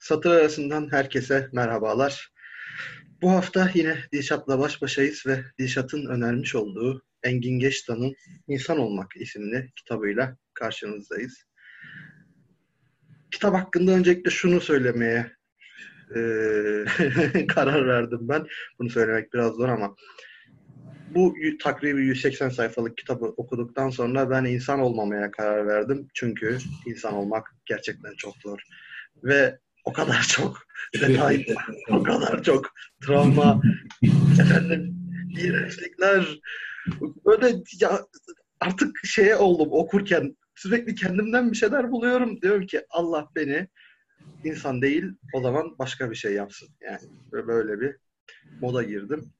Satır 0.00 0.30
arasından 0.30 0.92
herkese 0.92 1.48
merhabalar. 1.52 2.32
Bu 3.22 3.30
hafta 3.30 3.70
yine 3.74 3.96
Dilşat'la 4.12 4.58
baş 4.58 4.82
başayız 4.82 5.22
ve 5.26 5.44
Dilşat'ın 5.58 6.06
önermiş 6.06 6.54
olduğu 6.54 7.02
Engin 7.22 7.58
Geçtan'ın 7.58 8.14
İnsan 8.48 8.78
Olmak 8.78 9.16
isimli 9.16 9.70
kitabıyla 9.76 10.36
karşınızdayız. 10.54 11.44
Kitap 13.30 13.54
hakkında 13.54 13.92
öncelikle 13.92 14.30
şunu 14.30 14.60
söylemeye 14.60 15.32
e, 16.16 16.20
karar 17.48 17.86
verdim 17.86 18.20
ben. 18.22 18.46
Bunu 18.78 18.90
söylemek 18.90 19.32
biraz 19.32 19.52
zor 19.52 19.68
ama 19.68 19.96
bu 21.14 21.34
takribi 21.62 22.04
180 22.04 22.48
sayfalık 22.48 22.98
kitabı 22.98 23.26
okuduktan 23.26 23.90
sonra 23.90 24.30
ben 24.30 24.44
insan 24.44 24.80
olmamaya 24.80 25.30
karar 25.30 25.66
verdim. 25.66 26.08
Çünkü 26.14 26.58
insan 26.86 27.14
olmak 27.14 27.54
gerçekten 27.66 28.14
çok 28.16 28.36
zor. 28.36 28.60
Ve 29.24 29.58
o 29.90 29.92
kadar 29.92 30.22
çok 30.22 30.62
detay, 30.94 31.46
o 31.90 32.02
kadar 32.02 32.42
çok 32.42 32.70
travma, 33.06 33.62
efendim 34.40 34.96
iğrençlikler. 35.38 36.40
Böyle 37.26 37.56
ya, 37.80 38.06
artık 38.60 38.96
şeye 39.04 39.36
oldum 39.36 39.68
okurken 39.70 40.36
sürekli 40.54 40.94
kendimden 40.94 41.52
bir 41.52 41.56
şeyler 41.56 41.90
buluyorum. 41.90 42.42
Diyorum 42.42 42.66
ki 42.66 42.82
Allah 42.90 43.28
beni 43.36 43.68
insan 44.44 44.82
değil 44.82 45.04
o 45.34 45.40
zaman 45.40 45.78
başka 45.78 46.10
bir 46.10 46.16
şey 46.16 46.32
yapsın. 46.32 46.68
Yani 46.80 47.00
böyle 47.32 47.80
bir 47.80 47.96
moda 48.60 48.82
girdim. 48.82 49.32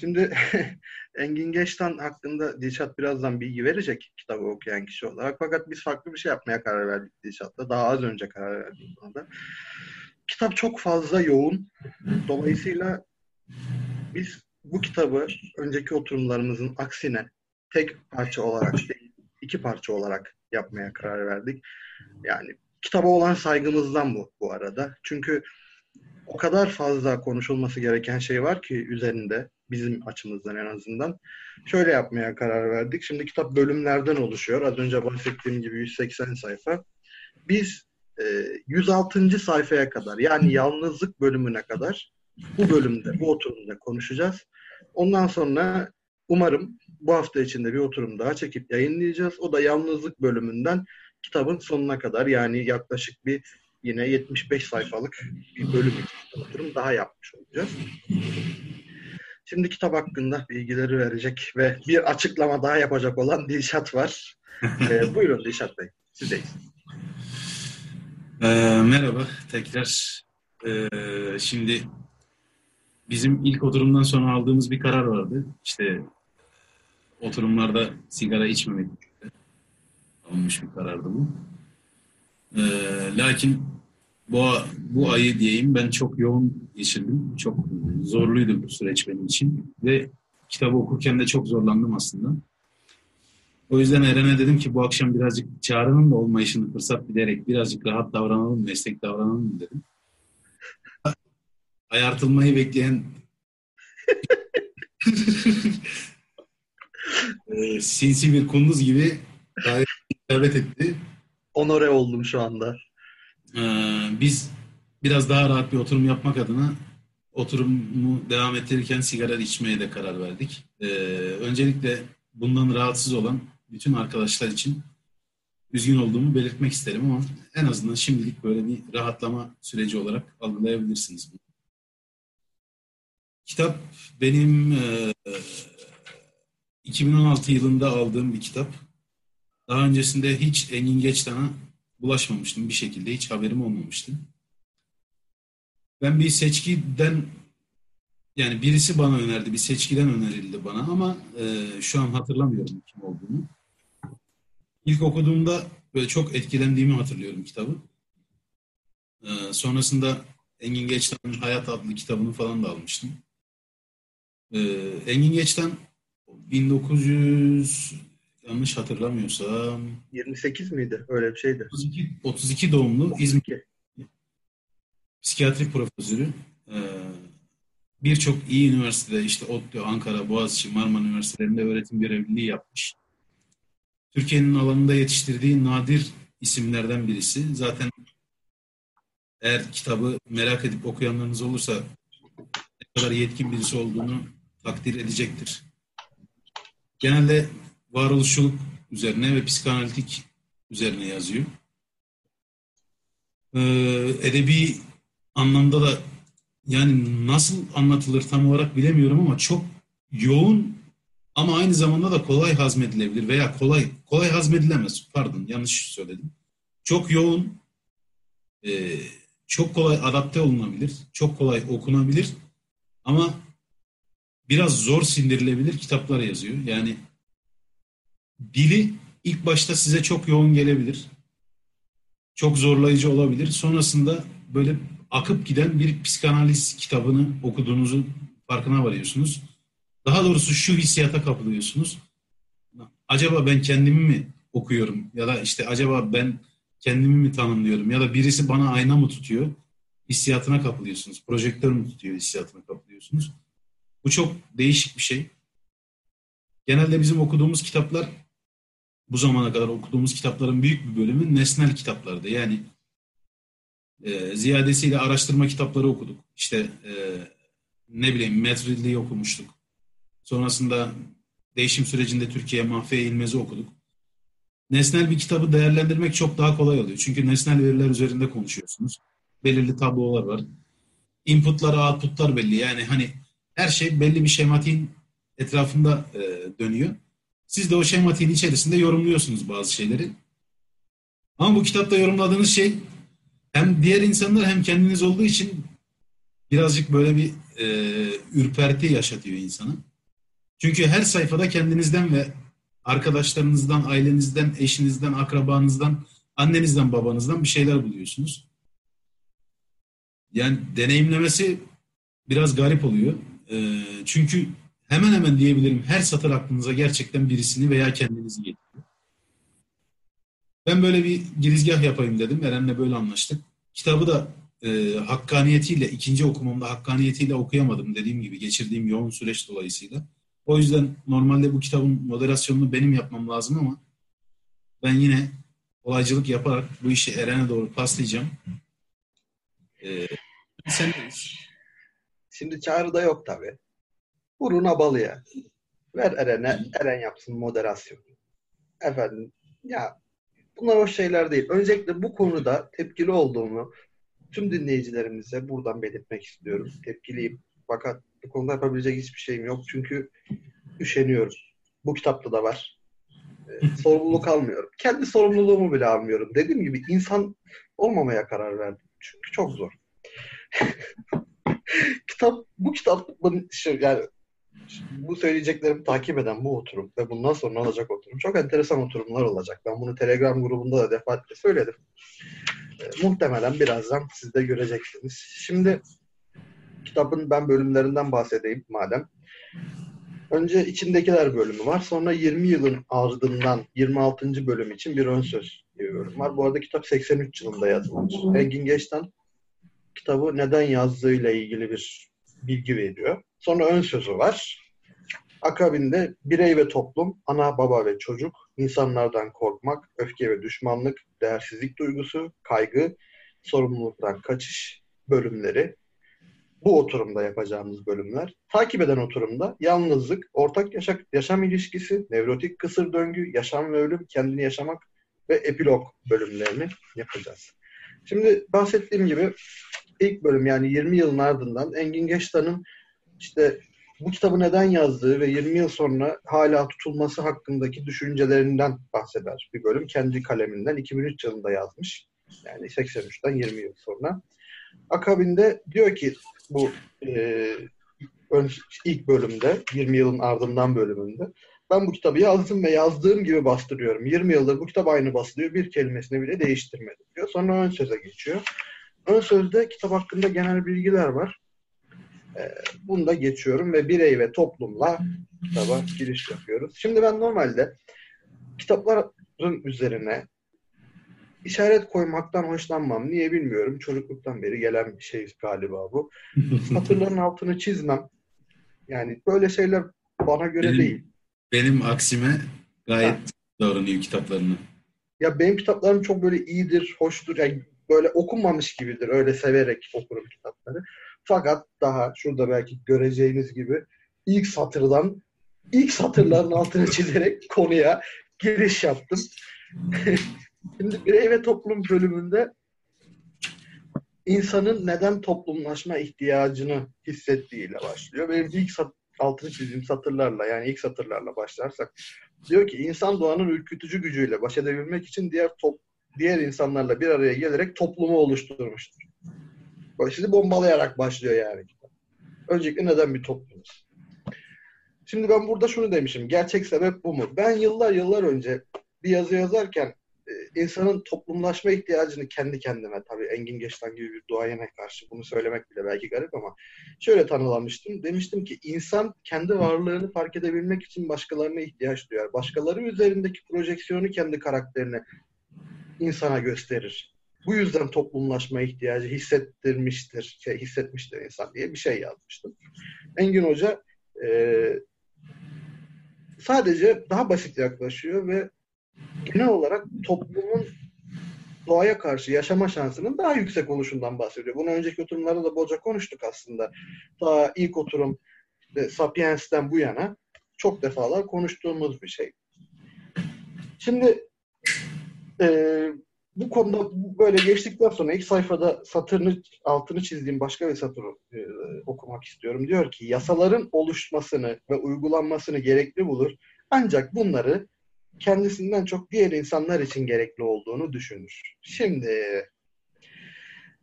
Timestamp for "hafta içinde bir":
47.14-47.78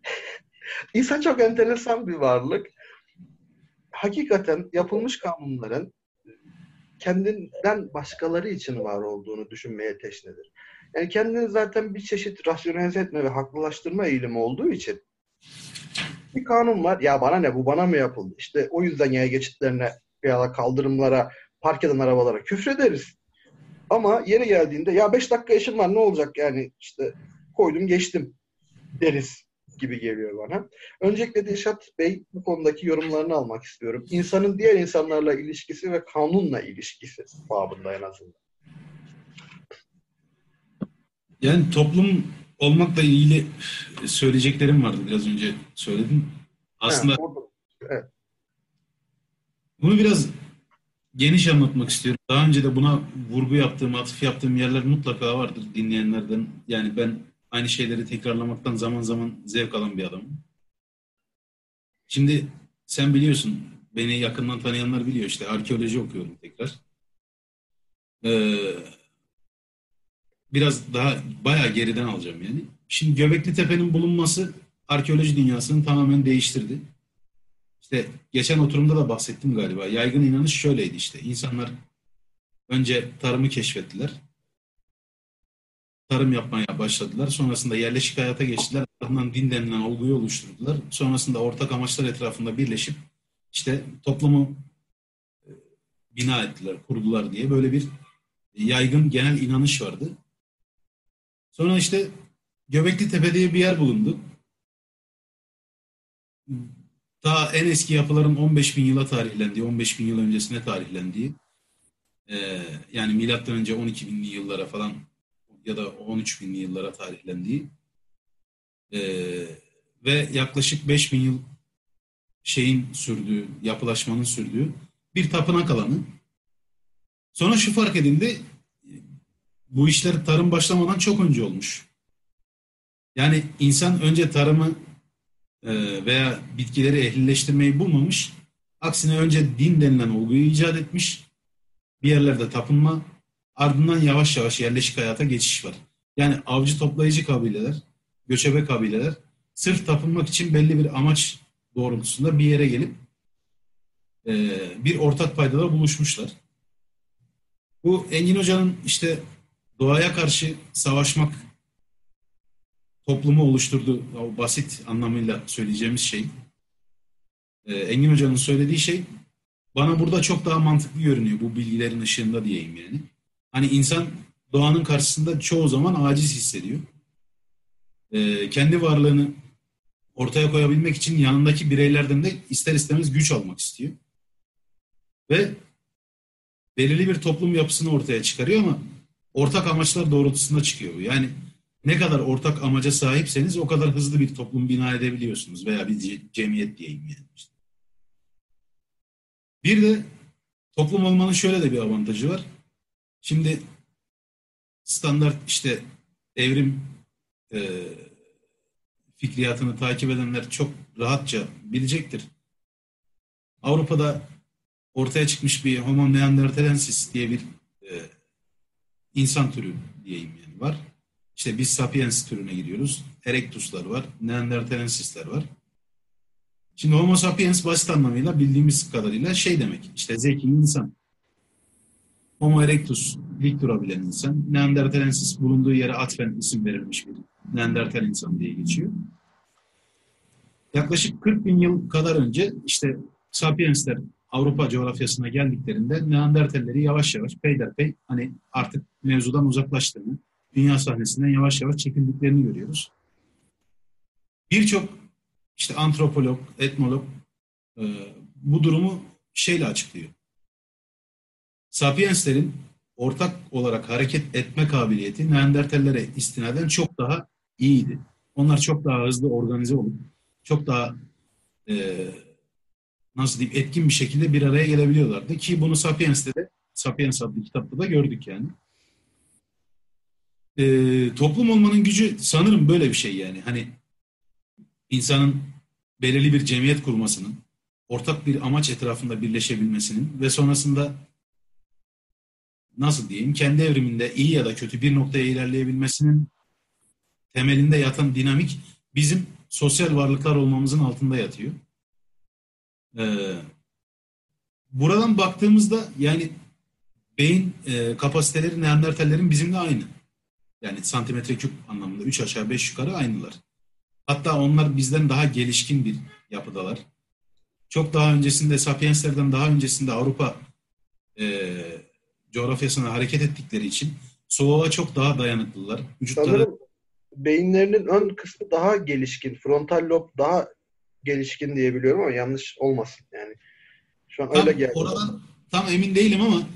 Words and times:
insan 0.93 1.21
çok 1.21 1.41
enteresan 1.41 2.07
bir 2.07 2.13
varlık. 2.13 2.67
Hakikaten 3.91 4.69
yapılmış 4.73 5.19
kanunların 5.19 5.93
kendinden 6.99 7.93
başkaları 7.93 8.49
için 8.49 8.79
var 8.79 9.01
olduğunu 9.01 9.49
düşünmeye 9.49 9.97
teşnedir. 9.97 10.51
Yani 10.95 11.09
kendini 11.09 11.49
zaten 11.49 11.95
bir 11.95 11.99
çeşit 11.99 12.47
rasyonelize 12.47 12.99
etme 12.99 13.23
ve 13.23 13.29
haklılaştırma 13.29 14.05
eğilimi 14.05 14.37
olduğu 14.37 14.69
için 14.69 15.01
bir 16.35 16.43
kanun 16.43 16.83
var. 16.83 17.01
Ya 17.01 17.21
bana 17.21 17.35
ne 17.35 17.55
bu 17.55 17.65
bana 17.65 17.85
mı 17.85 17.97
yapıldı? 17.97 18.35
İşte 18.37 18.67
o 18.71 18.83
yüzden 18.83 19.11
yaya 19.11 19.27
geçitlerine 19.27 19.91
veya 20.23 20.39
da 20.39 20.51
kaldırımlara 20.51 21.29
park 21.61 21.83
eden 21.83 21.99
arabalara 21.99 22.43
küfrederiz. 22.43 23.15
Ama 23.89 24.23
yeri 24.25 24.47
geldiğinde 24.47 24.91
ya 24.91 25.13
beş 25.13 25.31
dakika 25.31 25.53
işim 25.53 25.77
var 25.77 25.93
ne 25.93 25.99
olacak 25.99 26.37
yani 26.37 26.71
işte 26.79 27.13
koydum 27.53 27.87
geçtim 27.87 28.33
deriz 29.01 29.43
gibi 29.79 29.99
geliyor 29.99 30.37
bana. 30.37 30.69
Öncelikle 31.01 31.45
Dilşat 31.45 31.89
Bey 31.99 32.23
bu 32.33 32.43
konudaki 32.43 32.87
yorumlarını 32.87 33.33
almak 33.33 33.63
istiyorum. 33.63 34.05
İnsanın 34.09 34.59
diğer 34.59 34.75
insanlarla 34.75 35.33
ilişkisi 35.33 35.91
ve 35.91 36.05
kanunla 36.05 36.61
ilişkisi 36.61 37.23
babında 37.49 37.95
en 37.95 38.01
azından. 38.01 38.42
Yani 41.43 41.71
toplum 41.71 42.27
olmakla 42.57 43.01
ilgili 43.01 43.45
söyleyeceklerim 44.05 44.83
vardı 44.83 44.97
biraz 45.07 45.27
önce 45.27 45.55
söyledim. 45.75 46.31
Aslında 46.79 47.15
evet. 47.81 48.05
bunu 49.81 49.97
biraz 49.97 50.29
geniş 51.15 51.47
anlatmak 51.47 51.89
istiyorum. 51.89 52.19
Daha 52.29 52.45
önce 52.47 52.63
de 52.63 52.75
buna 52.75 53.01
vurgu 53.29 53.55
yaptığım, 53.55 53.95
atıf 53.95 54.23
yaptığım 54.23 54.57
yerler 54.57 54.85
mutlaka 54.85 55.37
vardır 55.37 55.63
dinleyenlerden. 55.75 56.47
Yani 56.67 56.97
ben 56.97 57.19
aynı 57.51 57.69
şeyleri 57.69 58.05
tekrarlamaktan 58.05 58.75
zaman 58.75 59.01
zaman 59.01 59.35
zevk 59.45 59.75
alan 59.75 59.97
bir 59.97 60.03
adamım. 60.03 60.43
Şimdi 62.07 62.47
sen 62.85 63.13
biliyorsun, 63.13 63.59
beni 63.95 64.19
yakından 64.19 64.59
tanıyanlar 64.59 65.07
biliyor 65.07 65.25
işte 65.25 65.47
arkeoloji 65.47 65.99
okuyorum 65.99 66.35
tekrar. 66.41 66.73
Ee, 68.25 68.57
biraz 70.53 70.93
daha 70.93 71.17
bayağı 71.45 71.73
geriden 71.73 72.03
alacağım 72.03 72.43
yani. 72.43 72.61
Şimdi 72.87 73.15
Göbekli 73.15 73.53
Tepe'nin 73.53 73.93
bulunması 73.93 74.53
arkeoloji 74.87 75.35
dünyasını 75.35 75.85
tamamen 75.85 76.25
değiştirdi. 76.25 76.79
İşte 77.81 78.05
geçen 78.31 78.59
oturumda 78.59 78.95
da 78.95 79.09
bahsettim 79.09 79.55
galiba. 79.55 79.87
Yaygın 79.87 80.21
inanış 80.21 80.53
şöyleydi 80.53 80.95
işte. 80.95 81.19
İnsanlar 81.19 81.71
önce 82.69 83.09
tarımı 83.19 83.49
keşfettiler. 83.49 84.11
Tarım 86.09 86.33
yapmaya 86.33 86.79
başladılar. 86.79 87.27
Sonrasında 87.27 87.75
yerleşik 87.75 88.17
hayata 88.17 88.43
geçtiler. 88.43 88.85
Ardından 89.01 89.33
din 89.33 89.51
denilen 89.51 89.81
olguyu 89.81 90.15
oluşturdular. 90.15 90.77
Sonrasında 90.89 91.39
ortak 91.39 91.71
amaçlar 91.71 92.05
etrafında 92.05 92.57
birleşip 92.57 92.95
işte 93.53 93.83
toplumu 94.03 94.55
e, 95.45 95.49
bina 96.11 96.43
ettiler, 96.43 96.75
kurdular 96.87 97.31
diye 97.31 97.49
böyle 97.49 97.71
bir 97.71 97.83
yaygın 98.55 99.09
genel 99.09 99.41
inanış 99.41 99.81
vardı. 99.81 100.09
Sonra 101.53 101.77
işte 101.77 102.07
Göbekli 102.69 103.09
Tepe 103.09 103.33
diye 103.33 103.53
bir 103.53 103.59
yer 103.59 103.79
bulundu. 103.79 104.19
Ta 107.21 107.51
en 107.53 107.65
eski 107.65 107.93
yapıların 107.93 108.35
15 108.35 108.77
bin 108.77 108.85
yıla 108.85 109.07
tarihlendiği, 109.07 109.65
15 109.65 109.99
bin 109.99 110.07
yıl 110.07 110.19
öncesine 110.19 110.63
tarihlendiği, 110.63 111.33
e, 112.27 112.61
yani 112.93 113.13
milattan 113.13 113.55
önce 113.55 113.75
12 113.75 114.07
binli 114.07 114.27
yıllara 114.27 114.65
falan 114.65 114.93
ya 115.65 115.77
da 115.77 115.89
13 115.89 116.41
binli 116.41 116.57
yıllara 116.57 116.91
tarihlendiği 116.91 117.67
e, 118.91 118.99
ve 120.05 120.29
yaklaşık 120.33 120.87
5 120.87 121.13
bin 121.13 121.19
yıl 121.19 121.39
şeyin 122.43 122.93
sürdüğü, 122.93 123.47
yapılaşmanın 123.61 124.23
sürdüğü 124.23 124.73
bir 125.15 125.29
tapınak 125.29 125.71
alanı. 125.71 125.99
Sonra 127.33 127.57
şu 127.57 127.73
fark 127.73 127.95
edildi, 127.95 128.41
bu 129.73 129.89
işler 129.89 130.25
tarım 130.25 130.51
başlamadan 130.51 130.97
çok 130.97 131.19
önce 131.19 131.43
olmuş. 131.43 131.85
Yani 133.15 133.43
insan 133.59 134.01
önce 134.01 134.29
tarımı 134.29 134.71
e, 135.63 135.71
veya 136.05 136.39
bitkileri 136.57 136.99
ehlileştirmeyi 136.99 137.79
bulmamış. 137.79 138.33
Aksine 138.81 139.17
önce 139.17 139.57
din 139.57 139.81
denilen 139.81 140.09
olguyu 140.09 140.45
icat 140.45 140.77
etmiş. 140.77 141.23
Bir 142.03 142.09
yerlerde 142.09 142.49
tapınma, 142.49 143.01
ardından 143.55 144.01
yavaş 144.01 144.37
yavaş 144.37 144.59
yerleşik 144.59 144.97
hayata 144.97 145.23
geçiş 145.23 145.65
var. 145.65 145.75
Yani 146.17 146.35
avcı 146.45 146.79
toplayıcı 146.79 147.25
kabileler, 147.25 147.75
göçebe 148.27 148.65
kabileler 148.65 149.13
sırf 149.55 149.85
tapınmak 149.85 150.29
için 150.29 150.53
belli 150.53 150.79
bir 150.79 150.97
amaç 150.97 151.39
doğrultusunda 151.75 152.39
bir 152.39 152.45
yere 152.45 152.67
gelip 152.67 152.91
e, 154.27 154.33
bir 154.85 154.97
ortak 154.97 155.35
paydada 155.35 155.71
buluşmuşlar. 155.71 156.29
Bu 157.83 158.07
Engin 158.11 158.35
Hoca'nın 158.35 158.75
işte 158.85 159.19
doğaya 159.79 160.13
karşı 160.13 160.55
savaşmak 160.73 161.33
toplumu 163.05 163.43
oluşturdu. 163.43 164.03
O 164.19 164.37
basit 164.37 164.81
anlamıyla 164.87 165.43
söyleyeceğimiz 165.47 166.01
şey. 166.01 166.25
Ee, 167.65 167.75
Engin 167.75 168.11
Hoca'nın 168.11 168.35
söylediği 168.35 168.79
şey 168.79 169.03
bana 169.75 169.99
burada 169.99 170.21
çok 170.21 170.45
daha 170.45 170.59
mantıklı 170.59 171.01
görünüyor 171.01 171.39
bu 171.39 171.55
bilgilerin 171.55 172.01
ışığında 172.01 172.45
diyeyim 172.45 172.75
yani. 172.75 173.01
Hani 173.51 173.67
insan 173.67 174.07
doğanın 174.53 174.83
karşısında 174.83 175.39
çoğu 175.39 175.67
zaman 175.67 176.03
aciz 176.03 176.35
hissediyor. 176.35 176.79
Ee, 178.11 178.49
kendi 178.49 178.81
varlığını 178.81 179.31
ortaya 180.15 180.51
koyabilmek 180.51 180.95
için 180.95 181.17
yanındaki 181.17 181.71
bireylerden 181.71 182.23
de 182.23 182.35
ister 182.49 182.75
istemez 182.75 183.11
güç 183.11 183.31
almak 183.31 183.59
istiyor. 183.59 183.91
Ve 185.29 185.51
belirli 186.77 187.07
bir 187.07 187.15
toplum 187.15 187.55
yapısını 187.55 187.89
ortaya 187.89 188.23
çıkarıyor 188.23 188.63
ama 188.63 188.77
ortak 189.33 189.67
amaçlar 189.67 190.11
doğrultusunda 190.11 190.63
çıkıyor. 190.63 190.99
Yani 190.99 191.29
ne 191.85 191.97
kadar 191.97 192.19
ortak 192.19 192.63
amaca 192.63 192.91
sahipseniz 192.91 193.57
o 193.57 193.67
kadar 193.67 193.89
hızlı 193.89 194.19
bir 194.19 194.35
toplum 194.35 194.69
bina 194.69 194.93
edebiliyorsunuz 194.93 195.65
veya 195.65 195.87
bir 195.87 196.21
cemiyet 196.33 196.77
diyeyim 196.77 197.01
yani. 197.01 197.27
İşte. 197.35 197.53
Bir 199.63 199.81
de 199.81 200.05
toplum 200.75 201.05
olmanın 201.05 201.31
şöyle 201.31 201.61
de 201.61 201.71
bir 201.71 201.77
avantajı 201.77 202.29
var. 202.29 202.45
Şimdi 203.21 203.61
standart 204.83 205.35
işte 205.47 205.83
evrim 206.35 206.81
e, 207.53 207.83
fikriyatını 209.15 209.77
takip 209.77 210.09
edenler 210.09 210.49
çok 210.49 210.71
rahatça 210.99 211.47
bilecektir. 211.63 212.23
Avrupa'da 213.61 214.21
ortaya 214.93 215.27
çıkmış 215.27 215.65
bir 215.65 215.79
Homo 215.79 216.13
neanderthalensis 216.13 217.13
diye 217.13 217.29
bir 217.29 217.39
e, 217.81 218.01
insan 219.15 219.51
türü 219.51 219.73
diyeyim 220.05 220.31
yani 220.45 220.61
var. 220.61 220.77
İşte 221.35 221.57
biz 221.57 221.69
sapiens 221.69 222.27
türüne 222.27 222.53
gidiyoruz. 222.53 223.05
Erectus'lar 223.25 223.85
var, 223.85 224.05
Neanderthalensis'ler 224.21 225.27
var. 225.27 225.43
Şimdi 226.75 226.95
Homo 226.95 227.15
sapiens 227.15 227.65
basit 227.65 227.89
anlamıyla 227.89 228.39
bildiğimiz 228.39 228.91
kadarıyla 228.91 229.33
şey 229.33 229.59
demek. 229.59 229.91
İşte 229.95 230.19
zeki 230.19 230.47
insan. 230.47 230.93
Homo 232.39 232.61
erectus 232.61 233.17
dik 233.41 233.61
durabilen 233.61 234.01
insan. 234.01 234.45
Neanderthalensis 234.49 235.39
bulunduğu 235.39 235.73
yere 235.73 235.93
atfen 235.93 236.35
isim 236.39 236.65
verilmiş 236.65 237.07
bir 237.07 237.13
Neandertal 237.53 238.03
insan 238.03 238.39
diye 238.39 238.53
geçiyor. 238.53 238.91
Yaklaşık 240.73 241.21
40 241.21 241.45
bin 241.45 241.57
yıl 241.57 241.89
kadar 241.89 242.15
önce 242.15 242.53
işte 242.65 242.97
sapiensler 243.31 243.97
Avrupa 244.33 244.69
coğrafyasına 244.69 245.27
geldiklerinde 245.27 246.09
Neandertalleri 246.09 246.83
yavaş 246.83 247.15
yavaş 247.15 247.35
peyderpey 247.35 247.95
hani 248.07 248.31
artık 248.51 248.83
mevzudan 249.03 249.45
uzaklaştığını, 249.45 250.17
dünya 250.55 250.79
sahnesinden 250.79 251.27
yavaş 251.27 251.61
yavaş 251.61 251.77
çekildiklerini 251.77 252.43
görüyoruz. 252.43 252.91
birçok 254.51 254.89
işte 255.57 255.75
antropolog, 255.75 256.39
etnolog 256.59 257.03
e, 257.77 257.83
bu 258.35 258.63
durumu 258.63 259.01
şeyle 259.33 259.65
açıklıyor. 259.65 260.09
Sapienslerin 261.69 262.53
ortak 262.95 263.35
olarak 263.51 263.89
hareket 263.89 264.35
etme 264.35 264.67
kabiliyeti 264.67 265.31
Neandertallere 265.31 266.05
istinaden 266.15 266.67
çok 266.67 266.97
daha 266.97 267.27
iyiydi. 267.57 267.99
Onlar 268.35 268.57
çok 268.57 268.85
daha 268.85 269.05
hızlı 269.07 269.29
organize 269.29 269.75
olup 269.75 269.93
çok 270.43 270.67
daha 270.67 270.95
e, 271.69 271.75
nasıl 273.15 273.39
diyeyim 273.39 273.59
etkin 273.61 273.87
bir 273.87 273.93
şekilde 273.93 274.33
bir 274.33 274.41
araya 274.41 274.65
gelebiliyorlardı 274.65 275.37
ki 275.37 275.61
bunu 275.61 275.75
Sapiens'te 275.75 276.35
de 276.35 276.49
Sapiens 276.73 277.21
adlı 277.21 277.43
kitapta 277.43 277.77
da 277.77 277.85
gördük 277.85 278.27
yani. 278.27 278.45
E, 280.57 281.15
toplum 281.15 281.49
olmanın 281.49 281.83
gücü 281.83 282.15
sanırım 282.19 282.69
böyle 282.69 282.89
bir 282.89 282.93
şey 282.93 283.15
yani. 283.15 283.41
Hani 283.41 283.67
insanın 284.89 285.41
belirli 286.01 286.33
bir 286.33 286.45
cemiyet 286.45 286.83
kurmasının, 286.83 287.35
ortak 287.89 288.25
bir 288.25 288.47
amaç 288.47 288.69
etrafında 288.69 289.21
birleşebilmesinin 289.21 290.11
ve 290.21 290.29
sonrasında 290.29 290.93
nasıl 292.77 293.09
diyeyim 293.09 293.33
kendi 293.33 293.61
evriminde 293.61 294.15
iyi 294.15 294.31
ya 294.31 294.45
da 294.45 294.55
kötü 294.55 294.81
bir 294.81 294.95
noktaya 294.95 295.25
ilerleyebilmesinin 295.25 296.27
temelinde 297.33 297.77
yatan 297.77 298.15
dinamik 298.15 298.59
bizim 298.95 299.27
sosyal 299.49 299.95
varlıklar 299.95 300.35
olmamızın 300.35 300.79
altında 300.79 301.17
yatıyor. 301.17 301.53
Ee, 302.97 303.35
buradan 304.71 305.17
baktığımızda 305.17 305.83
yani 305.99 306.29
beyin 307.17 307.53
e, 307.65 307.97
kapasiteleri 307.97 308.61
Neandertallerin 308.61 309.31
bizimle 309.31 309.57
aynı. 309.57 309.83
Yani 310.61 310.83
santimetre 310.83 311.35
küp 311.35 311.51
anlamında 311.69 312.03
3 312.03 312.21
aşağı 312.21 312.49
5 312.49 312.71
yukarı 312.71 312.95
aynılar. 312.95 313.33
Hatta 314.07 314.39
onlar 314.39 314.77
bizden 314.77 315.09
daha 315.09 315.25
gelişkin 315.25 315.85
bir 315.85 315.95
yapıdalar. 316.31 316.79
Çok 317.69 317.93
daha 317.93 318.13
öncesinde 318.13 318.57
Sapienslerden 318.57 319.31
daha 319.31 319.49
öncesinde 319.49 319.91
Avrupa 319.91 320.35
e, 321.19 321.55
coğrafyasına 322.31 322.93
hareket 322.93 323.21
ettikleri 323.21 323.65
için 323.65 323.93
soğuğa 324.27 324.71
çok 324.71 324.95
daha 324.95 325.19
dayanıklılar. 325.19 325.81
Vücutları... 326.01 326.27
Sanırım 326.27 326.57
beyinlerinin 327.15 327.85
ön 327.85 328.15
kısmı 328.15 328.51
daha 328.51 328.75
gelişkin. 328.75 329.35
Frontal 329.35 329.89
lob 329.89 330.09
daha 330.17 330.47
gelişkin 331.03 331.55
diyebiliyorum 331.55 332.01
ama 332.01 332.11
yanlış 332.11 332.55
olmasın 332.59 333.05
yani. 333.13 333.33
Şu 334.09 334.23
an 334.23 334.31
tam, 334.31 334.47
öyle 334.47 334.57
geldi. 334.57 334.71
Oradan 334.75 335.21
tam 335.51 335.67
emin 335.69 335.95
değilim 335.95 336.21
ama 336.21 336.47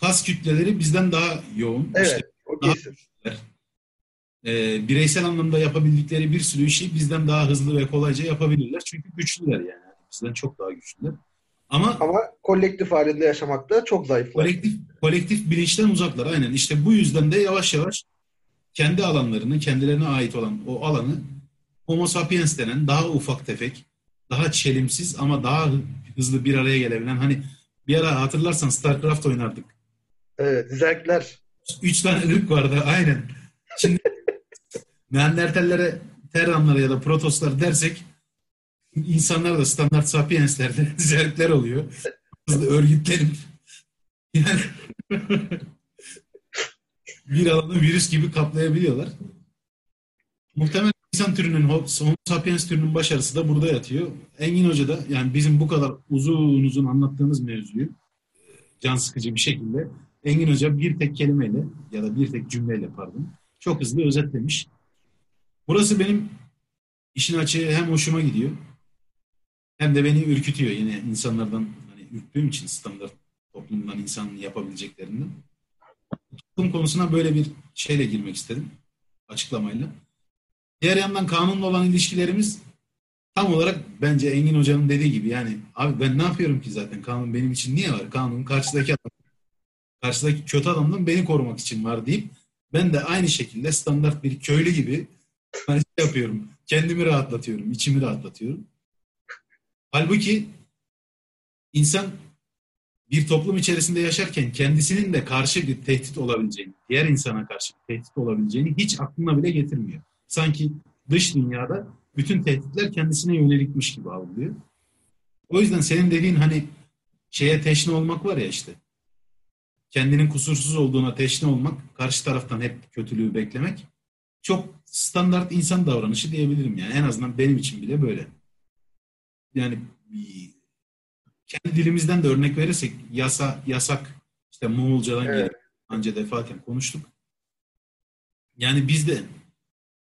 kas 0.00 0.24
kütleleri 0.24 0.78
bizden 0.78 1.12
daha 1.12 1.42
yoğun. 1.56 1.92
Evet, 1.94 2.06
işte, 2.06 2.30
o 2.46 2.58
kesin. 2.58 2.96
Ee, 4.46 4.88
bireysel 4.88 5.24
anlamda 5.24 5.58
yapabildikleri 5.58 6.32
bir 6.32 6.40
sürü 6.40 6.64
işi 6.64 6.94
bizden 6.94 7.28
daha 7.28 7.48
hızlı 7.48 7.80
ve 7.80 7.86
kolayca 7.86 8.24
yapabilirler. 8.24 8.80
Çünkü 8.84 9.10
güçlüler 9.16 9.58
yani. 9.58 9.86
Bizden 10.12 10.32
çok 10.32 10.58
daha 10.58 10.72
güçlüler. 10.72 11.12
Ama, 11.68 11.96
Ama 12.00 12.20
kolektif 12.42 12.92
halinde 12.92 13.24
yaşamakta 13.24 13.84
çok 13.84 14.06
zayıflar. 14.06 14.44
Kolektif, 14.44 14.72
kolektif 15.00 15.50
bilinçten 15.50 15.88
uzaklar 15.88 16.26
aynen. 16.26 16.52
İşte 16.52 16.84
bu 16.84 16.92
yüzden 16.92 17.32
de 17.32 17.38
yavaş 17.38 17.74
yavaş 17.74 18.04
kendi 18.74 19.04
alanlarını, 19.04 19.58
kendilerine 19.58 20.06
ait 20.06 20.34
olan 20.34 20.60
o 20.66 20.84
alanı 20.84 21.16
Homo 21.86 22.06
sapiens 22.06 22.58
denen 22.58 22.86
daha 22.86 23.08
ufak 23.08 23.46
tefek, 23.46 23.84
daha 24.30 24.52
çelimsiz 24.52 25.16
ama 25.18 25.42
daha 25.42 25.70
hızlı 26.16 26.44
bir 26.44 26.58
araya 26.58 26.78
gelebilen 26.78 27.16
hani 27.16 27.42
bir 27.86 28.00
ara 28.00 28.20
hatırlarsan 28.20 28.68
StarCraft 28.68 29.26
oynardık. 29.26 29.64
Evet, 30.38 30.70
zerkler. 30.70 31.38
Üç 31.82 32.02
tane 32.02 32.34
ırk 32.34 32.50
vardı 32.50 32.82
aynen. 32.86 33.30
Şimdi 33.78 33.98
Neandertallere, 35.10 35.98
Terranlara 36.32 36.80
ya 36.80 36.90
da 36.90 37.00
Protoslar 37.00 37.60
dersek 37.60 38.04
insanlar 38.96 39.58
da 39.58 39.64
standart 39.64 40.08
sapienslerde 40.08 40.92
zerkler 40.96 41.50
oluyor. 41.50 41.84
Hızlı 42.48 42.66
örgütlenip 42.66 43.36
yani 44.34 44.60
bir 47.26 47.46
alanı 47.46 47.80
virüs 47.80 48.10
gibi 48.10 48.32
kaplayabiliyorlar. 48.32 49.08
Muhtemelen 50.56 50.92
insan 51.16 51.34
türünün, 51.34 51.68
Homo 51.68 51.84
sapiens 52.24 52.68
türünün 52.68 52.94
başarısı 52.94 53.36
da 53.36 53.48
burada 53.48 53.66
yatıyor. 53.66 54.10
Engin 54.38 54.68
Hoca 54.68 54.88
da 54.88 54.98
yani 55.08 55.34
bizim 55.34 55.60
bu 55.60 55.68
kadar 55.68 55.92
uzun 56.10 56.64
uzun 56.64 56.86
anlattığımız 56.86 57.40
mevzuyu 57.40 57.88
can 58.80 58.96
sıkıcı 58.96 59.34
bir 59.34 59.40
şekilde 59.40 59.88
Engin 60.24 60.52
Hoca 60.52 60.78
bir 60.78 60.98
tek 60.98 61.16
kelimeyle 61.16 61.64
ya 61.92 62.02
da 62.02 62.16
bir 62.16 62.32
tek 62.32 62.50
cümleyle 62.50 62.88
pardon 62.96 63.28
çok 63.58 63.80
hızlı 63.80 64.06
özetlemiş. 64.06 64.66
Burası 65.68 66.00
benim 66.00 66.28
işin 67.14 67.38
açığı 67.38 67.70
hem 67.70 67.90
hoşuma 67.90 68.20
gidiyor 68.20 68.50
hem 69.78 69.94
de 69.94 70.04
beni 70.04 70.22
ürkütüyor 70.22 70.70
yine 70.70 70.98
insanlardan 70.98 71.66
hani 71.90 72.02
ürktüğüm 72.12 72.48
için 72.48 72.66
standart 72.66 73.12
toplumdan 73.52 73.98
insanın 73.98 74.36
yapabileceklerinden. 74.36 75.28
Toplum 76.36 76.72
konusuna 76.72 77.12
böyle 77.12 77.34
bir 77.34 77.46
şeyle 77.74 78.04
girmek 78.04 78.36
istedim 78.36 78.70
açıklamayla. 79.28 80.05
Diğer 80.82 80.96
yandan 80.96 81.26
kanunla 81.26 81.66
olan 81.66 81.86
ilişkilerimiz 81.86 82.62
tam 83.34 83.54
olarak 83.54 83.78
bence 84.00 84.28
Engin 84.30 84.58
Hoca'nın 84.58 84.88
dediği 84.88 85.12
gibi 85.12 85.28
yani 85.28 85.58
abi 85.74 86.00
ben 86.00 86.18
ne 86.18 86.22
yapıyorum 86.22 86.60
ki 86.60 86.70
zaten 86.70 87.02
kanun 87.02 87.34
benim 87.34 87.52
için 87.52 87.76
niye 87.76 87.92
var? 87.92 88.10
Kanun 88.10 88.44
karşıdaki 88.44 88.92
adam, 88.92 89.10
karşıdaki 90.02 90.44
kötü 90.44 90.68
adamdan 90.68 91.06
beni 91.06 91.24
korumak 91.24 91.58
için 91.58 91.84
var 91.84 92.06
deyip 92.06 92.28
ben 92.72 92.92
de 92.92 93.00
aynı 93.00 93.28
şekilde 93.28 93.72
standart 93.72 94.24
bir 94.24 94.40
köylü 94.40 94.70
gibi 94.70 95.06
hani 95.66 95.82
şey 95.98 96.06
yapıyorum. 96.06 96.48
Kendimi 96.66 97.04
rahatlatıyorum, 97.04 97.72
içimi 97.72 98.02
rahatlatıyorum. 98.02 98.66
Halbuki 99.92 100.46
insan 101.72 102.06
bir 103.10 103.28
toplum 103.28 103.56
içerisinde 103.56 104.00
yaşarken 104.00 104.52
kendisinin 104.52 105.12
de 105.12 105.24
karşı 105.24 105.68
bir 105.68 105.82
tehdit 105.82 106.18
olabileceğini, 106.18 106.74
diğer 106.88 107.06
insana 107.06 107.46
karşı 107.46 107.74
bir 107.74 107.94
tehdit 107.94 108.18
olabileceğini 108.18 108.74
hiç 108.78 109.00
aklına 109.00 109.38
bile 109.38 109.50
getirmiyor. 109.50 110.02
Sanki 110.26 110.72
dış 111.10 111.34
dünyada 111.34 111.88
bütün 112.16 112.42
tehditler 112.42 112.92
kendisine 112.92 113.36
yönelikmiş 113.36 113.94
gibi 113.94 114.10
algılıyor. 114.10 114.54
O 115.48 115.60
yüzden 115.60 115.80
senin 115.80 116.10
dediğin 116.10 116.34
hani 116.34 116.64
şeye 117.30 117.60
teşne 117.60 117.92
olmak 117.92 118.24
var 118.24 118.36
ya 118.36 118.46
işte. 118.46 118.72
Kendinin 119.90 120.28
kusursuz 120.28 120.76
olduğuna 120.76 121.14
teşne 121.14 121.48
olmak, 121.48 121.96
karşı 121.96 122.24
taraftan 122.24 122.60
hep 122.60 122.92
kötülüğü 122.92 123.34
beklemek 123.34 123.86
çok 124.42 124.68
standart 124.84 125.52
insan 125.52 125.86
davranışı 125.86 126.32
diyebilirim 126.32 126.78
yani. 126.78 126.92
En 126.94 127.02
azından 127.02 127.38
benim 127.38 127.56
için 127.56 127.82
bile 127.82 128.02
böyle. 128.02 128.26
Yani 129.54 129.78
kendi 131.46 131.76
dilimizden 131.76 132.22
de 132.22 132.28
örnek 132.28 132.56
verirsek 132.56 132.92
yasa, 133.12 133.62
yasak 133.66 134.20
işte 134.52 134.66
Moğolcadan 134.66 135.26
evet. 135.26 135.34
geliyor. 135.34 135.62
Anca 135.88 136.16
defaten 136.16 136.62
konuştuk. 136.62 137.06
Yani 138.56 138.88
biz 138.88 139.08
de 139.08 139.22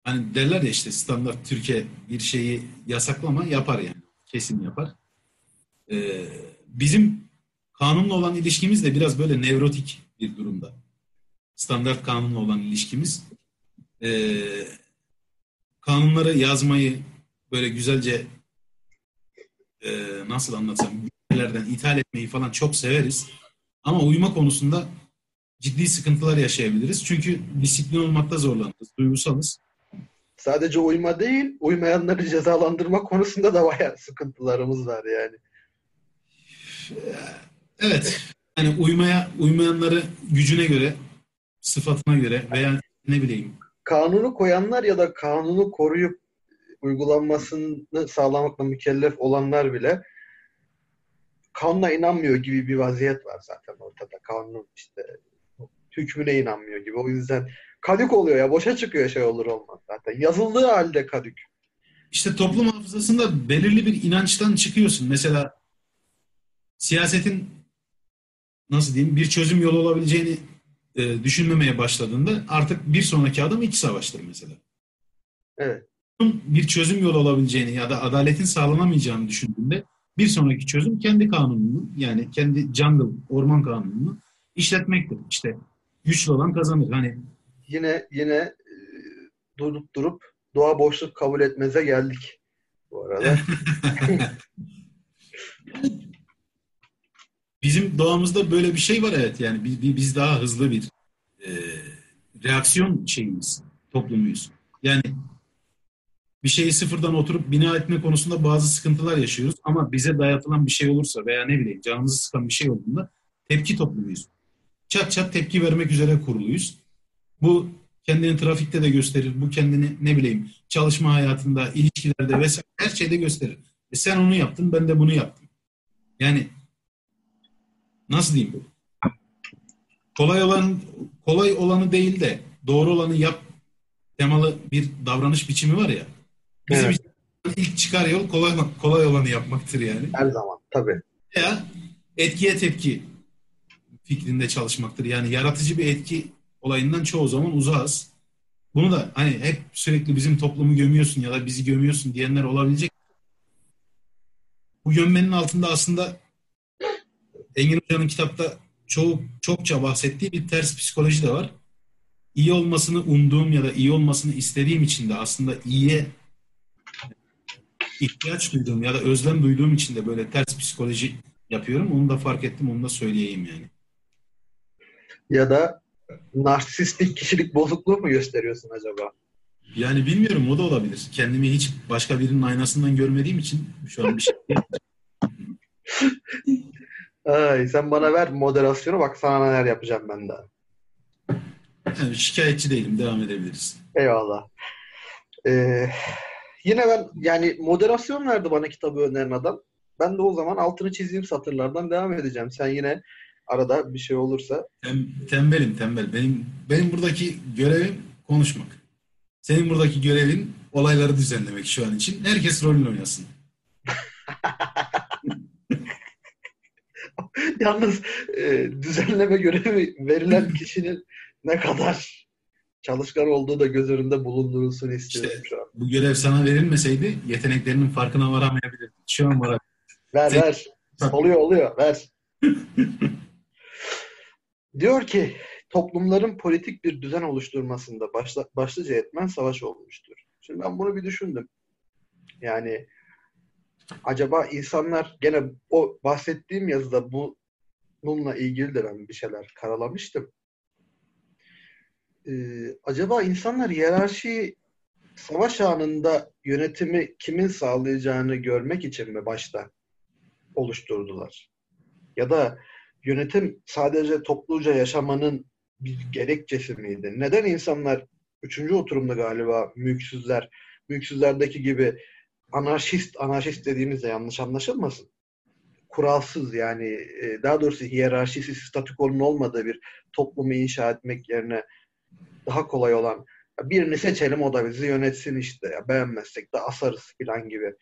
hani 0.02 0.34
derler 0.34 0.62
ya 0.62 0.70
işte 0.70 0.92
standart 0.92 1.48
Türkiye 1.48 1.86
bir 2.08 2.20
şeyi 2.20 2.62
yasaklama 2.86 3.44
yapar 3.44 3.78
yani. 3.78 4.02
Kesin 4.26 4.64
yapar. 4.64 4.94
Ee, 5.90 6.24
bizim 6.66 7.24
kanunla 7.72 8.14
olan 8.14 8.34
ilişkimiz 8.34 8.84
de 8.84 8.94
biraz 8.94 9.18
böyle 9.18 9.42
nevrotik 9.42 10.02
bir 10.20 10.36
durumda. 10.36 10.72
Standart 11.54 12.02
kanunla 12.02 12.38
olan 12.38 12.58
ilişkimiz. 12.58 13.22
Ee, 14.02 14.68
kanunları 15.80 16.38
yazmayı 16.38 17.02
böyle 17.52 17.68
güzelce 17.68 18.26
e, 19.80 19.90
nasıl 20.28 20.54
anlatsam 20.54 20.92
ülkelerden 21.30 21.66
ithal 21.66 21.98
etmeyi 21.98 22.26
falan 22.26 22.50
çok 22.50 22.76
severiz. 22.76 23.26
Ama 23.82 24.00
uyuma 24.00 24.34
konusunda 24.34 24.88
ciddi 25.60 25.88
sıkıntılar 25.88 26.36
yaşayabiliriz. 26.36 27.04
Çünkü 27.04 27.40
disiplin 27.62 27.98
olmakta 27.98 28.38
zorlanırız. 28.38 28.92
Duygusalız. 28.98 29.58
Sadece 30.42 30.78
uyma 30.78 31.20
değil, 31.20 31.56
uymayanları 31.60 32.28
cezalandırma 32.28 33.02
konusunda 33.02 33.54
da 33.54 33.64
bayağı 33.64 33.98
sıkıntılarımız 33.98 34.86
var 34.86 35.04
yani. 35.04 35.36
Evet. 37.80 38.20
Yani 38.58 38.76
uymaya 38.78 39.30
uymayanları 39.38 40.02
gücüne 40.30 40.66
göre, 40.66 40.94
sıfatına 41.60 42.18
göre 42.18 42.42
veya 42.52 42.80
ne 43.08 43.22
bileyim. 43.22 43.56
Kanunu 43.84 44.34
koyanlar 44.34 44.84
ya 44.84 44.98
da 44.98 45.14
kanunu 45.14 45.70
koruyup 45.70 46.20
uygulanmasını 46.82 48.08
sağlamakla 48.08 48.64
mükellef 48.64 49.14
olanlar 49.18 49.72
bile 49.72 50.02
kanuna 51.52 51.92
inanmıyor 51.92 52.36
gibi 52.36 52.68
bir 52.68 52.76
vaziyet 52.76 53.26
var 53.26 53.40
zaten 53.42 53.74
ortada. 53.78 54.18
Kanun 54.22 54.68
işte 54.76 55.02
hükmüne 55.96 56.38
inanmıyor 56.38 56.80
gibi. 56.80 56.96
O 56.96 57.08
yüzden 57.08 57.48
kadük 57.82 58.12
oluyor 58.12 58.36
ya. 58.36 58.50
Boşa 58.50 58.76
çıkıyor 58.76 59.08
şey 59.08 59.22
olur 59.22 59.46
olmaz 59.46 59.78
zaten. 59.90 60.20
Yazıldığı 60.20 60.66
halde 60.66 61.06
kadük. 61.06 61.42
İşte 62.12 62.36
toplum 62.36 62.68
hafızasında 62.68 63.48
belirli 63.48 63.86
bir 63.86 64.02
inançtan 64.02 64.54
çıkıyorsun. 64.54 65.08
Mesela 65.08 65.54
siyasetin 66.78 67.50
nasıl 68.70 68.94
diyeyim 68.94 69.16
bir 69.16 69.28
çözüm 69.28 69.62
yolu 69.62 69.78
olabileceğini 69.78 70.38
e, 70.96 71.24
düşünmemeye 71.24 71.78
başladığında 71.78 72.44
artık 72.48 72.92
bir 72.92 73.02
sonraki 73.02 73.42
adım 73.42 73.62
iç 73.62 73.74
savaştır 73.74 74.20
mesela. 74.28 74.52
Evet. 75.58 75.86
bir 76.22 76.66
çözüm 76.66 77.02
yolu 77.02 77.18
olabileceğini 77.18 77.72
ya 77.72 77.90
da 77.90 78.02
adaletin 78.02 78.44
sağlanamayacağını 78.44 79.28
düşündüğünde 79.28 79.84
bir 80.18 80.26
sonraki 80.26 80.66
çözüm 80.66 80.98
kendi 80.98 81.28
kanununu 81.28 81.90
yani 81.96 82.30
kendi 82.30 82.74
jungle, 82.74 83.16
orman 83.28 83.62
kanununu 83.62 84.18
işletmektir. 84.56 85.18
İşte 85.30 85.56
güçlü 86.04 86.32
olan 86.32 86.52
kazanır. 86.52 86.90
Hani 86.90 87.18
yine 87.72 88.06
yine 88.10 88.34
e, 88.34 88.54
durup 89.58 89.94
durup 89.94 90.22
doğa 90.54 90.78
boşluk 90.78 91.16
kabul 91.16 91.40
etmeze 91.40 91.84
geldik 91.84 92.40
bu 92.90 93.04
arada. 93.04 93.38
Bizim 97.62 97.98
doğamızda 97.98 98.50
böyle 98.50 98.74
bir 98.74 98.78
şey 98.78 99.02
var 99.02 99.12
evet 99.16 99.40
yani 99.40 99.64
biz, 99.64 99.82
biz 99.82 100.16
daha 100.16 100.40
hızlı 100.40 100.70
bir 100.70 100.88
e, 101.46 101.50
reaksiyon 102.44 103.06
şeyimiz, 103.06 103.62
toplumuyuz. 103.92 104.50
Yani 104.82 105.02
bir 106.44 106.48
şeyi 106.48 106.72
sıfırdan 106.72 107.14
oturup 107.14 107.50
bina 107.50 107.76
etme 107.76 108.00
konusunda 108.00 108.44
bazı 108.44 108.68
sıkıntılar 108.68 109.16
yaşıyoruz 109.16 109.54
ama 109.64 109.92
bize 109.92 110.18
dayatılan 110.18 110.66
bir 110.66 110.70
şey 110.70 110.90
olursa 110.90 111.26
veya 111.26 111.44
ne 111.44 111.58
bileyim 111.58 111.80
canımızı 111.80 112.22
sıkan 112.22 112.48
bir 112.48 112.52
şey 112.52 112.70
olduğunda 112.70 113.10
tepki 113.48 113.76
toplumuyuz. 113.76 114.26
Çat 114.88 115.12
çat 115.12 115.32
tepki 115.32 115.62
vermek 115.62 115.90
üzere 115.90 116.20
kuruluyuz. 116.20 116.81
Bu 117.42 117.68
kendini 118.04 118.36
trafikte 118.36 118.82
de 118.82 118.90
gösterir. 118.90 119.32
Bu 119.40 119.50
kendini 119.50 119.96
ne 120.00 120.16
bileyim 120.16 120.50
çalışma 120.68 121.14
hayatında, 121.14 121.68
ilişkilerde 121.68 122.40
vesaire 122.40 122.66
her 122.76 122.88
şeyde 122.88 123.16
gösterir. 123.16 123.58
E 123.92 123.96
sen 123.96 124.16
onu 124.16 124.34
yaptın, 124.34 124.72
ben 124.72 124.88
de 124.88 124.98
bunu 124.98 125.12
yaptım. 125.12 125.48
Yani 126.20 126.48
nasıl 128.08 128.34
diyeyim? 128.34 128.64
Kolay 130.16 130.42
olan 130.42 130.80
kolay 131.24 131.52
olanı 131.52 131.92
değil 131.92 132.20
de 132.20 132.40
doğru 132.66 132.90
olanı 132.90 133.16
yap 133.16 133.42
temalı 134.18 134.58
bir 134.72 134.90
davranış 135.06 135.48
biçimi 135.48 135.76
var 135.76 135.88
ya. 135.88 136.06
Bizim 136.70 136.86
evet. 136.86 137.00
ilk 137.56 137.78
çıkar 137.78 138.08
yol 138.08 138.28
kolay 138.28 138.52
kolay 138.82 139.06
olanı 139.06 139.28
yapmaktır 139.28 139.80
yani. 139.80 140.08
Her 140.12 140.30
zaman 140.30 140.58
tabii. 140.70 141.00
Veya 141.36 141.64
etkiye 142.16 142.56
tepki 142.56 143.02
fikrinde 144.04 144.48
çalışmaktır. 144.48 145.04
Yani 145.04 145.30
yaratıcı 145.30 145.78
bir 145.78 145.86
etki 145.86 146.26
olayından 146.62 147.04
çoğu 147.04 147.28
zaman 147.28 147.56
uzağız. 147.56 148.12
Bunu 148.74 148.92
da 148.92 149.10
hani 149.14 149.30
hep 149.30 149.62
sürekli 149.72 150.16
bizim 150.16 150.38
toplumu 150.38 150.76
gömüyorsun 150.76 151.22
ya 151.22 151.30
da 151.30 151.46
bizi 151.46 151.64
gömüyorsun 151.64 152.14
diyenler 152.14 152.44
olabilecek. 152.44 152.90
Bu 154.84 154.92
gömmenin 154.92 155.32
altında 155.32 155.68
aslında 155.68 156.16
Engin 157.56 157.80
Hoca'nın 157.80 158.08
kitapta 158.08 158.58
çok 158.86 159.20
çokça 159.40 159.82
bahsettiği 159.82 160.32
bir 160.32 160.48
ters 160.48 160.76
psikoloji 160.76 161.22
de 161.22 161.30
var. 161.30 161.50
İyi 162.34 162.52
olmasını 162.52 163.00
umduğum 163.00 163.52
ya 163.52 163.62
da 163.62 163.72
iyi 163.72 163.92
olmasını 163.92 164.34
istediğim 164.34 164.82
için 164.82 165.08
de 165.08 165.14
aslında 165.14 165.54
iyiye 165.64 166.06
ihtiyaç 168.00 168.52
duyduğum 168.52 168.82
ya 168.82 168.94
da 168.94 168.98
özlem 168.98 169.42
duyduğum 169.42 169.74
için 169.74 169.96
de 169.96 170.06
böyle 170.06 170.30
ters 170.30 170.58
psikoloji 170.58 171.14
yapıyorum. 171.50 171.92
Onu 171.92 172.08
da 172.08 172.18
fark 172.18 172.44
ettim, 172.44 172.70
onu 172.70 172.82
da 172.82 172.88
söyleyeyim 172.88 173.48
yani. 173.50 173.70
Ya 175.30 175.50
da 175.50 175.81
narsistik 176.34 177.16
kişilik 177.16 177.54
bozukluğu 177.54 177.98
mu 177.98 178.08
gösteriyorsun 178.08 178.70
acaba? 178.70 179.12
Yani 179.76 180.06
bilmiyorum 180.06 180.50
o 180.50 180.58
da 180.58 180.62
olabilir. 180.62 181.08
Kendimi 181.12 181.50
hiç 181.50 181.70
başka 181.90 182.20
birinin 182.20 182.42
aynasından 182.42 182.96
görmediğim 182.96 183.38
için 183.38 183.68
şu 183.88 184.06
an 184.06 184.16
bir 184.16 184.22
şey 184.22 184.34
Ay, 187.24 187.68
sen 187.68 187.90
bana 187.90 188.12
ver 188.12 188.32
moderasyonu 188.32 188.98
bak 188.98 189.16
sana 189.16 189.50
neler 189.50 189.64
yapacağım 189.64 190.08
ben 190.08 190.28
daha. 190.28 190.44
Yani 192.00 192.14
şikayetçi 192.14 192.70
değilim. 192.70 192.98
Devam 192.98 193.22
edebiliriz. 193.22 193.80
Eyvallah. 193.94 194.48
Ee, 195.46 195.86
yine 196.64 196.88
ben 196.88 197.08
yani 197.20 197.56
moderasyon 197.60 198.26
verdi 198.26 198.50
bana 198.50 198.68
kitabı 198.68 199.00
öneren 199.00 199.30
adam. 199.30 199.60
Ben 200.00 200.18
de 200.18 200.22
o 200.22 200.34
zaman 200.34 200.56
altını 200.56 200.92
çizeyim 200.92 201.24
satırlardan 201.24 201.90
devam 201.90 202.12
edeceğim. 202.12 202.50
Sen 202.50 202.68
yine 202.68 203.02
arada 203.46 203.94
bir 203.94 203.98
şey 203.98 204.16
olursa. 204.16 204.68
Tem, 204.82 205.08
tembelim 205.30 205.76
tembel. 205.76 206.12
Benim 206.12 206.46
benim 206.70 206.92
buradaki 206.92 207.36
görevim 207.56 208.02
konuşmak. 208.26 208.82
Senin 209.42 209.70
buradaki 209.70 210.00
görevin 210.00 210.52
olayları 210.72 211.16
düzenlemek 211.16 211.66
şu 211.66 211.86
an 211.86 211.96
için. 211.96 212.24
Herkes 212.24 212.64
rolünü 212.64 212.88
oynasın. 212.88 213.26
Yalnız 217.60 218.02
e, 218.36 218.70
düzenleme 218.82 219.36
görevi 219.36 219.96
verilen 220.00 220.54
kişinin 220.58 221.04
ne 221.44 221.60
kadar 221.60 222.26
çalışkan 222.82 223.28
olduğu 223.28 223.60
da 223.60 223.66
göz 223.66 223.90
önünde 223.90 224.24
bulundurulsun 224.24 224.90
istiyorum 224.90 225.30
işte, 225.34 225.48
şu 225.48 225.60
an. 225.60 225.66
Bu 225.74 225.88
görev 225.88 226.14
sana 226.14 226.44
verilmeseydi 226.44 227.18
yeteneklerinin 227.26 227.88
farkına 227.88 228.32
varamayabilirdin. 228.32 229.04
Şu 229.06 229.28
an 229.28 229.40
var. 229.40 229.58
Ver 230.14 230.30
Sen... 230.30 230.42
ver. 230.42 230.66
Oluyor 231.12 231.36
oluyor. 231.36 231.78
Ver. 231.78 232.08
Diyor 234.78 235.06
ki 235.06 235.36
toplumların 235.70 236.38
politik 236.38 236.84
bir 236.84 237.02
düzen 237.02 237.22
oluşturmasında 237.22 238.12
başla, 238.12 238.44
başlıca 238.56 238.94
etmen 238.94 239.26
savaş 239.26 239.62
olmuştur. 239.62 240.14
Şimdi 240.40 240.60
ben 240.60 240.78
bunu 240.78 240.96
bir 240.96 241.04
düşündüm. 241.04 241.48
Yani 242.40 242.86
acaba 244.04 244.46
insanlar 244.46 245.16
gene 245.20 245.42
o 245.70 245.98
bahsettiğim 246.04 246.68
yazıda 246.68 247.12
bu 247.12 247.36
bununla 248.04 248.36
ilgili 248.36 248.74
de 248.74 248.84
ben 248.84 249.08
bir 249.08 249.14
şeyler 249.14 249.52
karalamıştım. 249.54 250.32
Ee, 252.26 252.76
acaba 252.84 253.22
insanlar 253.22 253.70
hiyerarşiyi 253.70 254.56
savaş 255.16 255.60
anında 255.60 256.30
yönetimi 256.44 257.16
kimin 257.18 257.48
sağlayacağını 257.48 258.36
görmek 258.36 258.84
için 258.84 259.12
mi 259.12 259.26
başta 259.26 259.70
oluşturdular? 260.54 261.50
Ya 262.16 262.30
da 262.30 262.58
yönetim 263.04 263.62
sadece 263.66 264.22
topluca 264.22 264.74
yaşamanın 264.74 265.46
bir 265.80 265.98
gerekçesi 266.12 266.74
miydi? 266.74 267.14
Neden 267.16 267.44
insanlar 267.44 268.06
üçüncü 268.42 268.74
oturumda 268.74 269.14
galiba 269.14 269.72
mülksüzler, 269.76 270.50
mülksüzlerdeki 270.88 271.62
gibi 271.62 271.98
anarşist, 272.52 273.16
anarşist 273.20 273.66
dediğimizde 273.66 274.08
yanlış 274.08 274.40
anlaşılmasın. 274.40 275.08
Kuralsız 275.88 276.54
yani 276.54 276.88
e, 277.22 277.42
daha 277.42 277.60
doğrusu 277.60 277.84
hiyerarşisi, 277.84 278.54
statükonun 278.54 279.20
olmadığı 279.20 279.66
bir 279.66 279.80
toplumu 280.12 280.54
inşa 280.54 280.90
etmek 280.90 281.28
yerine 281.28 281.62
daha 282.46 282.66
kolay 282.66 282.94
olan 282.94 283.24
birini 283.62 283.98
seçelim 283.98 284.42
o 284.42 284.52
da 284.52 284.68
bizi 284.68 284.86
yönetsin 284.86 285.36
işte 285.36 285.68
ya 285.68 285.88
beğenmezsek 285.88 286.54
de 286.54 286.60
asarız 286.60 287.12
falan 287.22 287.48
gibi 287.48 287.74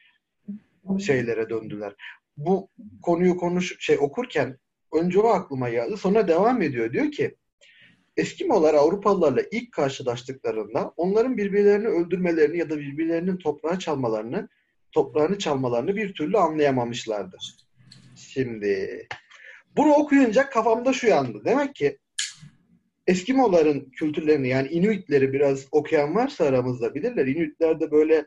şeylere 1.00 1.50
döndüler. 1.50 1.94
Bu 2.36 2.70
konuyu 3.02 3.36
konuş 3.36 3.76
şey 3.80 3.98
okurken 3.98 4.58
önce 4.92 5.20
o 5.20 5.28
aklıma 5.28 5.70
geldi. 5.70 5.96
Sonra 5.96 6.28
devam 6.28 6.62
ediyor. 6.62 6.92
Diyor 6.92 7.10
ki 7.12 7.36
Eskimolar 8.16 8.74
Avrupalılarla 8.74 9.42
ilk 9.50 9.72
karşılaştıklarında 9.72 10.92
onların 10.96 11.36
birbirlerini 11.36 11.88
öldürmelerini 11.88 12.58
ya 12.58 12.70
da 12.70 12.78
birbirlerinin 12.78 13.36
toprağı 13.36 13.78
çalmalarını 13.78 14.48
toprağını 14.92 15.38
çalmalarını 15.38 15.96
bir 15.96 16.14
türlü 16.14 16.38
anlayamamışlardı. 16.38 17.36
Şimdi 18.16 19.06
bunu 19.76 19.92
okuyunca 19.92 20.50
kafamda 20.50 20.92
şu 20.92 21.06
yandı. 21.06 21.44
Demek 21.44 21.74
ki 21.74 21.98
Eskimoların 23.06 23.90
kültürlerini 23.90 24.48
yani 24.48 24.68
Inuitleri 24.68 25.32
biraz 25.32 25.66
okuyan 25.72 26.14
varsa 26.14 26.44
aramızda 26.44 26.94
bilirler. 26.94 27.26
Inuitlerde 27.26 27.90
böyle 27.90 28.26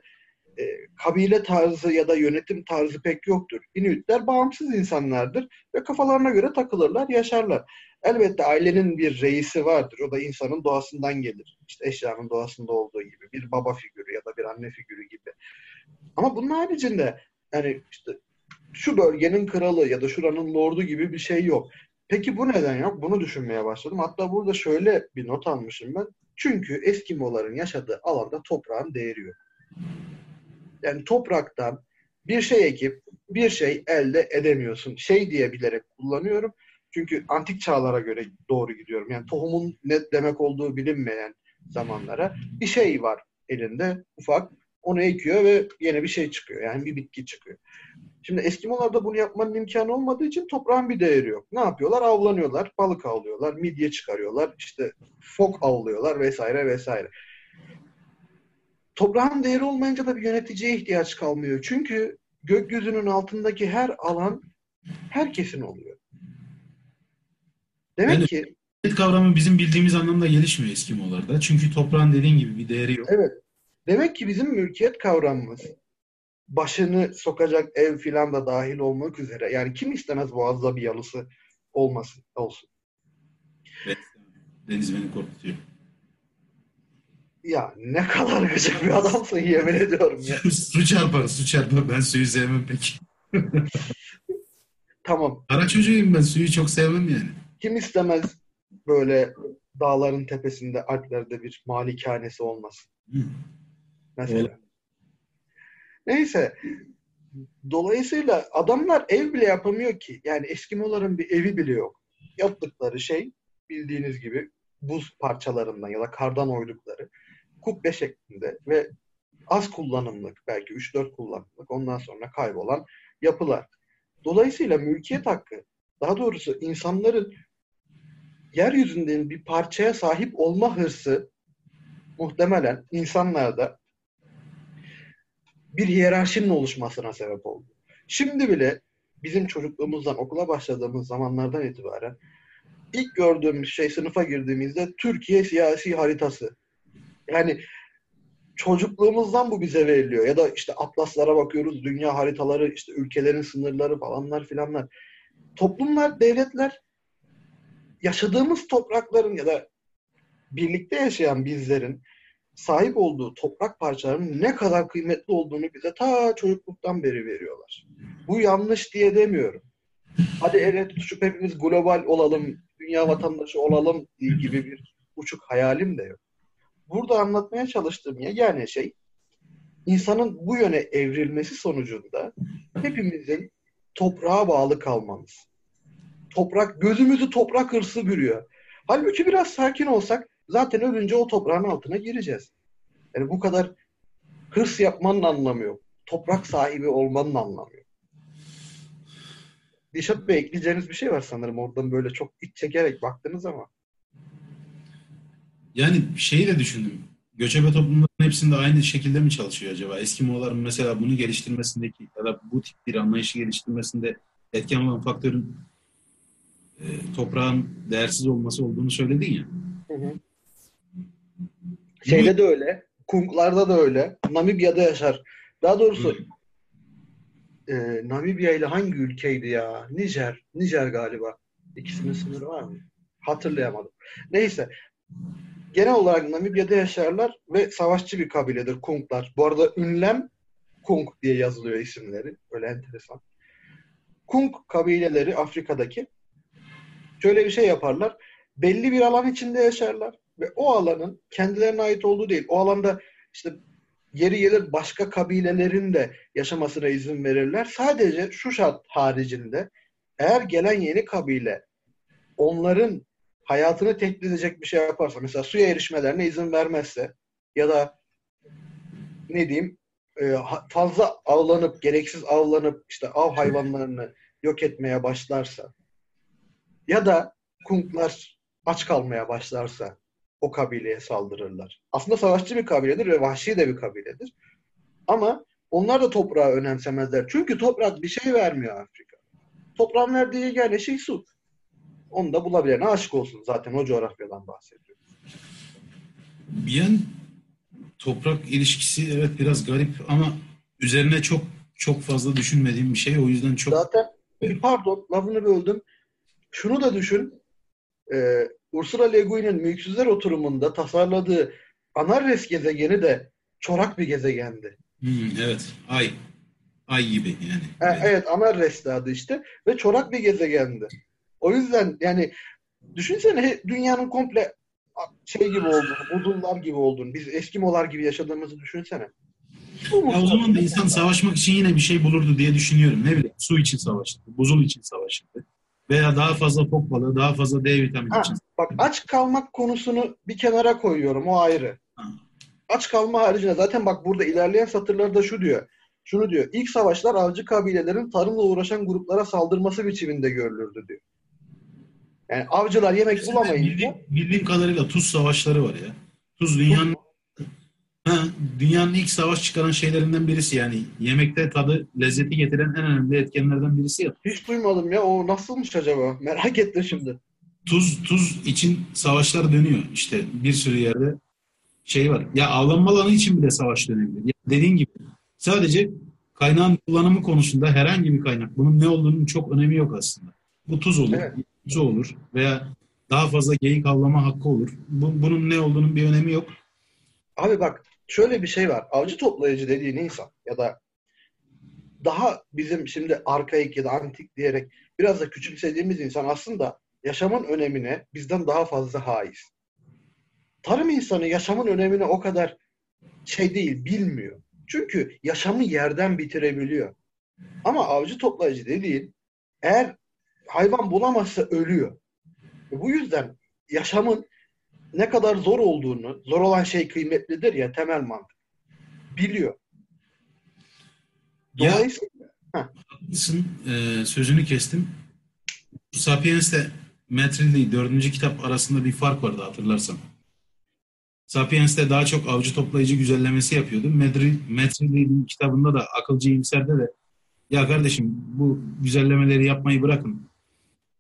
e, 0.60 0.64
kabile 1.04 1.44
tarzı 1.44 1.94
ya 1.94 2.08
da 2.08 2.16
yönetim 2.16 2.64
tarzı 2.66 3.02
pek 3.02 3.28
yoktur. 3.28 3.60
Inuitler 3.76 4.28
bağımsız 4.28 4.76
insanlardır 4.76 5.48
ve 5.76 5.84
kafalarına 5.84 6.30
göre 6.30 6.54
takılırlar, 6.54 7.10
yaşarlar. 7.10 7.64
Elbette 8.04 8.46
ailenin 8.46 8.98
bir 8.98 9.22
reisi 9.22 9.66
vardır. 9.66 10.00
O 10.08 10.12
da 10.12 10.20
insanın 10.20 10.64
doğasından 10.64 11.22
gelir. 11.22 11.60
İşte 11.68 11.88
eşyanın 11.88 12.30
doğasında 12.30 12.72
olduğu 12.72 13.02
gibi. 13.02 13.32
Bir 13.34 13.52
baba 13.52 13.74
figürü 13.74 14.14
ya 14.14 14.22
da 14.26 14.38
bir 14.38 14.46
anne 14.46 14.70
figürü 14.70 15.04
gibi. 15.10 15.32
Ama 16.18 16.36
bunun 16.36 16.50
haricinde 16.50 17.20
yani 17.54 17.82
işte 17.92 18.12
şu 18.74 18.98
bölgenin 18.98 19.48
kralı 19.48 19.88
ya 19.88 20.02
da 20.02 20.10
şuranın 20.10 20.54
lordu 20.54 20.84
gibi 20.84 21.14
bir 21.14 21.18
şey 21.18 21.46
yok. 21.46 21.72
Peki 22.08 22.38
bu 22.38 22.48
neden 22.48 22.78
yok? 22.78 23.02
Bunu 23.02 23.20
düşünmeye 23.20 23.66
başladım. 23.66 24.00
Hatta 24.00 24.32
burada 24.32 24.54
şöyle 24.54 25.08
bir 25.16 25.28
not 25.28 25.48
almışım 25.48 25.96
ben. 25.96 26.08
Çünkü 26.36 26.82
Eskimoların 26.84 27.56
yaşadığı 27.56 28.00
alanda 28.04 28.42
toprağın 28.44 28.94
değeri 28.94 29.22
yok. 29.22 29.36
Yani 30.84 31.04
topraktan 31.04 31.84
bir 32.28 32.42
şey 32.42 32.68
ekip 32.68 33.02
bir 33.30 33.50
şey 33.50 33.84
elde 33.88 34.30
edemiyorsun. 34.32 34.96
Şey 34.96 35.32
diye 35.32 35.52
bilerek 35.52 35.84
kullanıyorum. 35.98 36.54
Çünkü 36.92 37.26
antik 37.28 37.62
çağlara 37.62 38.00
göre 38.00 38.26
doğru 38.50 38.74
gidiyorum. 38.74 39.12
Yani 39.12 39.26
tohumun 39.26 39.78
ne 39.84 40.00
demek 40.12 40.42
olduğu 40.42 40.78
bilinmeyen 40.78 41.36
zamanlara 41.70 42.36
bir 42.60 42.66
şey 42.66 43.02
var 43.02 43.22
elinde 43.50 44.04
ufak. 44.18 44.52
Onu 44.82 45.04
ekiyor 45.04 45.44
ve 45.44 45.68
yeni 45.80 46.04
bir 46.04 46.08
şey 46.08 46.32
çıkıyor. 46.32 46.62
Yani 46.62 46.86
bir 46.86 46.96
bitki 46.96 47.26
çıkıyor. 47.26 47.58
Şimdi 48.24 48.42
Eskimolarda 48.42 49.06
bunu 49.06 49.18
yapmanın 49.18 49.54
imkanı 49.54 49.94
olmadığı 49.94 50.26
için 50.26 50.48
toprağın 50.48 50.90
bir 50.90 51.00
değeri 51.00 51.28
yok. 51.28 51.48
Ne 51.52 51.60
yapıyorlar? 51.60 52.02
Avlanıyorlar, 52.02 52.72
balık 52.78 53.06
avlıyorlar, 53.06 53.54
midye 53.54 53.92
çıkarıyorlar, 53.92 54.56
işte 54.58 54.92
fok 55.22 55.58
avlıyorlar 55.62 56.20
vesaire 56.20 56.66
vesaire. 56.66 57.10
Toprağın 58.96 59.44
değeri 59.44 59.64
olmayınca 59.64 60.06
da 60.06 60.16
bir 60.16 60.22
yöneticiye 60.22 60.76
ihtiyaç 60.76 61.16
kalmıyor. 61.16 61.62
Çünkü 61.64 62.18
gökyüzünün 62.44 63.06
altındaki 63.06 63.70
her 63.70 63.92
alan 64.00 64.44
herkesin 65.10 65.62
oluyor. 65.62 65.98
Demek 67.98 68.16
Yani- 68.16 68.28
ki 68.28 68.56
Mülkiyet 68.86 68.98
kavramı 68.98 69.36
bizim 69.36 69.58
bildiğimiz 69.58 69.96
anlamda 69.96 70.28
gelişmiyor 70.28 70.72
Eskimolarda. 70.74 71.40
Çünkü 71.40 71.72
toprağın 71.74 72.14
dediğin 72.14 72.38
gibi 72.38 72.58
bir 72.58 72.70
değeri 72.70 73.00
yok. 73.00 73.08
evet. 73.12 73.32
Demek 73.88 74.16
ki 74.16 74.28
bizim 74.28 74.54
mülkiyet 74.56 74.98
kavramımız 74.98 75.62
başını 76.48 77.14
sokacak 77.14 77.70
ev 77.76 77.98
filan 77.98 78.34
da 78.34 78.46
dahil 78.46 78.78
olmak 78.80 79.20
üzere. 79.20 79.52
Yani 79.52 79.74
kim 79.74 79.92
istemez 79.92 80.32
boğazda 80.32 80.76
bir 80.76 80.82
yalısı 80.82 81.28
olmasın 81.74 82.24
olsun. 82.36 82.70
Ve 83.88 83.96
Deniz 84.68 84.94
beni 84.96 85.12
korkutuyor. 85.14 85.56
Ya 87.44 87.74
ne 87.78 88.08
kadar 88.08 88.42
gıcık 88.42 88.84
bir 88.84 88.98
adamsın 88.98 89.40
yemin 89.40 89.74
ediyorum 89.74 90.22
ya. 90.22 90.38
su 90.52 90.86
çarpar, 90.86 91.28
su 91.28 91.46
çarpar. 91.46 91.90
Ben 91.90 92.00
suyu 92.00 92.26
sevmem 92.26 92.66
pek. 92.68 93.00
Tamam. 95.04 95.46
Kara 95.50 95.68
çocuğuyum 95.68 96.14
ben. 96.14 96.22
Suyu 96.22 96.52
çok 96.52 96.70
sevmem 96.70 97.10
yani. 97.10 97.30
Kim 97.60 97.78
istemez 97.78 98.38
böyle 98.88 99.34
dağların 99.80 100.26
tepesinde 100.26 100.84
Alplerde 100.84 101.44
bir 101.44 101.64
malikanesi 101.66 102.44
olmasın. 102.44 102.92
Hı. 103.12 103.20
Mesela. 104.18 104.60
Neyse. 106.08 106.54
Dolayısıyla 107.72 108.46
adamlar 108.52 109.06
ev 109.10 109.34
bile 109.34 109.46
yapamıyor 109.46 110.00
ki. 110.00 110.22
Yani 110.24 110.46
Eskimoların 110.48 111.18
bir 111.18 111.32
evi 111.32 111.58
bile 111.58 111.72
yok. 111.72 112.02
Yaptıkları 112.38 113.00
şey 113.00 113.32
bildiğiniz 113.70 114.20
gibi 114.20 114.50
buz 114.82 115.18
parçalarından 115.20 115.90
ya 115.90 116.02
da 116.02 116.12
kardan 116.12 116.50
oydukları 116.50 117.10
kubbe 117.64 117.92
şeklinde 117.92 118.60
ve 118.68 118.90
az 119.48 119.72
kullanımlık 119.72 120.38
belki 120.48 120.74
3-4 120.74 121.12
kullanımlık 121.12 121.72
ondan 121.72 121.98
sonra 121.98 122.32
kaybolan 122.32 122.86
yapılar. 123.22 123.66
Dolayısıyla 124.24 124.78
mülkiyet 124.78 125.26
hakkı 125.26 125.64
daha 126.02 126.18
doğrusu 126.18 126.58
insanların 126.62 127.34
yeryüzünden 128.54 129.30
bir 129.30 129.44
parçaya 129.44 129.94
sahip 129.94 130.40
olma 130.40 130.78
hırsı 130.78 131.32
muhtemelen 132.18 132.86
insanlarda 132.92 133.80
bir 135.74 135.88
hiyerarşinin 135.88 136.50
oluşmasına 136.50 137.14
sebep 137.14 137.46
oldu. 137.46 137.66
Şimdi 138.08 138.50
bile 138.50 138.82
bizim 139.24 139.48
çocukluğumuzdan 139.48 140.18
okula 140.18 140.48
başladığımız 140.48 141.08
zamanlardan 141.08 141.66
itibaren 141.66 142.18
ilk 142.94 143.16
gördüğümüz 143.16 143.70
şey 143.70 143.90
sınıfa 143.90 144.24
girdiğimizde 144.24 144.90
Türkiye 144.98 145.44
siyasi 145.44 145.96
haritası. 145.96 146.56
Yani 147.32 147.60
çocukluğumuzdan 148.56 149.52
bu 149.52 149.62
bize 149.62 149.88
veriliyor. 149.88 150.28
Ya 150.28 150.38
da 150.38 150.50
işte 150.50 150.74
atlaslara 150.74 151.36
bakıyoruz, 151.36 151.84
dünya 151.84 152.16
haritaları, 152.16 152.74
işte 152.74 152.92
ülkelerin 152.92 153.42
sınırları 153.42 154.00
falanlar 154.00 154.46
filanlar. 154.46 154.88
Toplumlar, 155.56 156.20
devletler 156.20 156.82
yaşadığımız 158.02 158.68
toprakların 158.68 159.36
ya 159.36 159.46
da 159.46 159.70
birlikte 160.52 160.96
yaşayan 160.96 161.46
bizlerin 161.46 162.02
sahip 162.56 162.98
olduğu 162.98 163.34
toprak 163.34 163.80
parçalarının 163.80 164.42
ne 164.42 164.56
kadar 164.56 164.88
kıymetli 164.88 165.34
olduğunu 165.34 165.74
bize 165.74 165.94
ta 165.94 166.36
çocukluktan 166.36 167.04
beri 167.04 167.26
veriyorlar. 167.26 167.88
Bu 168.28 168.40
yanlış 168.40 168.94
diye 168.94 169.16
demiyorum. 169.16 169.62
Hadi 170.40 170.58
evet 170.58 170.90
tutuşup 170.90 171.22
hepimiz 171.22 171.58
global 171.58 172.04
olalım, 172.06 172.58
dünya 172.80 173.08
vatandaşı 173.08 173.60
olalım 173.60 174.08
gibi 174.20 174.66
bir 174.66 174.96
uçuk 175.16 175.44
hayalim 175.44 175.98
de 175.98 176.04
yok. 176.04 176.20
Burada 176.94 177.20
anlatmaya 177.20 177.68
çalıştığım 177.68 178.20
yegane 178.20 178.68
şey 178.68 178.94
insanın 179.86 180.48
bu 180.48 180.58
yöne 180.58 180.78
evrilmesi 180.78 181.56
sonucunda 181.56 182.34
hepimizin 182.82 183.52
toprağa 183.96 184.48
bağlı 184.48 184.80
kalmamız. 184.80 185.48
Toprak, 186.36 186.82
gözümüzü 186.82 187.30
toprak 187.30 187.74
hırsı 187.74 188.08
bürüyor. 188.08 188.46
Halbuki 188.88 189.26
biraz 189.26 189.48
sakin 189.48 189.86
olsak 189.86 190.30
zaten 190.50 190.82
ölünce 190.82 191.16
o 191.16 191.28
toprağın 191.28 191.64
altına 191.64 191.98
gireceğiz. 191.98 192.54
Yani 193.16 193.30
bu 193.30 193.40
kadar 193.40 193.72
hırs 194.50 194.80
yapmanın 194.80 195.24
anlamı 195.24 195.64
yok. 195.64 195.82
Toprak 196.06 196.48
sahibi 196.48 196.88
olmanın 196.88 197.36
anlamı 197.36 197.76
yok. 197.76 197.88
Dişat 199.94 200.28
Bey 200.28 200.38
ekleyeceğiniz 200.38 200.90
bir 200.90 200.94
şey 200.94 201.12
var 201.12 201.22
sanırım 201.22 201.60
oradan 201.60 201.92
böyle 201.92 202.10
çok 202.10 202.34
iç 202.42 202.56
çekerek 202.56 203.02
baktınız 203.02 203.46
ama. 203.46 203.68
Yani 205.76 206.02
şeyi 206.18 206.48
de 206.48 206.60
düşündüm. 206.60 207.04
Göçebe 207.36 207.68
toplumların 207.68 208.08
hepsinde 208.22 208.56
aynı 208.56 208.84
şekilde 208.84 209.20
mi 209.20 209.32
çalışıyor 209.32 209.72
acaba? 209.72 210.00
Eskimoların 210.00 210.58
mesela 210.58 211.00
bunu 211.00 211.16
geliştirmesindeki 211.16 212.08
ya 212.18 212.26
da 212.26 212.40
bu 212.52 212.62
tip 212.62 212.76
bir 212.88 212.96
anlayışı 212.96 213.40
geliştirmesinde 213.40 214.18
etken 214.54 214.82
olan 214.82 215.02
faktörün 215.02 215.56
e, 216.80 216.86
toprağın 217.16 217.70
değersiz 217.90 218.28
olması 218.28 218.66
olduğunu 218.66 218.92
söyledin 218.92 219.34
ya. 219.34 219.46
Şeyde 222.04 222.38
de 222.38 222.44
öyle. 222.44 222.84
Kunglarda 223.08 223.70
da 223.70 223.80
öyle. 223.80 224.18
Namibya'da 224.32 224.82
yaşar. 224.82 225.22
Daha 225.62 225.80
doğrusu 225.80 226.18
e, 227.68 228.02
Namibya 228.04 228.56
ile 228.56 228.66
hangi 228.66 228.98
ülkeydi 228.98 229.48
ya? 229.48 229.88
Nijer. 229.92 230.44
Nijer 230.56 230.88
galiba. 230.88 231.38
İkisinin 231.76 232.14
sınırı 232.14 232.48
var 232.48 232.64
mı? 232.64 232.78
Hatırlayamadım. 233.20 233.92
Neyse. 234.32 234.70
Genel 235.74 235.94
olarak 235.94 236.30
Namibya'da 236.30 236.76
yaşarlar 236.76 237.32
ve 237.50 237.72
savaşçı 237.72 238.20
bir 238.20 238.30
kabiledir 238.30 238.82
Kunglar. 238.82 239.34
Bu 239.38 239.46
arada 239.46 239.74
ünlem 239.78 240.30
Kung 240.84 241.10
diye 241.24 241.36
yazılıyor 241.36 241.80
isimleri. 241.80 242.38
Öyle 242.52 242.66
enteresan. 242.66 243.22
Kung 244.28 244.56
kabileleri 244.68 245.36
Afrika'daki 245.36 246.08
şöyle 247.22 247.46
bir 247.46 247.50
şey 247.50 247.68
yaparlar. 247.68 248.18
Belli 248.58 248.92
bir 248.92 249.02
alan 249.02 249.32
içinde 249.32 249.60
yaşarlar 249.60 250.16
ve 250.40 250.52
o 250.56 250.72
alanın 250.72 251.22
kendilerine 251.32 251.82
ait 251.82 252.06
olduğu 252.06 252.30
değil. 252.30 252.46
O 252.48 252.60
alanda 252.60 253.00
işte 253.34 253.54
yeri 254.14 254.40
gelir 254.40 254.74
başka 254.74 255.10
kabilelerin 255.10 255.94
de 255.94 256.16
yaşamasına 256.36 256.88
izin 256.88 257.24
verirler. 257.24 257.66
Sadece 257.66 258.32
şu 258.32 258.52
şart 258.52 258.86
haricinde 258.88 259.70
eğer 260.20 260.42
gelen 260.42 260.82
yeni 260.82 261.06
kabile 261.06 261.66
onların 262.38 263.06
hayatını 263.46 263.98
tehdit 263.98 264.24
edecek 264.24 264.62
bir 264.62 264.68
şey 264.68 264.80
yaparsa 264.80 265.20
mesela 265.20 265.44
suya 265.44 265.68
erişmelerine 265.68 266.28
izin 266.28 266.52
vermezse 266.52 267.14
ya 267.56 267.70
da 267.70 268.00
ne 269.30 269.50
diyeyim 269.50 269.78
e, 270.22 270.36
fazla 270.70 271.16
avlanıp 271.26 271.82
gereksiz 271.82 272.24
avlanıp 272.24 272.86
işte 272.90 273.10
av 273.10 273.36
hayvanlarını 273.36 274.14
yok 274.44 274.64
etmeye 274.64 275.04
başlarsa 275.04 275.74
ya 276.88 277.06
da 277.06 277.36
kunklar 277.66 278.40
aç 278.66 278.86
kalmaya 278.86 279.30
başlarsa 279.30 279.98
o 280.42 280.52
kabileye 280.52 281.00
saldırırlar. 281.00 281.82
Aslında 281.92 282.18
savaşçı 282.18 282.56
bir 282.56 282.66
kabiledir 282.66 283.06
ve 283.06 283.22
vahşi 283.22 283.58
de 283.58 283.68
bir 283.68 283.76
kabiledir. 283.76 284.34
Ama 285.08 285.46
onlar 285.72 286.02
da 286.02 286.10
toprağı 286.10 286.52
önemsemezler. 286.52 287.26
Çünkü 287.28 287.58
toprak 287.58 288.02
bir 288.02 288.08
şey 288.08 288.34
vermiyor 288.34 288.82
Afrika. 288.82 289.18
Toprağın 289.78 290.14
verdiği 290.14 290.80
şey 290.80 290.98
su. 290.98 291.26
Onu 292.14 292.34
da 292.34 292.46
bulabilene 292.46 292.86
aşık 292.86 293.14
olsun. 293.14 293.44
Zaten 293.46 293.74
o 293.74 293.86
coğrafyadan 293.86 294.48
bahsediyor. 294.48 294.98
Bir 296.48 296.72
yan 296.72 297.00
toprak 298.00 298.50
ilişkisi 298.50 299.14
evet 299.14 299.30
biraz 299.40 299.66
garip 299.66 299.90
ama 300.08 300.34
üzerine 300.80 301.22
çok 301.22 301.42
çok 301.76 302.02
fazla 302.02 302.36
düşünmediğim 302.36 302.94
bir 302.94 303.00
şey. 303.00 303.20
O 303.20 303.28
yüzden 303.28 303.56
çok 303.56 303.74
Zaten 303.74 304.06
pardon 304.62 305.08
lafını 305.12 305.46
böldüm. 305.46 305.82
Şunu 306.52 306.82
da 306.82 306.94
düşün. 306.94 307.34
Ee, 308.14 308.48
Ursula 308.72 309.12
Le 309.12 309.22
Guin'in 309.22 309.56
Mülksüzler 309.56 310.06
oturumunda 310.06 310.74
tasarladığı 310.74 311.54
Anarres 311.96 312.48
gezegeni 312.48 313.02
de 313.02 313.32
çorak 313.60 313.98
bir 313.98 314.08
gezegendi. 314.08 314.78
Hmm, 315.00 315.32
evet 315.44 315.74
ay 315.90 316.12
ay 316.88 317.08
gibi 317.08 317.30
yani. 317.30 317.64
Ha, 317.80 318.00
evet 318.04 318.28
Anarres'ti 318.28 318.92
adı 318.92 319.12
işte 319.12 319.44
ve 319.68 319.78
çorak 319.78 320.12
bir 320.12 320.20
gezegendi. 320.20 320.88
O 321.44 321.52
yüzden 321.52 321.98
yani 322.02 322.32
düşünsene 322.96 323.62
dünyanın 323.68 324.10
komple 324.10 324.54
şey 325.26 325.48
gibi 325.48 325.68
olduğunu, 325.68 325.98
budullar 326.14 326.58
gibi 326.58 326.76
olduğunu, 326.76 327.14
biz 327.14 327.28
Eskimolar 327.28 327.86
gibi 327.86 328.06
yaşadığımızı 328.06 328.60
düşünsene. 328.60 329.08
Ya 329.92 330.22
o 330.24 330.28
zaman 330.28 330.56
da 330.56 330.60
insan 330.60 330.88
savaşmak 330.88 331.38
için 331.38 331.54
yine 331.54 331.76
bir 331.76 331.80
şey 331.80 332.04
bulurdu 332.04 332.38
diye 332.38 332.54
düşünüyorum. 332.54 333.00
Ne 333.06 333.12
bileyim 333.12 333.36
su 333.38 333.60
için 333.60 333.78
savaşırdı, 333.78 334.24
buzul 334.28 334.64
için 334.64 334.82
savaşırdı. 334.82 335.46
Veya 335.90 336.16
daha 336.16 336.34
fazla 336.34 336.66
fok 336.66 336.92
balığı, 336.92 337.16
daha 337.16 337.34
fazla 337.34 337.66
D 337.66 337.82
vitamini 337.82 338.14
Ha, 338.14 338.22
için. 338.22 338.36
bak 338.58 338.72
aç 338.78 339.06
kalmak 339.06 339.54
konusunu 339.54 340.18
bir 340.28 340.38
kenara 340.38 340.78
koyuyorum. 340.78 341.28
O 341.28 341.40
ayrı. 341.40 341.78
Ha. 341.96 342.04
Aç 342.70 342.90
kalma 342.90 343.22
haricinde 343.22 343.54
zaten 343.54 343.86
bak 343.86 344.06
burada 344.06 344.26
ilerleyen 344.26 344.66
satırlarda 344.66 345.24
şu 345.24 345.42
diyor. 345.42 345.68
Şunu 346.04 346.30
diyor. 346.30 346.50
İlk 346.54 346.70
savaşlar 346.70 347.16
avcı 347.16 347.46
kabilelerin 347.46 348.10
tarımla 348.10 348.42
uğraşan 348.42 348.86
gruplara 348.86 349.26
saldırması 349.26 349.86
biçiminde 349.86 350.30
görülürdü 350.30 350.88
diyor. 350.88 351.00
Yani 352.30 352.46
avcılar 352.50 352.94
yemek 352.94 353.28
bulamayınca 353.28 353.72
Bildiğim, 353.72 353.94
bildiğim 354.10 354.46
kadarıyla 354.46 354.88
tuz 354.88 355.04
savaşları 355.04 355.64
var 355.64 355.74
ya. 355.74 355.96
Tuz 356.40 356.60
dünyanın 356.60 356.96
Ha, 358.08 358.24
dünyanın 358.60 358.94
ilk 358.94 359.10
savaş 359.10 359.44
çıkaran 359.44 359.72
şeylerinden 359.72 360.28
birisi 360.28 360.58
yani 360.58 360.84
yemekte 361.00 361.50
tadı, 361.50 361.88
lezzeti 362.02 362.36
getiren 362.38 362.74
en 362.78 362.86
önemli 362.86 363.18
etkenlerden 363.18 363.78
birisi 363.78 364.04
ya. 364.04 364.14
Hiç 364.26 364.48
duymadım 364.48 364.92
ya. 364.92 365.04
O 365.04 365.28
nasılmış 365.28 365.76
acaba? 365.76 366.18
Merak 366.22 366.58
ettim 366.58 366.84
şimdi. 366.84 367.16
Tuz 367.66 368.04
tuz 368.04 368.48
için 368.48 368.80
savaşlar 368.94 369.54
dönüyor 369.54 369.80
işte 369.94 370.22
bir 370.34 370.54
sürü 370.54 370.78
yerde 370.78 371.16
şey 371.84 372.12
var. 372.12 372.26
Ya 372.36 372.50
avlanma 372.50 372.92
alanı 372.92 373.12
için 373.12 373.38
bile 373.38 373.52
savaş 373.52 373.90
dönebilir. 373.90 374.26
Ya 374.26 374.34
dediğin 374.50 374.76
gibi 374.76 374.92
sadece 375.38 375.90
kaynağın 376.34 376.78
kullanımı 376.88 377.22
konusunda 377.22 377.68
herhangi 377.68 378.14
bir 378.14 378.22
kaynak 378.22 378.58
bunun 378.58 378.80
ne 378.80 378.88
olduğunun 378.88 379.26
çok 379.26 379.52
önemi 379.52 379.76
yok 379.76 379.96
aslında. 379.98 380.34
Bu 380.68 380.80
tuz 380.80 381.00
olur, 381.00 381.14
Evet. 381.14 381.34
Tuz 381.68 381.78
olur 381.78 382.16
veya 382.34 382.68
daha 383.10 383.28
fazla 383.28 383.56
geyik 383.62 383.86
avlama 383.86 384.26
hakkı 384.26 384.50
olur. 384.50 384.74
Bu, 384.88 385.22
bunun 385.22 385.50
ne 385.50 385.60
olduğunun 385.60 385.96
bir 385.96 386.10
önemi 386.10 386.32
yok. 386.32 386.50
Abi 387.38 387.60
bak 387.60 387.84
şöyle 388.08 388.42
bir 388.42 388.48
şey 388.48 388.70
var. 388.70 388.86
Avcı 388.92 389.18
toplayıcı 389.18 389.68
dediğin 389.68 389.98
insan 389.98 390.32
ya 390.46 390.58
da 390.58 390.80
daha 392.06 392.44
bizim 392.54 392.88
şimdi 392.88 393.22
arkaik 393.26 393.78
ya 393.78 393.84
da 393.84 393.92
antik 393.92 394.38
diyerek 394.38 394.72
biraz 395.00 395.20
da 395.20 395.30
küçümsediğimiz 395.30 396.00
insan 396.00 396.26
aslında 396.26 396.80
yaşamın 397.04 397.44
önemine 397.44 398.06
bizden 398.14 398.48
daha 398.48 398.66
fazla 398.66 399.08
haiz. 399.08 399.52
Tarım 400.64 400.90
insanı 400.90 401.28
yaşamın 401.28 401.68
önemini 401.68 402.04
o 402.04 402.20
kadar 402.20 402.58
şey 403.26 403.56
değil, 403.56 403.86
bilmiyor. 403.86 404.42
Çünkü 404.68 405.18
yaşamı 405.24 405.64
yerden 405.64 406.18
bitirebiliyor. 406.18 406.96
Ama 407.64 407.88
avcı 407.88 408.18
toplayıcı 408.18 408.66
dediğin 408.66 409.16
eğer 409.62 409.96
hayvan 410.48 410.92
bulamazsa 410.92 411.42
ölüyor. 411.42 411.98
Bu 412.72 412.90
yüzden 412.90 413.38
yaşamın 413.70 414.26
ne 414.94 415.10
kadar 415.10 415.36
zor 415.36 415.60
olduğunu, 415.60 416.22
zor 416.26 416.42
olan 416.42 416.64
şey 416.64 416.88
kıymetlidir 416.88 417.54
ya 417.54 417.72
temel 417.72 418.02
mantık. 418.02 418.38
Biliyor. 419.18 419.54
Ya 421.56 421.74
Dolayısıyla 421.74 422.26
haklısın, 422.88 423.46
e, 423.68 424.06
sözünü 424.06 424.46
kestim. 424.46 424.88
Sapiens'le 425.92 426.72
Metrilli 427.10 427.72
dördüncü 427.72 428.12
kitap 428.12 428.46
arasında 428.46 428.86
bir 428.86 428.92
fark 428.92 429.24
vardı 429.24 429.42
hatırlarsan. 429.42 429.98
Sapiens'te 431.28 431.90
daha 431.90 432.06
çok 432.06 432.30
avcı 432.30 432.56
toplayıcı 432.56 432.96
güzellemesi 432.96 433.56
yapıyordu. 433.56 433.90
Metrilli'nin 434.50 435.26
kitabında 435.26 435.74
da 435.74 435.86
akılcı 436.02 436.30
iyimserde 436.30 436.78
de 436.78 436.94
ya 437.50 437.68
kardeşim 437.68 438.26
bu 438.28 438.60
güzellemeleri 438.82 439.46
yapmayı 439.46 439.82
bırakın. 439.82 440.22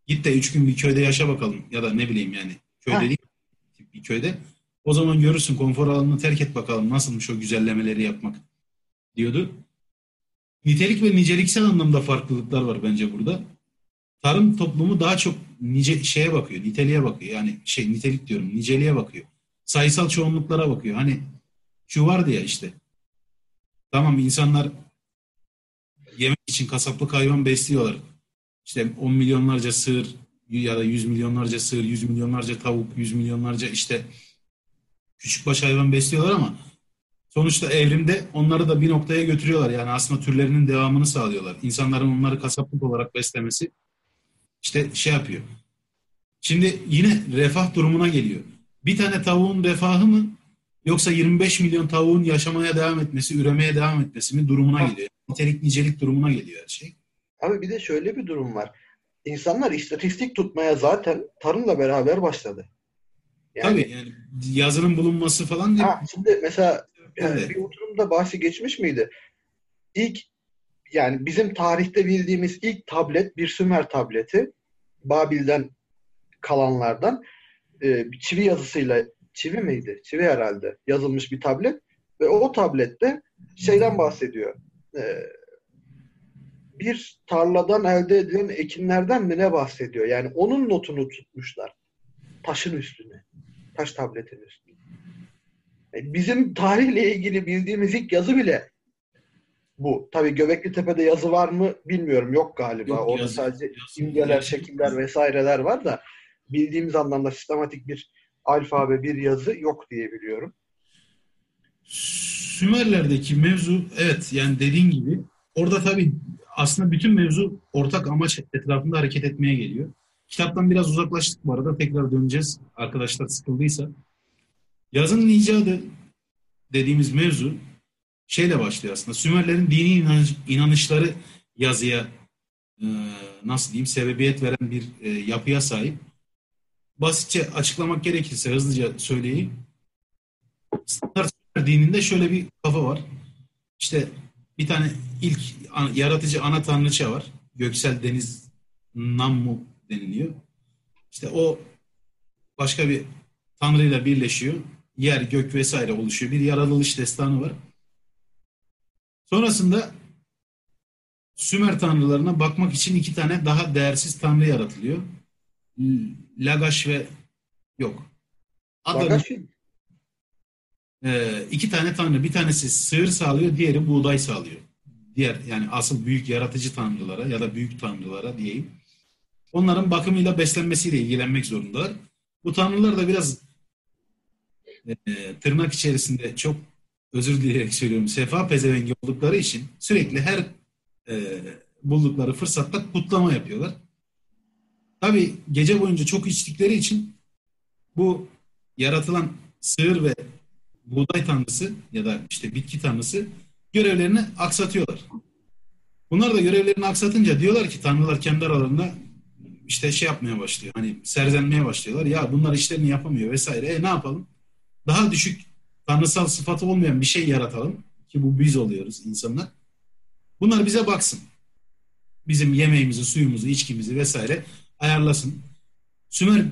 Git 0.07 0.25
de 0.25 0.37
üç 0.37 0.51
gün 0.51 0.67
bir 0.67 0.75
köyde 0.75 1.01
yaşa 1.01 1.27
bakalım. 1.27 1.61
Ya 1.71 1.83
da 1.83 1.93
ne 1.93 2.09
bileyim 2.09 2.33
yani 2.33 2.55
köyde 2.81 2.97
Heh. 2.97 3.01
değil 3.01 3.17
bir 3.93 4.03
köyde. 4.03 4.37
O 4.83 4.93
zaman 4.93 5.21
görürsün 5.21 5.55
konfor 5.55 5.87
alanını 5.87 6.17
terk 6.17 6.41
et 6.41 6.55
bakalım 6.55 6.89
nasılmış 6.89 7.29
o 7.29 7.39
güzellemeleri 7.39 8.03
yapmak 8.03 8.35
diyordu. 9.15 9.51
Nitelik 10.65 11.03
ve 11.03 11.15
niceliksel 11.15 11.65
anlamda 11.65 12.01
farklılıklar 12.01 12.61
var 12.61 12.83
bence 12.83 13.13
burada. 13.13 13.41
Tarım 14.21 14.57
toplumu 14.57 14.99
daha 14.99 15.17
çok 15.17 15.35
nice 15.61 16.03
şeye 16.03 16.33
bakıyor, 16.33 16.63
niteliğe 16.63 17.03
bakıyor. 17.03 17.35
Yani 17.35 17.57
şey 17.65 17.91
nitelik 17.91 18.27
diyorum, 18.27 18.55
niceliğe 18.55 18.95
bakıyor. 18.95 19.25
Sayısal 19.65 20.09
çoğunluklara 20.09 20.69
bakıyor. 20.69 20.95
Hani 20.95 21.19
şu 21.87 22.05
vardı 22.05 22.31
ya 22.31 22.41
işte. 22.41 22.73
Tamam 23.91 24.19
insanlar 24.19 24.69
yemek 26.17 26.39
için 26.47 26.67
kasaplık 26.67 27.13
hayvan 27.13 27.45
besliyorlar. 27.45 27.95
İşte 28.65 28.87
10 28.99 29.13
milyonlarca 29.13 29.71
sığır 29.71 30.15
ya 30.49 30.77
da 30.77 30.83
100 30.83 31.05
milyonlarca 31.05 31.59
sığır, 31.59 31.83
100 31.83 32.03
milyonlarca 32.03 32.59
tavuk, 32.59 32.97
100 32.97 33.13
milyonlarca 33.13 33.67
işte 33.67 34.05
küçükbaş 35.17 35.63
hayvan 35.63 35.91
besliyorlar 35.91 36.31
ama 36.31 36.55
sonuçta 37.29 37.71
evrimde 37.71 38.25
onları 38.33 38.69
da 38.69 38.81
bir 38.81 38.89
noktaya 38.89 39.23
götürüyorlar. 39.23 39.69
Yani 39.69 39.89
aslında 39.89 40.21
türlerinin 40.21 40.67
devamını 40.67 41.05
sağlıyorlar. 41.05 41.55
İnsanların 41.61 42.19
onları 42.19 42.39
kasaplık 42.39 42.83
olarak 42.83 43.15
beslemesi 43.15 43.71
işte 44.61 44.89
şey 44.93 45.13
yapıyor. 45.13 45.41
Şimdi 46.41 46.79
yine 46.89 47.23
refah 47.35 47.75
durumuna 47.75 48.07
geliyor. 48.07 48.41
Bir 48.85 48.97
tane 48.97 49.21
tavuğun 49.21 49.63
refahı 49.63 50.07
mı 50.07 50.27
yoksa 50.85 51.11
25 51.11 51.59
milyon 51.59 51.87
tavuğun 51.87 52.23
yaşamaya 52.23 52.75
devam 52.75 52.99
etmesi, 52.99 53.39
üremeye 53.39 53.75
devam 53.75 54.01
etmesi 54.01 54.35
mi 54.35 54.47
durumuna 54.47 54.83
geliyor. 54.83 55.09
Nitelik 55.29 55.63
nicelik 55.63 55.99
durumuna 55.99 56.31
geliyor 56.31 56.61
her 56.61 56.67
şey. 56.67 56.95
Abi 57.43 57.61
bir 57.61 57.69
de 57.69 57.79
şöyle 57.79 58.15
bir 58.15 58.27
durum 58.27 58.55
var. 58.55 58.71
İnsanlar 59.25 59.71
istatistik 59.71 60.35
tutmaya 60.35 60.75
zaten 60.75 61.23
tarımla 61.41 61.79
beraber 61.79 62.21
başladı. 62.21 62.69
Yani, 63.55 63.81
Tabii 63.81 63.91
yani 63.91 64.13
yazının 64.53 64.97
bulunması 64.97 65.45
falan 65.45 65.69
değil. 65.69 65.87
ha, 65.87 66.01
şimdi 66.13 66.39
mesela 66.41 66.87
yani 67.17 67.39
Evet. 67.39 67.49
bir 67.49 67.55
oturumda 67.55 68.09
bahsi 68.09 68.39
geçmiş 68.39 68.79
miydi? 68.79 69.09
İlk 69.95 70.19
yani 70.93 71.25
bizim 71.25 71.53
tarihte 71.53 72.05
bildiğimiz 72.05 72.59
ilk 72.61 72.87
tablet 72.87 73.37
bir 73.37 73.47
Sümer 73.47 73.89
tableti. 73.89 74.51
Babil'den 75.03 75.69
kalanlardan 76.41 77.23
e, 77.83 78.05
çivi 78.21 78.43
yazısıyla 78.43 79.03
çivi 79.33 79.57
miydi? 79.57 80.01
Çivi 80.03 80.23
herhalde 80.23 80.77
yazılmış 80.87 81.31
bir 81.31 81.41
tablet 81.41 81.79
ve 82.21 82.27
o 82.27 82.51
tablette 82.51 83.21
şeyden 83.55 83.97
bahsediyor. 83.97 84.55
E, 84.97 85.01
bir 86.79 87.19
tarladan 87.27 87.83
elde 87.85 88.17
edilen 88.17 88.49
ekinlerden 88.49 89.23
mi 89.23 89.37
ne 89.37 89.51
bahsediyor? 89.51 90.05
Yani 90.05 90.31
onun 90.35 90.69
notunu 90.69 91.07
tutmuşlar. 91.07 91.71
Taşın 92.43 92.77
üstüne. 92.77 93.23
Taş 93.77 93.91
tabletin 93.91 94.41
üstüne. 94.41 94.75
E, 95.95 96.13
Bizim 96.13 96.53
tarihle 96.53 97.15
ilgili 97.15 97.45
bildiğimiz 97.45 97.93
ilk 97.93 98.11
yazı 98.11 98.37
bile 98.37 98.69
bu. 99.77 100.09
Tabii 100.11 100.35
Göbekli 100.35 100.71
Tepe'de 100.71 101.03
yazı 101.03 101.31
var 101.31 101.49
mı 101.49 101.73
bilmiyorum. 101.85 102.33
Yok 102.33 102.57
galiba. 102.57 102.93
Yok, 102.93 103.07
Orada 103.07 103.21
yazı- 103.21 103.33
sadece 103.33 103.65
yazı- 103.65 104.01
imgeler, 104.01 104.41
şekiller 104.41 104.97
vesaireler 104.97 105.59
var 105.59 105.85
da 105.85 106.01
bildiğimiz 106.49 106.95
anlamda 106.95 107.31
sistematik 107.31 107.87
bir 107.87 108.11
alfabe, 108.45 109.03
bir 109.03 109.15
yazı 109.15 109.59
yok 109.59 109.91
diye 109.91 110.11
biliyorum. 110.11 110.53
Sümerlerdeki 111.83 113.35
mevzu 113.35 113.85
evet 113.99 114.33
yani 114.33 114.59
dediğin 114.59 114.91
gibi 114.91 115.19
orada 115.55 115.83
tabii 115.83 116.11
aslında 116.55 116.91
bütün 116.91 117.13
mevzu 117.13 117.59
ortak 117.73 118.07
amaç 118.07 118.39
etrafında 118.53 118.97
hareket 118.99 119.23
etmeye 119.23 119.55
geliyor. 119.55 119.89
Kitaptan 120.27 120.71
biraz 120.71 120.89
uzaklaştık 120.89 121.45
bu 121.45 121.53
arada 121.53 121.77
tekrar 121.77 122.11
döneceğiz 122.11 122.59
arkadaşlar 122.75 123.27
sıkıldıysa. 123.27 123.89
Yazının 124.91 125.27
icadı 125.27 125.81
dediğimiz 126.73 127.13
mevzu 127.13 127.53
şeyle 128.27 128.59
başlıyor 128.59 128.93
aslında. 128.93 129.13
Sümerlerin 129.13 129.71
dini 129.71 129.89
inanış- 129.89 130.35
inanışları 130.47 131.13
yazıya 131.57 132.07
e, 132.81 132.85
nasıl 133.45 133.71
diyeyim 133.71 133.85
sebebiyet 133.85 134.43
veren 134.43 134.71
bir 134.71 134.83
e, 135.01 135.09
yapıya 135.09 135.61
sahip. 135.61 135.97
Basitçe 136.97 137.49
açıklamak 137.49 138.03
gerekirse 138.03 138.53
hızlıca 138.53 138.99
söyleyeyim. 138.99 139.53
Standart 140.85 141.31
dininde 141.55 142.01
şöyle 142.01 142.31
bir 142.31 142.45
kafa 142.63 142.83
var. 142.83 142.99
İşte 143.79 144.07
bir 144.63 144.67
tane 144.67 144.91
ilk 145.21 145.39
yaratıcı 145.93 146.43
ana 146.43 146.61
tanrıça 146.61 147.11
var. 147.11 147.25
Göksel 147.55 148.03
Deniz 148.03 148.49
Nammu 148.95 149.63
deniliyor. 149.89 150.33
İşte 151.11 151.29
o 151.29 151.59
başka 152.57 152.89
bir 152.89 153.03
tanrıyla 153.59 154.05
birleşiyor. 154.05 154.55
Yer, 154.97 155.21
gök 155.21 155.55
vesaire 155.55 155.93
oluşuyor. 155.93 156.31
Bir 156.31 156.39
yaratılış 156.39 156.97
destanı 156.97 157.41
var. 157.41 157.51
Sonrasında 159.25 159.91
Sümer 161.35 161.79
tanrılarına 161.79 162.39
bakmak 162.39 162.73
için 162.73 162.95
iki 162.95 163.15
tane 163.15 163.45
daha 163.45 163.75
değersiz 163.75 164.19
tanrı 164.19 164.45
yaratılıyor. 164.45 164.97
Lagash 166.37 166.87
ve 166.87 167.07
yok. 167.77 168.11
Adlarını 168.83 169.09
Lagashi, 169.09 169.47
ee, 171.03 171.43
iki 171.51 171.69
tane 171.69 171.93
tanrı. 171.93 172.23
Bir 172.23 172.31
tanesi 172.31 172.69
sığır 172.69 173.07
sağlıyor, 173.07 173.57
diğeri 173.57 173.87
buğday 173.87 174.19
sağlıyor. 174.19 174.61
Diğer 175.15 175.35
yani 175.49 175.67
asıl 175.71 176.05
büyük 176.05 176.29
yaratıcı 176.29 176.75
tanrılara 176.75 177.27
ya 177.27 177.39
da 177.39 177.55
büyük 177.55 177.79
tanrılara 177.79 178.37
diyeyim. 178.37 178.71
Onların 179.51 179.91
bakımıyla 179.91 180.37
beslenmesiyle 180.37 180.97
ilgilenmek 180.97 181.45
zorundalar. 181.45 181.91
Bu 182.43 182.53
tanrılar 182.53 182.97
da 182.97 183.07
biraz 183.07 183.41
e, 184.87 184.95
tırnak 185.41 185.73
içerisinde 185.73 186.35
çok 186.35 186.55
özür 187.13 187.41
dileyerek 187.41 187.73
söylüyorum 187.73 188.07
sefa 188.07 188.47
pezevengi 188.47 188.93
oldukları 189.01 189.35
için 189.35 189.65
sürekli 189.79 190.21
her 190.21 190.45
e, 191.09 191.41
buldukları 191.83 192.33
fırsatta 192.33 192.91
kutlama 192.91 193.33
yapıyorlar. 193.33 193.73
Tabii 195.01 195.33
gece 195.51 195.81
boyunca 195.81 196.05
çok 196.05 196.27
içtikleri 196.27 196.73
için 196.73 197.15
bu 197.95 198.27
yaratılan 198.77 199.31
sığır 199.61 200.03
ve 200.03 200.15
buğday 200.85 201.25
tanrısı 201.25 201.71
ya 201.91 202.05
da 202.05 202.19
işte 202.29 202.55
bitki 202.55 202.81
tanrısı 202.81 203.27
görevlerini 203.73 204.19
aksatıyorlar. 204.37 204.99
Bunlar 206.11 206.33
da 206.33 206.41
görevlerini 206.41 206.85
aksatınca 206.85 207.39
diyorlar 207.39 207.69
ki 207.69 207.81
tanrılar 207.81 208.21
kendi 208.21 208.45
aralarında 208.45 208.93
işte 209.67 209.91
şey 209.91 210.05
yapmaya 210.07 210.39
başlıyor. 210.39 210.73
Hani 210.77 210.95
serzenmeye 211.03 211.65
başlıyorlar. 211.65 212.05
Ya 212.05 212.31
bunlar 212.31 212.53
işlerini 212.53 212.87
yapamıyor 212.87 213.31
vesaire. 213.31 213.65
E 213.65 213.81
ne 213.81 213.87
yapalım? 213.87 214.27
Daha 214.87 215.11
düşük 215.11 215.45
tanrısal 215.87 216.27
sıfatı 216.27 216.65
olmayan 216.65 217.01
bir 217.01 217.05
şey 217.05 217.27
yaratalım 217.27 217.77
ki 218.09 218.23
bu 218.23 218.39
biz 218.39 218.57
oluyoruz 218.57 219.05
insanlar. 219.05 219.47
Bunlar 220.39 220.65
bize 220.65 220.87
baksın. 220.87 221.19
Bizim 222.27 222.53
yemeğimizi, 222.53 223.05
suyumuzu, 223.05 223.47
içkimizi 223.47 223.95
vesaire 223.95 224.45
ayarlasın. 224.79 225.41
Sümer 226.09 226.45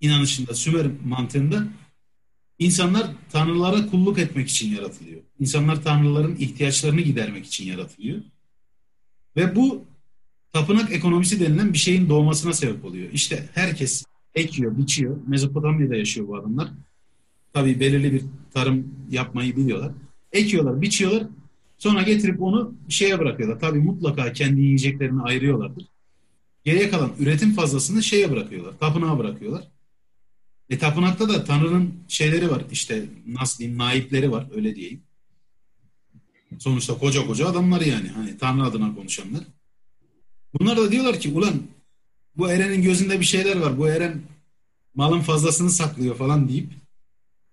inanışında, 0.00 0.54
Sümer 0.54 0.86
mantığında 1.04 1.68
insanlar 2.58 3.06
tanrılara 3.32 3.86
kulluk 3.86 4.18
etmek 4.18 4.48
için 4.48 4.74
yaratılıyor. 4.74 5.20
İnsanlar 5.40 5.82
tanrıların 5.82 6.36
ihtiyaçlarını 6.36 7.00
gidermek 7.00 7.46
için 7.46 7.66
yaratılıyor. 7.66 8.22
Ve 9.36 9.56
bu 9.56 9.84
tapınak 10.52 10.92
ekonomisi 10.92 11.40
denilen 11.40 11.72
bir 11.72 11.78
şeyin 11.78 12.08
doğmasına 12.08 12.52
sebep 12.52 12.84
oluyor. 12.84 13.08
İşte 13.12 13.48
herkes 13.54 14.04
ekiyor, 14.34 14.78
biçiyor. 14.78 15.16
Mezopotamya'da 15.26 15.96
yaşıyor 15.96 16.28
bu 16.28 16.36
adamlar. 16.36 16.68
Tabii 17.52 17.80
belirli 17.80 18.12
bir 18.12 18.22
tarım 18.54 18.88
yapmayı 19.10 19.56
biliyorlar. 19.56 19.92
Ekiyorlar, 20.32 20.82
biçiyorlar. 20.82 21.26
Sonra 21.78 22.02
getirip 22.02 22.42
onu 22.42 22.74
şeye 22.88 23.18
bırakıyorlar. 23.18 23.60
Tabii 23.60 23.78
mutlaka 23.78 24.32
kendi 24.32 24.60
yiyeceklerini 24.60 25.22
ayırıyorlardır. 25.22 25.84
Geriye 26.64 26.90
kalan 26.90 27.12
üretim 27.18 27.52
fazlasını 27.52 28.02
şeye 28.02 28.30
bırakıyorlar. 28.30 28.78
Tapınağa 28.78 29.18
bırakıyorlar. 29.18 29.68
E 30.70 30.78
tapınakta 30.78 31.28
da 31.28 31.44
Tanrı'nın 31.44 31.94
şeyleri 32.08 32.50
var. 32.50 32.62
İşte 32.72 33.04
nasıl 33.26 33.58
diyeyim 33.58 33.78
naipleri 33.78 34.32
var 34.32 34.46
öyle 34.54 34.76
diyeyim. 34.76 35.02
Sonuçta 36.58 36.98
koca 36.98 37.26
koca 37.26 37.48
adamlar 37.48 37.80
yani. 37.80 38.08
Hani 38.08 38.38
Tanrı 38.38 38.62
adına 38.62 38.94
konuşanlar. 38.94 39.44
Bunlar 40.60 40.76
da 40.76 40.92
diyorlar 40.92 41.20
ki 41.20 41.32
ulan 41.32 41.62
bu 42.36 42.50
Eren'in 42.50 42.82
gözünde 42.82 43.20
bir 43.20 43.24
şeyler 43.24 43.56
var. 43.56 43.78
Bu 43.78 43.88
Eren 43.88 44.22
malın 44.94 45.20
fazlasını 45.20 45.70
saklıyor 45.70 46.16
falan 46.16 46.48
deyip 46.48 46.72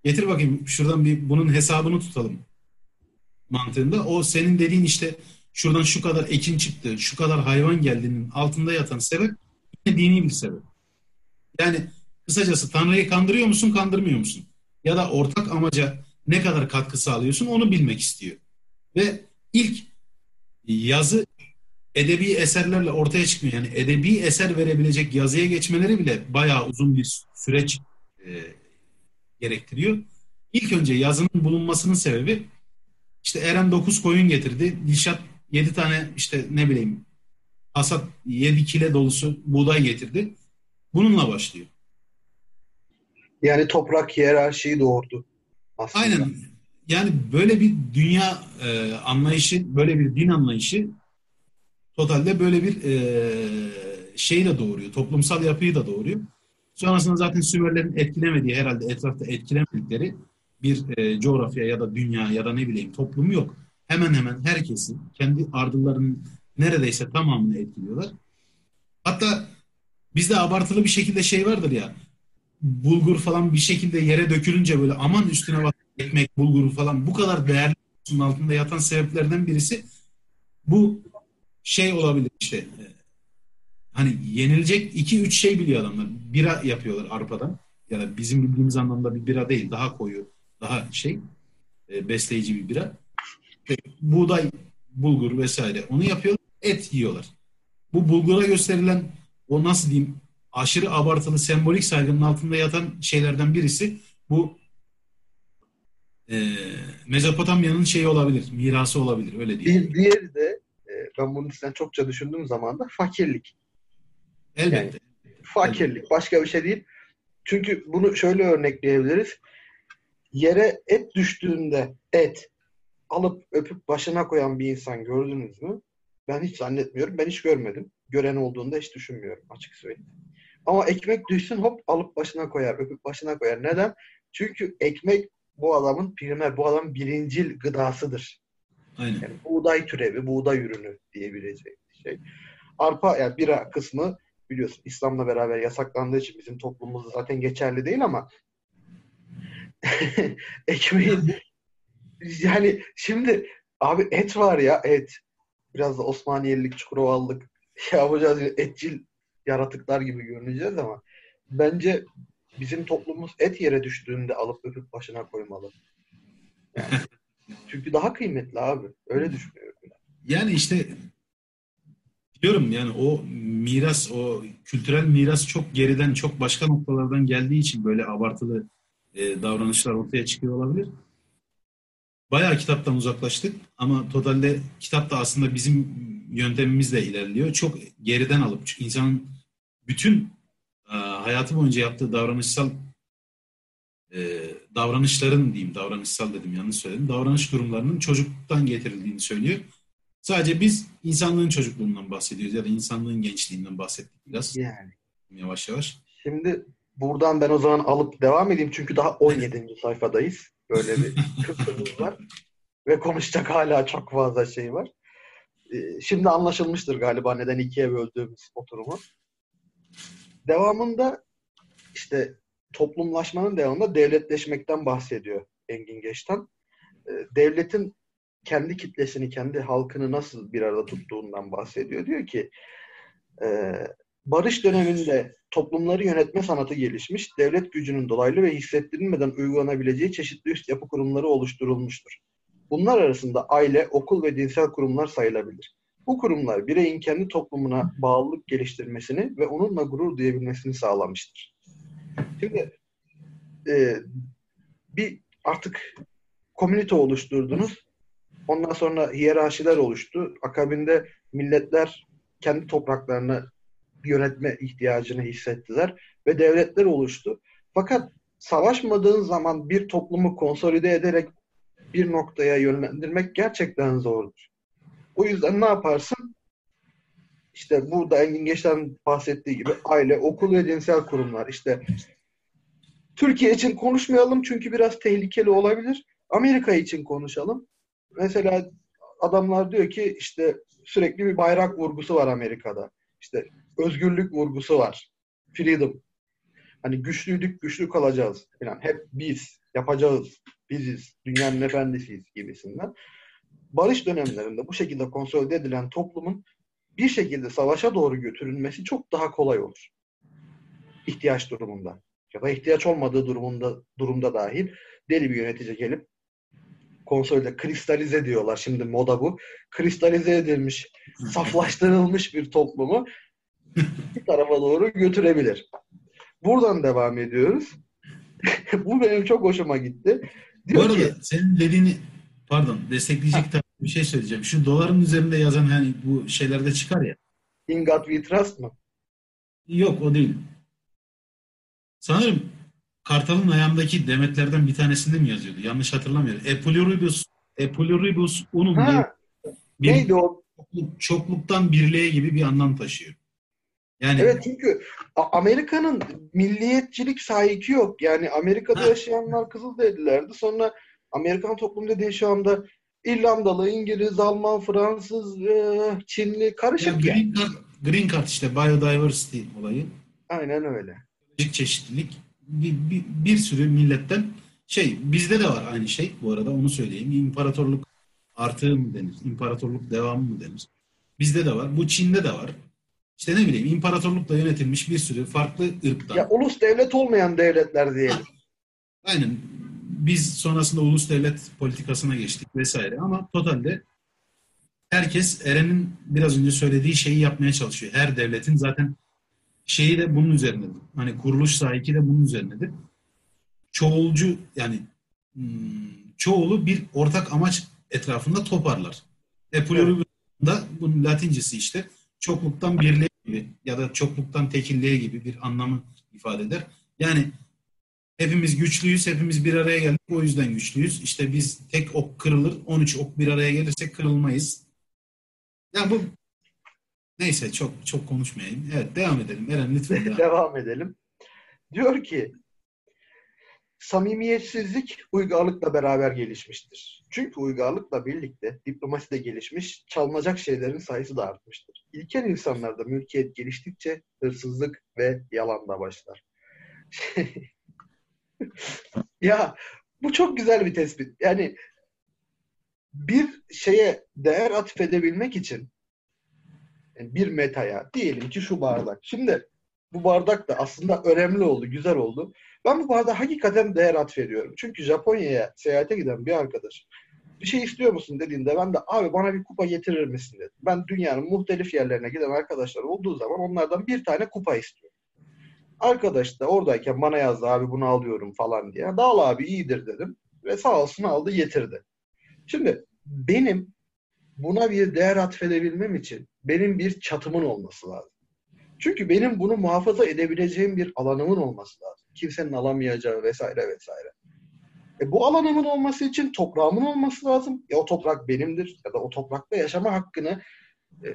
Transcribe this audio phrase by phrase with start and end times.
[0.03, 2.39] getir bakayım şuradan bir bunun hesabını tutalım
[3.49, 4.05] mantığında.
[4.05, 5.16] O senin dediğin işte
[5.53, 9.32] şuradan şu kadar ekin çıktı, şu kadar hayvan geldiğinin altında yatan sebep
[9.86, 10.64] yine dini bir sebep.
[11.59, 11.88] Yani
[12.32, 14.46] kısacası Tanrı'yı kandırıyor musun, kandırmıyor musun?
[14.84, 18.38] Ya da ortak amaca ne kadar katkı sağlıyorsun onu bilmek istiyor.
[18.96, 19.22] Ve
[19.54, 19.84] ilk
[20.68, 21.26] yazı
[21.96, 23.56] edebi eserlerle ortaya çıkmıyor.
[23.56, 27.80] Yani edebi eser verebilecek yazıya geçmeleri bile bayağı uzun bir süreç
[28.26, 28.30] e,
[29.40, 29.98] gerektiriyor.
[30.54, 32.44] İlk önce yazının bulunmasının sebebi
[33.24, 34.78] işte Eren 9 koyun getirdi.
[34.88, 35.20] Dilşat
[35.52, 37.06] 7 tane işte ne bileyim
[37.74, 40.34] hasat 7 kile dolusu buğday getirdi.
[40.94, 41.68] Bununla başlıyor.
[43.42, 45.26] Yani toprak hiyerarşiyi doğurdu.
[45.78, 46.06] Aslında.
[46.06, 46.34] Aynen.
[46.88, 50.88] Yani böyle bir dünya e, anlayışı, böyle bir din anlayışı
[51.94, 53.32] totalde böyle bir e,
[54.16, 54.92] şeyi de doğuruyor.
[54.92, 56.20] Toplumsal yapıyı da doğuruyor.
[56.76, 60.16] Sonrasında zaten Sümerlerin etkilemediği herhalde etrafta etkilemedikleri
[60.64, 63.56] bir e, coğrafya ya da dünya ya da ne bileyim toplum yok.
[63.88, 66.24] Hemen hemen herkesi kendi ardıllarının
[66.58, 68.12] neredeyse tamamını etkiliyorlar.
[69.04, 69.48] Hatta
[70.16, 71.94] bizde abartılı bir şekilde şey vardır ya
[72.62, 77.47] bulgur falan bir şekilde yere dökülünce böyle aman üstüne bak ekmek bulguru falan bu kadar
[77.47, 77.76] değerli
[78.22, 79.86] altında yatan sebeplerden birisi
[80.68, 81.01] bu
[81.64, 82.84] şey olabilir işte e,
[83.91, 86.07] hani yenilecek iki üç şey biliyor adamlar.
[86.34, 87.59] Bira yapıyorlar arpadan.
[87.89, 89.72] Ya da bizim bildiğimiz anlamda bir bira değil.
[89.72, 90.28] Daha koyu,
[90.62, 91.20] daha şey
[91.93, 92.97] e, besleyici bir bira.
[93.49, 94.51] İşte buğday,
[94.95, 96.45] bulgur vesaire onu yapıyorlar.
[96.62, 97.26] Et yiyorlar.
[97.93, 99.03] Bu bulgura gösterilen
[99.47, 100.16] o nasıl diyeyim
[100.54, 103.97] aşırı abartılı sembolik saygının altında yatan şeylerden birisi
[104.30, 104.60] bu
[106.32, 106.38] e,
[107.08, 109.84] Mezopotamya'nın şeyi olabilir, mirası olabilir öyle diyeyim.
[109.84, 113.58] Bir diğeri de e, ben bunun üstüne çokça düşündüğüm zaman da fakirlik.
[114.56, 114.76] Elbette.
[114.76, 114.91] Yani,
[115.43, 115.97] fakirlik.
[115.97, 116.10] Elbette.
[116.10, 116.84] Başka bir şey değil.
[117.45, 119.39] Çünkü bunu şöyle örnekleyebiliriz.
[120.34, 122.49] Yere et düştüğünde et
[123.10, 125.82] alıp öpüp başına koyan bir insan gördünüz mü?
[126.28, 127.18] Ben hiç zannetmiyorum.
[127.18, 127.91] Ben hiç görmedim.
[128.10, 130.20] Gören olduğunda hiç düşünmüyorum açık söyleyeyim.
[130.66, 133.64] Ama ekmek düşsün hop alıp başına koyar, öpüp başına koyar.
[133.64, 133.93] Neden?
[134.32, 138.41] Çünkü ekmek bu adamın primer, bu adamın birincil gıdasıdır.
[138.97, 139.20] Aynen.
[139.22, 142.20] Yani buğday türevi, buğday ürünü diyebileceğim şey.
[142.80, 144.18] Arpa yani bira kısmı
[144.49, 148.30] biliyorsun İslam'la beraber yasaklandığı için bizim toplumumuzda zaten geçerli değil ama
[150.68, 151.34] ekmeğin
[152.43, 153.47] yani şimdi
[153.80, 155.12] abi et var ya et
[155.76, 157.49] biraz da Osmaniyelilik, Çukurovalık
[157.93, 158.99] yapacağız etçil
[159.52, 161.02] yaratıklar gibi görüneceğiz ama
[161.52, 162.06] bence
[162.60, 165.72] bizim toplumumuz et yere düştüğünde alıp öpüp başına koymalı.
[166.76, 166.88] Yani,
[167.68, 168.88] çünkü daha kıymetli abi.
[169.08, 169.74] Öyle düşünüyorum.
[170.28, 170.88] Yani işte
[172.41, 178.06] diyorum yani o miras, o kültürel miras çok geriden, çok başka noktalardan geldiği için böyle
[178.06, 178.68] abartılı
[179.14, 180.88] e, davranışlar ortaya çıkıyor olabilir.
[182.32, 185.95] Bayağı kitaptan uzaklaştık ama totalde kitap da aslında bizim
[186.32, 187.54] yöntemimizle ilerliyor.
[187.54, 189.28] Çok geriden alıp insanın
[189.92, 190.30] bütün
[190.89, 192.70] e, hayatı boyunca yaptığı davranışsal
[194.14, 194.20] e,
[194.76, 197.10] davranışların diyeyim, davranışsal dedim yanlış söyledim.
[197.10, 199.60] Davranış durumlarının çocukluktan getirildiğini söylüyor.
[200.22, 204.58] Sadece biz insanlığın çocukluğundan bahsediyoruz ya da insanlığın gençliğinden bahsettik biraz.
[204.58, 204.92] Yani.
[205.32, 206.02] Yavaş yavaş.
[206.24, 206.66] Şimdi
[206.96, 209.76] buradan ben o zaman alıp devam edeyim çünkü daha 17.
[209.82, 210.48] sayfadayız.
[210.70, 211.16] Böyle bir
[211.48, 212.18] kısmımız var.
[212.88, 214.89] Ve konuşacak hala çok fazla şey var.
[215.74, 219.00] Ee, şimdi anlaşılmıştır galiba neden ikiye böldüğümüz oturumu.
[220.48, 221.24] Devamında
[221.96, 222.34] işte
[222.74, 226.48] toplumlaşmanın devamında devletleşmekten bahsediyor Engin Geçten.
[227.10, 227.96] Ee, devletin
[228.46, 232.06] kendi kitlesini, kendi halkını nasıl bir arada tuttuğundan bahsediyor.
[232.06, 232.50] Diyor ki
[233.44, 233.74] e,
[234.26, 240.88] barış döneminde toplumları yönetme sanatı gelişmiş, devlet gücünün dolaylı ve hissettirilmeden uygulanabileceği çeşitli üst yapı
[240.88, 242.18] kurumları oluşturulmuştur.
[242.70, 245.76] Bunlar arasında aile, okul ve dinsel kurumlar sayılabilir.
[246.08, 251.56] Bu kurumlar bireyin kendi toplumuna bağlılık geliştirmesini ve onunla gurur duyabilmesini sağlamıştır.
[252.39, 252.72] Şimdi
[253.68, 253.95] e,
[254.95, 255.95] bir artık
[256.54, 257.86] komünite oluşturdunuz.
[258.47, 260.34] Ondan sonra hiyerarşiler oluştu.
[260.41, 262.08] Akabinde milletler
[262.41, 263.45] kendi topraklarını
[264.06, 267.41] yönetme ihtiyacını hissettiler ve devletler oluştu.
[267.74, 271.30] Fakat savaşmadığın zaman bir toplumu konsolide ederek
[271.93, 274.51] bir noktaya yönlendirmek gerçekten zordur.
[275.16, 276.36] O yüzden ne yaparsın?
[277.53, 281.47] İşte burada Engin Geçten bahsettiği gibi aile, okul ve cinsel kurumlar.
[281.47, 281.82] İşte
[283.16, 286.05] Türkiye için konuşmayalım çünkü biraz tehlikeli olabilir.
[286.30, 287.68] Amerika için konuşalım.
[288.12, 288.70] Mesela
[289.20, 292.91] adamlar diyor ki işte sürekli bir bayrak vurgusu var Amerika'da.
[293.22, 293.45] İşte
[293.78, 295.12] özgürlük vurgusu var.
[295.53, 296.01] Freedom.
[296.84, 298.80] Hani güçlüydük, güçlü kalacağız falan.
[298.82, 300.41] Hep biz yapacağız.
[300.70, 301.16] Biziz.
[301.26, 302.93] Dünyanın efendisiyiz gibisinden.
[303.74, 306.43] Barış dönemlerinde bu şekilde konsolide edilen toplumun
[306.97, 309.88] bir şekilde savaşa doğru götürülmesi çok daha kolay olur.
[311.07, 312.01] İhtiyaç durumunda.
[312.34, 314.67] Ya da ihtiyaç olmadığı durumunda durumda dahil
[315.09, 316.07] deli bir yönetici gelip
[317.05, 319.38] konsolde kristalize diyorlar şimdi moda bu.
[319.72, 320.88] Kristalize edilmiş,
[321.34, 323.05] saflaştırılmış bir toplumu
[324.15, 325.69] bir tarafa doğru götürebilir.
[326.43, 327.72] Buradan devam ediyoruz.
[328.86, 330.22] bu benim çok hoşuma gitti.
[330.67, 331.93] Diyor Bu arada ki, senin dediğini
[332.52, 333.45] pardon destekleyecek
[333.82, 334.43] bir şey söyleyeceğim.
[334.43, 337.16] Şu doların üzerinde yazan hani bu şeylerde çıkar ya.
[337.68, 338.72] In God We Trust mı?
[339.68, 340.34] Yok o değil.
[341.99, 342.49] Sanırım
[343.04, 345.60] Kartal'ın ayağındaki demetlerden bir tanesinde mi yazıyordu?
[345.64, 346.41] Yanlış hatırlamıyorum.
[346.45, 347.26] Epluribus,
[347.58, 349.16] Epluribus unum ha,
[349.80, 350.41] bir neydi o?
[350.99, 353.16] çokluktan birliğe gibi bir anlam taşıyor.
[353.99, 354.82] Yani Evet çünkü
[355.16, 356.02] Amerika'nın
[356.34, 358.02] milliyetçilik sahiki yok.
[358.02, 358.88] Yani Amerika'da ha.
[358.88, 360.34] yaşayanlar Kızılderililerdi.
[360.34, 360.74] Sonra
[361.12, 362.64] Amerikan toplum dediği şu anda
[363.05, 367.34] İrlandalı, İngiliz, Alman, Fransız, e, Çinli karışık ya, green, yani.
[367.36, 367.51] card,
[367.82, 369.86] green card işte biodiversity olayı.
[370.30, 370.97] Aynen öyle.
[371.51, 374.26] Çeşitlilik bir, bir, bir sürü milletten
[374.68, 377.12] şey bizde de var aynı şey bu arada onu söyleyeyim.
[377.12, 377.88] İmparatorluk
[378.36, 379.16] artığı mı denir?
[379.26, 380.68] İmparatorluk devamı mı denir?
[381.20, 381.78] Bizde de var.
[381.78, 382.51] Bu Çin'de de var.
[383.18, 386.16] İşte ne bileyim imparatorlukla yönetilmiş bir sürü farklı ırktan.
[386.16, 388.26] Ya ulus devlet olmayan devletler diyelim.
[389.03, 389.38] Aynen.
[390.02, 393.84] Biz sonrasında ulus devlet politikasına geçtik vesaire ama totalde
[394.89, 397.93] herkes Eren'in biraz önce söylediği şeyi yapmaya çalışıyor.
[397.93, 398.95] Her devletin zaten
[399.66, 400.76] şeyi de bunun üzerinedir.
[400.95, 402.72] Hani kuruluş sahibi de bunun üzerinedir.
[403.72, 404.80] Çoğulcu yani
[405.34, 405.43] hmm,
[406.18, 409.04] çoğulu bir ortak amaç etrafında toparlar.
[409.52, 410.04] Epulori
[410.45, 411.86] da bunun latincesi işte
[412.20, 415.84] çokluktan birliğe gibi ya da çokluktan tekilliğe gibi bir anlamı
[416.14, 416.64] ifade eder.
[416.99, 417.32] Yani
[418.22, 421.01] hepimiz güçlüyüz, hepimiz bir araya geldik o yüzden güçlüyüz.
[421.03, 424.67] İşte biz tek ok kırılır, 13 ok bir araya gelirse kırılmayız.
[425.76, 426.01] Yani bu
[427.22, 428.69] Neyse çok çok konuşmayayım.
[428.76, 429.51] Evet devam edelim.
[429.51, 430.17] Eren lütfen devam.
[430.17, 430.95] devam edelim.
[431.74, 432.32] Diyor ki
[433.80, 437.05] samimiyetsizlik uygarlıkla beraber gelişmiştir.
[437.09, 441.86] Çünkü uygarlıkla birlikte diplomasi de gelişmiş, çalınacak şeylerin sayısı da artmıştır.
[441.93, 446.24] İlkel insanlarda mülkiyet geliştikçe hırsızlık ve yalan da başlar.
[449.22, 449.56] ya
[450.02, 451.22] bu çok güzel bir tespit.
[451.22, 451.56] Yani
[452.94, 455.70] bir şeye değer atfedebilmek için
[457.00, 459.00] bir metaya diyelim ki şu bardak.
[459.02, 459.48] Şimdi
[459.94, 462.34] bu bardak da aslında önemli oldu, güzel oldu.
[462.66, 464.54] Ben bu bardağa hakikaten değer atfediyorum.
[464.58, 466.88] Çünkü Japonya'ya seyahate giden bir arkadaş
[467.42, 470.56] bir şey istiyor musun dediğinde ben de abi bana bir kupa getirir misin dedim.
[470.62, 474.91] Ben dünyanın muhtelif yerlerine giden arkadaşlar olduğu zaman onlardan bir tane kupa istiyorum.
[475.82, 478.86] Arkadaş da oradayken bana yazdı abi bunu alıyorum falan diye.
[478.98, 480.16] Dağıl abi iyidir dedim.
[480.44, 481.84] Ve sağ olsun aldı getirdi.
[482.48, 483.74] Şimdi benim
[484.38, 488.12] buna bir değer atfedebilmem için benim bir çatımın olması lazım.
[488.80, 492.08] Çünkü benim bunu muhafaza edebileceğim bir alanımın olması lazım.
[492.16, 494.12] Kimsenin alamayacağı vesaire vesaire.
[495.02, 497.64] E bu alanımın olması için toprağımın olması lazım.
[497.70, 500.42] Ya o toprak benimdir ya da o toprakta yaşama hakkını
[501.06, 501.10] e,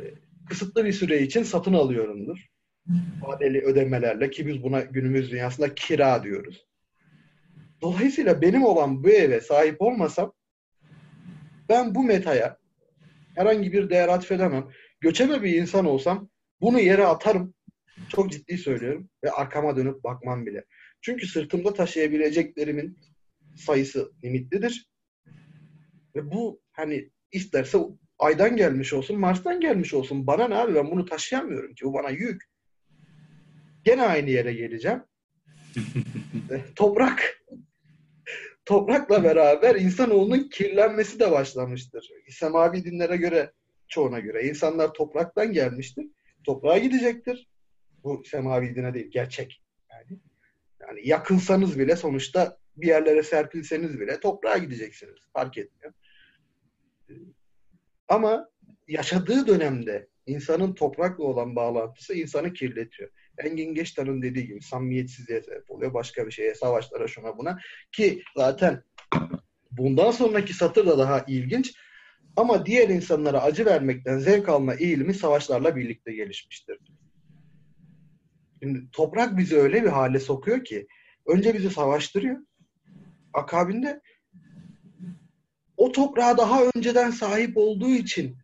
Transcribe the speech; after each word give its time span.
kısıtlı 0.49 0.85
bir 0.85 0.93
süre 0.93 1.23
için 1.23 1.43
satın 1.43 1.75
alıyorumdur. 1.75 2.47
Vadeli 3.21 3.61
ödemelerle 3.61 4.31
ki 4.31 4.47
biz 4.47 4.63
buna 4.63 4.81
günümüz 4.81 5.31
dünyasında 5.31 5.75
kira 5.75 6.23
diyoruz. 6.23 6.67
Dolayısıyla 7.83 8.43
benim 8.43 8.65
olan 8.65 9.05
bu 9.05 9.11
eve 9.11 9.41
sahip 9.41 9.83
olmasam 9.83 10.33
ben 11.69 11.95
bu 11.95 12.05
metaya 12.05 12.59
herhangi 13.35 13.73
bir 13.73 13.91
değer 13.91 14.09
atfedemem. 14.09 14.69
Göçebe 15.01 15.43
bir 15.43 15.55
insan 15.55 15.87
olsam 15.87 16.29
bunu 16.61 16.81
yere 16.81 17.07
atarım. 17.07 17.55
Çok 18.09 18.33
ciddi 18.33 18.59
söylüyorum. 18.59 19.11
Ve 19.25 19.31
arkama 19.31 19.77
dönüp 19.77 20.05
bakmam 20.05 20.47
bile. 20.47 20.65
Çünkü 21.01 21.27
sırtımda 21.27 21.75
taşıyabileceklerimin 21.75 22.99
sayısı 23.57 24.13
limitlidir. 24.25 24.91
Ve 26.17 26.31
bu 26.31 26.61
hani 26.73 27.11
isterse 27.33 27.79
aydan 28.19 28.57
gelmiş 28.57 28.93
olsun, 28.93 29.19
Mars'tan 29.19 29.61
gelmiş 29.61 29.95
olsun. 29.95 30.27
Bana 30.27 30.49
ne 30.49 30.55
abi 30.55 30.75
ben 30.75 30.91
bunu 30.91 31.05
taşıyamıyorum 31.05 31.75
ki. 31.75 31.85
Bu 31.85 31.95
bana 31.95 32.11
yük. 32.11 32.43
Gene 33.87 34.03
aynı 34.03 34.31
yere 34.31 34.53
geleceğim. 34.53 35.03
Toprak. 36.77 37.45
Toprakla 38.65 39.25
beraber 39.25 39.75
insanoğlunun 39.75 40.49
kirlenmesi 40.49 41.21
de 41.21 41.31
başlamıştır. 41.31 42.11
Semavi 42.31 42.85
dinlere 42.85 43.17
göre, 43.17 43.53
çoğuna 43.89 44.21
göre 44.21 44.49
insanlar 44.49 44.93
topraktan 44.93 45.53
gelmiştir. 45.53 46.07
Toprağa 46.45 46.79
gidecektir. 46.79 47.49
Bu 48.05 48.23
semavi 48.25 48.75
dine 48.75 48.95
değil, 48.95 49.11
gerçek. 49.11 49.63
Yani, 49.91 50.21
yani 50.81 51.09
yakınsanız 51.09 51.79
bile 51.79 51.97
sonuçta 51.97 52.59
bir 52.77 52.87
yerlere 52.87 53.23
serpilseniz 53.23 54.01
bile 54.01 54.21
toprağa 54.21 54.59
gideceksiniz. 54.59 55.17
Fark 55.33 55.59
etmiyor. 55.59 55.93
Ama 58.09 58.49
yaşadığı 58.89 59.47
dönemde 59.47 60.09
insanın 60.27 60.75
toprakla 60.75 61.25
olan 61.25 61.57
bağlantısı 61.57 62.15
insanı 62.15 62.53
kirletiyor. 62.53 63.11
Engin 63.45 63.75
Geçtan'ın 63.75 64.23
dediği 64.23 64.47
gibi 64.47 64.63
samimiyetsizliğe 64.63 65.43
sebep 65.43 65.71
oluyor. 65.71 65.95
Başka 65.95 66.27
bir 66.27 66.31
şeye, 66.33 66.55
savaşlara, 66.55 67.09
şuna 67.09 67.39
buna. 67.39 67.59
Ki 67.93 68.23
zaten 68.37 68.83
bundan 69.71 70.11
sonraki 70.11 70.55
satır 70.55 70.87
da 70.87 70.99
daha 70.99 71.25
ilginç. 71.29 71.75
Ama 72.37 72.67
diğer 72.67 72.89
insanlara 72.89 73.43
acı 73.43 73.67
vermekten 73.67 74.19
zevk 74.19 74.49
alma 74.49 74.75
eğilimi 74.75 75.15
savaşlarla 75.15 75.77
birlikte 75.77 76.13
gelişmiştir. 76.13 76.79
Şimdi 78.63 78.91
toprak 78.93 79.39
bizi 79.39 79.57
öyle 79.57 79.83
bir 79.83 79.89
hale 79.89 80.21
sokuyor 80.21 80.65
ki 80.65 80.87
önce 81.27 81.55
bizi 81.55 81.71
savaştırıyor. 81.71 82.37
Akabinde 83.33 84.01
o 85.77 85.93
toprağa 85.93 86.39
daha 86.39 86.61
önceden 86.75 87.11
sahip 87.11 87.57
olduğu 87.57 87.91
için 87.91 88.37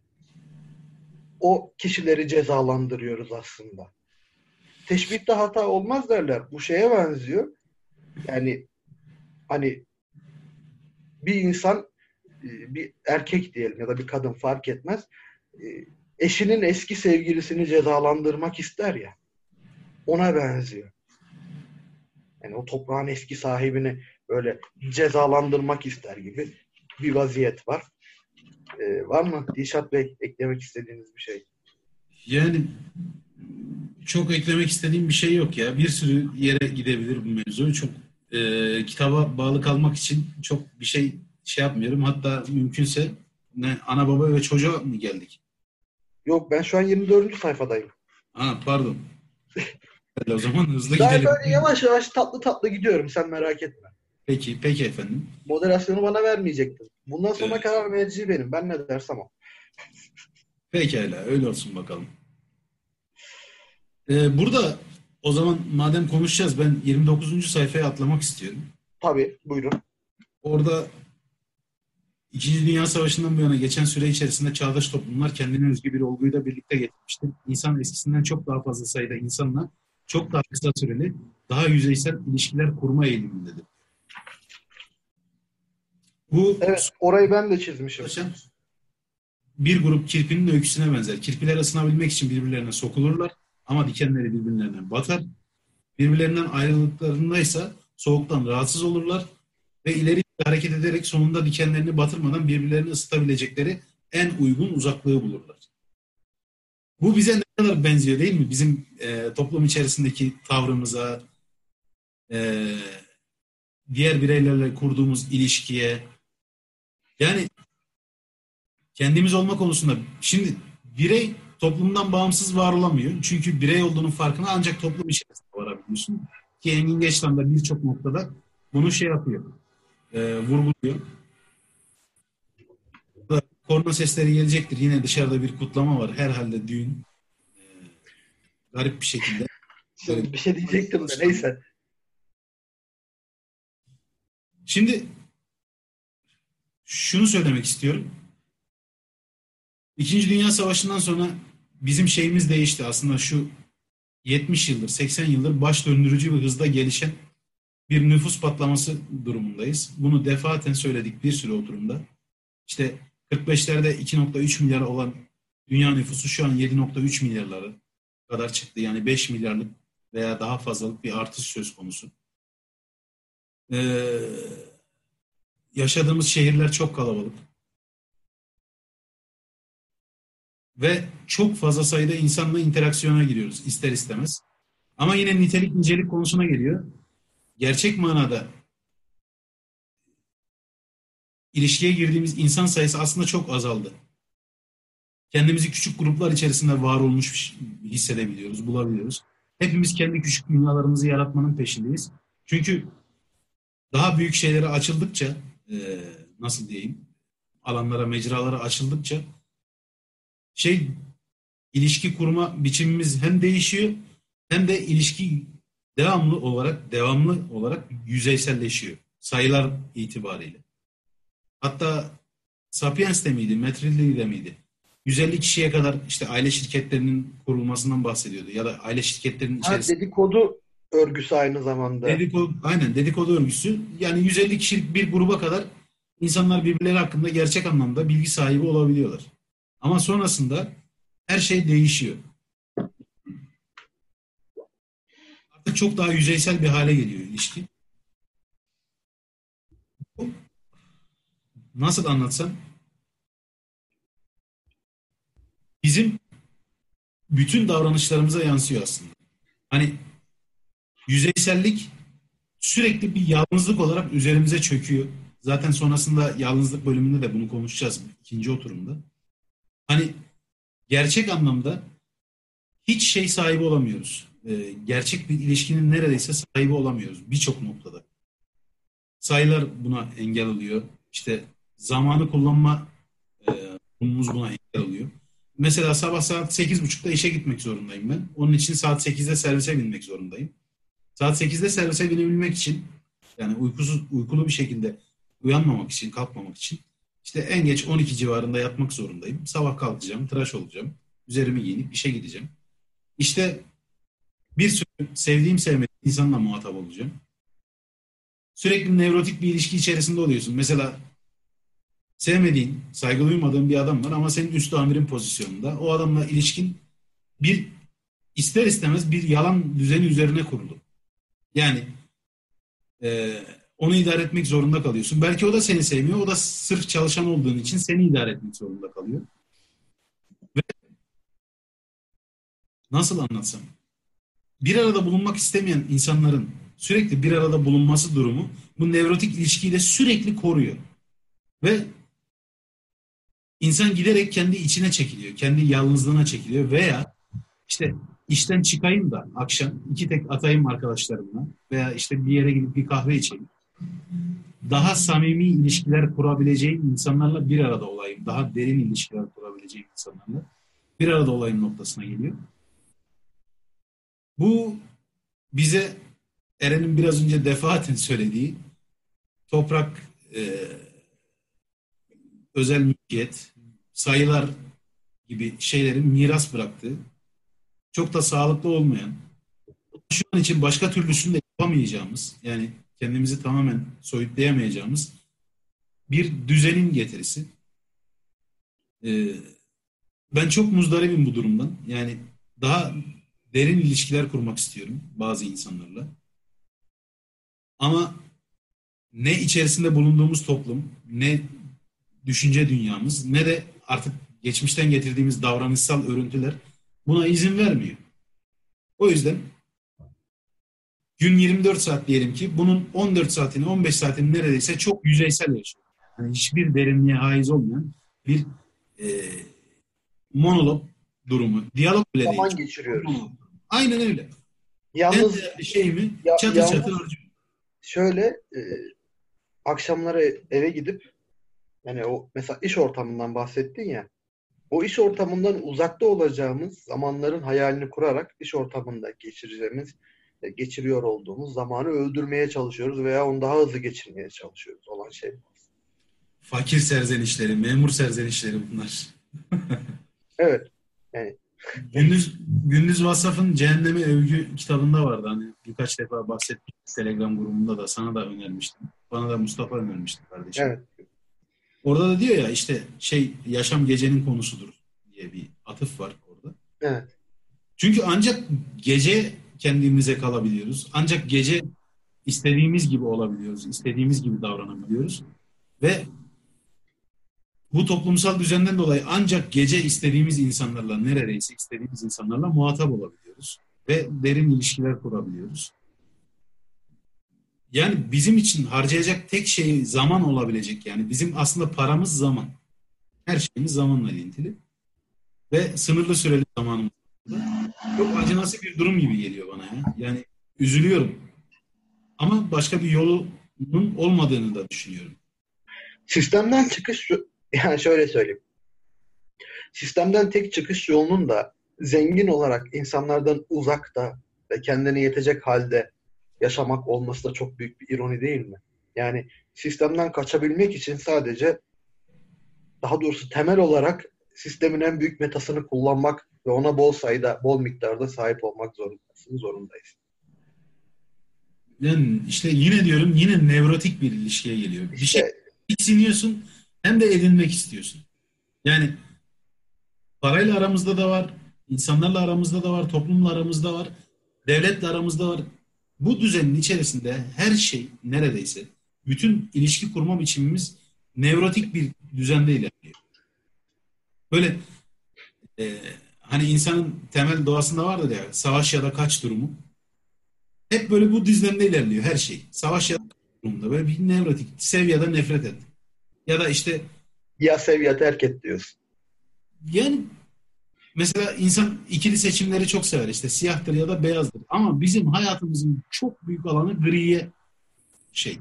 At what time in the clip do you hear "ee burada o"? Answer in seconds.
64.09-65.33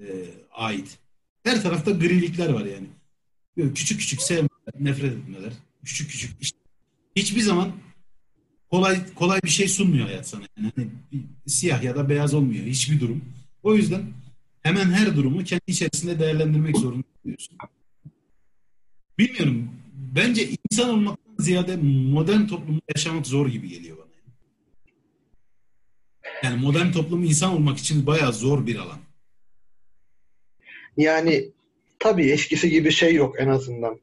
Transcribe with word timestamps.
e, 0.00 0.06
ait. 0.52 0.98
Her 1.44 1.62
tarafta 1.62 1.90
grilikler 1.90 2.48
var 2.48 2.64
yani. 2.64 2.86
Böyle 3.56 3.72
küçük 3.74 4.00
küçük 4.00 4.22
sevmeler, 4.22 4.48
nefret 4.80 5.12
etmeler. 5.12 5.52
Küçük 5.84 6.10
küçük 6.10 6.30
işte. 6.40 6.61
Hiçbir 7.16 7.40
zaman 7.40 7.72
kolay 8.70 9.14
kolay 9.14 9.40
bir 9.44 9.48
şey 9.48 9.68
sunmuyor 9.68 10.06
hayat 10.06 10.28
sana. 10.28 10.42
Yani 10.56 10.72
hani 10.76 10.88
siyah 11.46 11.82
ya 11.82 11.96
da 11.96 12.08
beyaz 12.08 12.34
olmuyor 12.34 12.64
hiçbir 12.64 13.00
durum. 13.00 13.24
O 13.62 13.74
yüzden 13.74 14.02
hemen 14.62 14.90
her 14.90 15.16
durumu 15.16 15.44
kendi 15.44 15.62
içerisinde 15.66 16.18
değerlendirmek 16.18 16.78
zorunda 16.78 17.04
oluyorsun. 17.24 17.56
Bilmiyorum. 19.18 19.70
Bence 20.16 20.48
insan 20.70 20.90
olmaktan 20.90 21.34
ziyade 21.38 21.76
modern 22.12 22.46
toplumda 22.46 22.80
yaşamak 22.94 23.26
zor 23.26 23.48
gibi 23.48 23.68
geliyor 23.68 23.96
bana. 23.96 24.06
Yani 26.42 26.60
modern 26.60 26.92
toplum 26.92 27.24
insan 27.24 27.52
olmak 27.52 27.78
için 27.78 28.06
bayağı 28.06 28.32
zor 28.32 28.66
bir 28.66 28.76
alan. 28.76 28.98
Yani 30.96 31.48
tabii 31.98 32.30
eskisi 32.30 32.70
gibi 32.70 32.92
şey 32.92 33.14
yok 33.14 33.34
en 33.38 33.48
azından. 33.48 34.00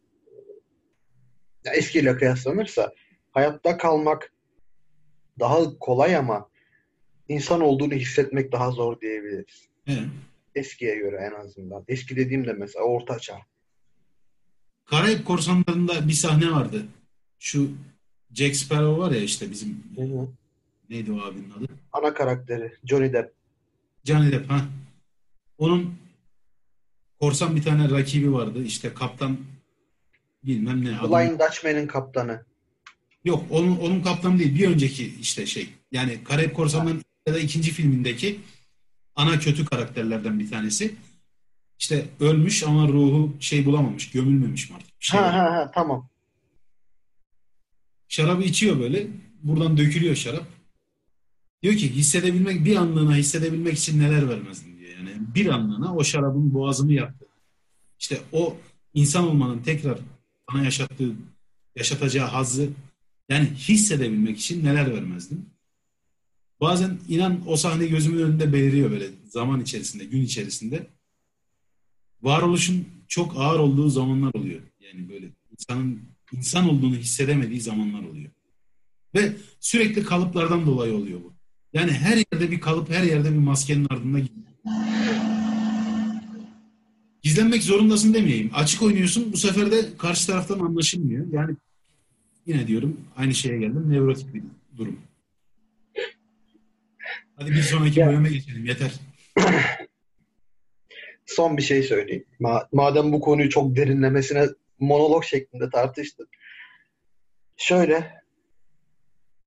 Ya 1.66 1.74
eskiyle 1.74 2.18
kıyaslanırsa 2.18 2.94
hayatta 3.32 3.78
kalmak 3.78 4.34
daha 5.40 5.80
kolay 5.80 6.16
ama 6.16 6.50
insan 7.30 7.62
olduğunu 7.62 7.94
hissetmek 7.94 8.52
daha 8.52 8.72
zor 8.72 9.02
diyebiliriz. 9.02 9.68
Evet. 9.88 10.04
Eskiye 10.56 10.96
göre 10.96 11.32
en 11.32 11.42
azından. 11.46 11.84
Eski 11.88 12.16
dediğimde 12.16 12.54
mesela 12.54 12.86
orta 12.86 13.20
çağ. 13.20 13.40
Karayip 14.86 15.26
Korsanları'nda 15.26 16.08
bir 16.08 16.14
sahne 16.14 16.52
vardı. 16.52 16.86
Şu 17.40 17.72
Jack 18.34 18.56
Sparrow 18.56 19.02
var 19.02 19.12
ya 19.12 19.22
işte 19.22 19.52
bizim 19.52 19.84
Hı 19.96 20.02
hı. 20.02 20.28
neydi 20.90 21.12
o 21.12 21.22
abinin 21.22 21.52
adı? 21.52 21.66
Ana 21.94 22.14
karakteri 22.14 22.74
Johnny 22.84 23.14
Depp. 23.14 23.34
Johnny 24.04 24.32
Depp 24.32 24.50
ha. 24.52 24.62
Onun 25.58 25.96
korsan 27.20 27.56
bir 27.56 27.64
tane 27.64 27.90
rakibi 27.90 28.34
vardı. 28.34 28.64
İşte 28.64 28.94
kaptan 28.94 29.38
bilmem 30.44 30.86
ne. 30.86 30.98
Flying 30.98 31.40
Dutchman'ın 31.40 31.88
kaptanı. 31.88 32.46
Yok 33.26 33.46
onun, 33.50 33.78
onun 33.78 34.02
kaptanı 34.02 34.40
değil. 34.40 34.56
Bir 34.56 34.68
önceki 34.68 35.16
işte 35.20 35.46
şey. 35.46 35.70
Yani 35.92 36.24
Karayip 36.24 36.56
Korsanları'nın 36.56 37.04
ya 37.28 37.34
da 37.34 37.40
ikinci 37.40 37.72
filmindeki 37.72 38.40
ana 39.16 39.40
kötü 39.40 39.66
karakterlerden 39.66 40.40
bir 40.40 40.50
tanesi. 40.50 40.96
İşte 41.80 42.06
ölmüş 42.20 42.64
ama 42.64 42.88
ruhu 42.88 43.34
şey 43.40 43.66
bulamamış. 43.66 44.12
Gömülmemiş 44.12 44.70
mi 44.70 44.76
artık? 44.76 44.94
Şey 45.00 45.20
Ha 45.20 45.34
ha 45.34 45.44
ha 45.44 45.72
tamam. 45.74 46.10
Şarabı 48.08 48.44
içiyor 48.44 48.80
böyle. 48.80 49.08
Buradan 49.44 49.78
dökülüyor 49.78 50.16
şarap. 50.16 50.46
Diyor 51.64 51.76
ki 51.76 51.96
hissedebilmek, 51.96 52.66
bir 52.66 52.76
anlığına 52.76 53.16
hissedebilmek 53.16 53.78
için 53.78 54.00
neler 54.00 54.30
vermezdim 54.30 54.80
diyor. 54.80 54.92
Yani 54.98 55.12
bir 55.36 55.46
anlığına 55.48 55.96
o 55.96 56.04
şarabın 56.04 56.54
boğazımı 56.54 56.94
yaktı. 56.94 57.26
İşte 58.00 58.20
o 58.32 58.58
insan 58.94 59.28
olmanın 59.28 59.60
tekrar 59.60 60.00
bana 60.54 60.64
yaşattığı, 60.64 61.12
yaşatacağı 61.76 62.28
hazzı 62.28 62.70
yani 63.30 63.50
hissedebilmek 63.50 64.40
için 64.40 64.66
neler 64.66 64.94
vermezdim. 64.94 65.46
Bazen 66.62 67.00
inan 67.08 67.42
o 67.48 67.56
sahne 67.56 67.88
gözümün 67.88 68.24
önünde 68.24 68.54
beliriyor 68.54 68.92
böyle 68.92 69.10
zaman 69.30 69.62
içerisinde, 69.62 70.06
gün 70.06 70.22
içerisinde. 70.22 70.88
Varoluşun 72.22 72.88
çok 73.08 73.34
ağır 73.38 73.60
olduğu 73.60 73.90
zamanlar 73.90 74.34
oluyor. 74.34 74.62
Yani 74.80 75.10
böyle 75.10 75.30
insanın 75.52 76.02
insan 76.32 76.70
olduğunu 76.70 76.96
hissedemediği 76.96 77.62
zamanlar 77.62 78.04
oluyor. 78.04 78.32
Ve 79.16 79.36
sürekli 79.60 80.04
kalıplardan 80.04 80.66
dolayı 80.66 80.94
oluyor 80.94 81.20
bu. 81.24 81.34
Yani 81.74 81.92
her 81.92 82.18
yerde 82.18 82.52
bir 82.52 82.60
kalıp, 82.60 82.90
her 82.90 83.04
yerde 83.04 83.32
bir 83.32 83.38
maskenin 83.38 83.88
ardında 83.90 84.20
gidiyor. 84.20 84.46
Gizlenmek 87.22 87.64
zorundasın 87.64 88.14
demeyeyim. 88.14 88.52
Açık 88.54 88.82
oynuyorsun. 88.82 89.34
Bu 89.34 89.38
sefer 89.38 89.72
de 89.72 89.98
karşı 89.98 90.28
taraftan 90.28 90.60
anlaşılmıyor. 90.60 91.34
Yani 91.34 91.56
yine 92.46 92.68
diyorum 92.68 93.02
aynı 93.18 93.34
şeye 93.34 93.58
geldim. 93.58 93.86
Nevrotik 93.90 94.34
bir 94.34 94.44
durum. 94.78 95.00
Hadi 97.36 97.52
bir 97.52 97.62
sonraki 97.62 98.06
bölüme 98.06 98.30
geçelim. 98.30 98.66
Yeter. 98.66 98.92
Son 101.26 101.58
bir 101.58 101.62
şey 101.62 101.84
söyleyeyim. 101.84 102.26
Ma- 102.40 102.68
madem 102.72 103.12
bu 103.12 103.22
konuyu 103.22 103.50
çok 103.50 103.76
derinlemesine 103.76 104.48
monolog 104.80 105.24
şeklinde 105.24 105.70
tartıştık. 105.70 106.28
Şöyle 107.58 108.14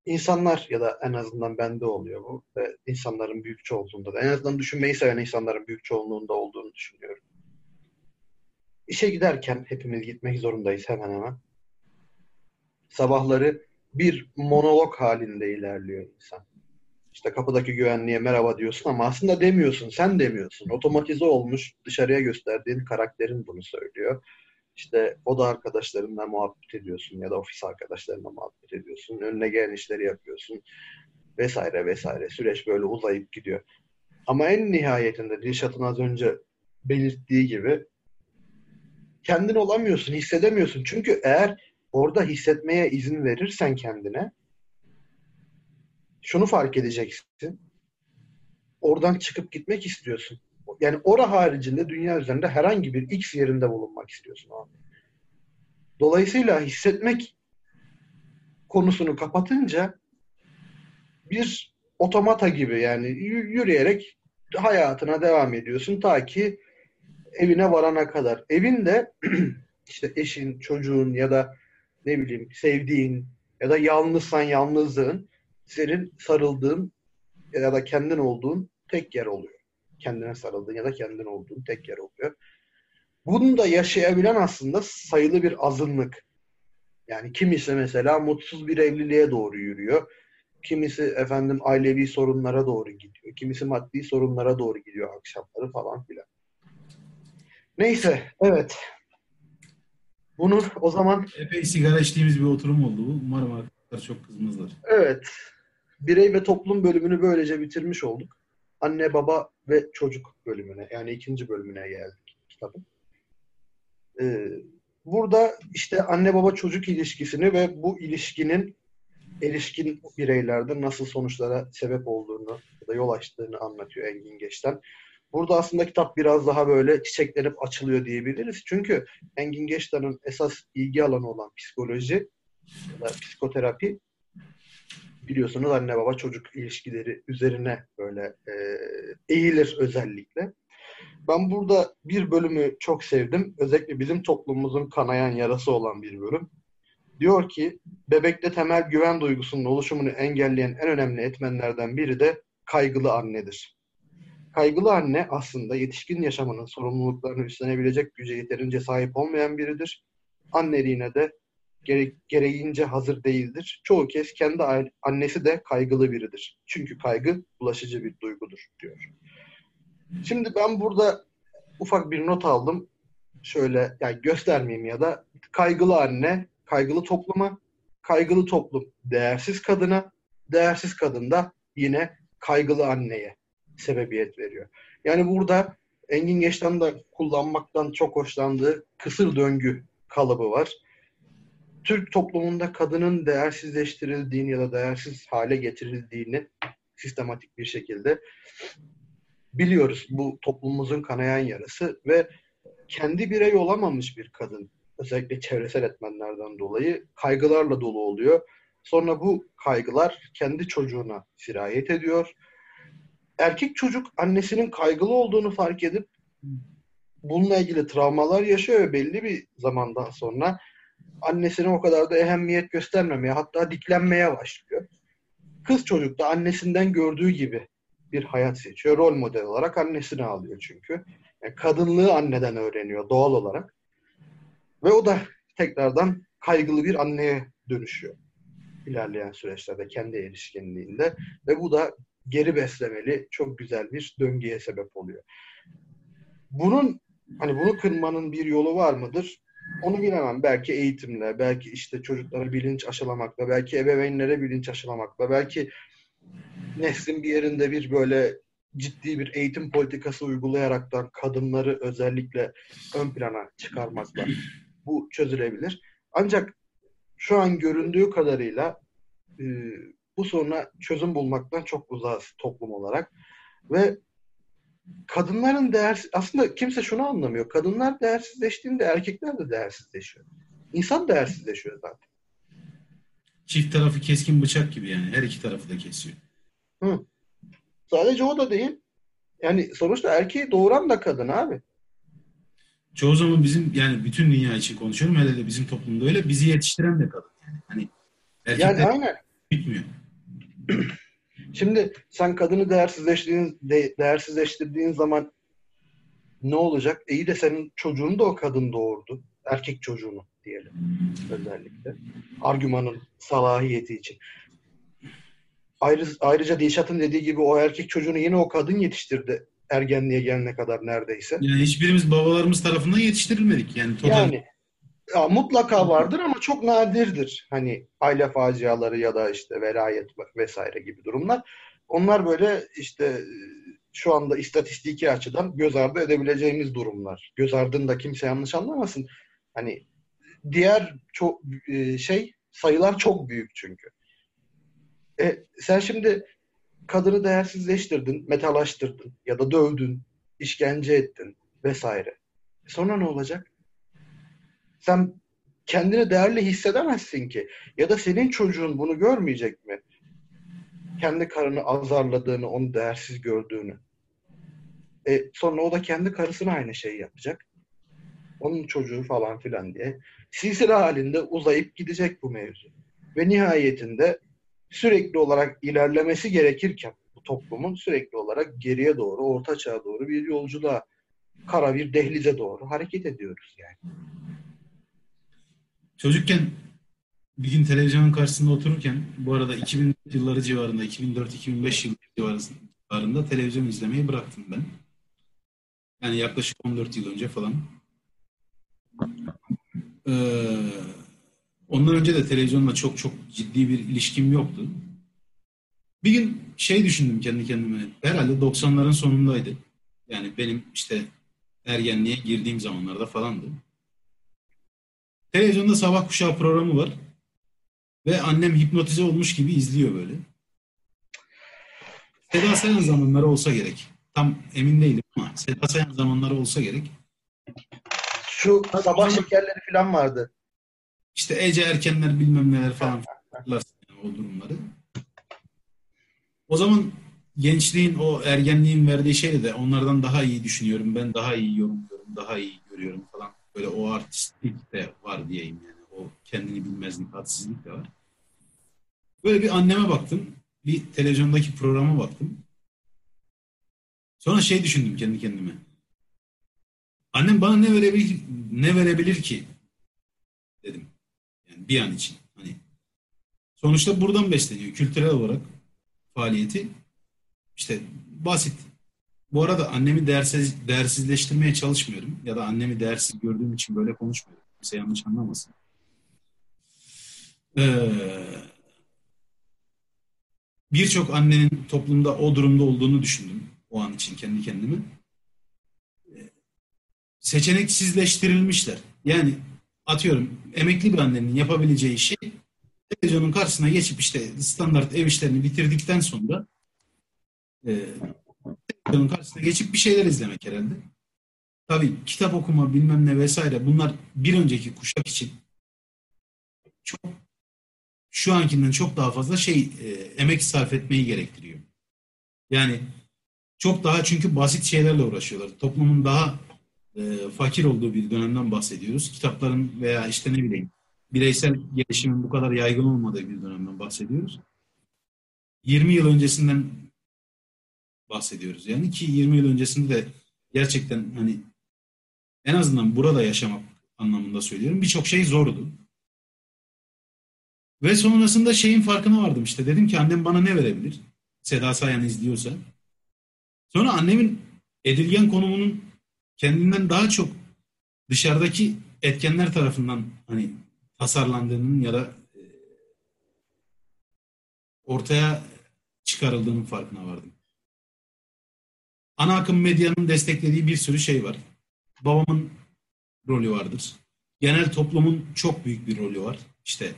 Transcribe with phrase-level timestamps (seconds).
[0.05, 4.59] insanlar ya da en azından bende oluyor bu ve insanların büyük çoğunluğunda da en azından
[4.59, 7.23] düşünmeyi seven insanların büyük çoğunluğunda olduğunu düşünüyorum.
[8.87, 11.37] İşe giderken hepimiz gitmek zorundayız hemen hemen.
[12.89, 16.45] Sabahları bir monolog halinde ilerliyor insan.
[17.13, 20.69] İşte kapıdaki güvenliğe merhaba diyorsun ama aslında demiyorsun, sen demiyorsun.
[20.69, 24.23] Otomatize olmuş, dışarıya gösterdiğin karakterin bunu söylüyor.
[24.75, 29.21] İşte oda arkadaşlarınla muhabbet ediyorsun ya da ofis arkadaşlarınla muhabbet ediyorsun.
[29.21, 30.61] Önüne gelen işleri yapıyorsun
[31.37, 32.29] vesaire vesaire.
[32.29, 33.61] Süreç böyle uzayıp gidiyor.
[34.27, 36.35] Ama en nihayetinde Dilşat'ın az önce
[36.85, 37.85] belirttiği gibi
[39.23, 40.83] kendin olamıyorsun, hissedemiyorsun.
[40.83, 44.31] Çünkü eğer orada hissetmeye izin verirsen kendine
[46.21, 47.61] şunu fark edeceksin.
[48.81, 50.39] Oradan çıkıp gitmek istiyorsun.
[50.79, 54.71] Yani ora haricinde dünya üzerinde herhangi bir X yerinde bulunmak istiyorsun abi.
[55.99, 57.35] Dolayısıyla hissetmek
[58.69, 59.99] konusunu kapatınca
[61.29, 64.19] bir otomata gibi yani yürüyerek
[64.55, 66.59] hayatına devam ediyorsun ta ki
[67.33, 68.43] evine varana kadar.
[68.49, 69.11] Evinde
[69.87, 71.55] işte eşin, çocuğun ya da
[72.05, 73.25] ne bileyim sevdiğin
[73.61, 75.29] ya da yalnızsan yalnızlığın
[75.65, 76.91] senin sarıldığın
[77.53, 79.59] ya da kendin olduğun tek yer oluyor.
[79.99, 82.35] Kendine sarıldığın ya da kendin olduğun tek yer oluyor.
[83.25, 86.25] Bunu da yaşayabilen aslında sayılı bir azınlık.
[87.07, 90.11] Yani kimisi mesela mutsuz bir evliliğe doğru yürüyor.
[90.63, 93.35] Kimisi efendim ailevi sorunlara doğru gidiyor.
[93.35, 96.25] Kimisi maddi sorunlara doğru gidiyor akşamları falan filan.
[97.77, 98.77] Neyse, evet.
[100.37, 103.11] Bunu o zaman Epey sigara içtiğimiz bir oturum oldu bu.
[103.25, 104.71] Umarım arkadaşlar çok kızmazlar.
[104.83, 105.27] Evet.
[105.99, 108.37] Birey ve toplum bölümünü böylece bitirmiş olduk.
[108.79, 112.85] Anne, baba ve çocuk bölümüne yani ikinci bölümüne geldik kitabın.
[114.21, 114.47] Ee,
[115.05, 118.77] burada işte anne baba çocuk ilişkisini ve bu ilişkinin
[119.41, 124.81] erişkin bireylerde nasıl sonuçlara sebep olduğunu ya da yol açtığını anlatıyor Engin Geç'ten.
[125.33, 128.63] Burada aslında kitap biraz daha böyle çiçeklenip açılıyor diyebiliriz.
[128.65, 129.05] Çünkü
[129.37, 132.29] Engin Geçtan'ın esas ilgi alanı olan psikoloji
[132.93, 133.99] ya da psikoterapi
[135.27, 138.53] biliyorsunuz anne baba çocuk ilişkileri üzerine böyle e,
[139.29, 140.53] eğilir özellikle.
[141.27, 143.55] Ben burada bir bölümü çok sevdim.
[143.59, 146.49] Özellikle bizim toplumumuzun kanayan yarası olan bir bölüm.
[147.19, 147.79] Diyor ki
[148.09, 153.77] bebekte temel güven duygusunun oluşumunu engelleyen en önemli etmenlerden biri de kaygılı annedir.
[154.55, 160.03] Kaygılı anne aslında yetişkin yaşamının sorumluluklarını üstlenebilecek güce yeterince sahip olmayan biridir.
[160.51, 161.31] Anneliğine de
[161.83, 163.81] gere- gereğince hazır değildir.
[163.83, 164.63] Çoğu kez kendi
[165.01, 166.59] annesi de kaygılı biridir.
[166.65, 168.97] Çünkü kaygı bulaşıcı bir duygudur diyor.
[170.23, 171.25] Şimdi ben burada
[171.79, 172.87] ufak bir not aldım.
[173.43, 177.57] Şöyle yani göstermeyeyim ya da kaygılı anne, kaygılı topluma,
[178.01, 180.11] kaygılı toplum değersiz kadına,
[180.51, 183.35] değersiz kadın da yine kaygılı anneye
[183.77, 184.69] sebebiyet veriyor.
[185.05, 185.77] Yani burada
[186.09, 190.71] Engin Geç'ten de kullanmaktan çok hoşlandığı kısır döngü kalıbı var.
[191.83, 196.47] Türk toplumunda kadının değersizleştirildiğini ya da değersiz hale getirildiğini
[196.95, 198.19] sistematik bir şekilde
[199.53, 200.07] biliyoruz.
[200.09, 202.29] Bu toplumumuzun kanayan yarası ve
[202.87, 208.41] kendi birey olamamış bir kadın özellikle çevresel etmenlerden dolayı kaygılarla dolu oluyor.
[208.83, 212.33] Sonra bu kaygılar kendi çocuğuna sirayet ediyor.
[213.37, 216.07] Erkek çocuk annesinin kaygılı olduğunu fark edip
[217.23, 220.59] bununla ilgili travmalar yaşıyor ve belli bir zamandan sonra
[221.21, 224.87] annesine o kadar da ehemmiyet göstermemeye hatta diklenmeye başlıyor.
[225.63, 227.67] Kız çocuk da annesinden gördüğü gibi
[228.11, 228.97] bir hayat seçiyor.
[228.97, 231.03] Rol model olarak annesini alıyor çünkü.
[231.43, 233.75] Yani kadınlığı anneden öğreniyor doğal olarak.
[234.83, 235.19] Ve o da
[235.57, 238.15] tekrardan kaygılı bir anneye dönüşüyor
[238.85, 241.15] ilerleyen süreçlerde kendi erişkinliğinde
[241.47, 241.95] ve bu da
[242.29, 245.23] geri beslemeli çok güzel bir döngüye sebep oluyor.
[246.51, 246.99] Bunun
[247.39, 249.43] hani bunu kırmanın bir yolu var mıdır?
[249.83, 250.43] Onu bilemem.
[250.43, 255.69] Belki eğitimle, belki işte çocuklara bilinç aşılamakla, belki ebeveynlere bilinç aşılamakla, belki
[256.77, 258.37] neslin bir yerinde bir böyle
[258.77, 262.53] ciddi bir eğitim politikası uygulayaraktan kadınları özellikle
[262.95, 264.25] ön plana çıkarmakla
[264.85, 265.81] bu çözülebilir.
[266.11, 266.57] Ancak
[267.17, 268.81] şu an göründüğü kadarıyla
[270.17, 273.11] bu soruna çözüm bulmaktan çok uzağız toplum olarak.
[273.71, 273.97] Ve
[275.07, 276.09] kadınların değersiz...
[276.13, 277.49] Aslında kimse şunu anlamıyor.
[277.49, 280.25] Kadınlar değersizleştiğinde erkekler de değersizleşiyor.
[280.73, 282.09] İnsan değersizleşiyor zaten.
[283.45, 285.05] Çift tarafı keskin bıçak gibi yani.
[285.13, 286.15] Her iki tarafı da kesiyor.
[286.83, 287.05] Hı.
[287.89, 288.79] Sadece o da değil.
[289.41, 291.61] Yani sonuçta erkeği doğuran da kadın abi.
[292.95, 295.17] Çoğu zaman bizim yani bütün dünya için konuşuyorum.
[295.17, 296.29] Hele de bizim toplumda öyle.
[296.29, 297.29] Bizi yetiştiren de kadın.
[297.47, 297.89] Yani, hani
[298.45, 299.15] erkekler yani aynen.
[299.51, 299.83] bitmiyor.
[301.53, 305.31] Şimdi sen kadını değersizleştirdiğin, de, değersizleştirdiğin zaman
[306.43, 307.01] ne olacak?
[307.09, 309.23] İyi de senin çocuğunu da o kadın doğurdu.
[309.45, 310.73] Erkek çocuğunu diyelim
[311.31, 311.95] özellikle.
[312.41, 314.17] Argümanın salahiyeti için.
[315.81, 320.85] Ayrı, ayrıca Dilşat'ın dediği gibi o erkek çocuğunu yine o kadın yetiştirdi ergenliğe gelene kadar
[320.85, 321.37] neredeyse.
[321.41, 323.77] Yani hiçbirimiz babalarımız tarafından yetiştirilmedik.
[323.77, 324.17] Yani, total...
[324.17, 324.43] yani
[325.15, 327.47] ya mutlaka vardır ama çok nadirdir.
[327.49, 331.41] Hani aile faciaları ya da işte velayet vesaire gibi durumlar.
[331.87, 333.21] Onlar böyle işte
[333.93, 337.33] şu anda istatistiki açıdan göz ardı edebileceğimiz durumlar.
[337.35, 339.07] Göz ardında kimse yanlış anlamasın.
[339.53, 339.87] Hani
[340.51, 343.87] diğer çok e, şey sayılar çok büyük çünkü.
[345.19, 346.25] E, sen şimdi
[346.87, 350.01] kadını değersizleştirdin, metalaştırdın ya da dövdün,
[350.39, 352.17] işkence ettin vesaire.
[352.65, 353.52] E sonra ne olacak?
[354.85, 355.13] Sen
[355.65, 357.47] kendini değerli hissedemezsin ki.
[357.77, 359.81] Ya da senin çocuğun bunu görmeyecek mi?
[361.01, 363.79] Kendi karını azarladığını, onu değersiz gördüğünü.
[365.07, 367.45] E, sonra o da kendi karısına aynı şeyi yapacak.
[368.39, 369.99] Onun çocuğu falan filan diye.
[370.31, 372.67] Silsile halinde uzayıp gidecek bu mevzu.
[373.17, 374.19] Ve nihayetinde
[374.69, 380.85] sürekli olarak ilerlemesi gerekirken bu toplumun sürekli olarak geriye doğru, orta çağa doğru bir yolculuğa,
[381.47, 383.93] kara bir dehlize doğru hareket ediyoruz yani.
[386.03, 386.51] Çocukken
[387.37, 391.87] bir gün televizyonun karşısında otururken bu arada 2000 yılları civarında 2004-2005
[392.17, 392.39] yılları
[392.89, 394.63] civarında televizyon izlemeyi bıraktım ben.
[396.01, 397.53] Yani yaklaşık 14 yıl önce falan.
[400.07, 400.13] Ee,
[401.67, 404.67] ondan önce de televizyonla çok çok ciddi bir ilişkim yoktu.
[406.03, 407.85] Bir gün şey düşündüm kendi kendime.
[408.01, 409.57] Herhalde 90'ların sonundaydı.
[410.09, 411.05] Yani benim işte
[411.65, 413.45] ergenliğe girdiğim zamanlarda falandı.
[415.33, 416.89] Televizyonda sabah kuşağı programı var.
[418.05, 420.13] Ve annem hipnotize olmuş gibi izliyor böyle.
[422.31, 423.87] Seda Sayan zamanları olsa gerek.
[424.13, 426.91] Tam emin değilim ama Seda Sayan zamanları olsa gerek.
[428.27, 430.31] Şu sabah şekerleri falan vardı.
[431.15, 434.53] İşte Ece Erkenler bilmem neler falan hatırlarsın yani o durumları.
[436.47, 436.91] O zaman
[437.37, 440.95] gençliğin o ergenliğin verdiği şeyle de onlardan daha iyi düşünüyorum.
[440.95, 443.31] Ben daha iyi yorumluyorum, daha iyi görüyorum falan.
[443.55, 445.83] Böyle o artistlik de var diyeyim yani.
[445.91, 447.89] O kendini bilmezlik, hadsizlik de var.
[449.23, 450.35] Böyle bir anneme baktım.
[450.65, 452.37] Bir televizyondaki programa baktım.
[454.19, 455.55] Sonra şey düşündüm kendi kendime.
[457.13, 458.19] Annem bana ne verebilir,
[458.51, 459.43] ne verebilir ki?
[460.63, 460.87] Dedim.
[461.49, 462.17] Yani bir an için.
[462.35, 462.55] Hani
[463.55, 465.41] sonuçta buradan besleniyor kültürel olarak
[466.13, 466.67] faaliyeti.
[467.57, 468.72] İşte basit.
[469.33, 472.19] Bu arada annemi değersiz, değersizleştirmeye çalışmıyorum.
[472.25, 474.43] Ya da annemi değersiz gördüğüm için böyle konuşmuyorum.
[474.55, 475.53] Kimse yanlış anlamasın.
[477.57, 477.89] Ee,
[480.73, 483.43] Birçok annenin toplumda o durumda olduğunu düşündüm.
[483.69, 484.77] O an için kendi kendime.
[486.07, 486.29] Ee,
[487.19, 488.77] seçeneksizleştirilmişler.
[489.05, 489.33] Yani
[489.85, 492.17] atıyorum emekli bir annenin yapabileceği şey
[492.89, 496.47] televizyonun karşısına geçip işte standart ev işlerini bitirdikten sonra
[497.67, 497.85] e,
[498.85, 500.73] televizyonun karşısına geçip bir şeyler izlemek herhalde.
[501.67, 505.31] Tabii kitap okuma bilmem ne vesaire bunlar bir önceki kuşak için
[506.83, 506.99] çok
[508.11, 511.59] şu ankinden çok daha fazla şey e, emek sarf etmeyi gerektiriyor.
[512.49, 512.79] Yani
[513.57, 515.49] çok daha çünkü basit şeylerle uğraşıyorlar.
[515.59, 516.39] Toplumun daha
[516.95, 519.11] e, fakir olduğu bir dönemden bahsediyoruz.
[519.11, 520.71] Kitapların veya işte ne bileyim
[521.13, 524.39] bireysel gelişimin bu kadar yaygın olmadığı bir dönemden bahsediyoruz.
[525.63, 526.65] 20 yıl öncesinden
[528.09, 528.67] bahsediyoruz.
[528.67, 530.07] Yani ki 20 yıl öncesinde de
[530.53, 531.39] gerçekten hani
[532.45, 533.63] en azından burada yaşamak
[533.97, 534.81] anlamında söylüyorum.
[534.81, 535.69] Birçok şey zordu.
[537.83, 539.65] Ve sonrasında şeyin farkına vardım işte.
[539.65, 540.99] Dedim ki annem bana ne verebilir?
[541.41, 542.49] Seda Sayan izliyorsa.
[543.69, 544.41] Sonra annemin
[544.85, 545.81] edilgen konumunun
[546.37, 547.29] kendinden daha çok
[548.09, 550.53] dışarıdaki etkenler tarafından hani
[550.97, 552.41] tasarlandığının ya da e,
[554.83, 555.43] ortaya
[556.03, 557.31] çıkarıldığının farkına vardım.
[559.23, 561.37] Ana akım medyanın desteklediği bir sürü şey var.
[562.01, 562.49] Babamın
[563.27, 563.93] rolü vardır.
[564.39, 566.39] Genel toplumun çok büyük bir rolü var.
[566.65, 566.95] İşte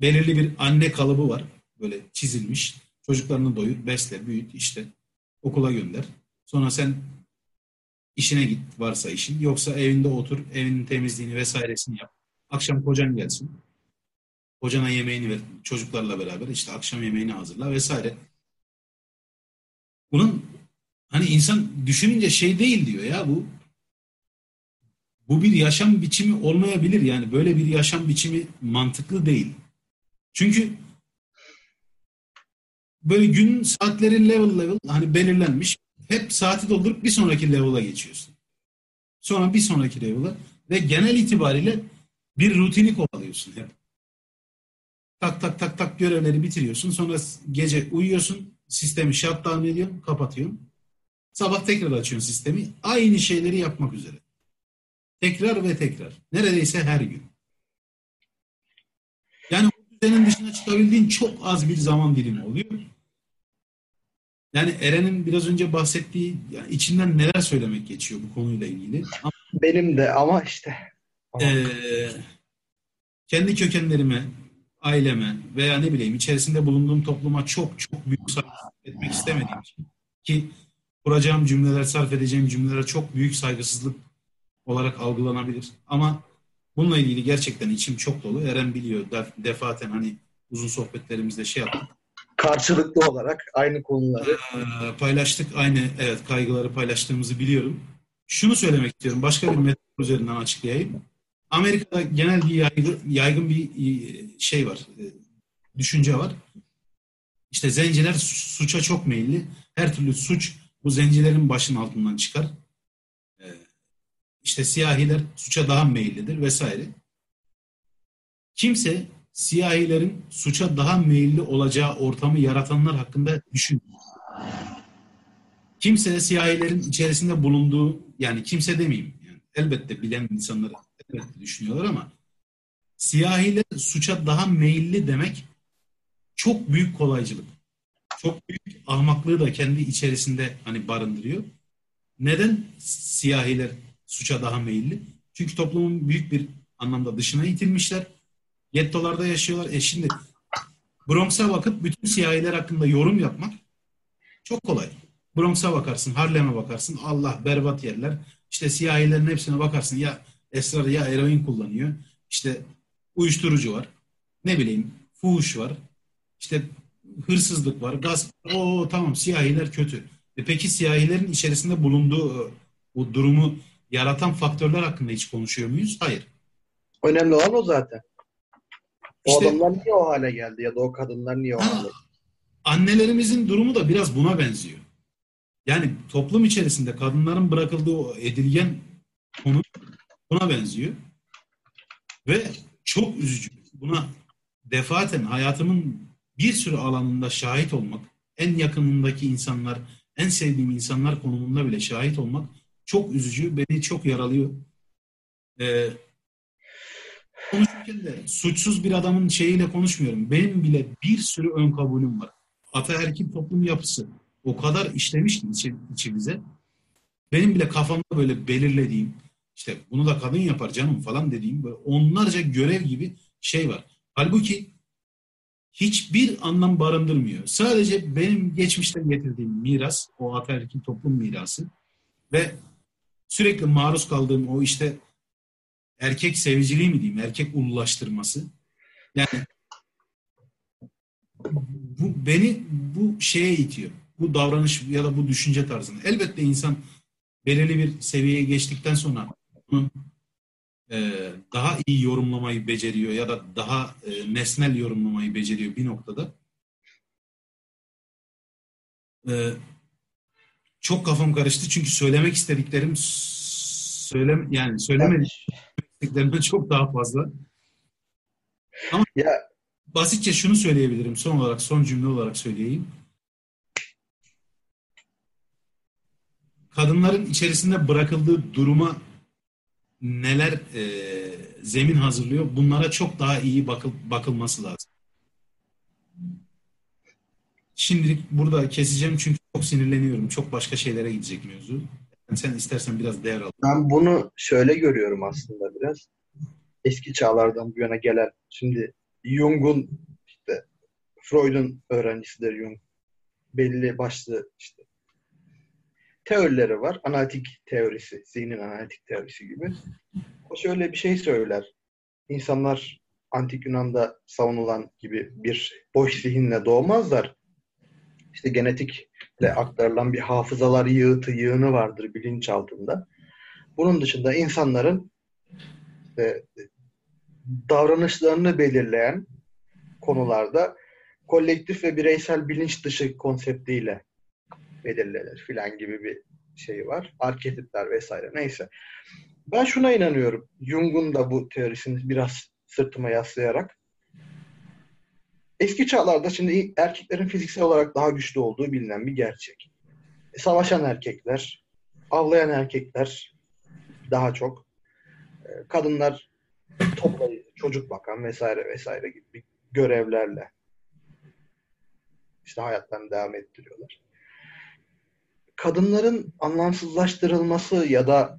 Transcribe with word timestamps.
belirli 0.00 0.36
bir 0.36 0.52
anne 0.58 0.92
kalıbı 0.92 1.28
var. 1.28 1.44
Böyle 1.80 2.00
çizilmiş. 2.12 2.76
Çocuklarını 3.06 3.56
doyur, 3.56 3.86
besle, 3.86 4.26
büyüt, 4.26 4.54
işte 4.54 4.84
okula 5.42 5.72
gönder. 5.72 6.04
Sonra 6.44 6.70
sen 6.70 6.94
işine 8.16 8.44
git 8.44 8.60
varsa 8.78 9.10
işin. 9.10 9.40
Yoksa 9.40 9.72
evinde 9.80 10.08
otur, 10.08 10.38
evinin 10.54 10.86
temizliğini 10.86 11.34
vesairesini 11.34 11.98
yap. 11.98 12.12
Akşam 12.50 12.82
kocan 12.84 13.16
gelsin. 13.16 13.50
Kocana 14.60 14.88
yemeğini 14.88 15.30
ver 15.30 15.38
çocuklarla 15.62 16.18
beraber. 16.18 16.48
işte 16.48 16.72
akşam 16.72 17.02
yemeğini 17.02 17.32
hazırla 17.32 17.70
vesaire. 17.70 18.14
Bunun 20.12 20.35
hani 21.16 21.28
insan 21.28 21.68
düşününce 21.86 22.30
şey 22.30 22.58
değil 22.58 22.86
diyor 22.86 23.04
ya 23.04 23.28
bu 23.28 23.46
bu 25.28 25.42
bir 25.42 25.52
yaşam 25.52 26.02
biçimi 26.02 26.34
olmayabilir 26.34 27.02
yani 27.02 27.32
böyle 27.32 27.56
bir 27.56 27.66
yaşam 27.66 28.08
biçimi 28.08 28.46
mantıklı 28.62 29.26
değil. 29.26 29.52
Çünkü 30.32 30.72
böyle 33.02 33.26
gün 33.26 33.62
saatleri 33.62 34.28
level 34.28 34.58
level 34.58 34.78
hani 34.88 35.14
belirlenmiş. 35.14 35.76
Hep 36.08 36.32
saati 36.32 36.68
doldurup 36.68 37.04
bir 37.04 37.10
sonraki 37.10 37.52
level'a 37.52 37.80
geçiyorsun. 37.80 38.34
Sonra 39.20 39.54
bir 39.54 39.60
sonraki 39.60 40.00
level'a 40.00 40.36
ve 40.70 40.78
genel 40.78 41.16
itibariyle 41.16 41.80
bir 42.38 42.58
rutini 42.58 42.94
kovalıyorsun 42.94 43.52
hep. 43.52 43.68
Tak 45.20 45.40
tak 45.40 45.58
tak 45.58 45.78
tak 45.78 45.98
görevleri 45.98 46.42
bitiriyorsun. 46.42 46.90
Sonra 46.90 47.16
gece 47.52 47.88
uyuyorsun. 47.90 48.54
Sistemi 48.68 49.14
shutdown 49.14 49.64
ediyorsun. 49.64 50.00
Kapatıyorsun. 50.00 50.60
Sabah 51.36 51.64
tekrar 51.64 51.92
açıyorsun 51.92 52.28
sistemi. 52.28 52.68
Aynı 52.82 53.18
şeyleri 53.18 53.56
yapmak 53.56 53.92
üzere. 53.92 54.16
Tekrar 55.20 55.64
ve 55.64 55.76
tekrar. 55.76 56.12
Neredeyse 56.32 56.84
her 56.84 57.00
gün. 57.00 57.22
Yani 59.50 59.68
o 59.68 59.70
düzenin 60.02 60.26
dışına 60.26 60.52
çıkabildiğin 60.52 61.08
çok 61.08 61.38
az 61.42 61.68
bir 61.68 61.76
zaman 61.76 62.16
dilimi 62.16 62.44
oluyor. 62.44 62.70
Yani 64.54 64.74
Eren'in 64.80 65.26
biraz 65.26 65.48
önce 65.48 65.72
bahsettiği 65.72 66.36
yani 66.50 66.70
içinden 66.70 67.18
neler 67.18 67.40
söylemek 67.40 67.88
geçiyor 67.88 68.20
bu 68.30 68.34
konuyla 68.34 68.66
ilgili. 68.66 69.02
Benim 69.52 69.96
de 69.96 70.12
ama 70.12 70.42
işte. 70.42 70.76
Ee, 71.42 71.66
kendi 73.28 73.54
kökenlerime, 73.54 74.24
aileme 74.80 75.36
veya 75.56 75.78
ne 75.78 75.92
bileyim 75.92 76.14
içerisinde 76.14 76.66
bulunduğum 76.66 77.02
topluma 77.04 77.46
çok 77.46 77.78
çok 77.78 78.06
büyük 78.06 78.30
saygısızlık 78.30 78.74
etmek 78.84 79.12
istemediğim 79.12 79.60
için 79.60 79.86
ki 80.24 80.50
kuracağım 81.06 81.46
cümleler, 81.46 81.84
sarf 81.84 82.12
edeceğim 82.12 82.48
cümlelere 82.48 82.86
çok 82.86 83.14
büyük 83.14 83.36
saygısızlık 83.36 83.96
olarak 84.66 85.00
algılanabilir. 85.00 85.68
Ama 85.86 86.22
bununla 86.76 86.98
ilgili 86.98 87.24
gerçekten 87.24 87.70
içim 87.70 87.96
çok 87.96 88.22
dolu. 88.22 88.42
Eren 88.42 88.74
biliyor 88.74 89.04
defaten 89.38 89.90
hani 89.90 90.16
uzun 90.50 90.68
sohbetlerimizde 90.68 91.44
şey 91.44 91.62
yaptık. 91.62 91.82
Karşılıklı 92.36 93.08
olarak 93.08 93.44
aynı 93.54 93.82
konuları. 93.82 94.30
Ee, 94.54 94.96
paylaştık. 94.98 95.46
Aynı 95.56 95.78
evet 96.00 96.18
kaygıları 96.28 96.72
paylaştığımızı 96.72 97.38
biliyorum. 97.38 97.80
Şunu 98.26 98.56
söylemek 98.56 98.90
istiyorum. 98.92 99.22
Başka 99.22 99.52
bir 99.52 99.56
metot 99.56 99.98
üzerinden 99.98 100.36
açıklayayım. 100.36 101.02
Amerika'da 101.50 102.02
genel 102.02 102.42
bir 102.42 102.54
yaygın, 102.54 103.00
yaygın 103.08 103.48
bir 103.48 103.64
e, 103.64 104.38
şey 104.38 104.66
var. 104.66 104.78
E, 104.98 105.04
düşünce 105.78 106.18
var. 106.18 106.32
İşte 107.50 107.70
zenciler 107.70 108.12
suça 108.12 108.80
çok 108.80 109.06
meyilli. 109.06 109.44
Her 109.74 109.94
türlü 109.94 110.14
suç 110.14 110.65
bu 110.84 110.90
zencilerin 110.90 111.48
başının 111.48 111.80
altından 111.80 112.16
çıkar. 112.16 112.46
E, 113.40 113.46
işte 114.42 114.64
siyahiler 114.64 115.20
suça 115.36 115.68
daha 115.68 115.84
meyillidir 115.84 116.40
vesaire. 116.40 116.86
Kimse 118.54 119.06
siyahilerin 119.32 120.24
suça 120.30 120.76
daha 120.76 120.98
meyilli 120.98 121.40
olacağı 121.40 121.96
ortamı 121.96 122.38
yaratanlar 122.38 122.96
hakkında 122.96 123.42
düşünmüyor. 123.52 124.00
Kimse 125.80 126.20
siyahilerin 126.20 126.80
içerisinde 126.80 127.42
bulunduğu 127.42 128.00
yani 128.18 128.42
kimse 128.42 128.78
demeyeyim 128.78 129.14
yani 129.26 129.38
elbette 129.54 130.02
bilen 130.02 130.28
insanlar 130.30 130.72
elbette 131.10 131.40
düşünüyorlar 131.40 131.84
ama 131.84 132.12
siyahiler 132.96 133.64
suça 133.76 134.26
daha 134.26 134.46
meyilli 134.46 135.06
demek 135.06 135.44
çok 136.36 136.68
büyük 136.72 136.98
kolaycılık. 136.98 137.55
Çok 138.18 138.48
büyük 138.48 138.82
ahmaklığı 138.86 139.40
da 139.40 139.52
kendi 139.52 139.82
içerisinde 139.82 140.56
hani 140.64 140.88
barındırıyor. 140.88 141.44
Neden 142.18 142.64
siyahiler 142.78 143.70
suça 144.06 144.42
daha 144.42 144.58
meyilli? 144.58 145.02
Çünkü 145.34 145.54
toplumun 145.54 146.08
büyük 146.08 146.32
bir 146.32 146.46
anlamda 146.78 147.16
dışına 147.16 147.44
itilmişler. 147.44 148.06
Gettolarda 148.72 149.26
yaşıyorlar. 149.26 149.72
E 149.72 149.80
şimdi 149.80 150.08
Bronx'a 151.08 151.50
bakıp 151.50 151.84
bütün 151.84 152.08
siyahiler 152.08 152.54
hakkında 152.54 152.86
yorum 152.86 153.18
yapmak 153.18 153.52
çok 154.44 154.62
kolay. 154.62 154.88
Bronx'a 155.36 155.72
bakarsın, 155.72 156.14
Harlem'e 156.14 156.54
bakarsın. 156.54 156.98
Allah 157.04 157.40
berbat 157.44 157.84
yerler. 157.84 158.18
İşte 158.50 158.70
siyahilerin 158.70 159.26
hepsine 159.26 159.58
bakarsın. 159.58 159.96
Ya 159.96 160.22
esrar 160.52 160.86
ya 160.86 161.04
eroin 161.04 161.44
kullanıyor. 161.44 161.94
İşte 162.30 162.62
uyuşturucu 163.14 163.72
var. 163.72 163.88
Ne 164.44 164.58
bileyim 164.58 164.94
fuhuş 165.12 165.56
var. 165.56 165.72
İşte 166.40 166.62
hırsızlık 167.26 167.82
var. 167.82 167.94
Gasp. 167.94 168.30
O 168.54 168.88
tamam 168.90 169.16
siyahiler 169.16 169.72
kötü. 169.72 170.04
E 170.36 170.44
peki 170.44 170.68
siyahilerin 170.68 171.32
içerisinde 171.32 171.82
bulunduğu 171.82 172.50
bu 172.94 173.14
durumu 173.14 173.54
yaratan 173.90 174.32
faktörler 174.32 174.82
hakkında 174.82 175.12
hiç 175.12 175.30
konuşuyor 175.30 175.68
muyuz? 175.70 175.96
Hayır. 176.00 176.26
Önemli 177.04 177.34
olan 177.34 177.54
o 177.54 177.62
zaten. 177.62 178.00
O 179.24 179.30
İşte- 179.32 179.48
adamlar 179.48 179.72
niye 179.72 179.94
o 179.94 180.08
hale 180.08 180.30
geldi 180.30 180.62
ya 180.62 180.74
da 180.74 180.80
o 180.80 180.92
kadınlar 180.92 181.42
niye 181.42 181.56
o 181.56 181.60
Ha, 181.60 181.78
hale 181.78 181.88
annelerimizin 182.64 183.48
durumu 183.48 183.74
da 183.74 183.88
biraz 183.88 184.16
buna 184.16 184.38
benziyor. 184.38 184.78
Yani 185.66 185.90
toplum 186.08 186.44
içerisinde 186.44 186.96
kadınların 186.96 187.50
bırakıldığı 187.50 187.96
o 187.96 188.14
edilgen 188.16 188.78
konu 189.44 189.62
buna 190.30 190.50
benziyor. 190.50 190.92
Ve 192.26 192.46
çok 192.84 193.16
üzücü. 193.18 193.50
Buna 193.74 194.06
defaten 194.64 195.22
hayatımın 195.22 196.05
bir 196.38 196.52
sürü 196.52 196.76
alanında 196.76 197.30
şahit 197.30 197.74
olmak, 197.74 198.00
en 198.36 198.54
yakınındaki 198.54 199.26
insanlar, 199.26 199.78
en 200.16 200.28
sevdiğim 200.28 200.70
insanlar 200.70 201.22
konumunda 201.22 201.66
bile 201.66 201.80
şahit 201.80 202.18
olmak 202.18 202.48
çok 202.84 203.14
üzücü, 203.14 203.56
beni 203.56 203.82
çok 203.82 204.04
yaralıyor. 204.04 204.50
Ee, 205.60 205.88
konuşurken 207.50 208.04
de 208.04 208.26
suçsuz 208.26 208.84
bir 208.84 208.92
adamın 208.92 209.28
şeyiyle 209.28 209.72
konuşmuyorum. 209.72 210.30
Benim 210.30 210.62
bile 210.62 210.86
bir 211.02 211.18
sürü 211.18 211.50
ön 211.50 211.72
kabulüm 211.72 212.20
var. 212.20 212.30
Ataerkil 212.72 213.32
toplum 213.32 213.64
yapısı 213.64 214.08
o 214.44 214.56
kadar 214.56 214.94
işlemiş 214.94 215.40
ki 215.40 215.46
içi, 215.50 215.74
içimize. 215.92 216.40
Benim 217.32 217.54
bile 217.54 217.68
kafamda 217.68 218.16
böyle 218.16 218.48
belirlediğim, 218.48 219.14
işte 219.56 219.76
bunu 219.90 220.06
da 220.06 220.18
kadın 220.18 220.38
yapar 220.38 220.72
canım 220.72 221.00
falan 221.00 221.30
dediğim 221.30 221.62
böyle 221.62 221.74
onlarca 221.74 222.40
görev 222.40 222.82
gibi 222.82 223.16
şey 223.40 223.68
var. 223.68 223.84
Halbuki 224.14 224.70
hiçbir 225.80 226.48
anlam 226.48 226.80
barındırmıyor. 226.80 227.46
Sadece 227.46 228.16
benim 228.16 228.54
geçmişten 228.54 229.10
getirdiğim 229.10 229.50
miras, 229.50 230.08
o 230.18 230.34
ataerkil 230.34 230.80
toplum 230.80 231.12
mirası 231.12 231.66
ve 232.32 232.54
sürekli 233.28 233.66
maruz 233.66 234.08
kaldığım 234.08 234.48
o 234.48 234.62
işte 234.62 234.96
erkek 236.00 236.38
seviciliği 236.38 236.90
mi 236.90 237.00
diyeyim, 237.00 237.18
erkek 237.18 237.56
ululaştırması. 237.56 238.44
Yani 239.14 239.44
bu 241.98 242.26
beni 242.26 242.62
bu 242.70 243.20
şeye 243.20 243.52
itiyor. 243.52 243.90
Bu 244.18 244.34
davranış 244.34 244.82
ya 244.82 245.04
da 245.04 245.16
bu 245.16 245.28
düşünce 245.28 245.66
tarzını. 245.66 246.00
Elbette 246.04 246.42
insan 246.42 246.76
belirli 247.46 247.78
bir 247.78 248.00
seviyeye 248.00 248.42
geçtikten 248.42 248.94
sonra 248.94 249.28
bunu 249.70 249.90
e, 250.90 251.30
daha 251.52 251.78
iyi 251.86 252.02
yorumlamayı 252.02 252.66
beceriyor 252.66 253.12
ya 253.12 253.28
da 253.28 253.56
daha 253.56 253.94
e, 254.06 254.34
nesnel 254.34 254.76
yorumlamayı 254.76 255.34
beceriyor 255.34 255.76
bir 255.76 255.86
noktada. 255.86 256.34
E, 259.28 259.50
çok 260.80 261.06
kafam 261.06 261.34
karıştı 261.34 261.68
çünkü 261.68 261.90
söylemek 261.90 262.34
istediklerim 262.34 262.92
söylem 262.96 264.52
yani 264.52 264.80
söylemedim 264.80 265.28
istediklerimden 265.92 266.40
çok 266.40 266.70
daha 266.70 266.92
fazla. 266.92 267.26
Ama 268.92 269.04
Ya 269.16 269.30
basitçe 269.86 270.32
şunu 270.32 270.54
söyleyebilirim. 270.54 271.16
Son 271.16 271.38
olarak, 271.38 271.62
son 271.62 271.84
cümle 271.84 272.06
olarak 272.06 272.36
söyleyeyim. 272.36 272.88
Kadınların 276.70 277.26
içerisinde 277.26 277.88
bırakıldığı 277.88 278.54
duruma 278.54 278.96
neler 280.02 280.52
e, 280.52 280.82
zemin 281.62 281.94
hazırlıyor? 281.94 282.48
Bunlara 282.56 282.90
çok 282.90 283.18
daha 283.18 283.40
iyi 283.40 283.66
bakıl, 283.66 283.90
bakılması 284.10 284.62
lazım. 284.62 284.90
Şimdilik 287.74 288.30
burada 288.30 288.68
keseceğim 288.68 289.16
çünkü 289.16 289.38
çok 289.54 289.64
sinirleniyorum. 289.64 290.28
Çok 290.28 290.52
başka 290.52 290.76
şeylere 290.76 291.12
gidecek 291.12 291.44
mevzu. 291.44 291.82
Sen 292.34 292.54
istersen 292.54 292.98
biraz 292.98 293.24
değer 293.24 293.40
al. 293.40 293.50
ben 293.62 293.90
bunu 293.90 294.30
şöyle 294.36 294.74
görüyorum 294.74 295.22
aslında 295.22 295.74
biraz. 295.74 296.08
Eski 296.84 297.12
çağlardan 297.12 297.74
bu 297.76 297.80
yana 297.80 297.96
gelen. 297.96 298.30
Şimdi 298.50 298.92
Jung'un 299.24 299.90
işte 300.26 300.64
Freud'un 301.22 301.82
öğrencisidir 301.90 302.56
Jung. 302.56 302.78
Belli 303.54 303.98
başlı 303.98 304.50
işte 304.58 304.75
teorileri 306.26 306.80
var. 306.80 307.00
Analitik 307.04 307.46
teorisi, 307.66 308.22
zihnin 308.26 308.58
analitik 308.58 309.06
teorisi 309.06 309.48
gibi. 309.48 309.70
O 310.50 310.56
şöyle 310.56 310.92
bir 310.92 310.96
şey 310.96 311.16
söyler. 311.16 311.74
İnsanlar 312.28 313.00
antik 313.30 313.66
Yunan'da 313.66 314.18
savunulan 314.26 314.90
gibi 314.98 315.30
bir 315.32 315.86
boş 315.94 316.22
zihinle 316.22 316.64
doğmazlar. 316.64 317.34
İşte 318.34 318.48
genetikle 318.48 319.54
aktarılan 319.56 320.12
bir 320.12 320.18
hafızalar 320.18 320.86
yığıtı, 320.86 321.30
yığını 321.30 321.72
vardır 321.72 322.14
bilinçaltında. 322.14 323.06
Bunun 323.76 324.00
dışında 324.00 324.34
insanların 324.34 325.10
e, 326.18 326.42
davranışlarını 327.68 328.58
belirleyen 328.58 329.26
konularda 330.00 330.76
kolektif 331.26 331.84
ve 331.84 331.96
bireysel 331.96 332.48
bilinç 332.48 332.84
dışı 332.84 333.16
konseptiyle 333.16 334.05
belirlenir 334.86 335.44
filan 335.46 335.78
gibi 335.78 336.02
bir 336.02 336.22
şey 336.56 336.86
var. 336.86 337.14
Arketipler 337.20 337.90
vesaire 337.90 338.30
neyse. 338.34 338.68
Ben 339.46 339.64
şuna 339.64 339.92
inanıyorum. 339.92 340.48
Jung'un 340.60 341.14
da 341.14 341.30
bu 341.30 341.48
teorisini 341.48 342.08
biraz 342.08 342.50
sırtıma 342.66 343.10
yaslayarak 343.10 343.76
eski 345.60 345.86
çağlarda 345.86 346.30
şimdi 346.30 346.74
erkeklerin 346.76 347.28
fiziksel 347.28 347.64
olarak 347.64 347.94
daha 347.94 348.10
güçlü 348.10 348.40
olduğu 348.40 348.72
bilinen 348.72 349.06
bir 349.06 349.12
gerçek. 349.12 349.72
E, 350.34 350.38
Savaşan 350.38 350.84
erkekler, 350.84 351.64
avlayan 352.10 352.50
erkekler 352.50 353.36
daha 354.10 354.34
çok. 354.34 354.66
E, 355.44 355.68
Kadınlar 355.68 356.30
toplayıcı, 356.96 357.50
çocuk 357.54 357.90
bakan 357.90 358.24
vesaire 358.24 358.64
vesaire 358.64 359.08
gibi 359.08 359.44
görevlerle 359.72 360.50
işte 362.44 362.62
hayatlarını 362.62 363.10
devam 363.10 363.34
ettiriyorlar. 363.34 364.05
Kadınların 365.56 366.34
anlamsızlaştırılması 366.38 367.76
ya 367.88 368.06
da 368.06 368.38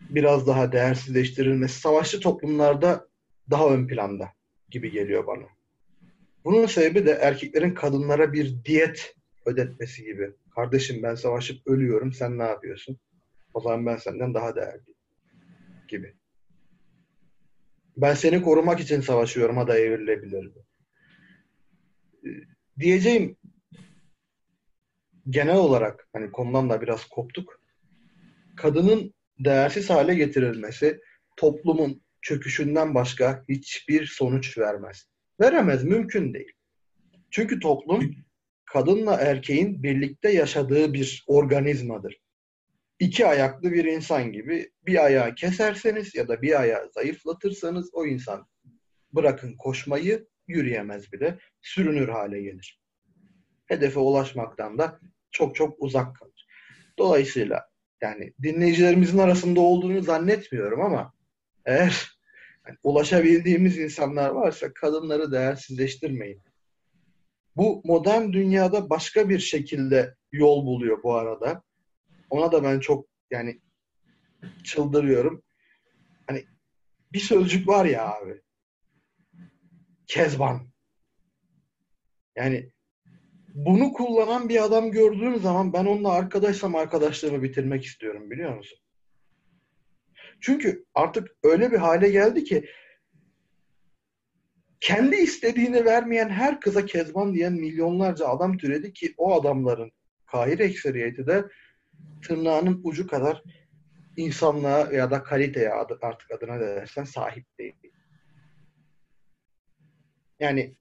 biraz 0.00 0.46
daha 0.46 0.72
değersizleştirilmesi 0.72 1.80
savaşçı 1.80 2.20
toplumlarda 2.20 3.08
daha 3.50 3.70
ön 3.70 3.86
planda 3.86 4.32
gibi 4.70 4.90
geliyor 4.90 5.26
bana. 5.26 5.46
Bunun 6.44 6.66
sebebi 6.66 7.06
de 7.06 7.12
erkeklerin 7.12 7.74
kadınlara 7.74 8.32
bir 8.32 8.64
diyet 8.64 9.16
ödetmesi 9.46 10.04
gibi. 10.04 10.32
Kardeşim 10.54 11.02
ben 11.02 11.14
savaşıp 11.14 11.66
ölüyorum 11.66 12.12
sen 12.12 12.38
ne 12.38 12.42
yapıyorsun? 12.42 12.98
O 13.54 13.60
zaman 13.60 13.86
ben 13.86 13.96
senden 13.96 14.34
daha 14.34 14.56
değerliyim 14.56 14.98
gibi. 15.88 16.14
Ben 17.96 18.14
seni 18.14 18.42
korumak 18.42 18.80
için 18.80 19.00
savaşıyorum 19.00 19.56
ha 19.56 19.68
da 19.68 19.78
evrilebilir. 19.78 20.54
bu. 20.54 20.64
Ee, 22.28 22.30
Diyeceğim 22.78 23.36
genel 25.30 25.56
olarak 25.56 26.08
hani 26.12 26.32
konudan 26.32 26.70
da 26.70 26.80
biraz 26.80 27.04
koptuk. 27.04 27.60
Kadının 28.56 29.14
değersiz 29.38 29.90
hale 29.90 30.14
getirilmesi 30.14 31.00
toplumun 31.36 32.02
çöküşünden 32.22 32.94
başka 32.94 33.44
hiçbir 33.48 34.06
sonuç 34.06 34.58
vermez. 34.58 35.08
Veremez, 35.40 35.84
mümkün 35.84 36.34
değil. 36.34 36.52
Çünkü 37.30 37.60
toplum 37.60 38.14
kadınla 38.64 39.14
erkeğin 39.14 39.82
birlikte 39.82 40.30
yaşadığı 40.30 40.92
bir 40.92 41.24
organizmadır. 41.26 42.20
İki 42.98 43.26
ayaklı 43.26 43.72
bir 43.72 43.84
insan 43.84 44.32
gibi 44.32 44.70
bir 44.86 45.04
ayağı 45.04 45.34
keserseniz 45.34 46.14
ya 46.14 46.28
da 46.28 46.42
bir 46.42 46.60
ayağı 46.60 46.90
zayıflatırsanız 46.92 47.90
o 47.92 48.06
insan 48.06 48.46
bırakın 49.12 49.56
koşmayı 49.56 50.26
yürüyemez 50.48 51.12
bile, 51.12 51.38
sürünür 51.62 52.08
hale 52.08 52.42
gelir. 52.42 52.80
Hedefe 53.66 54.00
ulaşmaktan 54.00 54.78
da 54.78 55.00
çok 55.30 55.54
çok 55.56 55.82
uzak 55.82 56.16
kalır. 56.16 56.46
Dolayısıyla 56.98 57.68
yani 58.02 58.32
dinleyicilerimizin 58.42 59.18
arasında 59.18 59.60
olduğunu 59.60 60.02
zannetmiyorum 60.02 60.80
ama 60.80 61.12
eğer 61.66 62.18
yani 62.66 62.78
ulaşabildiğimiz 62.82 63.78
insanlar 63.78 64.30
varsa 64.30 64.72
kadınları 64.74 65.32
değersizleştirmeyin. 65.32 66.42
Bu 67.56 67.82
modern 67.84 68.32
dünyada 68.32 68.90
başka 68.90 69.28
bir 69.28 69.38
şekilde 69.38 70.14
yol 70.32 70.66
buluyor 70.66 71.02
bu 71.02 71.14
arada. 71.14 71.62
Ona 72.30 72.52
da 72.52 72.62
ben 72.62 72.80
çok 72.80 73.08
yani 73.30 73.60
çıldırıyorum. 74.64 75.42
Hani 76.26 76.44
bir 77.12 77.18
sözcük 77.18 77.68
var 77.68 77.84
ya 77.84 78.14
abi. 78.14 78.42
Kezban. 80.06 80.72
Yani 82.36 82.72
bunu 83.64 83.92
kullanan 83.92 84.48
bir 84.48 84.64
adam 84.64 84.90
gördüğüm 84.90 85.40
zaman 85.40 85.72
ben 85.72 85.86
onunla 85.86 86.12
arkadaşsam 86.12 86.74
arkadaşlığımı 86.74 87.42
bitirmek 87.42 87.84
istiyorum 87.84 88.30
biliyor 88.30 88.56
musun? 88.56 88.78
Çünkü 90.40 90.84
artık 90.94 91.28
öyle 91.42 91.72
bir 91.72 91.76
hale 91.76 92.10
geldi 92.10 92.44
ki 92.44 92.68
kendi 94.80 95.16
istediğini 95.16 95.84
vermeyen 95.84 96.28
her 96.28 96.60
kıza 96.60 96.86
kezban 96.86 97.34
diyen 97.34 97.52
milyonlarca 97.52 98.26
adam 98.26 98.58
türedi 98.58 98.92
ki 98.92 99.14
o 99.16 99.40
adamların 99.40 99.92
kahir 100.26 100.58
ekseriyeti 100.58 101.26
de 101.26 101.44
tırnağının 102.22 102.80
ucu 102.84 103.06
kadar 103.06 103.42
insanlığa 104.16 104.92
ya 104.92 105.10
da 105.10 105.22
kaliteye 105.22 105.70
artık 106.02 106.30
adına 106.30 106.60
dersen 106.60 107.04
sahip 107.04 107.58
değil. 107.58 107.76
Yani 110.40 110.76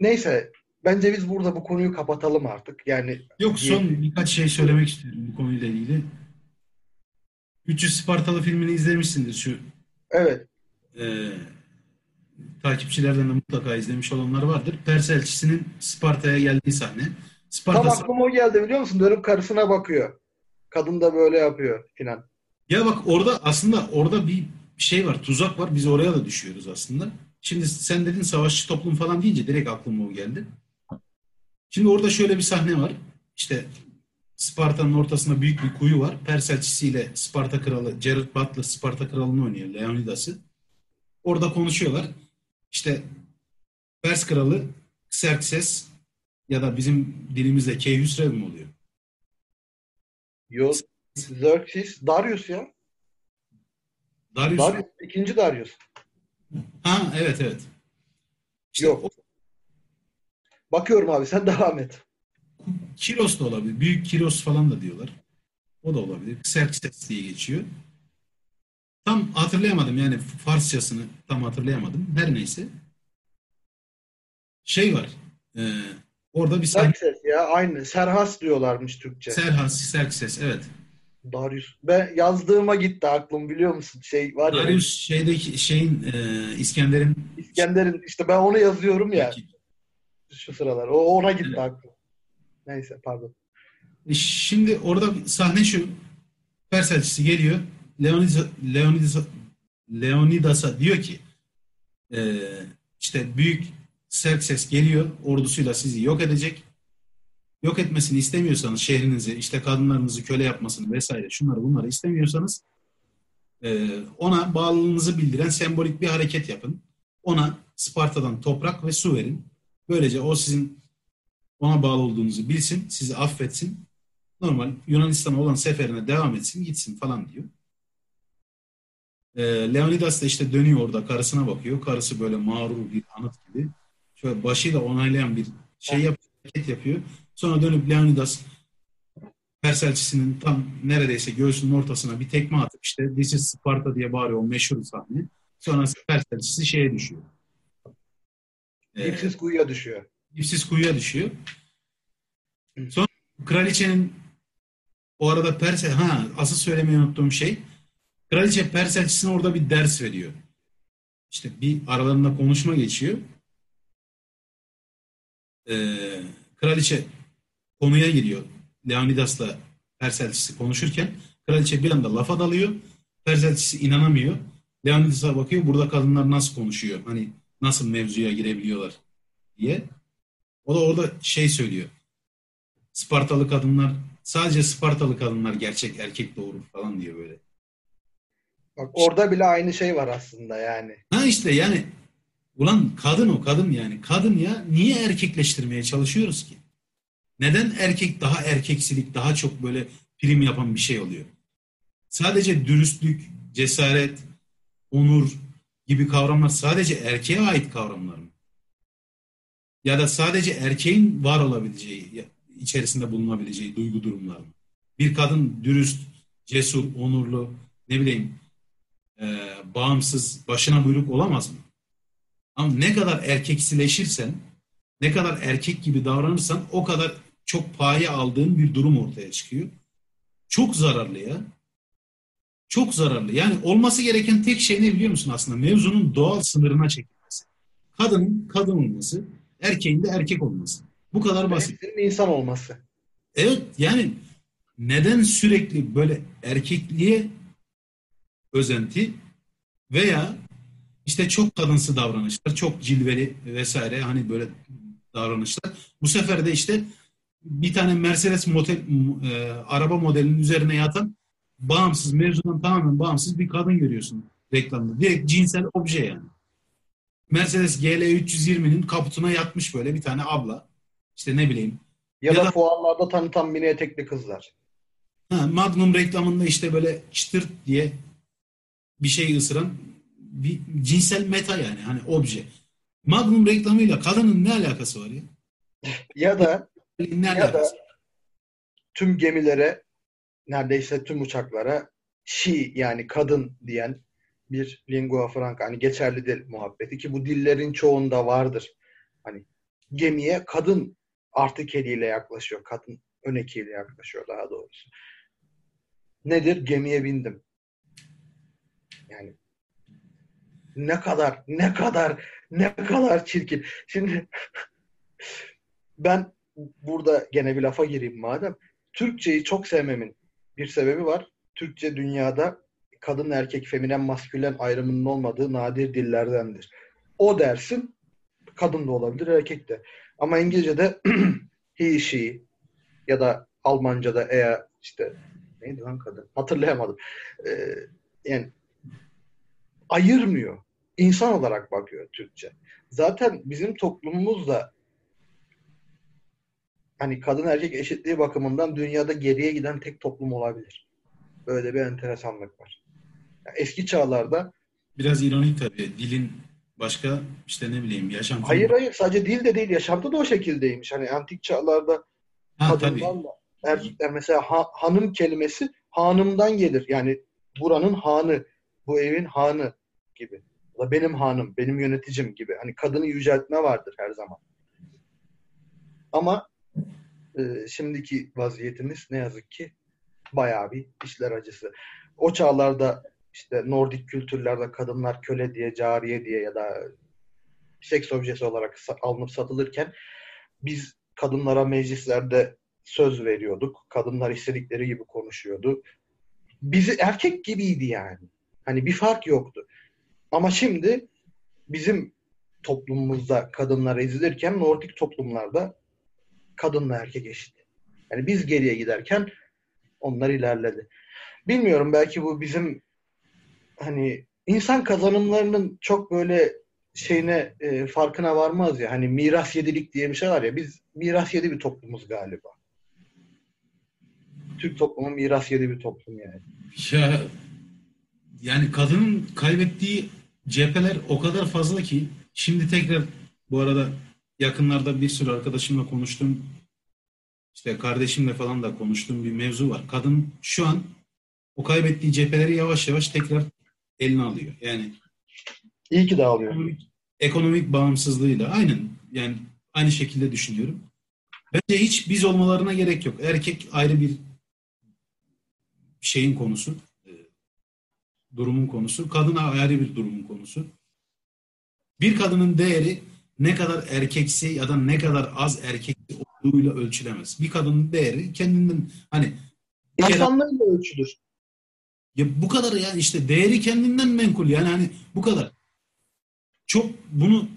neyse 0.00 0.52
bence 0.84 1.12
biz 1.12 1.28
burada 1.28 1.56
bu 1.56 1.64
konuyu 1.64 1.94
kapatalım 1.94 2.46
artık. 2.46 2.86
Yani 2.86 3.20
Yok 3.38 3.58
son 3.58 4.02
birkaç 4.02 4.28
şey 4.28 4.48
söylemek 4.48 4.88
istiyorum 4.88 5.20
bu 5.32 5.36
konuyla 5.36 5.68
ilgili. 5.68 6.02
300 7.66 7.96
Spartalı 7.96 8.42
filmini 8.42 8.72
izlemişsindir 8.72 9.32
şu. 9.32 9.56
Evet. 10.10 10.46
E, 11.00 11.04
takipçilerden 12.62 13.28
de 13.28 13.32
mutlaka 13.32 13.76
izlemiş 13.76 14.12
olanlar 14.12 14.42
vardır. 14.42 14.78
Pers 14.86 15.10
elçisinin 15.10 15.64
Sparta'ya 15.80 16.38
geldiği 16.38 16.72
sahne. 16.72 17.02
Sparta 17.50 17.82
Tam 17.82 17.90
aklıma 17.90 18.24
o 18.24 18.30
geldi 18.30 18.62
biliyor 18.62 18.80
musun? 18.80 19.00
Dönüp 19.00 19.24
karısına 19.24 19.68
bakıyor. 19.68 20.20
Kadın 20.70 21.00
da 21.00 21.14
böyle 21.14 21.38
yapıyor 21.38 21.84
filan. 21.94 22.24
Ya 22.68 22.86
bak 22.86 22.98
orada 23.06 23.40
aslında 23.42 23.86
orada 23.92 24.26
bir 24.26 24.44
şey 24.76 25.06
var, 25.06 25.22
tuzak 25.22 25.58
var. 25.58 25.74
Biz 25.74 25.86
oraya 25.86 26.12
da 26.12 26.24
düşüyoruz 26.24 26.68
aslında. 26.68 27.08
Şimdi 27.40 27.66
sen 27.68 28.06
dedin 28.06 28.22
savaşçı 28.22 28.68
toplum 28.68 28.94
falan 28.94 29.22
deyince 29.22 29.46
direkt 29.46 29.68
aklıma 29.68 30.04
o 30.06 30.12
geldi. 30.12 30.44
Şimdi 31.74 31.88
orada 31.88 32.10
şöyle 32.10 32.36
bir 32.36 32.42
sahne 32.42 32.80
var. 32.80 32.92
İşte 33.36 33.64
Sparta'nın 34.36 34.94
ortasında 34.94 35.40
büyük 35.40 35.62
bir 35.62 35.74
kuyu 35.78 36.00
var. 36.00 36.24
Pers 36.24 36.50
elçisiyle 36.50 37.10
Sparta 37.14 37.60
kralı, 37.60 38.00
Jared 38.00 38.34
Butler 38.34 38.62
Sparta 38.62 39.10
kralını 39.10 39.44
oynuyor, 39.44 39.68
Leonidas'ı. 39.68 40.38
Orada 41.22 41.52
konuşuyorlar. 41.52 42.06
İşte 42.72 43.02
Pers 44.02 44.26
kralı 44.26 44.64
Xerxes 45.06 45.88
ya 46.48 46.62
da 46.62 46.76
bizim 46.76 47.28
dilimizde 47.34 47.78
Keyhüsrev 47.78 48.32
mi 48.32 48.44
oluyor? 48.44 48.68
Yok. 50.50 50.76
Xerxes, 51.16 52.06
Darius 52.06 52.48
ya. 52.48 52.72
Darius. 54.36 54.58
Darius, 54.58 54.86
ikinci 55.00 55.36
Darius. 55.36 55.70
Ha 56.82 57.12
evet 57.16 57.40
evet. 57.40 57.60
İşte 58.72 58.86
Yok. 58.86 59.04
O... 59.04 59.21
Bakıyorum 60.72 61.10
abi 61.10 61.26
sen 61.26 61.46
devam 61.46 61.78
et. 61.78 62.02
Kiros 62.96 63.40
da 63.40 63.44
olabilir. 63.44 63.80
Büyük 63.80 64.06
Kiros 64.06 64.42
falan 64.42 64.70
da 64.70 64.80
diyorlar. 64.80 65.10
O 65.82 65.94
da 65.94 65.98
olabilir. 65.98 66.36
Xerxes 66.38 67.08
diye 67.08 67.22
geçiyor. 67.22 67.62
Tam 69.04 69.32
hatırlayamadım 69.32 69.98
yani 69.98 70.18
Farsçasını 70.18 71.02
tam 71.28 71.42
hatırlayamadım. 71.42 72.06
Her 72.16 72.34
neyse. 72.34 72.68
Şey 74.64 74.94
var. 74.94 75.08
E, 75.56 75.62
orada 76.32 76.62
bir 76.62 76.66
sahne... 76.66 76.84
Serkses 76.84 77.24
ya 77.24 77.46
aynı. 77.46 77.84
Serhas 77.84 78.40
diyorlarmış 78.40 78.98
Türkçe. 78.98 79.30
Serhas, 79.30 79.80
Serkses 79.80 80.40
evet. 80.42 80.64
Darius. 81.32 81.74
Ben 81.82 82.12
yazdığıma 82.16 82.74
gitti 82.74 83.06
aklım 83.06 83.48
biliyor 83.48 83.74
musun? 83.74 84.00
Şey 84.04 84.36
var 84.36 84.52
ya. 84.52 84.64
Darius 84.64 84.94
şeydeki 84.94 85.58
şeyin 85.58 86.12
e, 86.12 86.54
İskender'in 86.58 87.16
İskender'in 87.36 88.02
işte 88.06 88.28
ben 88.28 88.38
onu 88.38 88.58
yazıyorum 88.58 89.12
ya. 89.12 89.30
Şu 90.32 90.52
sıralar. 90.52 90.88
O 90.88 90.96
ona 90.96 91.32
gitti 91.32 91.48
evet. 91.48 91.58
aklım. 91.58 91.90
Neyse 92.66 93.00
pardon. 93.04 93.34
E, 94.06 94.14
şimdi 94.14 94.78
orada 94.78 95.06
sahne 95.26 95.64
şu. 95.64 95.88
Pers 96.70 96.92
elçisi 96.92 97.24
geliyor. 97.24 97.58
Leonidas, 98.02 98.46
Leonidas, 98.74 99.16
Leonidas'a 99.92 100.78
diyor 100.80 100.96
ki 100.96 101.20
e, 102.14 102.40
işte 103.00 103.36
büyük 103.36 103.64
Serkses 104.12 104.68
geliyor 104.68 105.10
ordusuyla 105.24 105.74
sizi 105.74 106.02
yok 106.02 106.22
edecek. 106.22 106.62
Yok 107.62 107.78
etmesini 107.78 108.18
istemiyorsanız 108.18 108.80
şehrinizi, 108.80 109.34
işte 109.34 109.62
kadınlarınızı 109.62 110.24
köle 110.24 110.44
yapmasını 110.44 110.92
vesaire 110.92 111.30
şunları 111.30 111.62
bunları 111.62 111.88
istemiyorsanız 111.88 112.64
e, 113.64 113.88
ona 114.18 114.54
bağlılığınızı 114.54 115.18
bildiren 115.18 115.48
sembolik 115.48 116.00
bir 116.00 116.06
hareket 116.06 116.48
yapın. 116.48 116.82
Ona 117.22 117.58
Sparta'dan 117.76 118.40
toprak 118.40 118.84
ve 118.84 118.92
su 118.92 119.14
verin. 119.14 119.46
Böylece 119.92 120.20
o 120.20 120.34
sizin 120.34 120.82
ona 121.58 121.82
bağlı 121.82 122.02
olduğunuzu 122.02 122.48
bilsin, 122.48 122.88
sizi 122.88 123.16
affetsin. 123.16 123.86
Normal 124.40 124.72
Yunanistan'a 124.86 125.40
olan 125.40 125.54
seferine 125.54 126.06
devam 126.06 126.34
etsin, 126.34 126.64
gitsin 126.64 126.96
falan 126.96 127.28
diyor. 127.28 127.44
E, 129.34 129.42
Leonidas 129.74 130.22
da 130.22 130.26
işte 130.26 130.52
dönüyor 130.52 130.80
orada 130.80 131.06
karısına 131.06 131.46
bakıyor. 131.46 131.80
Karısı 131.80 132.20
böyle 132.20 132.36
mağrur 132.36 132.92
bir 132.92 133.04
anıt 133.16 133.34
gibi. 133.48 133.68
Şöyle 134.14 134.44
başıyla 134.44 134.80
onaylayan 134.80 135.36
bir 135.36 135.46
şey 135.78 136.00
yap, 136.00 136.16
hareket 136.42 136.68
yapıyor. 136.68 137.00
Sonra 137.34 137.62
dönüp 137.62 137.90
Leonidas 137.90 138.40
Perselçisinin 139.62 140.40
tam 140.40 140.66
neredeyse 140.84 141.30
göğsünün 141.30 141.74
ortasına 141.74 142.20
bir 142.20 142.28
tekme 142.28 142.58
atıp 142.58 142.84
işte 142.84 143.14
This 143.14 143.34
is 143.34 143.50
Sparta 143.50 143.94
diye 143.94 144.12
bağırıyor 144.12 144.38
o 144.38 144.42
meşhur 144.42 144.82
sahne. 144.82 145.28
Sonra 145.60 145.84
Perselçisi 146.08 146.66
şeye 146.66 146.92
düşüyor. 146.92 147.22
Ee, 148.96 149.12
dipsiz 149.12 149.36
kuyuya 149.36 149.68
düşüyor. 149.68 150.04
Dipsiz 150.36 150.68
kuyuya 150.68 150.94
düşüyor. 150.94 151.30
Sonra 152.90 153.06
kraliçenin 153.44 154.12
o 155.18 155.28
arada 155.28 155.58
Persel, 155.58 155.92
ha 155.92 156.26
asıl 156.36 156.56
söylemeyi 156.56 156.98
unuttuğum 156.98 157.30
şey 157.30 157.58
Kraliçe 158.32 158.70
Perselçisine 158.70 159.30
orada 159.30 159.54
bir 159.54 159.70
ders 159.70 160.02
veriyor. 160.02 160.32
İşte 161.30 161.60
bir 161.60 161.80
aralarında 161.86 162.36
konuşma 162.36 162.74
geçiyor. 162.74 163.18
Ee, 165.68 166.22
kraliçe 166.56 167.04
konuya 167.80 168.10
giriyor. 168.10 168.42
Leonidas'la 168.88 169.58
Perselçisi 169.98 170.58
konuşurken 170.58 171.10
kraliçe 171.46 171.82
bir 171.82 171.90
anda 171.90 172.14
lafa 172.14 172.38
dalıyor. 172.38 172.74
Perselçisi 173.24 173.78
inanamıyor. 173.78 174.36
Leonidas'a 174.86 175.36
bakıyor 175.36 175.66
burada 175.66 175.88
kadınlar 175.88 176.30
nasıl 176.30 176.54
konuşuyor? 176.54 177.00
Hani 177.04 177.28
nasıl 177.62 177.88
mevzuya 177.88 178.32
girebiliyorlar 178.32 178.92
diye. 179.58 179.82
O 180.64 180.74
da 180.74 180.80
orada 180.80 181.12
şey 181.22 181.48
söylüyor. 181.48 181.88
Spartalı 182.92 183.48
kadınlar 183.48 183.92
sadece 184.22 184.62
Spartalı 184.62 185.18
kadınlar 185.18 185.54
gerçek 185.54 185.98
erkek 185.98 186.36
doğurur 186.36 186.62
falan 186.72 187.00
diyor 187.00 187.16
böyle. 187.16 187.36
Bak 188.76 188.90
orada 188.92 189.30
bile 189.30 189.44
aynı 189.44 189.74
şey 189.74 189.96
var 189.96 190.08
aslında 190.08 190.56
yani. 190.56 190.96
Ha 191.10 191.24
işte 191.24 191.54
yani 191.54 191.84
ulan 192.56 192.96
kadın 192.96 193.28
o 193.28 193.42
kadın 193.42 193.70
yani. 193.70 194.00
Kadın 194.00 194.38
ya 194.38 194.64
niye 194.70 195.04
erkekleştirmeye 195.04 195.82
çalışıyoruz 195.82 196.44
ki? 196.44 196.54
Neden 197.40 197.74
erkek 197.78 198.20
daha 198.20 198.42
erkeksilik, 198.42 199.14
daha 199.14 199.34
çok 199.34 199.62
böyle 199.62 199.86
prim 200.18 200.42
yapan 200.42 200.74
bir 200.74 200.80
şey 200.80 201.00
oluyor? 201.00 201.24
Sadece 202.08 202.66
dürüstlük, 202.66 203.30
cesaret, 203.52 204.18
onur 204.90 205.32
gibi 205.86 206.08
kavramlar 206.08 206.48
sadece 206.48 206.94
erkeğe 206.94 207.40
ait 207.40 207.72
kavramlar 207.72 208.16
mı? 208.16 208.28
Ya 209.84 209.98
da 209.98 210.08
sadece 210.08 210.50
erkeğin 210.50 211.24
var 211.24 211.40
olabileceği, 211.40 212.24
içerisinde 212.60 213.12
bulunabileceği 213.12 213.76
duygu 213.76 214.02
durumlar 214.02 214.36
mı? 214.36 214.46
Bir 214.98 215.14
kadın 215.14 215.60
dürüst, 215.64 216.00
cesur, 216.46 216.84
onurlu, 216.94 217.54
ne 217.88 218.00
bileyim 218.00 218.38
e, 219.20 219.38
bağımsız, 219.74 220.48
başına 220.48 220.84
buyruk 220.84 221.10
olamaz 221.10 221.50
mı? 221.50 221.58
Ama 222.56 222.74
ne 222.74 222.94
kadar 222.94 223.22
erkeksileşirsen, 223.24 224.34
ne 225.00 225.12
kadar 225.12 225.42
erkek 225.42 225.82
gibi 225.82 226.04
davranırsan 226.04 226.64
o 226.72 226.84
kadar 226.84 227.12
çok 227.44 227.78
paye 227.78 228.08
aldığın 228.08 228.58
bir 228.58 228.74
durum 228.74 228.98
ortaya 228.98 229.30
çıkıyor. 229.30 229.68
Çok 230.48 230.76
zararlı 230.76 231.18
ya. 231.18 231.40
Çok 232.72 232.94
zararlı. 232.94 233.32
Yani 233.32 233.54
olması 233.62 234.02
gereken 234.02 234.42
tek 234.42 234.60
şey 234.60 234.82
ne 234.82 234.92
biliyor 234.92 235.10
musun 235.10 235.32
aslında? 235.34 235.58
Mevzunun 235.58 236.14
doğal 236.14 236.42
sınırına 236.42 236.88
çekilmesi. 236.88 237.44
Kadının 237.98 238.48
kadın 238.48 238.72
olması, 238.72 239.24
erkeğin 239.60 240.02
de 240.02 240.08
erkek 240.08 240.42
olması. 240.42 240.84
Bu 241.12 241.20
kadar 241.20 241.50
basit. 241.50 241.82
Hepsinin 241.82 242.06
insan 242.06 242.28
olması. 242.28 242.76
Evet 243.34 243.62
yani 243.78 244.14
neden 244.78 245.22
sürekli 245.22 245.94
böyle 245.94 246.20
erkekliğe 246.42 247.26
özenti 248.52 249.10
veya 249.90 250.36
işte 251.06 251.28
çok 251.28 251.56
kadınsı 251.56 251.96
davranışlar, 251.96 252.54
çok 252.54 252.82
cilveli 252.82 253.34
vesaire 253.46 254.00
hani 254.00 254.28
böyle 254.28 254.48
davranışlar. 255.14 255.72
Bu 256.02 256.08
sefer 256.08 256.46
de 256.46 256.52
işte 256.52 256.84
bir 257.44 257.74
tane 257.74 257.94
Mercedes 257.94 258.46
model, 258.46 258.78
e, 259.32 259.52
araba 259.52 259.96
modelinin 259.96 260.38
üzerine 260.38 260.74
yatan 260.74 261.16
bağımsız, 261.62 262.12
mevzudan 262.12 262.60
tamamen 262.60 262.98
bağımsız 262.98 263.38
bir 263.38 263.48
kadın 263.48 263.78
görüyorsun 263.78 264.24
reklamda. 264.54 265.00
Direkt 265.00 265.28
cinsel 265.30 265.64
obje 265.74 266.04
yani. 266.06 266.22
Mercedes 267.30 267.80
GL 267.80 268.02
320'nin 268.02 268.82
kaputuna 268.82 269.30
yatmış 269.30 269.74
böyle 269.74 269.94
bir 269.94 270.02
tane 270.02 270.22
abla. 270.24 270.66
İşte 271.16 271.36
ne 271.36 271.50
bileyim. 271.50 271.80
Ya, 272.22 272.32
Ya 272.32 272.40
da, 272.40 272.44
da- 272.44 272.50
fuarlarda 272.50 273.08
tanıtan 273.08 273.48
mini 273.50 273.64
etekli 273.64 274.06
kızlar. 274.06 274.52
Ha, 275.28 275.46
Magnum 275.46 275.94
reklamında 275.94 276.44
işte 276.44 276.72
böyle 276.72 277.02
çıtırt 277.10 277.48
diye 277.66 277.92
bir 279.02 279.08
şey 279.08 279.36
ısıran 279.36 279.72
bir 280.18 280.60
cinsel 280.82 281.26
meta 281.28 281.58
yani 281.58 281.80
hani 281.80 282.00
obje. 282.08 282.44
Magnum 283.06 283.46
reklamıyla 283.46 284.00
kadının 284.00 284.44
ne 284.44 284.52
alakası 284.52 285.00
var 285.00 285.06
ya? 285.06 285.22
Ya 286.16 286.38
da 286.38 286.68
Ne 286.98 287.26
Ya 287.26 287.32
alakası? 287.34 287.72
da 287.74 287.78
tüm 288.94 289.18
gemilere 289.18 289.82
neredeyse 290.52 291.04
tüm 291.04 291.20
uçaklara 291.20 291.90
she 292.24 292.70
yani 292.74 293.06
kadın 293.06 293.58
diyen 293.66 294.02
bir 294.50 294.84
lingua 294.90 295.28
franca 295.28 295.64
hani 295.64 295.78
geçerli 295.78 296.26
dil 296.26 296.46
muhabbeti 296.48 296.98
ki 296.98 297.12
bu 297.12 297.26
dillerin 297.26 297.72
çoğunda 297.72 298.26
vardır. 298.26 298.72
Hani 299.24 299.44
gemiye 299.94 300.44
kadın 300.44 300.96
artık 301.32 301.74
eliyle 301.74 302.06
yaklaşıyor. 302.06 302.64
Kadın 302.64 303.02
ön 303.22 303.34
ekiyle 303.34 303.70
yaklaşıyor 303.70 304.26
daha 304.28 304.50
doğrusu. 304.50 304.90
Nedir? 306.24 306.66
Gemiye 306.66 307.04
bindim. 307.04 307.42
Yani 309.08 309.34
ne 310.76 311.00
kadar 311.00 311.42
ne 311.48 311.74
kadar 311.74 312.24
ne 312.50 312.74
kadar 312.74 313.24
çirkin. 313.24 313.64
Şimdi 313.86 314.28
ben 315.98 316.32
burada 316.56 317.26
gene 317.32 317.56
bir 317.56 317.62
lafa 317.62 317.84
gireyim 317.84 318.20
madem. 318.20 318.56
Türkçeyi 318.92 319.44
çok 319.44 319.66
sevmemin 319.66 320.16
bir 320.56 320.66
sebebi 320.66 321.04
var. 321.06 321.28
Türkçe 321.54 321.96
dünyada 321.96 322.58
kadın 323.00 323.30
erkek 323.30 323.66
feminen 323.66 324.00
maskülen 324.00 324.56
ayrımının 324.58 325.04
olmadığı 325.04 325.52
nadir 325.52 325.94
dillerdendir. 325.94 326.70
O 327.18 327.38
dersin 327.38 327.94
kadın 328.54 328.86
da 328.86 328.92
olabilir 328.92 329.26
erkek 329.26 329.68
de. 329.68 329.82
Ama 330.18 330.38
İngilizce'de 330.38 331.00
he 331.74 331.98
she 331.98 332.40
ya 333.08 333.20
da 333.20 333.46
Almanca'da 333.64 334.22
eğer 334.30 334.62
işte 334.82 335.12
neydi 335.62 335.80
lan 335.80 335.98
kadın 335.98 336.28
hatırlayamadım. 336.34 336.96
Ee, 337.46 337.74
yani 338.24 338.50
ayırmıyor. 339.88 340.58
İnsan 340.96 341.32
olarak 341.32 341.72
bakıyor 341.72 342.08
Türkçe. 342.12 342.52
Zaten 342.90 343.42
bizim 343.44 343.74
toplumumuz 343.74 344.48
da 344.48 344.72
hani 347.02 347.20
kadın 347.20 347.46
erkek 347.46 347.74
eşitliği 347.74 348.18
bakımından 348.18 348.76
dünyada 348.76 349.12
geriye 349.12 349.52
giden 349.52 349.80
tek 349.80 350.00
toplum 350.00 350.32
olabilir. 350.32 350.88
Böyle 351.46 351.74
bir 351.74 351.80
enteresanlık 351.80 352.60
var. 352.60 352.82
Yani 353.46 353.56
eski 353.58 353.86
çağlarda 353.86 354.52
Biraz 354.98 355.22
ironik 355.22 355.58
tabii. 355.58 355.98
Dilin 355.98 356.32
başka 356.78 357.20
işte 357.46 357.70
ne 357.70 357.82
bileyim 357.82 358.10
yaşam. 358.10 358.42
hayır 358.42 358.70
hayır 358.70 358.92
sadece 358.92 359.26
dil 359.26 359.44
de 359.44 359.54
değil 359.54 359.70
yaşantı 359.70 360.12
da 360.12 360.16
o 360.16 360.24
şekildeymiş. 360.24 360.92
Hani 360.92 361.10
antik 361.10 361.42
çağlarda 361.42 362.04
Ha, 362.58 362.78
tabii. 362.78 363.00
kadınlarla 363.00 363.30
erkekler 363.64 364.10
mesela 364.10 364.40
ha- 364.40 364.68
hanım 364.74 365.12
kelimesi 365.12 365.68
hanımdan 365.90 366.56
gelir. 366.56 366.86
Yani 366.88 367.20
buranın 367.60 367.94
hanı, 367.94 368.44
bu 368.86 369.00
evin 369.00 369.24
hanı 369.24 369.72
gibi. 370.14 370.42
Da 370.78 370.90
benim 370.90 371.14
hanım, 371.14 371.54
benim 371.56 371.80
yöneticim 371.80 372.34
gibi. 372.34 372.52
Hani 372.60 372.74
kadını 372.74 373.06
yüceltme 373.06 373.56
vardır 373.62 373.94
her 373.98 374.10
zaman. 374.10 374.38
Ama 376.12 376.51
e, 377.38 377.66
şimdiki 377.68 378.32
vaziyetimiz 378.36 379.06
ne 379.10 379.18
yazık 379.18 379.50
ki 379.50 379.72
bayağı 380.32 380.70
bir 380.70 380.86
işler 381.04 381.32
acısı. 381.32 381.72
O 382.16 382.32
çağlarda 382.32 383.02
işte 383.32 383.62
Nordik 383.66 384.08
kültürlerde 384.08 384.72
kadınlar 384.72 385.22
köle 385.22 385.54
diye, 385.54 385.74
cariye 385.74 386.24
diye 386.24 386.40
ya 386.40 386.54
da 386.54 386.82
seks 387.80 388.12
objesi 388.12 388.44
olarak 388.44 388.78
alınıp 389.02 389.30
satılırken 389.30 389.92
biz 390.62 390.94
kadınlara 391.14 391.64
meclislerde 391.64 392.56
söz 392.84 393.24
veriyorduk. 393.24 393.86
Kadınlar 393.88 394.30
istedikleri 394.30 394.86
gibi 394.86 395.04
konuşuyordu. 395.04 395.82
Bizi 396.62 396.96
erkek 397.00 397.44
gibiydi 397.44 397.84
yani. 397.84 398.28
Hani 398.64 398.86
bir 398.86 398.92
fark 398.92 399.26
yoktu. 399.26 399.66
Ama 400.30 400.50
şimdi 400.50 401.08
bizim 401.68 402.12
toplumumuzda 402.62 403.50
kadınlar 403.50 403.96
ezilirken 403.96 404.58
Nordik 404.58 404.96
toplumlarda 404.96 405.81
kadınla 406.62 406.96
erkek 406.96 407.26
eşit. 407.26 407.54
Yani 408.10 408.26
biz 408.26 408.46
geriye 408.46 408.74
giderken 408.74 409.28
onlar 410.00 410.30
ilerledi. 410.30 410.88
Bilmiyorum 411.48 411.92
belki 411.92 412.22
bu 412.22 412.40
bizim 412.40 412.82
hani 413.76 414.26
insan 414.46 414.84
kazanımlarının 414.84 415.78
çok 415.80 416.10
böyle 416.10 416.52
şeyine 416.94 417.54
e, 417.60 417.86
farkına 417.86 418.36
varmaz 418.36 418.80
ya. 418.80 418.90
Hani 418.90 419.08
miras 419.08 419.56
yedilik 419.56 419.94
diye 419.94 420.10
bir 420.10 420.14
şey 420.14 420.28
var 420.28 420.42
ya. 420.42 420.56
Biz 420.56 420.80
miras 420.94 421.34
yedi 421.34 421.52
bir 421.52 421.58
toplumuz 421.58 422.08
galiba. 422.08 422.48
Türk 424.58 424.78
toplumu 424.78 425.10
miras 425.10 425.50
yedi 425.50 425.70
bir 425.70 425.80
toplum 425.80 426.18
yani. 426.18 426.40
Ya 426.92 427.20
yani 428.42 428.72
kadının 428.72 429.28
kaybettiği 429.36 430.08
cepheler 430.48 430.96
o 431.08 431.20
kadar 431.20 431.46
fazla 431.46 431.82
ki 431.82 432.08
şimdi 432.34 432.68
tekrar 432.68 433.02
bu 433.50 433.60
arada 433.60 433.88
yakınlarda 434.42 435.00
bir 435.00 435.08
sürü 435.08 435.30
arkadaşımla 435.30 435.86
konuştum. 435.86 436.46
işte 437.54 437.78
kardeşimle 437.78 438.34
falan 438.34 438.62
da 438.62 438.78
konuştuğum 438.78 439.24
bir 439.24 439.32
mevzu 439.32 439.70
var. 439.70 439.88
Kadın 439.88 440.32
şu 440.42 440.66
an 440.66 440.82
o 441.56 441.62
kaybettiği 441.62 442.12
cepheleri 442.12 442.56
yavaş 442.56 442.88
yavaş 442.88 443.08
tekrar 443.08 443.44
eline 443.98 444.22
alıyor. 444.22 444.52
Yani 444.60 444.92
İyi 445.90 446.06
ki 446.06 446.18
dağılıyor. 446.18 446.50
ekonomik, 446.52 446.80
ekonomik 447.20 447.72
bağımsızlığıyla 447.72 448.48
aynen 448.48 448.88
yani 449.12 449.36
aynı 449.72 449.92
şekilde 449.92 450.32
düşünüyorum. 450.32 450.80
Bence 451.52 451.82
hiç 451.82 452.08
biz 452.08 452.24
olmalarına 452.24 452.72
gerek 452.72 453.06
yok. 453.06 453.20
Erkek 453.22 453.68
ayrı 453.72 454.00
bir 454.00 454.10
şeyin 456.00 456.34
konusu. 456.34 456.74
e, 457.06 457.10
Durumun 458.36 458.66
konusu. 458.66 459.08
Kadın 459.08 459.36
ayrı 459.36 459.80
bir 459.80 459.94
durumun 459.96 460.22
konusu. 460.22 460.66
Bir 462.00 462.16
kadının 462.16 462.58
değeri 462.58 463.02
ne 463.38 463.54
kadar 463.54 463.84
erkeksi 463.88 464.46
ya 464.46 464.68
da 464.68 464.76
ne 464.76 464.98
kadar 464.98 465.32
az 465.36 465.64
erkeksi 465.64 466.16
olduğuyla 466.44 466.72
ölçülemez. 466.72 467.40
Bir 467.40 467.50
kadının 467.50 467.92
değeri 467.92 468.32
kendinden 468.32 468.90
hani 469.10 469.32
İnsanlarla 469.98 470.64
ölçülür. 470.64 471.16
ya 472.16 472.42
bu 472.42 472.48
kadar 472.48 472.72
yani 472.72 473.00
işte 473.00 473.28
değeri 473.28 473.60
kendinden 473.60 474.08
menkul 474.08 474.48
yani 474.48 474.68
hani 474.68 474.90
bu 475.14 475.22
kadar. 475.22 475.52
Çok 476.66 476.90
bunu 477.10 477.48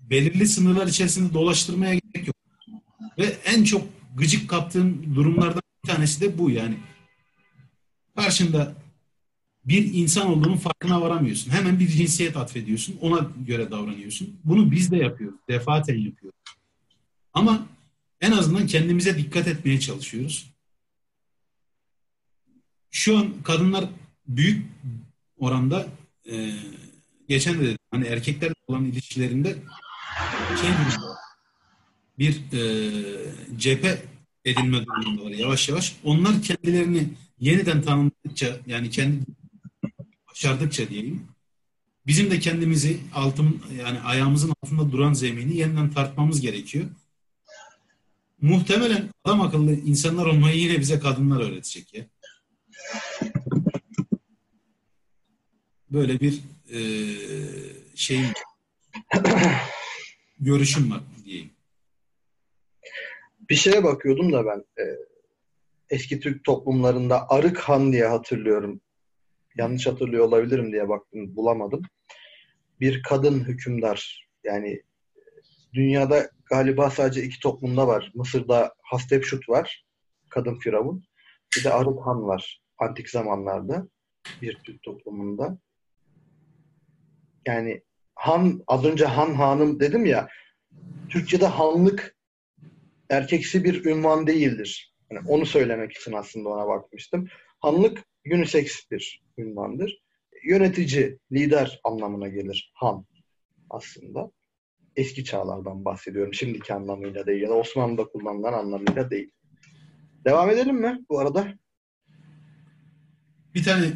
belirli 0.00 0.48
sınırlar 0.48 0.86
içerisinde 0.86 1.34
dolaştırmaya 1.34 1.94
gerek 1.94 2.26
yok. 2.26 2.36
Ve 3.18 3.24
en 3.44 3.64
çok 3.64 3.88
gıcık 4.16 4.50
kaptığım 4.50 5.14
durumlardan 5.14 5.62
bir 5.84 5.88
tanesi 5.88 6.20
de 6.20 6.38
bu 6.38 6.50
yani. 6.50 6.76
Karşında 8.16 8.74
bir 9.64 9.94
insan 9.94 10.26
olduğunun 10.26 10.56
farkına 10.56 11.00
varamıyorsun. 11.00 11.50
Hemen 11.50 11.80
bir 11.80 11.88
cinsiyet 11.88 12.36
atfediyorsun. 12.36 12.96
Ona 13.00 13.30
göre 13.46 13.70
davranıyorsun. 13.70 14.36
Bunu 14.44 14.70
biz 14.70 14.90
de 14.90 14.96
yapıyoruz. 14.96 15.38
Defaten 15.48 15.98
yapıyoruz. 15.98 16.38
Ama 17.34 17.66
en 18.20 18.32
azından 18.32 18.66
kendimize 18.66 19.18
dikkat 19.18 19.48
etmeye 19.48 19.80
çalışıyoruz 19.80 20.54
şu 22.94 23.18
an 23.18 23.42
kadınlar 23.42 23.84
büyük 24.28 24.66
oranda 25.38 25.86
e, 26.30 26.50
geçen 27.28 27.54
de 27.54 27.62
dedim, 27.62 27.78
hani 27.90 28.06
erkeklerle 28.06 28.54
olan 28.68 28.84
ilişkilerinde 28.84 29.56
şey 30.60 30.70
bir 32.18 32.42
e, 32.52 32.62
cephe 33.56 34.02
edinme 34.44 34.86
durumundalar 34.86 35.30
yavaş 35.30 35.68
yavaş. 35.68 35.96
Onlar 36.04 36.42
kendilerini 36.42 37.08
yeniden 37.40 37.82
tanımladıkça 37.82 38.56
yani 38.66 38.90
kendi 38.90 39.24
başardıkça 40.34 40.88
diyeyim 40.88 41.28
bizim 42.06 42.30
de 42.30 42.38
kendimizi 42.38 43.00
altın 43.14 43.62
yani 43.78 44.00
ayağımızın 44.00 44.52
altında 44.62 44.92
duran 44.92 45.12
zemini 45.12 45.56
yeniden 45.56 45.90
tartmamız 45.90 46.40
gerekiyor. 46.40 46.84
Muhtemelen 48.40 49.08
adam 49.24 49.40
akıllı 49.40 49.72
insanlar 49.72 50.26
olmayı 50.26 50.58
yine 50.58 50.80
bize 50.80 50.98
kadınlar 50.98 51.40
öğretecek 51.40 51.94
ya. 51.94 52.06
Böyle 55.90 56.20
bir 56.20 56.40
e, 56.70 56.80
şeyim 57.94 58.26
görüşüm 60.40 60.90
var 60.90 61.00
diyeyim. 61.24 61.50
Bir 63.50 63.54
şeye 63.54 63.84
bakıyordum 63.84 64.32
da 64.32 64.46
ben 64.46 64.82
e, 64.82 64.84
eski 65.90 66.20
Türk 66.20 66.44
toplumlarında 66.44 67.30
Arık 67.30 67.58
Han 67.58 67.92
diye 67.92 68.06
hatırlıyorum. 68.06 68.80
Yanlış 69.56 69.86
hatırlıyor 69.86 70.24
olabilirim 70.24 70.72
diye 70.72 70.88
baktım 70.88 71.36
bulamadım. 71.36 71.82
Bir 72.80 73.02
kadın 73.02 73.44
hükümdar 73.44 74.28
yani 74.44 74.82
dünyada 75.74 76.30
galiba 76.50 76.90
sadece 76.90 77.22
iki 77.22 77.40
toplumda 77.40 77.86
var. 77.86 78.12
Mısır'da 78.14 78.74
Hatshepsut 78.82 79.48
var. 79.48 79.84
Kadın 80.30 80.58
firavun. 80.58 81.04
Bir 81.56 81.64
de 81.64 81.72
Arık 81.72 82.06
Han 82.06 82.22
var. 82.22 82.60
Antik 82.78 83.10
zamanlarda 83.10 83.88
bir 84.42 84.58
Türk 84.64 84.82
toplumunda. 84.82 85.58
Yani 87.46 87.82
han 88.14 88.62
az 88.66 88.84
önce 88.84 89.04
han 89.04 89.34
hanım 89.34 89.80
dedim 89.80 90.06
ya 90.06 90.28
Türkçe'de 91.08 91.46
hanlık 91.46 92.16
erkeksi 93.10 93.64
bir 93.64 93.84
ünvan 93.84 94.26
değildir. 94.26 94.94
Yani 95.10 95.28
onu 95.28 95.46
söylemek 95.46 95.92
için 95.92 96.12
aslında 96.12 96.48
ona 96.48 96.68
bakmıştım. 96.68 97.28
Hanlık 97.60 98.04
unisex 98.32 98.90
bir 98.90 99.23
ünvandır. 99.38 100.02
Yönetici, 100.44 101.18
lider 101.32 101.80
anlamına 101.84 102.28
gelir 102.28 102.72
han 102.74 103.06
aslında. 103.70 104.30
Eski 104.96 105.24
çağlardan 105.24 105.84
bahsediyorum. 105.84 106.34
Şimdiki 106.34 106.74
anlamıyla 106.74 107.26
değil 107.26 107.42
ya 107.42 107.48
da 107.48 107.54
Osmanlı'da 107.54 108.04
kullanılan 108.04 108.52
anlamıyla 108.52 109.10
değil. 109.10 109.30
Devam 110.24 110.50
edelim 110.50 110.76
mi 110.76 111.04
bu 111.08 111.18
arada? 111.18 111.54
Bir 113.54 113.64
tane 113.64 113.92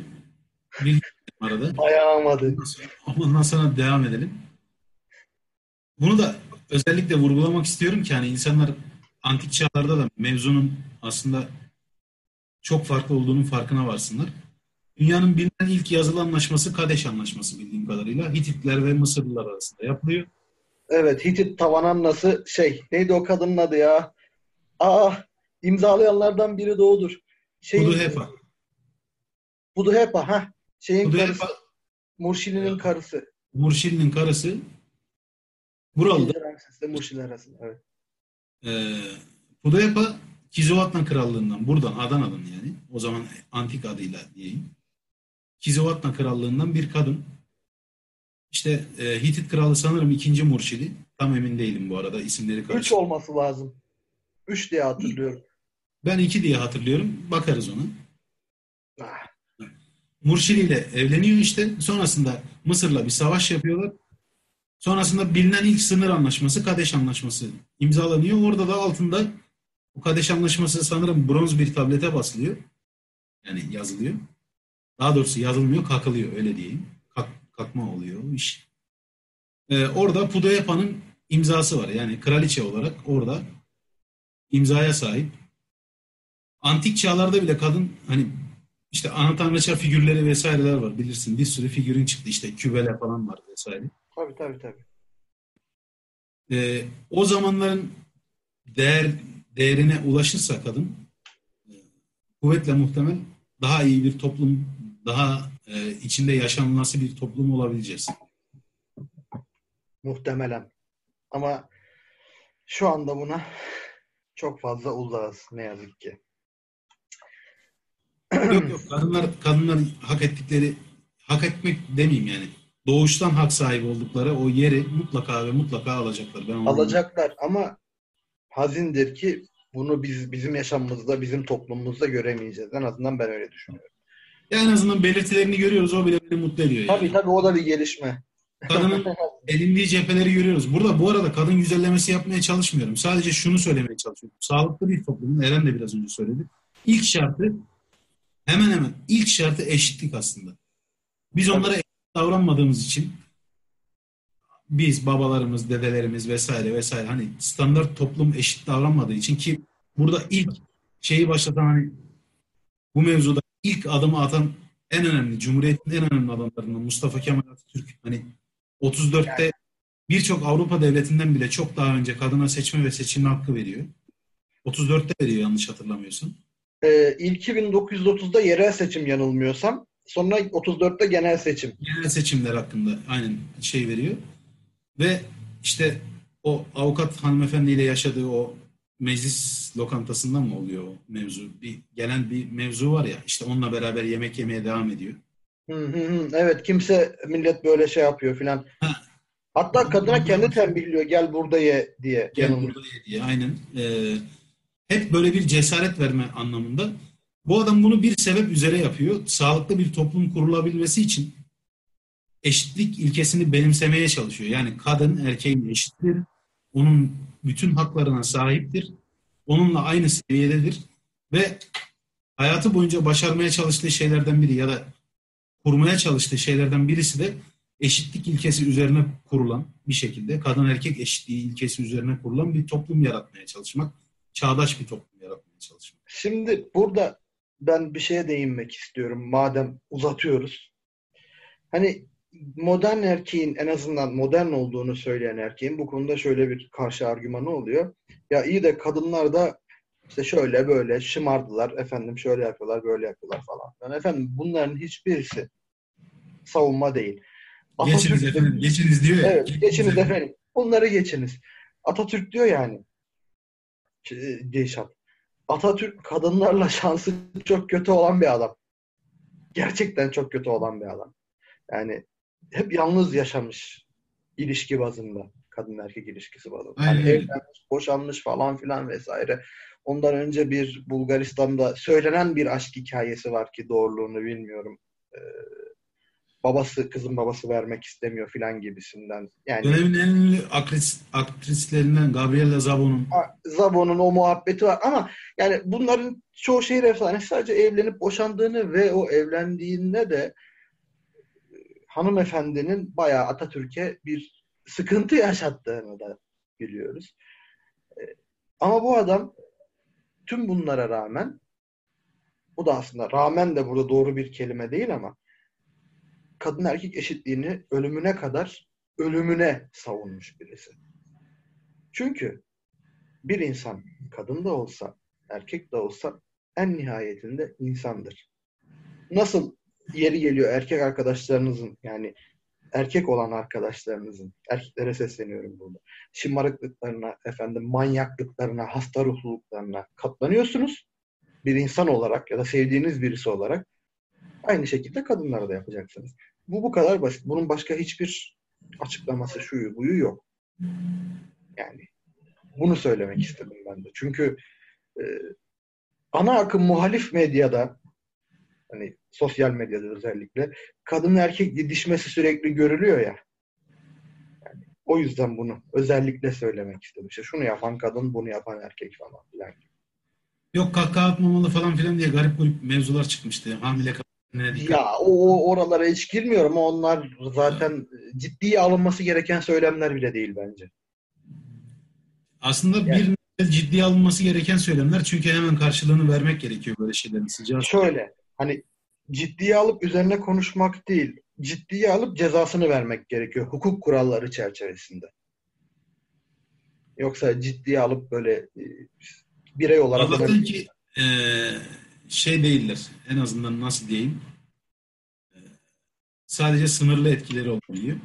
bir 0.84 1.02
arada. 1.40 1.82
Ayağımadı. 1.82 2.56
Ondan 3.06 3.42
sonra 3.42 3.76
devam 3.76 4.04
edelim. 4.04 4.34
Bunu 6.00 6.18
da 6.18 6.36
özellikle 6.70 7.14
vurgulamak 7.14 7.66
istiyorum 7.66 8.02
ki 8.02 8.14
hani 8.14 8.28
insanlar 8.28 8.70
antik 9.22 9.52
çağlarda 9.52 9.98
da 9.98 10.10
mevzunun 10.16 10.78
aslında 11.02 11.48
çok 12.62 12.84
farklı 12.84 13.14
olduğunun 13.14 13.42
farkına 13.42 13.86
varsınlar. 13.86 14.28
Dünyanın 14.98 15.36
bilinen 15.36 15.68
ilk 15.68 15.92
yazılı 15.92 16.20
anlaşması 16.20 16.72
Kadeş 16.72 17.06
Anlaşması 17.06 17.58
bildiğim 17.58 17.86
kadarıyla 17.86 18.32
Hititler 18.32 18.86
ve 18.86 18.92
Mısırlılar 18.92 19.46
arasında 19.46 19.86
yapılıyor. 19.86 20.26
Evet 20.88 21.24
Hitit 21.24 21.58
tavanannası 21.58 22.44
şey 22.46 22.82
neydi 22.92 23.12
o 23.12 23.24
kadının 23.24 23.56
adı 23.56 23.76
ya? 23.76 24.14
Aa 24.78 25.12
imzalayanlardan 25.62 26.58
biri 26.58 26.78
de 26.78 26.82
odur. 26.82 27.18
Şey, 27.60 27.84
Puduhepa. 27.84 28.30
Puduhepa 29.74 30.28
ha. 30.28 30.52
Şeyin 30.80 31.04
Puduhepa 31.04 31.26
karısı. 31.26 31.46
Murşili'nin 32.18 32.78
karısı. 32.78 33.32
Murşili'nin 33.54 34.10
karısı. 34.10 34.56
Prensesle 36.32 36.86
Murşili 36.86 37.22
arasında. 37.22 37.58
Evet. 37.60 37.82
Ee, 38.64 38.96
Puduhepa 39.62 40.16
Kizovatna 40.50 41.04
Krallığından 41.04 41.66
buradan 41.66 41.92
Adana'dan 41.98 42.38
yani 42.38 42.74
o 42.92 42.98
zaman 42.98 43.22
antik 43.52 43.84
adıyla 43.84 44.20
diyeyim. 44.34 44.70
Kizovatna 45.60 46.14
Krallığından 46.14 46.74
bir 46.74 46.90
kadın. 46.92 47.24
İşte 48.50 48.84
e, 48.98 49.22
Hitit 49.22 49.48
kralı 49.48 49.76
sanırım 49.76 50.10
ikinci 50.10 50.42
Murşili. 50.42 50.92
Tam 51.18 51.36
emin 51.36 51.58
değilim 51.58 51.90
bu 51.90 51.98
arada 51.98 52.20
isimleri 52.20 52.60
Üç 52.60 52.66
karışık. 52.68 52.92
olması 52.92 53.36
lazım. 53.36 53.74
Üç 54.46 54.70
diye 54.70 54.82
hatırlıyorum. 54.82 55.40
Ben 56.04 56.18
iki 56.18 56.42
diye 56.42 56.56
hatırlıyorum. 56.56 57.26
Bakarız 57.30 57.68
ona. 57.68 57.82
Ah, 59.00 59.26
Murşili 60.24 60.60
ile 60.60 60.74
evleniyor 60.94 61.36
işte. 61.38 61.80
Sonrasında 61.80 62.42
Mısır'la 62.64 63.04
bir 63.04 63.10
savaş 63.10 63.50
yapıyorlar. 63.50 63.92
Sonrasında 64.78 65.34
bilinen 65.34 65.64
ilk 65.64 65.80
sınır 65.80 66.10
anlaşması 66.10 66.64
Kadeş 66.64 66.94
Anlaşması 66.94 67.50
imzalanıyor. 67.78 68.42
Orada 68.42 68.68
da 68.68 68.74
altında 68.74 69.26
bu 69.96 70.00
Kadeş 70.00 70.30
Anlaşması 70.30 70.84
sanırım 70.84 71.28
bronz 71.28 71.58
bir 71.58 71.74
tablete 71.74 72.14
basılıyor. 72.14 72.56
Yani 73.46 73.62
yazılıyor. 73.70 74.14
Daha 74.98 75.14
doğrusu 75.14 75.40
yazılmıyor, 75.40 75.84
kakılıyor 75.84 76.32
öyle 76.32 76.56
diyeyim. 76.56 76.86
Kalk, 77.08 77.28
kalkma 77.52 77.92
oluyor 77.92 78.32
iş. 78.32 78.68
Ee, 79.68 79.86
orada 79.86 80.28
Pudayapa'nın 80.28 80.96
imzası 81.28 81.82
var. 81.82 81.88
Yani 81.88 82.20
kraliçe 82.20 82.62
olarak 82.62 82.94
orada 83.06 83.42
imzaya 84.50 84.92
sahip. 84.92 85.32
Antik 86.60 86.96
çağlarda 86.96 87.42
bile 87.42 87.58
kadın 87.58 87.92
hani 88.06 88.26
işte 88.92 89.10
ana 89.10 89.36
tanrıça 89.36 89.76
figürleri 89.76 90.26
vesaireler 90.26 90.74
var 90.74 90.98
bilirsin. 90.98 91.38
Bir 91.38 91.44
sürü 91.44 91.68
figürün 91.68 92.04
çıktı 92.04 92.28
işte 92.28 92.54
kübele 92.54 92.98
falan 92.98 93.28
var 93.28 93.40
vesaire. 93.50 93.84
tabii 94.16 94.34
tabii 94.34 94.58
tabii. 94.58 94.84
Ee, 96.50 96.84
o 97.10 97.24
zamanların 97.24 97.92
değer 98.66 99.10
değerine 99.56 99.98
ulaşırsa 100.06 100.62
kadın 100.62 100.96
e, 101.68 101.72
kuvvetle 102.40 102.72
muhtemel 102.72 103.18
daha 103.60 103.82
iyi 103.82 104.04
bir 104.04 104.18
toplum, 104.18 104.66
daha 105.08 105.50
e, 105.66 105.90
içinde 105.90 106.32
yaşanması 106.32 107.00
bir 107.00 107.16
toplum 107.16 107.52
olabileceğiz. 107.54 108.08
Muhtemelen. 110.02 110.70
Ama 111.30 111.68
şu 112.66 112.88
anda 112.88 113.16
buna 113.16 113.42
çok 114.34 114.60
fazla 114.60 114.92
uzağız 114.92 115.46
ne 115.52 115.62
yazık 115.62 116.00
ki. 116.00 116.20
yok 118.34 118.70
yok 118.70 118.80
kadınlar 118.90 119.26
kadınlar 119.40 119.78
hak 120.02 120.22
ettikleri 120.22 120.74
hak 121.18 121.44
etmek 121.44 121.78
demeyeyim 121.96 122.26
yani. 122.26 122.48
Doğuştan 122.86 123.30
hak 123.30 123.52
sahibi 123.52 123.86
oldukları 123.86 124.34
o 124.38 124.48
yeri 124.48 124.80
mutlaka 124.82 125.46
ve 125.46 125.50
mutlaka 125.50 125.92
alacaklar. 125.92 126.44
Ben 126.48 126.52
onu- 126.54 126.68
Alacaklar 126.70 127.34
ama 127.38 127.78
hazindir 128.48 129.14
ki 129.14 129.46
bunu 129.74 130.02
biz 130.02 130.32
bizim 130.32 130.54
yaşamımızda, 130.54 131.20
bizim 131.20 131.44
toplumumuzda 131.44 132.06
göremeyeceğiz. 132.06 132.74
En 132.74 132.82
azından 132.82 133.18
ben 133.18 133.30
öyle 133.30 133.52
düşünüyorum. 133.52 133.90
Ya 134.50 134.58
en 134.60 134.68
azından 134.68 135.02
belirtilerini 135.02 135.56
görüyoruz. 135.56 135.94
O 135.94 136.06
bile 136.06 136.20
beni 136.30 136.40
mutlu 136.40 136.62
ediyor. 136.62 136.84
Yani. 136.84 136.98
Tabii 136.98 137.12
tabii 137.12 137.30
o 137.30 137.44
da 137.44 137.54
bir 137.54 137.62
gelişme. 137.62 138.22
Kadının 138.68 139.04
edindiği 139.48 139.88
cepheleri 139.88 140.32
görüyoruz. 140.32 140.74
Burada 140.74 140.98
bu 140.98 141.10
arada 141.10 141.32
kadın 141.32 141.56
güzellemesi 141.56 142.12
yapmaya 142.12 142.40
çalışmıyorum. 142.40 142.96
Sadece 142.96 143.32
şunu 143.32 143.58
söylemeye 143.58 143.96
çalışıyorum. 143.96 144.36
Sağlıklı 144.40 144.88
bir 144.88 145.04
toplumun, 145.04 145.42
Eren 145.42 145.66
de 145.66 145.74
biraz 145.74 145.94
önce 145.94 146.08
söyledi. 146.08 146.46
İlk 146.86 147.04
şartı 147.04 147.52
hemen 148.44 148.70
hemen 148.70 148.92
ilk 149.08 149.28
şartı 149.28 149.62
eşitlik 149.62 150.14
aslında. 150.14 150.50
Biz 151.36 151.50
onlara 151.50 151.72
eşit 151.72 152.14
davranmadığımız 152.16 152.86
için 152.86 153.12
biz 154.70 155.06
babalarımız, 155.06 155.70
dedelerimiz 155.70 156.28
vesaire 156.28 156.74
vesaire 156.74 157.06
hani 157.06 157.28
standart 157.38 157.96
toplum 157.96 158.34
eşit 158.34 158.66
davranmadığı 158.66 159.12
için 159.12 159.36
ki 159.36 159.60
burada 159.98 160.22
ilk 160.30 160.52
şeyi 161.00 161.28
başlatan 161.28 161.64
hani 161.64 161.90
bu 162.94 163.02
mevzuda 163.02 163.40
ilk 163.62 163.86
adımı 163.86 164.20
atan 164.20 164.52
en 164.90 165.06
önemli, 165.06 165.38
Cumhuriyet'in 165.38 165.90
en 165.90 166.12
önemli 166.12 166.32
adamlarından 166.32 166.82
Mustafa 166.82 167.20
Kemal 167.20 167.42
Atatürk 167.52 167.98
hani 168.02 168.22
34'te 168.82 169.52
birçok 170.08 170.46
Avrupa 170.46 170.82
devletinden 170.82 171.34
bile 171.34 171.50
çok 171.50 171.76
daha 171.76 171.96
önce 171.96 172.16
kadına 172.16 172.48
seçme 172.48 172.84
ve 172.84 172.90
seçilme 172.90 173.28
hakkı 173.28 173.54
veriyor. 173.54 173.84
34'te 174.66 175.24
veriyor 175.24 175.42
yanlış 175.42 175.68
hatırlamıyorsam. 175.68 176.30
Ee, 176.82 177.16
ilki 177.18 177.52
1930'da 177.52 178.40
yerel 178.40 178.72
seçim 178.72 179.06
yanılmıyorsam. 179.06 179.86
Sonra 180.06 180.38
34'te 180.38 181.06
genel 181.06 181.38
seçim. 181.38 181.72
Genel 181.80 182.08
seçimler 182.08 182.54
hakkında 182.54 182.98
aynen 183.08 183.36
şey 183.60 183.88
veriyor. 183.88 184.16
Ve 184.98 185.20
işte 185.62 186.00
o 186.42 186.64
avukat 186.74 187.24
hanımefendiyle 187.24 187.82
yaşadığı 187.82 188.26
o 188.26 188.54
meclis 189.00 189.72
lokantasında 189.76 190.40
mı 190.40 190.58
oluyor 190.58 190.82
o 190.82 190.94
mevzu? 191.08 191.42
Bir 191.62 191.78
gelen 191.96 192.30
bir 192.30 192.52
mevzu 192.52 192.92
var 192.92 193.04
ya 193.04 193.16
işte 193.26 193.44
onunla 193.44 193.72
beraber 193.72 194.04
yemek 194.04 194.38
yemeye 194.38 194.64
devam 194.64 194.90
ediyor. 194.90 195.14
Hı 195.70 195.76
hı 195.76 195.98
hı. 195.98 196.28
Evet 196.32 196.62
kimse 196.62 197.16
millet 197.28 197.64
böyle 197.64 197.88
şey 197.88 198.02
yapıyor 198.02 198.36
filan. 198.36 198.64
Ha. 198.80 199.02
Hatta 199.54 199.88
kadına 199.88 200.24
kendi 200.24 200.50
tembihliyor 200.50 201.02
gel 201.02 201.32
burada 201.32 201.58
ye 201.58 201.94
diye. 202.02 202.32
Gel 202.34 202.44
yanılmıyor. 202.44 202.74
burada 202.74 202.86
ye 202.86 203.04
diye 203.04 203.22
aynen. 203.22 203.50
Ee, 203.76 204.14
hep 204.88 205.12
böyle 205.12 205.32
bir 205.32 205.46
cesaret 205.46 205.98
verme 205.98 206.24
anlamında. 206.36 206.90
Bu 207.46 207.60
adam 207.60 207.82
bunu 207.82 208.02
bir 208.02 208.16
sebep 208.16 208.50
üzere 208.50 208.78
yapıyor. 208.78 209.20
Sağlıklı 209.26 209.78
bir 209.78 209.92
toplum 209.92 210.30
kurulabilmesi 210.30 211.02
için 211.02 211.34
eşitlik 212.42 212.98
ilkesini 212.98 213.52
benimsemeye 213.52 214.08
çalışıyor. 214.08 214.50
Yani 214.50 214.76
kadın 214.76 215.26
erkeğin 215.26 215.68
eşittir. 215.68 216.16
Onun 216.78 217.16
bütün 217.44 217.74
haklarına 217.74 218.22
sahiptir. 218.22 218.92
Onunla 219.46 219.82
aynı 219.82 220.10
seviyededir. 220.10 220.80
Ve 221.32 221.58
hayatı 222.36 222.74
boyunca 222.74 223.04
başarmaya 223.04 223.50
çalıştığı 223.50 223.90
şeylerden 223.90 224.42
biri 224.42 224.54
ya 224.54 224.68
da 224.68 224.84
kurmaya 225.64 225.98
çalıştığı 225.98 226.38
şeylerden 226.38 226.88
birisi 226.88 227.18
de 227.18 227.32
eşitlik 227.80 228.28
ilkesi 228.28 228.68
üzerine 228.68 229.04
kurulan 229.24 229.64
bir 229.88 229.94
şekilde 229.94 230.40
kadın 230.40 230.66
erkek 230.66 231.00
eşitliği 231.00 231.42
ilkesi 231.42 231.82
üzerine 231.82 232.18
kurulan 232.22 232.54
bir 232.54 232.66
toplum 232.66 233.02
yaratmaya 233.02 233.46
çalışmak. 233.46 233.94
Çağdaş 234.32 234.80
bir 234.80 234.86
toplum 234.86 235.22
yaratmaya 235.22 235.58
çalışmak. 235.58 236.02
Şimdi 236.06 236.68
burada 236.74 237.20
ben 237.60 237.94
bir 237.94 238.00
şeye 238.00 238.28
değinmek 238.28 238.72
istiyorum 238.72 239.30
madem 239.30 239.78
uzatıyoruz. 239.90 240.72
Hani 241.70 242.04
modern 242.56 243.02
erkeğin 243.02 243.54
en 243.54 243.66
azından 243.66 244.14
modern 244.14 244.52
olduğunu 244.52 244.96
söyleyen 244.96 245.36
erkeğin 245.36 245.78
bu 245.78 245.86
konuda 245.86 246.16
şöyle 246.16 246.50
bir 246.50 246.68
karşı 246.72 247.08
argümanı 247.08 247.50
oluyor. 247.50 247.94
Ya 248.30 248.44
iyi 248.44 248.62
de 248.62 248.78
kadınlar 248.78 249.32
da 249.32 249.58
işte 250.08 250.24
şöyle 250.24 250.68
böyle 250.68 251.00
şımardılar 251.00 251.70
efendim 251.70 252.18
şöyle 252.18 252.44
yapıyorlar 252.44 252.84
böyle 252.84 253.06
yapıyorlar 253.06 253.42
falan. 253.46 253.74
Yani 253.82 253.94
efendim 253.94 254.28
bunların 254.30 254.76
hiçbirisi 254.76 255.48
savunma 256.46 256.94
değil. 256.94 257.20
Geçiniz 257.86 258.22
Atatürk- 258.22 258.28
efendim, 258.28 258.58
geçiniz 258.60 259.02
diyor 259.02 259.18
ya. 259.18 259.30
Evet, 259.32 259.60
geçiniz 259.60 259.98
efendim. 259.98 260.34
Bunları 260.54 260.86
geçiniz. 260.86 261.38
Atatürk 261.84 262.32
diyor 262.32 262.46
yani. 262.46 262.84
Ç- 264.04 264.52
Dilşat. 264.52 264.92
Atatürk 265.48 266.04
kadınlarla 266.04 266.68
şansı 266.68 267.12
çok 267.44 267.70
kötü 267.70 267.90
olan 267.90 268.20
bir 268.20 268.34
adam. 268.34 268.56
Gerçekten 269.52 270.10
çok 270.10 270.32
kötü 270.32 270.50
olan 270.50 270.80
bir 270.80 270.86
adam. 270.86 271.14
Yani 271.72 272.04
hep 272.50 272.72
yalnız 272.72 273.14
yaşamış. 273.14 273.86
ilişki 274.36 274.80
bazında. 274.80 275.20
Kadın 275.50 275.78
erkek 275.78 276.08
ilişkisi 276.08 276.50
bazında. 276.50 276.74
Hani 276.76 277.00
evlenmiş, 277.00 277.70
boşanmış 277.70 278.22
falan 278.22 278.56
filan 278.56 278.88
vesaire. 278.88 279.42
Ondan 279.84 280.14
önce 280.14 280.50
bir 280.50 280.84
Bulgaristan'da 280.86 281.76
söylenen 281.76 282.36
bir 282.36 282.56
aşk 282.56 282.76
hikayesi 282.76 283.32
var 283.32 283.52
ki 283.52 283.68
doğruluğunu 283.68 284.24
bilmiyorum. 284.24 284.78
Ee, 285.14 285.18
babası, 286.44 286.90
kızın 286.90 287.16
babası 287.16 287.48
vermek 287.48 287.84
istemiyor 287.84 288.30
filan 288.30 288.60
gibisinden. 288.60 289.30
Yani 289.46 289.64
Dönemin 289.64 289.94
en 289.94 290.08
ünlü 290.08 290.38
aktris, 290.50 291.00
aktrislerinden 291.12 292.12
Gabriella 292.12 292.60
Zabon'un 292.60 293.08
Zabon'un 293.44 293.98
o 293.98 294.12
muhabbeti 294.12 294.64
var 294.64 294.78
ama 294.82 295.10
yani 295.38 295.60
bunların 295.64 296.22
çoğu 296.32 296.62
şehir 296.62 296.84
efsanesi 296.84 297.26
sadece 297.26 297.52
evlenip 297.52 298.00
boşandığını 298.00 298.72
ve 298.72 298.92
o 298.92 299.10
evlendiğinde 299.10 300.10
de 300.10 300.34
hanımefendinin 301.98 302.96
bayağı 302.96 303.26
Atatürk'e 303.26 303.98
bir 304.04 304.44
sıkıntı 304.66 305.14
yaşattığını 305.14 306.00
da 306.00 306.18
biliyoruz. 306.60 307.16
E, 308.00 308.02
Ama 308.60 308.82
bu 308.82 308.96
adam 308.96 309.34
tüm 310.26 310.48
bunlara 310.48 310.88
rağmen 310.88 311.40
bu 312.56 312.66
da 312.66 312.74
aslında 312.78 313.10
rağmen 313.10 313.56
de 313.56 313.66
burada 313.66 313.88
doğru 313.88 314.16
bir 314.16 314.32
kelime 314.32 314.70
değil 314.70 314.94
ama 314.94 315.16
kadın 316.38 316.64
erkek 316.64 316.96
eşitliğini 316.96 317.64
ölümüne 317.70 318.16
kadar 318.16 318.68
ölümüne 318.98 319.68
savunmuş 319.72 320.40
birisi. 320.40 320.70
Çünkü 321.92 322.42
bir 323.24 323.40
insan 323.40 323.84
kadın 324.10 324.44
da 324.44 324.54
olsa 324.54 324.96
erkek 325.28 325.72
de 325.72 325.76
olsa 325.76 326.20
en 326.56 326.76
nihayetinde 326.76 327.56
insandır. 327.58 328.30
Nasıl 329.10 329.56
yeri 329.94 330.20
geliyor 330.20 330.52
erkek 330.52 330.82
arkadaşlarınızın 330.82 331.78
yani 331.82 332.14
erkek 332.72 333.08
olan 333.08 333.32
arkadaşlarınızın 333.32 334.32
erkeklere 334.50 334.94
sesleniyorum 334.94 335.58
burada. 335.58 335.78
Şımarıklıklarına, 336.12 337.16
efendim 337.24 337.62
manyaklıklarına, 337.62 338.66
hasta 338.66 339.04
ruhluluklarına 339.04 339.86
katlanıyorsunuz. 339.96 340.88
Bir 341.44 341.56
insan 341.56 341.88
olarak 341.88 342.30
ya 342.30 342.38
da 342.38 342.44
sevdiğiniz 342.44 343.02
birisi 343.02 343.28
olarak 343.28 343.66
aynı 344.42 344.66
şekilde 344.66 345.04
kadınlara 345.04 345.48
da 345.48 345.54
yapacaksınız. 345.54 346.16
Bu 346.48 346.62
bu 346.62 346.70
kadar 346.70 347.02
basit. 347.02 347.22
Bunun 347.26 347.48
başka 347.48 347.74
hiçbir 347.74 348.38
açıklaması 348.80 349.40
şuyu 349.40 349.76
buyu 349.76 349.98
yok. 349.98 350.24
Yani 351.56 351.82
bunu 352.58 352.76
söylemek 352.76 353.18
istedim 353.18 353.58
ben 353.70 353.84
de. 353.84 353.88
Çünkü 353.94 354.36
e, 355.00 355.02
ana 356.12 356.38
akım 356.38 356.62
muhalif 356.62 357.12
medyada 357.12 357.80
hani 358.70 358.96
sosyal 359.18 359.50
medyada 359.50 359.86
özellikle 359.86 360.50
kadın 360.84 361.16
erkek 361.16 361.56
didişmesi 361.56 362.10
sürekli 362.10 362.54
görülüyor 362.54 362.98
ya. 363.00 363.16
Yani 364.46 364.64
o 364.84 364.98
yüzden 364.98 365.36
bunu 365.38 365.62
özellikle 365.72 366.32
söylemek 366.32 366.84
istedim. 366.84 367.08
İşte 367.10 367.22
şunu 367.22 367.44
yapan 367.44 367.78
kadın, 367.78 368.14
bunu 368.14 368.28
yapan 368.28 368.60
erkek 368.60 368.96
falan 368.98 369.24
filan. 369.30 369.50
yok 370.54 370.74
kahkaha 370.74 371.08
atmamalı 371.08 371.48
falan 371.48 371.76
filan 371.76 371.98
diye 371.98 372.08
garip 372.08 372.38
garip 372.38 372.62
mevzular 372.62 373.04
çıkmıştı. 373.04 373.54
Hamile 373.54 373.94
dikkat. 374.34 374.70
Ya 374.70 374.84
o, 375.00 375.28
o 375.28 375.50
oralara 375.50 375.84
hiç 375.84 376.12
girmiyorum. 376.12 376.56
Onlar 376.56 377.16
zaten 377.34 377.86
ciddiye 378.16 378.60
alınması 378.60 379.02
gereken 379.02 379.40
söylemler 379.40 379.94
bile 379.94 380.14
değil 380.14 380.34
bence. 380.36 380.70
Aslında 382.40 382.78
Yani- 382.78 383.14
bir 383.40 383.44
ciddiye 383.50 383.84
alınması 383.84 384.22
gereken 384.22 384.56
söylemler 384.56 385.04
çünkü 385.04 385.32
hemen 385.32 385.56
karşılığını 385.56 386.12
vermek 386.12 386.40
gerekiyor 386.40 386.76
böyle 386.78 386.92
şeylerin 386.92 387.26
sıcağı. 387.26 387.62
Şöyle 387.62 388.14
hani 388.36 388.62
ciddiye 389.10 389.56
alıp 389.56 389.82
üzerine 389.82 390.20
konuşmak 390.20 390.88
değil, 390.88 391.16
ciddiye 391.40 391.92
alıp 391.92 392.16
cezasını 392.16 392.68
vermek 392.68 393.08
gerekiyor 393.08 393.46
hukuk 393.46 393.82
kuralları 393.82 394.30
çerçevesinde. 394.30 395.06
Yoksa 396.96 397.40
ciddiye 397.40 397.80
alıp 397.80 398.10
böyle 398.10 398.32
e, 398.32 398.62
birey 399.54 399.80
olarak 399.80 400.08
Allah'tan 400.08 400.42
ki 400.42 400.66
e, 400.98 401.04
şey 402.08 402.42
değiller. 402.42 402.86
En 403.08 403.18
azından 403.18 403.60
nasıl 403.60 403.88
diyeyim? 403.88 404.20
E, 405.34 405.38
sadece 406.26 406.68
sınırlı 406.68 407.08
etkileri 407.10 407.50
olabiliyor. 407.50 407.96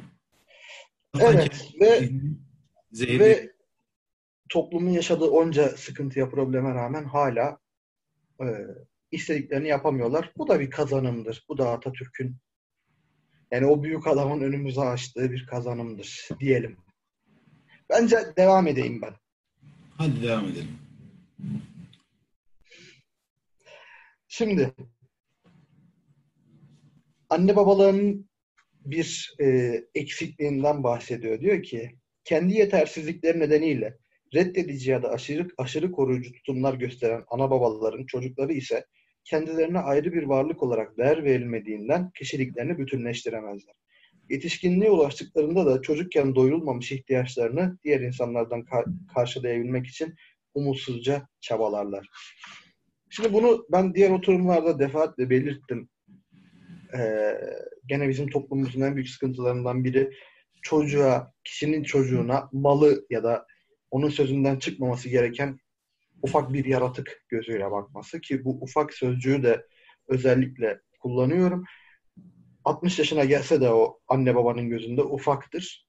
Evet 1.20 1.74
ve 1.80 2.10
zehirli. 2.92 3.20
ve 3.20 3.52
toplumun 4.48 4.90
yaşadığı 4.90 5.24
onca 5.24 5.68
sıkıntıya, 5.68 6.30
probleme 6.30 6.74
rağmen 6.74 7.04
hala 7.04 7.58
e, 8.40 8.46
istediklerini 9.14 9.68
yapamıyorlar. 9.68 10.32
Bu 10.36 10.48
da 10.48 10.60
bir 10.60 10.70
kazanımdır. 10.70 11.44
Bu 11.48 11.58
da 11.58 11.70
Atatürk'ün 11.70 12.36
yani 13.50 13.66
o 13.66 13.82
büyük 13.82 14.06
adamın 14.06 14.40
önümüze 14.40 14.80
açtığı 14.80 15.32
bir 15.32 15.46
kazanımdır 15.46 16.28
diyelim. 16.40 16.76
Bence 17.90 18.16
devam 18.36 18.66
edeyim 18.66 19.02
ben. 19.02 19.14
Hadi 19.98 20.22
devam 20.22 20.44
edelim. 20.44 20.78
Şimdi 24.28 24.74
anne 27.30 27.56
babalarının 27.56 28.28
bir 28.84 29.34
e, 29.40 29.80
eksikliğinden 29.94 30.84
bahsediyor. 30.84 31.40
Diyor 31.40 31.62
ki 31.62 31.98
kendi 32.24 32.54
yetersizlikleri 32.54 33.40
nedeniyle 33.40 33.98
reddedici 34.34 34.90
ya 34.90 35.02
da 35.02 35.10
aşırı 35.10 35.48
aşırı 35.58 35.92
koruyucu 35.92 36.32
tutumlar 36.32 36.74
gösteren 36.74 37.24
ana 37.28 37.50
babaların 37.50 38.06
çocukları 38.06 38.52
ise 38.52 38.86
kendilerine 39.24 39.78
ayrı 39.78 40.12
bir 40.12 40.22
varlık 40.22 40.62
olarak 40.62 40.98
değer 40.98 41.24
verilmediğinden 41.24 42.10
kişiliklerini 42.10 42.78
bütünleştiremezler. 42.78 43.74
Yetişkinliğe 44.30 44.90
ulaştıklarında 44.90 45.66
da 45.66 45.82
çocukken 45.82 46.34
doyulmamış 46.34 46.92
ihtiyaçlarını 46.92 47.78
diğer 47.84 48.00
insanlardan 48.00 48.60
ka- 48.60 49.06
karşılayabilmek 49.14 49.86
için 49.86 50.14
umutsuzca 50.54 51.28
çabalarlar. 51.40 52.08
Şimdi 53.10 53.32
bunu 53.32 53.66
ben 53.72 53.94
diğer 53.94 54.10
oturumlarda 54.10 54.78
defaatle 54.78 55.30
belirttim. 55.30 55.88
Ee, 56.98 57.34
gene 57.86 58.08
bizim 58.08 58.30
toplumumuzun 58.30 58.80
en 58.80 58.94
büyük 58.94 59.08
sıkıntılarından 59.08 59.84
biri 59.84 60.10
çocuğa, 60.62 61.32
kişinin 61.44 61.82
çocuğuna 61.82 62.48
malı 62.52 63.06
ya 63.10 63.22
da 63.22 63.46
onun 63.90 64.08
sözünden 64.08 64.58
çıkmaması 64.58 65.08
gereken 65.08 65.58
ufak 66.24 66.52
bir 66.52 66.64
yaratık 66.64 67.24
gözüyle 67.28 67.70
bakması 67.70 68.20
ki 68.20 68.44
bu 68.44 68.62
ufak 68.62 68.94
sözcüğü 68.94 69.42
de 69.42 69.66
özellikle 70.08 70.80
kullanıyorum. 71.00 71.64
60 72.64 72.98
yaşına 72.98 73.24
gelse 73.24 73.60
de 73.60 73.68
o 73.70 74.00
anne 74.08 74.34
babanın 74.34 74.68
gözünde 74.68 75.02
ufaktır. 75.02 75.88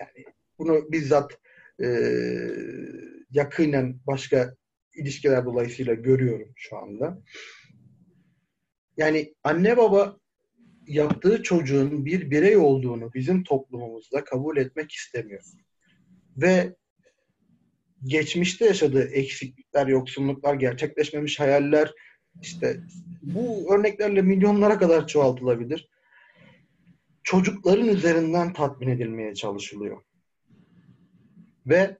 Yani 0.00 0.24
bunu 0.58 0.92
bizzat 0.92 1.40
e, 1.82 1.86
yakinen 3.30 4.00
başka 4.06 4.54
ilişkiler 4.94 5.44
dolayısıyla 5.44 5.94
görüyorum 5.94 6.52
şu 6.56 6.76
anda. 6.76 7.22
Yani 8.96 9.34
anne 9.44 9.76
baba 9.76 10.18
yaptığı 10.86 11.42
çocuğun 11.42 12.04
bir 12.04 12.30
birey 12.30 12.56
olduğunu 12.56 13.12
bizim 13.14 13.44
toplumumuzda 13.44 14.24
kabul 14.24 14.56
etmek 14.56 14.92
istemiyor. 14.92 15.42
Ve 16.36 16.76
geçmişte 18.06 18.66
yaşadığı 18.66 19.04
eksiklikler, 19.04 19.86
yoksunluklar, 19.86 20.54
gerçekleşmemiş 20.54 21.40
hayaller 21.40 21.92
işte 22.42 22.80
bu 23.22 23.74
örneklerle 23.74 24.22
milyonlara 24.22 24.78
kadar 24.78 25.06
çoğaltılabilir. 25.06 25.88
Çocukların 27.22 27.88
üzerinden 27.88 28.52
tatmin 28.52 28.88
edilmeye 28.88 29.34
çalışılıyor. 29.34 30.02
Ve 31.66 31.98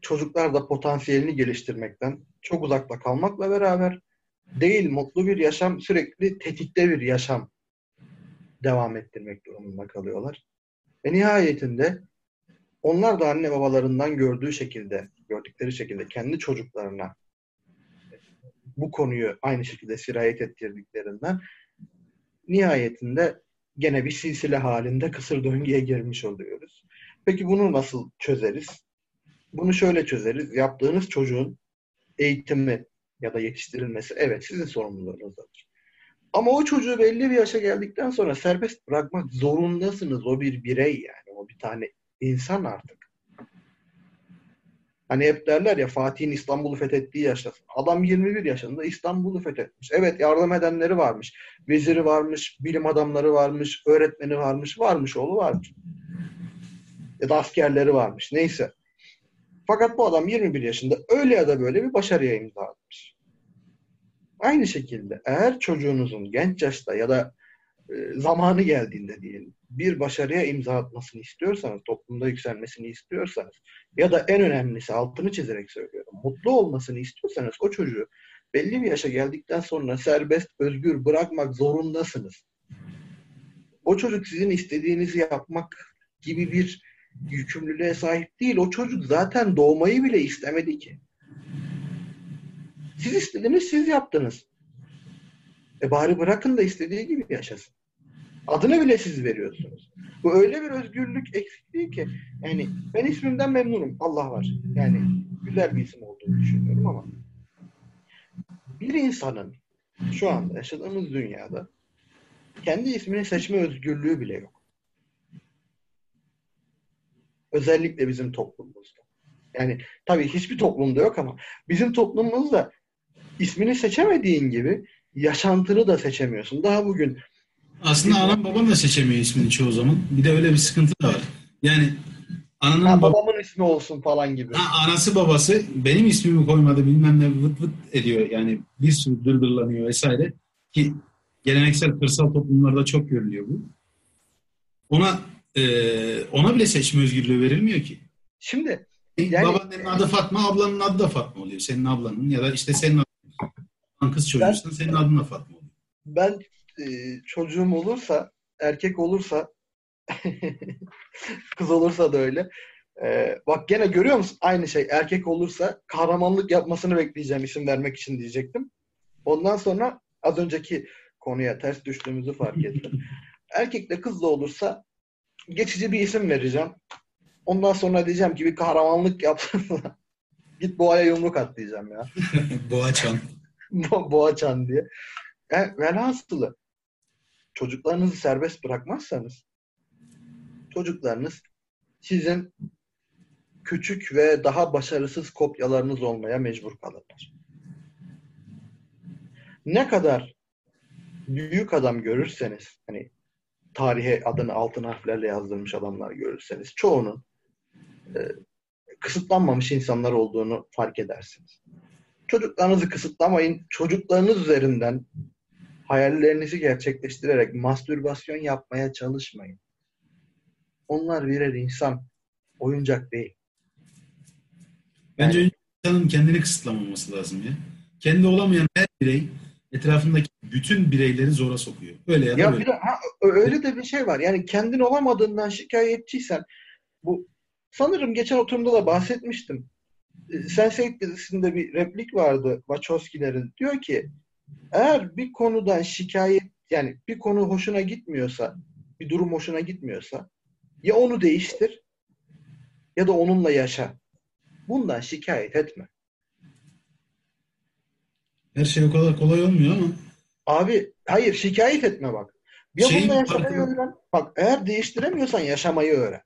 çocuklar 0.00 0.54
da 0.54 0.66
potansiyelini 0.66 1.36
geliştirmekten 1.36 2.20
çok 2.40 2.62
uzakta 2.64 2.98
kalmakla 2.98 3.50
beraber 3.50 3.98
değil 4.46 4.90
mutlu 4.90 5.26
bir 5.26 5.36
yaşam, 5.36 5.80
sürekli 5.80 6.38
tetikte 6.38 6.90
bir 6.90 7.00
yaşam 7.00 7.50
devam 8.64 8.96
ettirmek 8.96 9.46
durumunda 9.46 9.86
kalıyorlar. 9.86 10.44
Ve 11.04 11.12
nihayetinde 11.12 12.02
onlar 12.82 13.20
da 13.20 13.30
anne 13.30 13.50
babalarından 13.50 14.16
gördüğü 14.16 14.52
şekilde, 14.52 15.08
gördükleri 15.28 15.72
şekilde 15.72 16.06
kendi 16.06 16.38
çocuklarına 16.38 17.14
bu 18.76 18.90
konuyu 18.90 19.38
aynı 19.42 19.64
şekilde 19.64 19.96
sirayet 19.96 20.40
ettirdiklerinden 20.40 21.40
nihayetinde 22.48 23.40
gene 23.78 24.04
bir 24.04 24.10
silsile 24.10 24.56
halinde 24.56 25.10
kısır 25.10 25.44
döngüye 25.44 25.80
girmiş 25.80 26.24
oluyoruz. 26.24 26.84
Peki 27.24 27.46
bunu 27.46 27.72
nasıl 27.72 28.10
çözeriz? 28.18 28.66
Bunu 29.52 29.72
şöyle 29.72 30.06
çözeriz. 30.06 30.54
Yaptığınız 30.54 31.08
çocuğun 31.08 31.58
eğitimi 32.18 32.84
ya 33.20 33.34
da 33.34 33.40
yetiştirilmesi 33.40 34.14
evet 34.16 34.44
sizin 34.44 34.64
sorumluluğunuzdadır. 34.64 35.68
Ama 36.32 36.50
o 36.50 36.64
çocuğu 36.64 36.98
belli 36.98 37.30
bir 37.30 37.36
yaşa 37.36 37.58
geldikten 37.58 38.10
sonra 38.10 38.34
serbest 38.34 38.88
bırakmak 38.88 39.32
zorundasınız. 39.32 40.26
O 40.26 40.40
bir 40.40 40.64
birey 40.64 40.94
yani. 40.94 41.36
O 41.36 41.48
bir 41.48 41.58
tane 41.58 41.88
insan 42.22 42.64
artık. 42.64 43.02
Hani 45.08 45.24
hep 45.24 45.46
derler 45.46 45.76
ya 45.76 45.86
Fatih'in 45.86 46.30
İstanbul'u 46.30 46.76
fethettiği 46.76 47.24
yaştasın. 47.24 47.64
Adam 47.76 48.04
21 48.04 48.44
yaşında 48.44 48.84
İstanbul'u 48.84 49.40
fethetmiş. 49.40 49.90
Evet 49.92 50.20
yardım 50.20 50.52
edenleri 50.52 50.96
varmış. 50.96 51.34
Veziri 51.68 52.04
varmış, 52.04 52.58
bilim 52.60 52.86
adamları 52.86 53.32
varmış, 53.32 53.82
öğretmeni 53.86 54.38
varmış, 54.38 54.78
varmış 54.78 55.16
oğlu 55.16 55.36
varmış. 55.36 55.72
Ya 57.20 57.28
da 57.28 57.36
askerleri 57.38 57.94
varmış. 57.94 58.32
Neyse. 58.32 58.72
Fakat 59.66 59.98
bu 59.98 60.06
adam 60.06 60.28
21 60.28 60.62
yaşında 60.62 60.96
öyle 61.08 61.34
ya 61.34 61.48
da 61.48 61.60
böyle 61.60 61.82
bir 61.82 61.92
başarıya 61.92 62.34
imza 62.34 62.60
atmış. 62.60 63.16
Aynı 64.40 64.66
şekilde 64.66 65.22
eğer 65.24 65.58
çocuğunuzun 65.58 66.32
genç 66.32 66.62
yaşta 66.62 66.94
ya 66.94 67.08
da 67.08 67.34
zamanı 68.16 68.62
geldiğinde 68.62 69.22
diyelim 69.22 69.54
bir 69.70 70.00
başarıya 70.00 70.44
imza 70.44 70.76
atmasını 70.76 71.20
istiyorsanız, 71.20 71.80
toplumda 71.84 72.28
yükselmesini 72.28 72.86
istiyorsanız 72.86 73.54
ya 73.96 74.12
da 74.12 74.24
en 74.28 74.42
önemlisi 74.42 74.92
altını 74.92 75.32
çizerek 75.32 75.70
söylüyorum, 75.70 76.12
mutlu 76.24 76.50
olmasını 76.50 76.98
istiyorsanız 76.98 77.54
o 77.60 77.70
çocuğu 77.70 78.06
belli 78.54 78.82
bir 78.82 78.90
yaşa 78.90 79.08
geldikten 79.08 79.60
sonra 79.60 79.98
serbest, 79.98 80.48
özgür 80.58 81.04
bırakmak 81.04 81.54
zorundasınız. 81.54 82.44
O 83.84 83.96
çocuk 83.96 84.26
sizin 84.26 84.50
istediğinizi 84.50 85.18
yapmak 85.18 85.96
gibi 86.22 86.52
bir 86.52 86.82
yükümlülüğe 87.30 87.94
sahip 87.94 88.40
değil. 88.40 88.56
O 88.56 88.70
çocuk 88.70 89.04
zaten 89.04 89.56
doğmayı 89.56 90.04
bile 90.04 90.20
istemedi 90.20 90.78
ki. 90.78 91.00
Siz 92.98 93.14
istediniz, 93.14 93.64
siz 93.64 93.88
yaptınız. 93.88 94.46
E 95.82 95.90
bari 95.90 96.18
bırakın 96.18 96.56
da 96.56 96.62
istediği 96.62 97.06
gibi 97.06 97.24
yaşasın. 97.30 97.74
Adını 98.46 98.80
bile 98.80 98.98
siz 98.98 99.24
veriyorsunuz. 99.24 99.90
Bu 100.22 100.34
öyle 100.34 100.62
bir 100.62 100.70
özgürlük 100.70 101.36
eksikliği 101.36 101.90
ki 101.90 102.08
yani 102.42 102.68
ben 102.94 103.04
ismimden 103.04 103.50
memnunum. 103.50 103.96
Allah 104.00 104.30
var. 104.30 104.46
Yani 104.74 105.00
güzel 105.42 105.76
bir 105.76 105.82
isim 105.82 106.02
olduğunu 106.02 106.40
düşünüyorum 106.40 106.86
ama 106.86 107.04
bir 108.80 108.94
insanın 108.94 109.54
şu 110.12 110.30
anda 110.30 110.54
yaşadığımız 110.54 111.12
dünyada 111.12 111.68
kendi 112.64 112.90
ismini 112.90 113.24
seçme 113.24 113.58
özgürlüğü 113.58 114.20
bile 114.20 114.34
yok. 114.34 114.62
Özellikle 117.52 118.08
bizim 118.08 118.32
toplumumuzda. 118.32 119.00
Yani 119.54 119.78
tabii 120.06 120.28
hiçbir 120.28 120.58
toplumda 120.58 121.00
yok 121.00 121.18
ama 121.18 121.36
bizim 121.68 121.92
toplumumuzda 121.92 122.72
ismini 123.38 123.74
seçemediğin 123.74 124.50
gibi 124.50 124.84
yaşantını 125.14 125.86
da 125.86 125.98
seçemiyorsun. 125.98 126.62
Daha 126.62 126.86
bugün 126.86 127.18
aslında 127.84 128.20
anam 128.20 128.44
babam 128.44 128.70
da 128.70 128.76
seçemiyor 128.76 129.20
ismini 129.20 129.50
çoğu 129.50 129.72
zaman. 129.72 129.98
Bir 130.10 130.24
de 130.24 130.30
öyle 130.30 130.52
bir 130.52 130.56
sıkıntı 130.56 130.92
da 131.02 131.08
var. 131.08 131.20
Yani 131.62 131.94
ananın 132.60 132.86
ha, 132.86 133.02
babamın 133.02 133.40
ismi 133.40 133.64
olsun 133.64 134.00
falan 134.00 134.36
gibi. 134.36 134.54
Ha, 134.54 134.84
anası 134.84 135.14
babası 135.14 135.62
benim 135.74 136.06
ismimi 136.06 136.46
koymadı 136.46 136.86
bilmem 136.86 137.20
ne 137.20 137.42
vıt 137.42 137.60
vıt 137.60 137.70
ediyor. 137.92 138.30
Yani 138.30 138.60
bir 138.80 138.92
sürü 138.92 139.24
dırdırlanıyor 139.24 139.88
vesaire. 139.88 140.32
Ki 140.72 140.94
geleneksel 141.44 141.98
kırsal 141.98 142.32
toplumlarda 142.32 142.84
çok 142.84 143.10
görülüyor 143.10 143.46
bu. 143.48 143.62
Ona 144.88 145.20
e, 145.56 146.24
ona 146.24 146.54
bile 146.54 146.66
seçme 146.66 147.02
özgürlüğü 147.02 147.40
verilmiyor 147.40 147.82
ki. 147.82 148.00
Şimdi 148.38 148.86
yani, 149.18 149.46
babaannenin 149.46 149.84
adı 149.84 150.06
Fatma, 150.06 150.48
ablanın 150.48 150.80
adı 150.80 150.98
da 150.98 151.08
Fatma 151.08 151.42
oluyor. 151.42 151.60
Senin 151.60 151.84
ablanın 151.84 152.30
ya 152.30 152.42
da 152.42 152.52
işte 152.52 152.72
senin 152.72 152.94
adın. 152.98 154.12
Kız 154.12 154.30
çocuğusun, 154.30 154.70
senin 154.70 154.92
adın 154.92 155.18
da 155.18 155.24
Fatma 155.24 155.56
oluyor. 155.56 155.72
Ben 156.06 156.38
e, 156.78 156.84
çocuğum 157.26 157.74
olursa, 157.74 158.30
erkek 158.60 158.98
olursa 158.98 159.48
kız 161.56 161.70
olursa 161.70 162.12
da 162.12 162.18
öyle. 162.18 162.48
E, 163.02 163.38
bak 163.46 163.68
gene 163.68 163.86
görüyor 163.86 164.16
musun? 164.16 164.38
Aynı 164.40 164.68
şey. 164.68 164.86
Erkek 164.90 165.28
olursa 165.28 165.80
kahramanlık 165.86 166.50
yapmasını 166.50 166.96
bekleyeceğim 166.96 167.44
isim 167.44 167.66
vermek 167.66 167.96
için 167.96 168.18
diyecektim. 168.18 168.70
Ondan 169.24 169.56
sonra 169.56 170.00
az 170.22 170.38
önceki 170.38 170.86
konuya 171.20 171.58
ters 171.58 171.84
düştüğümüzü 171.84 172.32
fark 172.32 172.64
ettim. 172.64 173.02
Erkekle 173.54 174.00
kızla 174.00 174.26
olursa 174.26 174.84
geçici 175.48 175.92
bir 175.92 176.00
isim 176.00 176.30
vereceğim. 176.30 176.70
Ondan 177.46 177.72
sonra 177.72 178.06
diyeceğim 178.06 178.34
ki 178.34 178.44
bir 178.44 178.56
kahramanlık 178.56 179.22
yapsın. 179.22 179.62
Git 180.60 180.78
boğaya 180.78 181.04
yumruk 181.04 181.36
at 181.36 181.56
diyeceğim 181.56 181.88
ya. 181.92 182.08
Boğaçan. 182.70 183.18
Boğaçan 183.90 184.68
diye. 184.68 184.88
Yani 185.52 185.66
e, 185.66 185.78
velhasılı 185.78 186.56
çocuklarınızı 187.54 188.16
serbest 188.16 188.64
bırakmazsanız 188.64 189.44
çocuklarınız 190.74 191.42
sizin 192.00 192.54
küçük 193.64 194.14
ve 194.14 194.44
daha 194.44 194.72
başarısız 194.72 195.30
kopyalarınız 195.30 196.02
olmaya 196.02 196.38
mecbur 196.38 196.76
kalırlar. 196.76 197.32
Ne 199.66 199.88
kadar 199.88 200.34
büyük 201.28 201.74
adam 201.74 202.02
görürseniz, 202.02 202.80
hani 202.86 203.10
tarihe 203.74 204.22
adını 204.24 204.52
altın 204.52 204.84
harflerle 204.84 205.26
yazdırmış 205.26 205.74
adamlar 205.74 206.10
görürseniz, 206.10 206.74
çoğunun 206.76 207.24
e, 208.16 208.18
kısıtlanmamış 209.00 209.72
insanlar 209.72 210.12
olduğunu 210.12 210.68
fark 210.70 210.98
edersiniz. 210.98 211.62
Çocuklarınızı 212.28 212.88
kısıtlamayın. 212.88 213.66
Çocuklarınız 213.70 214.40
üzerinden 214.40 215.06
hayallerinizi 215.92 216.60
gerçekleştirerek 216.60 217.54
mastürbasyon 217.54 218.36
yapmaya 218.36 218.92
çalışmayın. 218.92 219.58
Onlar 220.88 221.26
birer 221.26 221.54
insan, 221.54 222.06
oyuncak 222.58 223.12
değil. 223.12 223.34
Bence 225.18 225.38
yani, 225.38 225.50
insanın 225.84 226.08
kendini 226.08 226.40
kısıtlamaması 226.40 227.12
lazım 227.12 227.42
ya. 227.46 227.52
Kendi 228.00 228.26
olamayan 228.26 228.66
her 228.76 228.86
birey 229.02 229.28
etrafındaki 229.72 230.28
bütün 230.42 230.92
bireyleri 230.92 231.30
zora 231.30 231.58
sokuyor. 231.58 231.94
Öyle 232.06 232.26
ya 232.26 232.36
da 232.36 232.40
ya 232.40 232.52
böyle. 232.52 232.66
Bir 232.66 232.70
ha, 232.70 232.98
öyle 233.22 233.62
de 233.62 233.76
bir 233.76 233.84
şey 233.84 234.06
var. 234.06 234.20
Yani 234.20 234.44
kendin 234.44 234.80
olamadığından 234.80 235.48
şikayetçiysen 235.48 236.42
bu 237.04 237.28
sanırım 237.70 238.14
geçen 238.14 238.36
oturumda 238.36 238.72
da 238.72 238.86
bahsetmiştim. 238.86 239.70
Ee, 240.30 240.36
Sense8 240.36 241.00
dizisinde 241.00 241.54
bir 241.54 241.72
replik 241.72 242.14
vardı 242.14 242.62
Wachowski'lerin. 242.66 243.52
Diyor 243.58 243.82
ki 243.82 244.10
eğer 244.72 245.16
bir 245.16 245.32
konudan 245.32 245.82
şikayet 245.82 246.42
yani 246.70 246.98
bir 247.08 247.18
konu 247.18 247.40
hoşuna 247.40 247.80
gitmiyorsa, 247.80 248.56
bir 249.00 249.08
durum 249.08 249.32
hoşuna 249.32 249.60
gitmiyorsa 249.60 250.30
ya 250.82 250.96
onu 250.96 251.20
değiştir 251.20 251.82
ya 252.96 253.06
da 253.06 253.12
onunla 253.12 253.50
yaşa. 253.50 253.94
Bundan 254.68 255.00
şikayet 255.00 255.56
etme. 255.56 255.88
Her 258.54 258.64
şey 258.64 258.84
o 258.84 258.92
kadar 258.92 259.16
kolay 259.16 259.42
olmuyor 259.42 259.76
ama. 259.76 259.86
Abi 260.46 260.92
hayır 261.08 261.34
şikayet 261.34 261.84
etme 261.84 262.12
bak. 262.12 262.34
Ya 262.74 262.88
şey, 262.88 263.02
bununla 263.02 263.14
yaşamayı 263.14 263.56
öğren. 263.56 263.94
Bak 264.12 264.32
eğer 264.36 264.66
değiştiremiyorsan 264.66 265.40
yaşamayı 265.40 265.92
öğren. 265.92 266.22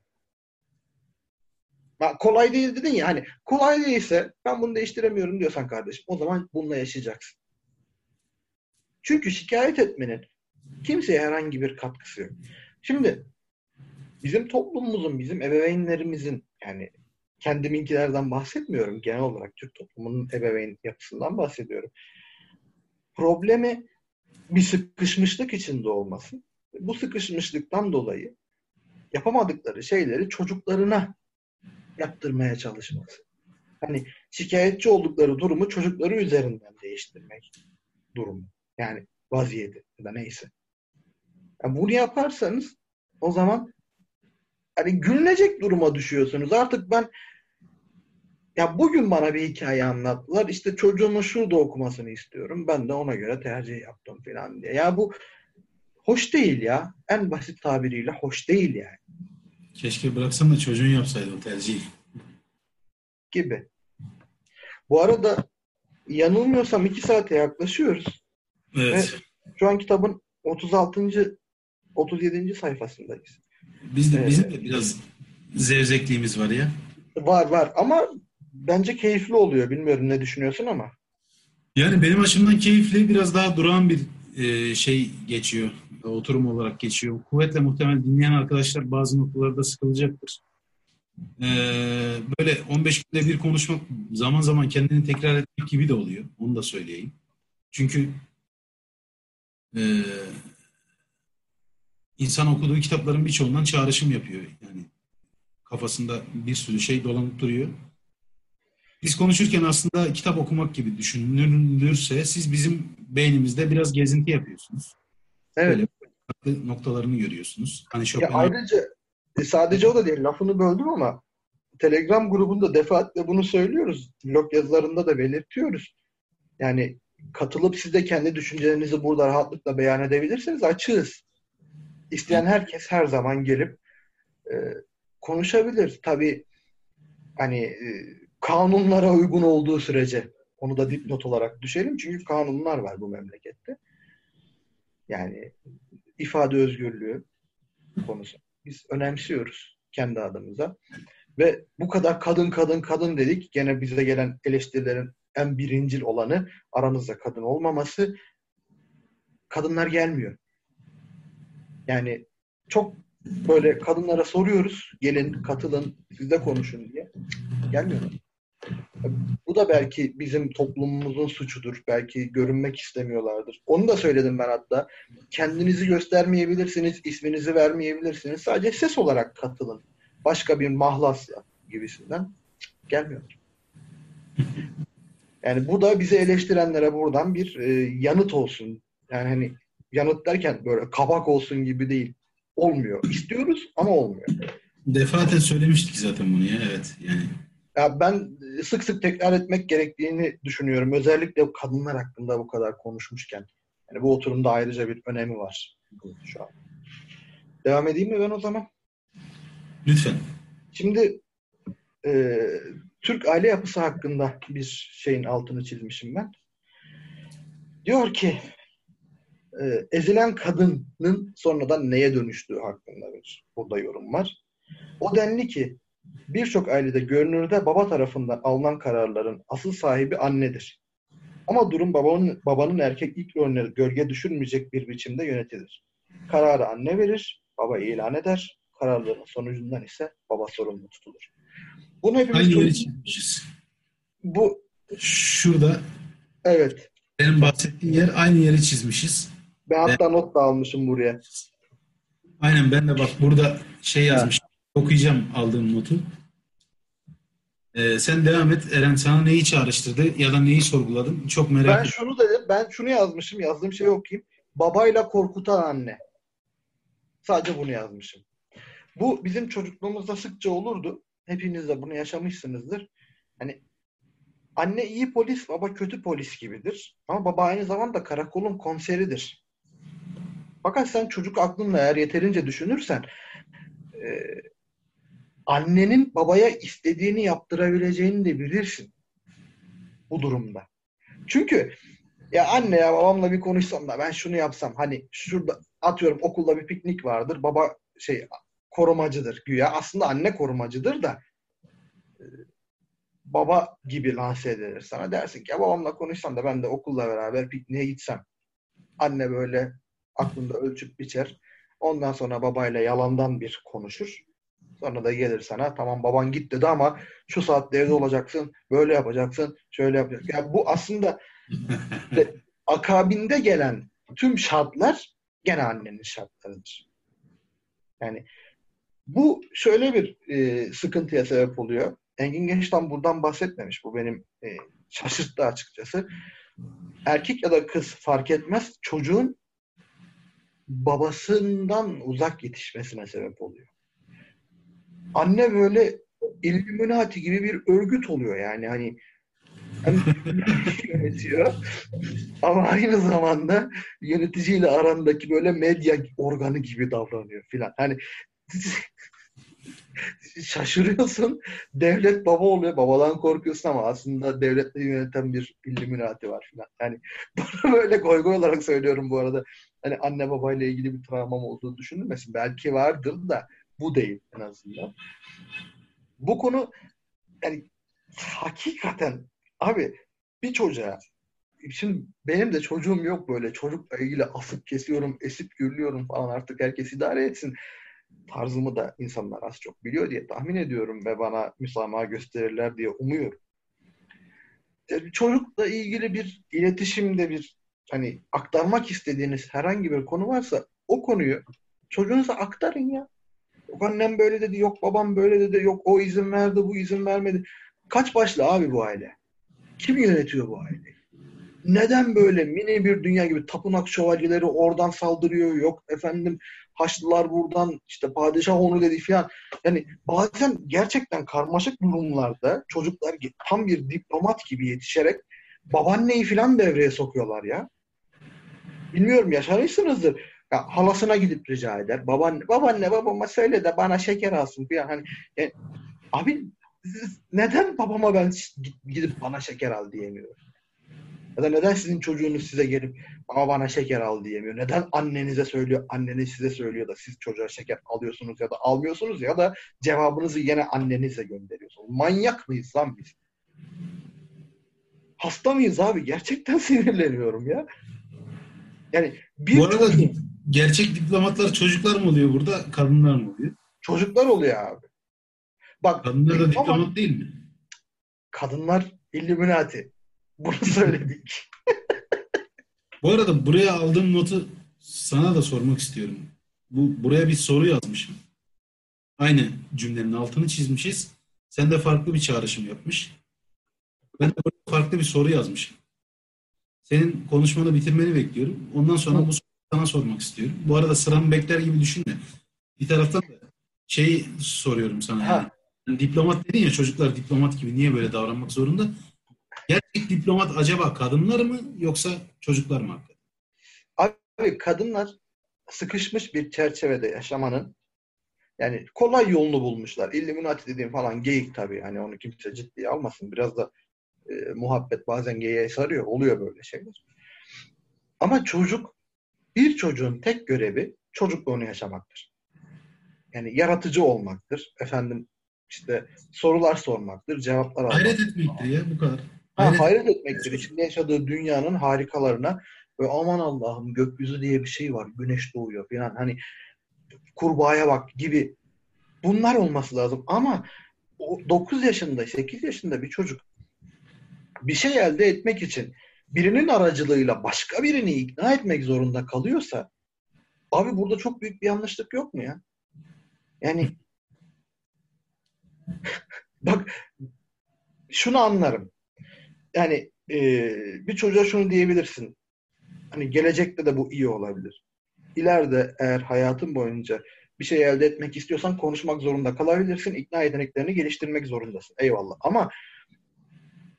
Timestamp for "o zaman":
6.07-6.49, 43.21-43.73, 208.29-208.67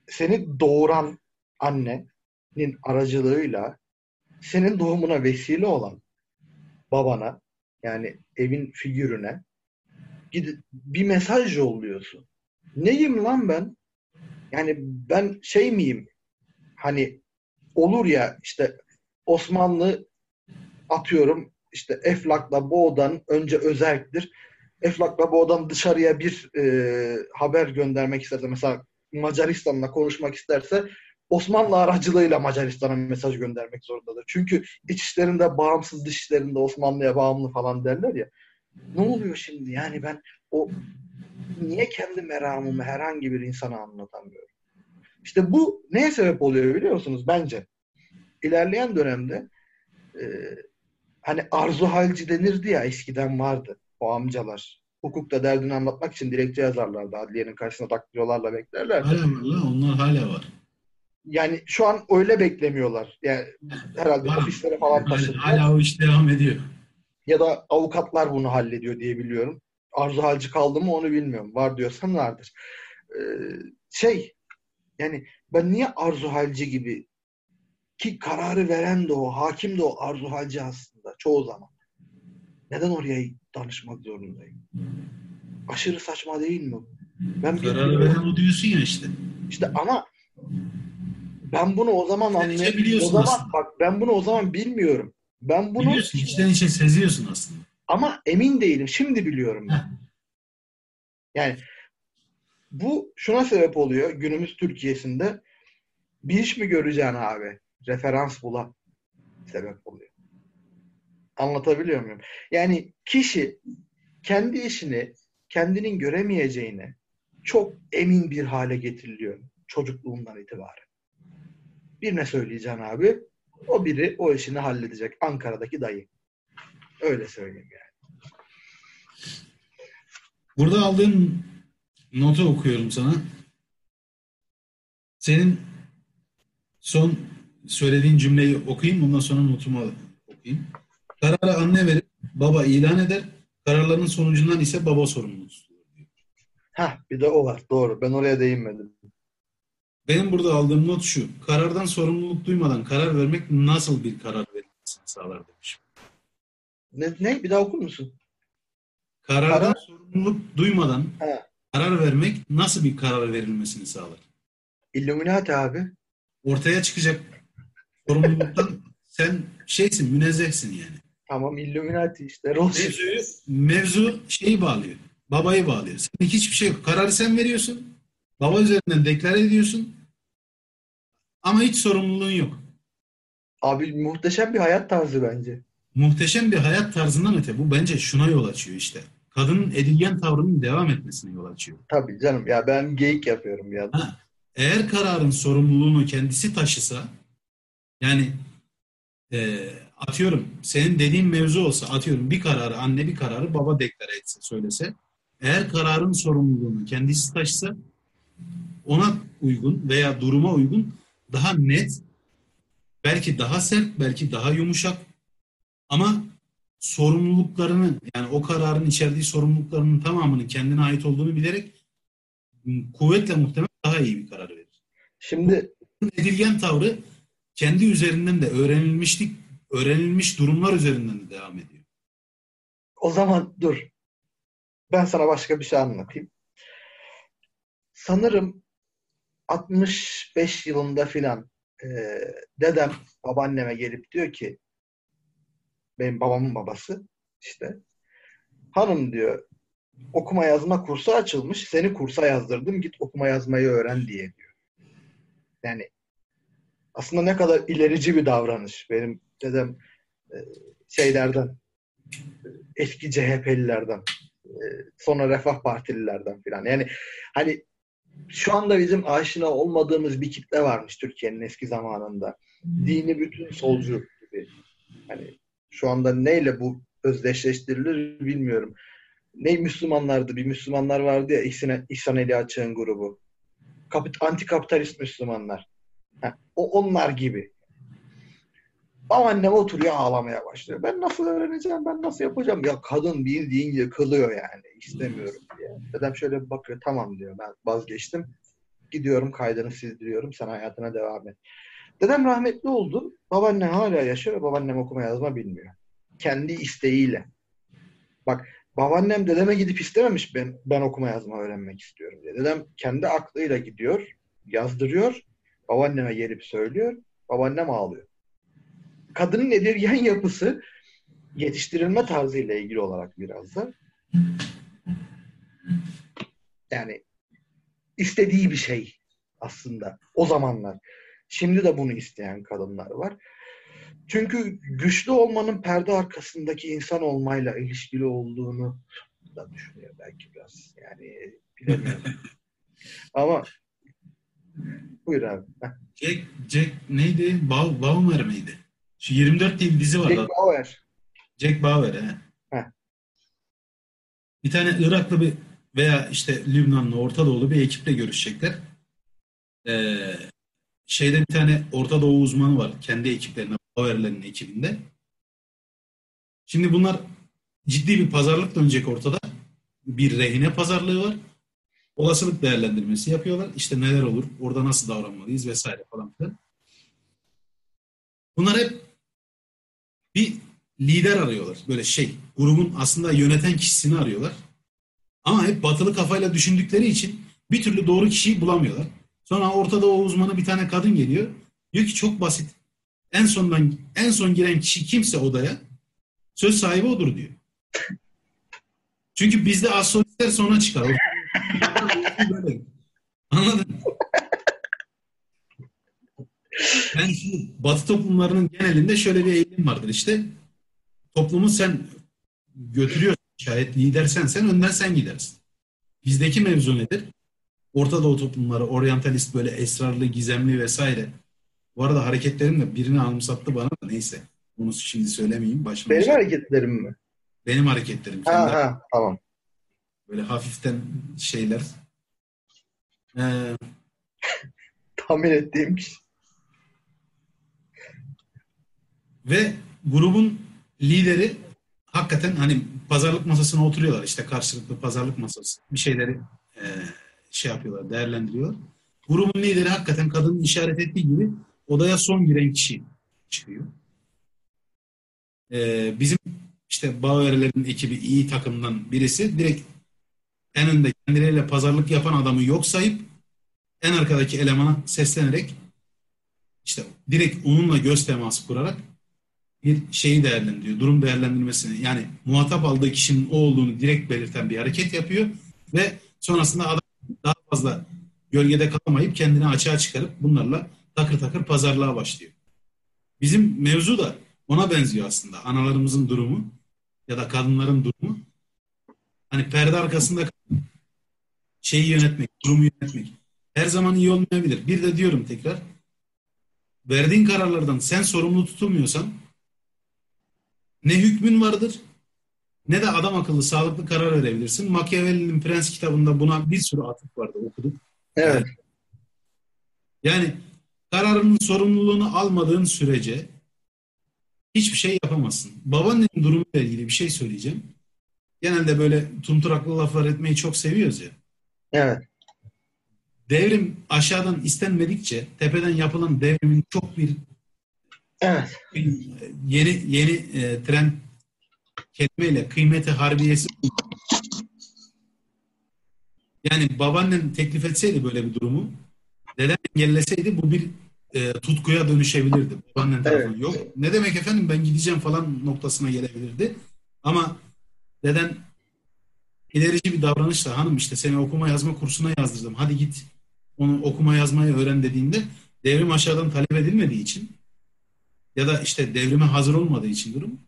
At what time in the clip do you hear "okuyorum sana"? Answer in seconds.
132.49-133.15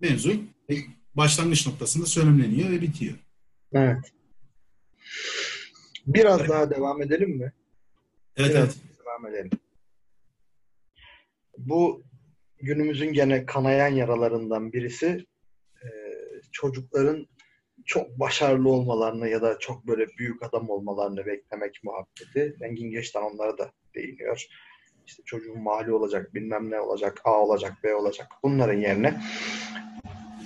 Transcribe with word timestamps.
mevzu 0.00 0.32
başlangıç 1.14 1.66
noktasında 1.66 2.06
sönümleniyor 2.06 2.70
ve 2.70 2.80
bitiyor. 2.80 3.14
Evet. 3.72 4.12
Biraz 6.06 6.48
daha 6.48 6.70
devam 6.70 7.02
edelim 7.02 7.30
mi? 7.30 7.52
Evet 8.36 8.50
Biraz 8.50 8.64
evet. 8.64 8.76
devam 9.04 9.26
edelim. 9.26 9.50
Bu 11.58 12.02
günümüzün 12.60 13.12
gene 13.12 13.46
kanayan 13.46 13.88
yaralarından 13.88 14.72
birisi 14.72 15.26
e, 15.82 15.88
çocukların 16.52 17.26
çok 17.84 18.20
başarılı 18.20 18.68
olmalarını 18.68 19.28
ya 19.28 19.42
da 19.42 19.58
çok 19.58 19.86
böyle 19.86 20.06
büyük 20.18 20.42
adam 20.42 20.70
olmalarını 20.70 21.26
beklemek 21.26 21.80
muhabbeti. 21.84 22.56
Engin 22.60 22.90
Geçtan 22.90 23.22
onlara 23.22 23.58
da 23.58 23.72
değiniyor. 23.94 24.46
İşte 25.06 25.22
çocuğun 25.26 25.62
mali 25.62 25.92
olacak, 25.92 26.34
bilmem 26.34 26.70
ne 26.70 26.80
olacak, 26.80 27.20
A 27.24 27.30
olacak, 27.30 27.72
B 27.84 27.94
olacak. 27.94 28.28
Bunların 28.42 28.78
yerine 28.78 29.20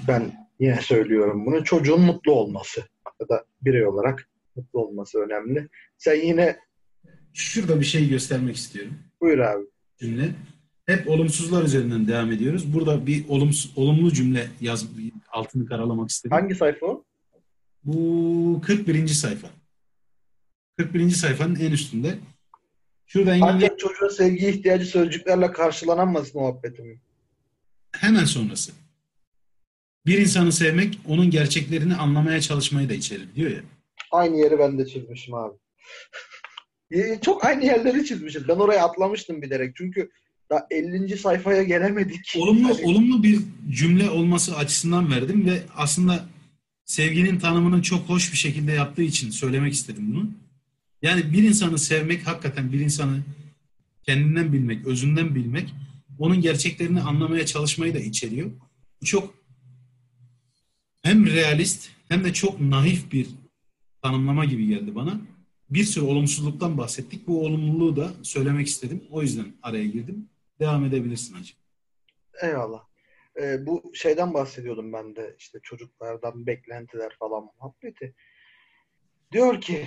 ben 0.09 0.49
yine 0.61 0.81
söylüyorum 0.81 1.47
bunu. 1.47 1.65
Çocuğun 1.65 2.01
mutlu 2.01 2.33
olması 2.33 2.81
ya 3.21 3.29
da 3.29 3.45
birey 3.63 3.87
olarak 3.87 4.29
mutlu 4.57 4.81
olması 4.81 5.19
önemli. 5.19 5.69
Sen 5.99 6.15
yine 6.27 6.57
Şurada 7.33 7.81
bir 7.81 7.85
şey 7.85 8.09
göstermek 8.09 8.57
istiyorum. 8.57 8.95
buyur 9.21 9.39
abi. 9.39 9.65
Cümle. 10.01 10.29
Hep 10.87 11.09
olumsuzlar 11.09 11.63
üzerinden 11.63 12.09
devam 12.09 12.33
ediyoruz. 12.33 12.75
Burada 12.75 13.07
bir 13.07 13.29
olumsuz, 13.29 13.73
olumlu 13.77 14.13
cümle 14.13 14.47
yaz 14.61 14.87
altını 15.33 15.67
karalamak 15.67 16.11
istedim. 16.11 16.37
Hangi 16.37 16.55
sayfa 16.55 16.87
o? 16.87 17.05
Bu 17.85 18.61
41. 18.67 19.09
sayfa. 19.09 19.49
41. 20.79 21.11
sayfanın 21.11 21.55
en 21.55 21.71
üstünde. 21.73 22.19
Şurada 23.07 23.35
Engin 23.35 23.47
Ancak 23.47 23.79
çocuğun 23.79 24.09
sevgi 24.09 24.49
ihtiyacı 24.49 24.85
sözcüklerle 24.87 25.53
karşılanamaz 25.53 26.35
muhabbeti 26.35 26.83
mi? 26.83 27.01
hemen 27.93 28.25
sonrası. 28.25 28.73
Bir 30.07 30.19
insanı 30.19 30.53
sevmek 30.53 30.99
onun 31.07 31.31
gerçeklerini 31.31 31.95
anlamaya 31.97 32.41
çalışmayı 32.41 32.89
da 32.89 32.95
içerir 32.95 33.35
diyor 33.35 33.51
ya. 33.51 33.61
Aynı 34.13 34.37
yeri 34.37 34.59
ben 34.59 34.79
de 34.79 34.87
çizmişim 34.87 35.35
abi. 35.35 35.55
Ee, 36.91 37.19
Çok 37.25 37.45
aynı 37.45 37.65
yerleri 37.65 38.05
çizmişiz. 38.05 38.49
Ben 38.49 38.55
oraya 38.57 38.85
atlamıştım 38.85 39.43
bilerek. 39.43 39.77
Çünkü 39.77 40.11
daha 40.51 40.67
50. 40.71 41.17
sayfaya 41.19 41.63
gelemedik. 41.63 42.35
Olumlu 42.37 42.69
Hani- 42.69 42.87
olumlu 42.87 43.23
bir 43.23 43.39
cümle 43.71 44.11
olması 44.11 44.57
açısından 44.57 45.11
verdim 45.11 45.47
ve 45.47 45.63
aslında 45.77 46.25
sevginin 46.85 47.39
tanımını 47.39 47.83
çok 47.83 48.09
hoş 48.09 48.33
bir 48.33 48.37
şekilde 48.39 48.73
yaptığı 48.73 49.03
için 49.03 49.31
söylemek 49.31 49.73
istedim 49.73 50.13
bunu. 50.15 50.31
Yani 51.03 51.33
bir 51.33 51.43
insanı 51.43 51.79
sevmek 51.79 52.27
hakikaten 52.27 52.73
bir 52.73 52.81
insanı 52.81 53.19
kendinden 54.03 54.53
bilmek, 54.53 54.87
özünden 54.87 55.35
bilmek, 55.35 55.75
onun 56.19 56.41
gerçeklerini 56.41 57.01
anlamaya 57.01 57.47
çalışmayı 57.47 57.95
da 57.95 57.99
içeriyor. 57.99 58.51
Bu 59.03 59.07
çok 59.07 59.35
hem 61.07 61.27
realist 61.27 61.91
hem 62.09 62.25
de 62.25 62.33
çok 62.33 62.61
naif 62.61 63.13
bir 63.13 63.29
tanımlama 64.03 64.45
gibi 64.45 64.67
geldi 64.67 64.95
bana. 64.95 65.21
Bir 65.71 65.85
sürü 65.85 66.05
olumsuzluktan 66.05 66.79
bahsettik. 66.79 67.27
Bu 67.27 67.45
olumluluğu 67.45 67.97
da 67.97 68.11
söylemek 68.23 68.67
istedim. 68.67 69.05
O 69.11 69.23
yüzden 69.23 69.47
araya 69.63 69.87
girdim. 69.87 70.29
Devam 70.61 70.85
edebilirsin 70.85 71.35
hacı. 71.35 71.55
Eyvallah. 72.43 72.85
Ee, 73.41 73.67
bu 73.67 73.93
şeyden 73.95 74.35
bahsediyordum 74.35 74.93
ben 74.93 75.17
de 75.17 75.37
işte 75.39 75.59
çocuklardan 75.63 76.47
beklentiler 76.47 77.17
falan 77.19 77.45
muhabbeti. 77.45 78.15
Diyor 79.33 79.61
ki 79.61 79.87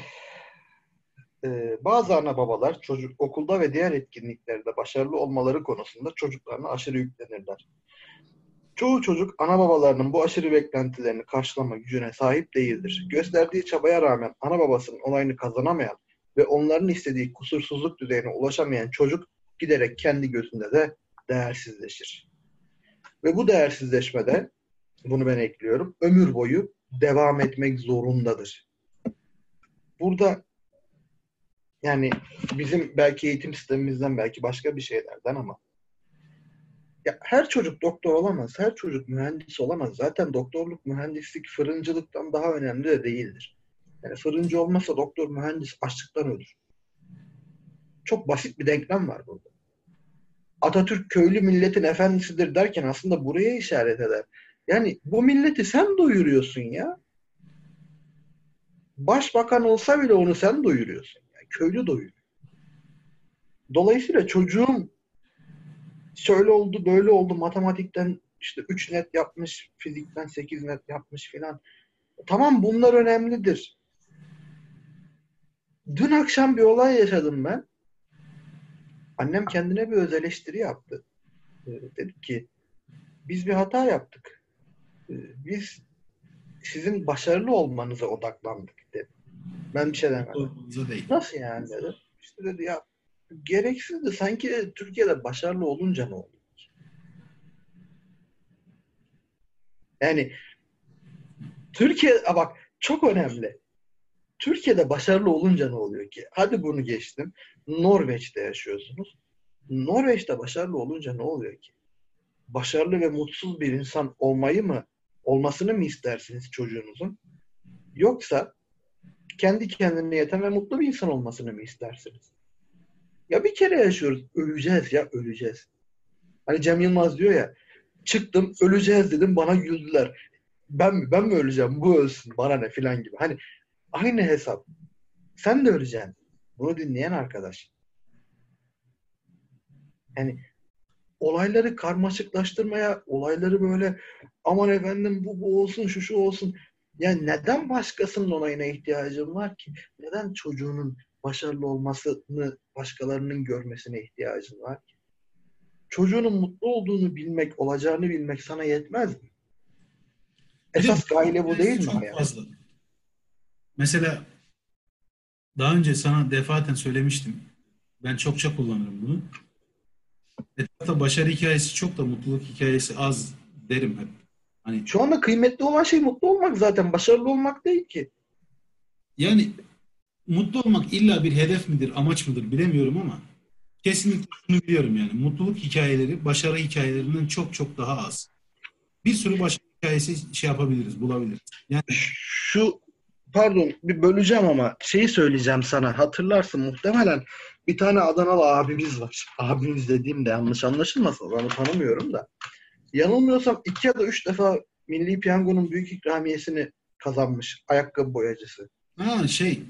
e, 1.46 1.78
bazı 1.82 2.16
ana 2.16 2.38
babalar 2.38 2.82
çocuk 2.82 3.22
okulda 3.22 3.60
ve 3.60 3.74
diğer 3.74 3.91
etkinliklerde 3.91 4.78
başarılı 4.78 5.18
olmaları 5.18 5.64
konusunda 5.64 6.12
çocuklarına 6.16 6.70
aşırı 6.70 6.98
yüklenirler. 6.98 7.68
Çoğu 8.80 9.01
çocuk 9.01 9.35
ana 9.38 9.60
babalarının 9.60 10.14
bu 10.14 10.23
aşırı 10.23 10.51
beklentilerini 10.51 11.26
karşılama 11.26 11.77
gücüne 11.77 12.14
sahip 12.14 12.56
değildir. 12.56 13.07
Gösterdiği 13.10 13.65
çabaya 13.65 14.01
rağmen 14.01 14.34
ana 14.41 14.60
babasının 14.60 14.99
olayını 15.03 15.35
kazanamayan 15.35 15.97
ve 16.38 16.45
onların 16.45 16.89
istediği 16.89 17.34
kusursuzluk 17.34 17.99
düzeyine 17.99 18.30
ulaşamayan 18.30 18.89
çocuk 18.89 19.27
giderek 19.60 19.97
kendi 19.97 20.31
gözünde 20.31 20.72
de 20.72 20.95
değersizleşir. 21.30 22.30
Ve 23.23 23.35
bu 23.35 23.47
değersizleşmede, 23.47 24.49
bunu 25.06 25.26
ben 25.26 25.38
ekliyorum, 25.38 25.95
ömür 26.01 26.34
boyu 26.34 26.73
devam 27.01 27.41
etmek 27.41 27.80
zorundadır. 27.80 28.68
burada 29.99 30.43
yani 31.84 32.10
bizim 32.57 32.93
belki 32.97 33.27
eğitim 33.27 33.53
sistemimizden 33.53 34.18
belki 34.18 34.43
başka 34.43 34.76
bir 34.76 34.81
şeylerden 34.81 35.35
ama 35.35 35.57
ya 37.06 37.18
her 37.22 37.50
çocuk 37.50 37.82
doktor 37.82 38.14
olamaz, 38.14 38.54
her 38.58 38.76
çocuk 38.76 39.10
mühendis 39.10 39.60
olamaz. 39.60 39.96
Zaten 39.96 40.34
doktorluk, 40.34 40.86
mühendislik 40.86 41.50
fırıncılıktan 41.50 42.34
daha 42.34 42.54
önemli 42.54 42.84
de 42.84 43.04
değildir. 43.04 43.58
Yani 44.04 44.16
fırıncı 44.16 44.62
olmasa 44.62 44.98
doktor, 44.98 45.30
mühendis 45.30 45.78
açlıktan 45.82 46.28
ölür. 46.32 46.54
Çok 48.06 48.28
basit 48.28 48.60
bir 48.60 48.66
denklem 48.66 49.08
var 49.08 49.28
burada. 49.28 49.50
Atatürk 50.62 51.10
köylü 51.10 51.42
milletin 51.42 51.84
efendisidir 51.84 52.56
derken 52.56 52.84
aslında 52.84 53.26
buraya 53.26 53.58
işaret 53.58 54.00
eder. 54.00 54.24
Yani 54.68 55.00
bu 55.06 55.24
milleti 55.24 55.66
sen 55.66 55.98
doyuruyorsun 55.98 56.62
ya. 56.62 56.98
Başbakan 58.98 59.64
olsa 59.66 60.02
bile 60.02 60.14
onu 60.14 60.36
sen 60.36 60.64
doyuruyorsun. 60.64 61.22
Yani 61.36 61.48
köylü 61.50 61.88
doyuruyor. 61.88 62.24
Dolayısıyla 63.74 64.28
çocuğum 64.28 64.90
şöyle 66.24 66.52
oldu, 66.52 66.86
böyle 66.86 67.12
oldu, 67.12 67.36
matematikten 67.36 68.22
işte 68.41 68.62
3 68.70 68.91
net 68.91 69.14
yapmış, 69.14 69.72
fizikten 69.78 70.28
8 70.28 70.64
net 70.64 70.90
yapmış 70.90 71.32
filan. 71.32 71.60
Tamam 72.28 72.64
bunlar 72.64 72.94
önemlidir. 72.94 73.80
Dün 75.96 76.12
akşam 76.12 76.58
bir 76.58 76.62
olay 76.62 77.00
yaşadım 77.00 77.44
ben. 77.44 77.68
Annem 79.18 79.46
kendine 79.46 79.91
bir 79.91 79.96
öz 79.96 80.14
eleştiri 80.14 80.58
yaptı. 80.58 81.06
Ee, 81.68 81.72
dedi 81.72 82.22
ki 82.22 82.48
biz 83.28 83.48
bir 83.48 83.54
hata 83.54 83.86
yaptık. 83.86 84.44
Ee, 85.10 85.14
biz 85.46 85.82
sizin 86.64 87.08
başarılı 87.08 87.52
olmanıza 87.52 88.06
odaklandık 88.06 88.76
dedi. 88.94 89.10
Ben 89.74 89.91
bir 89.91 89.98
şey 89.98 90.10
demedim. 90.10 90.52
Nasıl 91.10 91.38
yani 91.38 91.70
dedi. 91.70 91.96
İşte 92.22 92.44
dedi 92.44 92.64
ya 92.64 92.82
gereksizdi. 93.43 94.11
Sanki 94.11 94.49
de 94.49 94.73
Türkiye'de 94.73 95.23
başarılı 95.23 95.65
olunca 95.65 96.07
ne 96.07 96.15
oluyor? 96.15 96.39
Yani 100.01 100.31
Türkiye 101.73 102.14
bak 102.35 102.57
çok 102.80 103.03
önemli. 103.03 103.60
Türkiye'de 104.39 104.89
başarılı 104.89 105.31
olunca 105.31 105.69
ne 105.69 105.76
oluyor 105.76 106.10
ki? 106.10 106.26
Hadi 106.31 106.64
bunu 106.64 106.84
geçtim. 106.84 107.34
Norveç'te 107.68 108.41
yaşıyorsunuz. 108.41 109.18
Norveç'te 109.69 110.39
başarılı 110.39 110.77
olunca 110.77 111.14
ne 111.14 111.22
oluyor 111.22 111.61
ki? 111.61 111.72
Başarılı 112.47 112.99
ve 112.99 113.10
mutsuz 113.10 113.60
bir 113.60 113.73
insan 113.73 114.15
olmayı 114.19 114.64
mı, 114.64 114.85
olmasını 115.23 115.73
mı 115.73 115.85
istersiniz 115.85 116.51
çocuğunuzun? 116.51 117.18
Yoksa 117.95 118.53
kendi 119.38 119.68
kendine 119.68 120.15
yeten 120.15 120.41
ve 120.41 120.49
mutlu 120.49 120.80
bir 120.80 120.88
insan 120.88 121.10
olmasını 121.10 121.53
mı 121.53 121.61
istersiniz? 121.61 122.31
Ya 123.30 123.43
bir 123.43 123.56
kere 123.56 123.76
yaşıyoruz. 123.76 124.26
Öleceğiz 124.35 124.93
ya 124.93 125.10
öleceğiz. 125.11 125.68
Hani 126.45 126.61
Cem 126.61 126.81
Yılmaz 126.81 127.18
diyor 127.18 127.34
ya 127.34 127.53
çıktım 128.06 128.53
öleceğiz 128.61 129.11
dedim 129.11 129.35
bana 129.35 129.56
güldüler. 129.56 130.31
Ben 130.69 130.95
mi 130.95 131.11
ben 131.11 131.27
mi 131.27 131.34
öleceğim 131.34 131.81
bu 131.81 131.99
ölsün 131.99 132.34
bana 132.38 132.56
ne 132.56 132.69
filan 132.69 133.03
gibi. 133.03 133.15
Hani 133.19 133.38
aynı 133.91 134.22
hesap. 134.22 134.65
Sen 135.35 135.65
de 135.65 135.69
öleceksin. 135.69 136.15
Bunu 136.57 136.77
dinleyen 136.77 137.11
arkadaş. 137.11 137.72
Yani 140.18 140.39
olayları 141.19 141.76
karmaşıklaştırmaya, 141.76 143.03
olayları 143.06 143.61
böyle 143.61 143.99
aman 144.43 144.69
efendim 144.69 145.26
bu 145.26 145.41
bu 145.41 145.61
olsun, 145.61 145.88
şu 145.88 146.01
şu 146.01 146.15
olsun. 146.15 146.56
Yani 146.99 147.26
neden 147.26 147.69
başkasının 147.69 148.31
onayına 148.31 148.65
ihtiyacın 148.65 149.35
var 149.35 149.56
ki? 149.56 149.73
Neden 149.99 150.34
çocuğunun 150.34 150.97
başarılı 151.24 151.68
olmasını 151.68 152.58
başkalarının 152.76 153.44
görmesine 153.44 154.04
ihtiyacın 154.04 154.62
var 154.62 154.86
ki? 154.88 154.96
Çocuğunun 155.90 156.34
mutlu 156.34 156.68
olduğunu 156.68 157.16
bilmek, 157.16 157.60
olacağını 157.60 158.10
bilmek 158.10 158.41
sana 158.41 158.64
yetmez 158.64 159.24
mi? 159.24 159.30
Esas 160.74 161.06
gayle 161.06 161.46
bu 161.46 161.58
değil 161.58 161.80
mi? 161.80 161.94
Yani? 161.94 162.18
Fazla. 162.18 162.41
Mesela 163.78 164.26
daha 165.58 165.76
önce 165.76 165.96
sana 165.96 166.32
defaten 166.32 166.74
söylemiştim. 166.74 167.41
Ben 168.04 168.18
çokça 168.18 168.56
kullanırım 168.56 169.02
bunu. 169.02 169.22
Etrafta 170.58 171.00
başarı 171.00 171.30
hikayesi 171.30 171.76
çok 171.76 171.98
da 171.98 172.06
mutluluk 172.06 172.41
hikayesi 172.41 172.98
az 172.98 173.36
derim 173.70 173.98
hep. 174.00 174.08
Hani 174.64 174.88
şu 174.88 175.02
anda 175.02 175.20
kıymetli 175.20 175.66
olan 175.66 175.84
şey 175.84 176.00
mutlu 176.00 176.30
olmak 176.30 176.58
zaten. 176.58 176.94
Başarılı 176.94 177.30
olmak 177.30 177.66
değil 177.66 177.86
ki. 177.86 178.10
Yani 179.18 179.52
mutlu 180.30 180.61
olmak 180.61 180.93
illa 180.93 181.23
bir 181.23 181.31
hedef 181.31 181.69
midir, 181.69 181.91
amaç 181.95 182.27
mıdır 182.27 182.51
bilemiyorum 182.51 182.97
ama 182.97 183.19
kesinlikle 183.84 184.27
şunu 184.47 184.61
biliyorum 184.61 184.97
yani. 184.97 185.11
Mutluluk 185.14 185.57
hikayeleri 185.57 186.26
başarı 186.26 186.57
hikayelerinden 186.57 187.27
çok 187.27 187.53
çok 187.53 187.77
daha 187.77 188.07
az. 188.07 188.30
Bir 189.06 189.14
sürü 189.14 189.39
başarı 189.39 189.64
hikayesi 189.77 190.35
şey 190.35 190.49
yapabiliriz, 190.49 191.01
bulabiliriz. 191.01 191.39
Yani 191.69 191.84
şu 191.89 192.81
pardon 193.34 193.72
bir 193.84 194.01
böleceğim 194.01 194.47
ama 194.47 194.76
şeyi 194.81 195.07
söyleyeceğim 195.07 195.64
sana. 195.64 195.97
Hatırlarsın 195.97 196.61
muhtemelen 196.61 197.23
bir 197.68 197.77
tane 197.77 197.99
Adanalı 197.99 198.45
abimiz 198.45 199.01
var. 199.01 199.26
Abimiz 199.38 199.89
dediğimde 199.89 200.30
yanlış 200.30 200.64
anlaşılmasın. 200.64 201.26
Onu 201.26 201.47
tanımıyorum 201.47 202.14
da. 202.14 202.27
Yanılmıyorsam 202.93 203.61
iki 203.65 203.88
ya 203.88 203.93
da 203.93 204.03
üç 204.03 204.27
defa 204.27 204.60
Milli 204.88 205.19
Piyango'nun 205.19 205.72
büyük 205.72 205.91
ikramiyesini 205.91 206.72
kazanmış. 206.97 207.64
Ayakkabı 207.68 208.14
boyacısı. 208.14 208.69
Ha 208.97 209.27
şey 209.27 209.64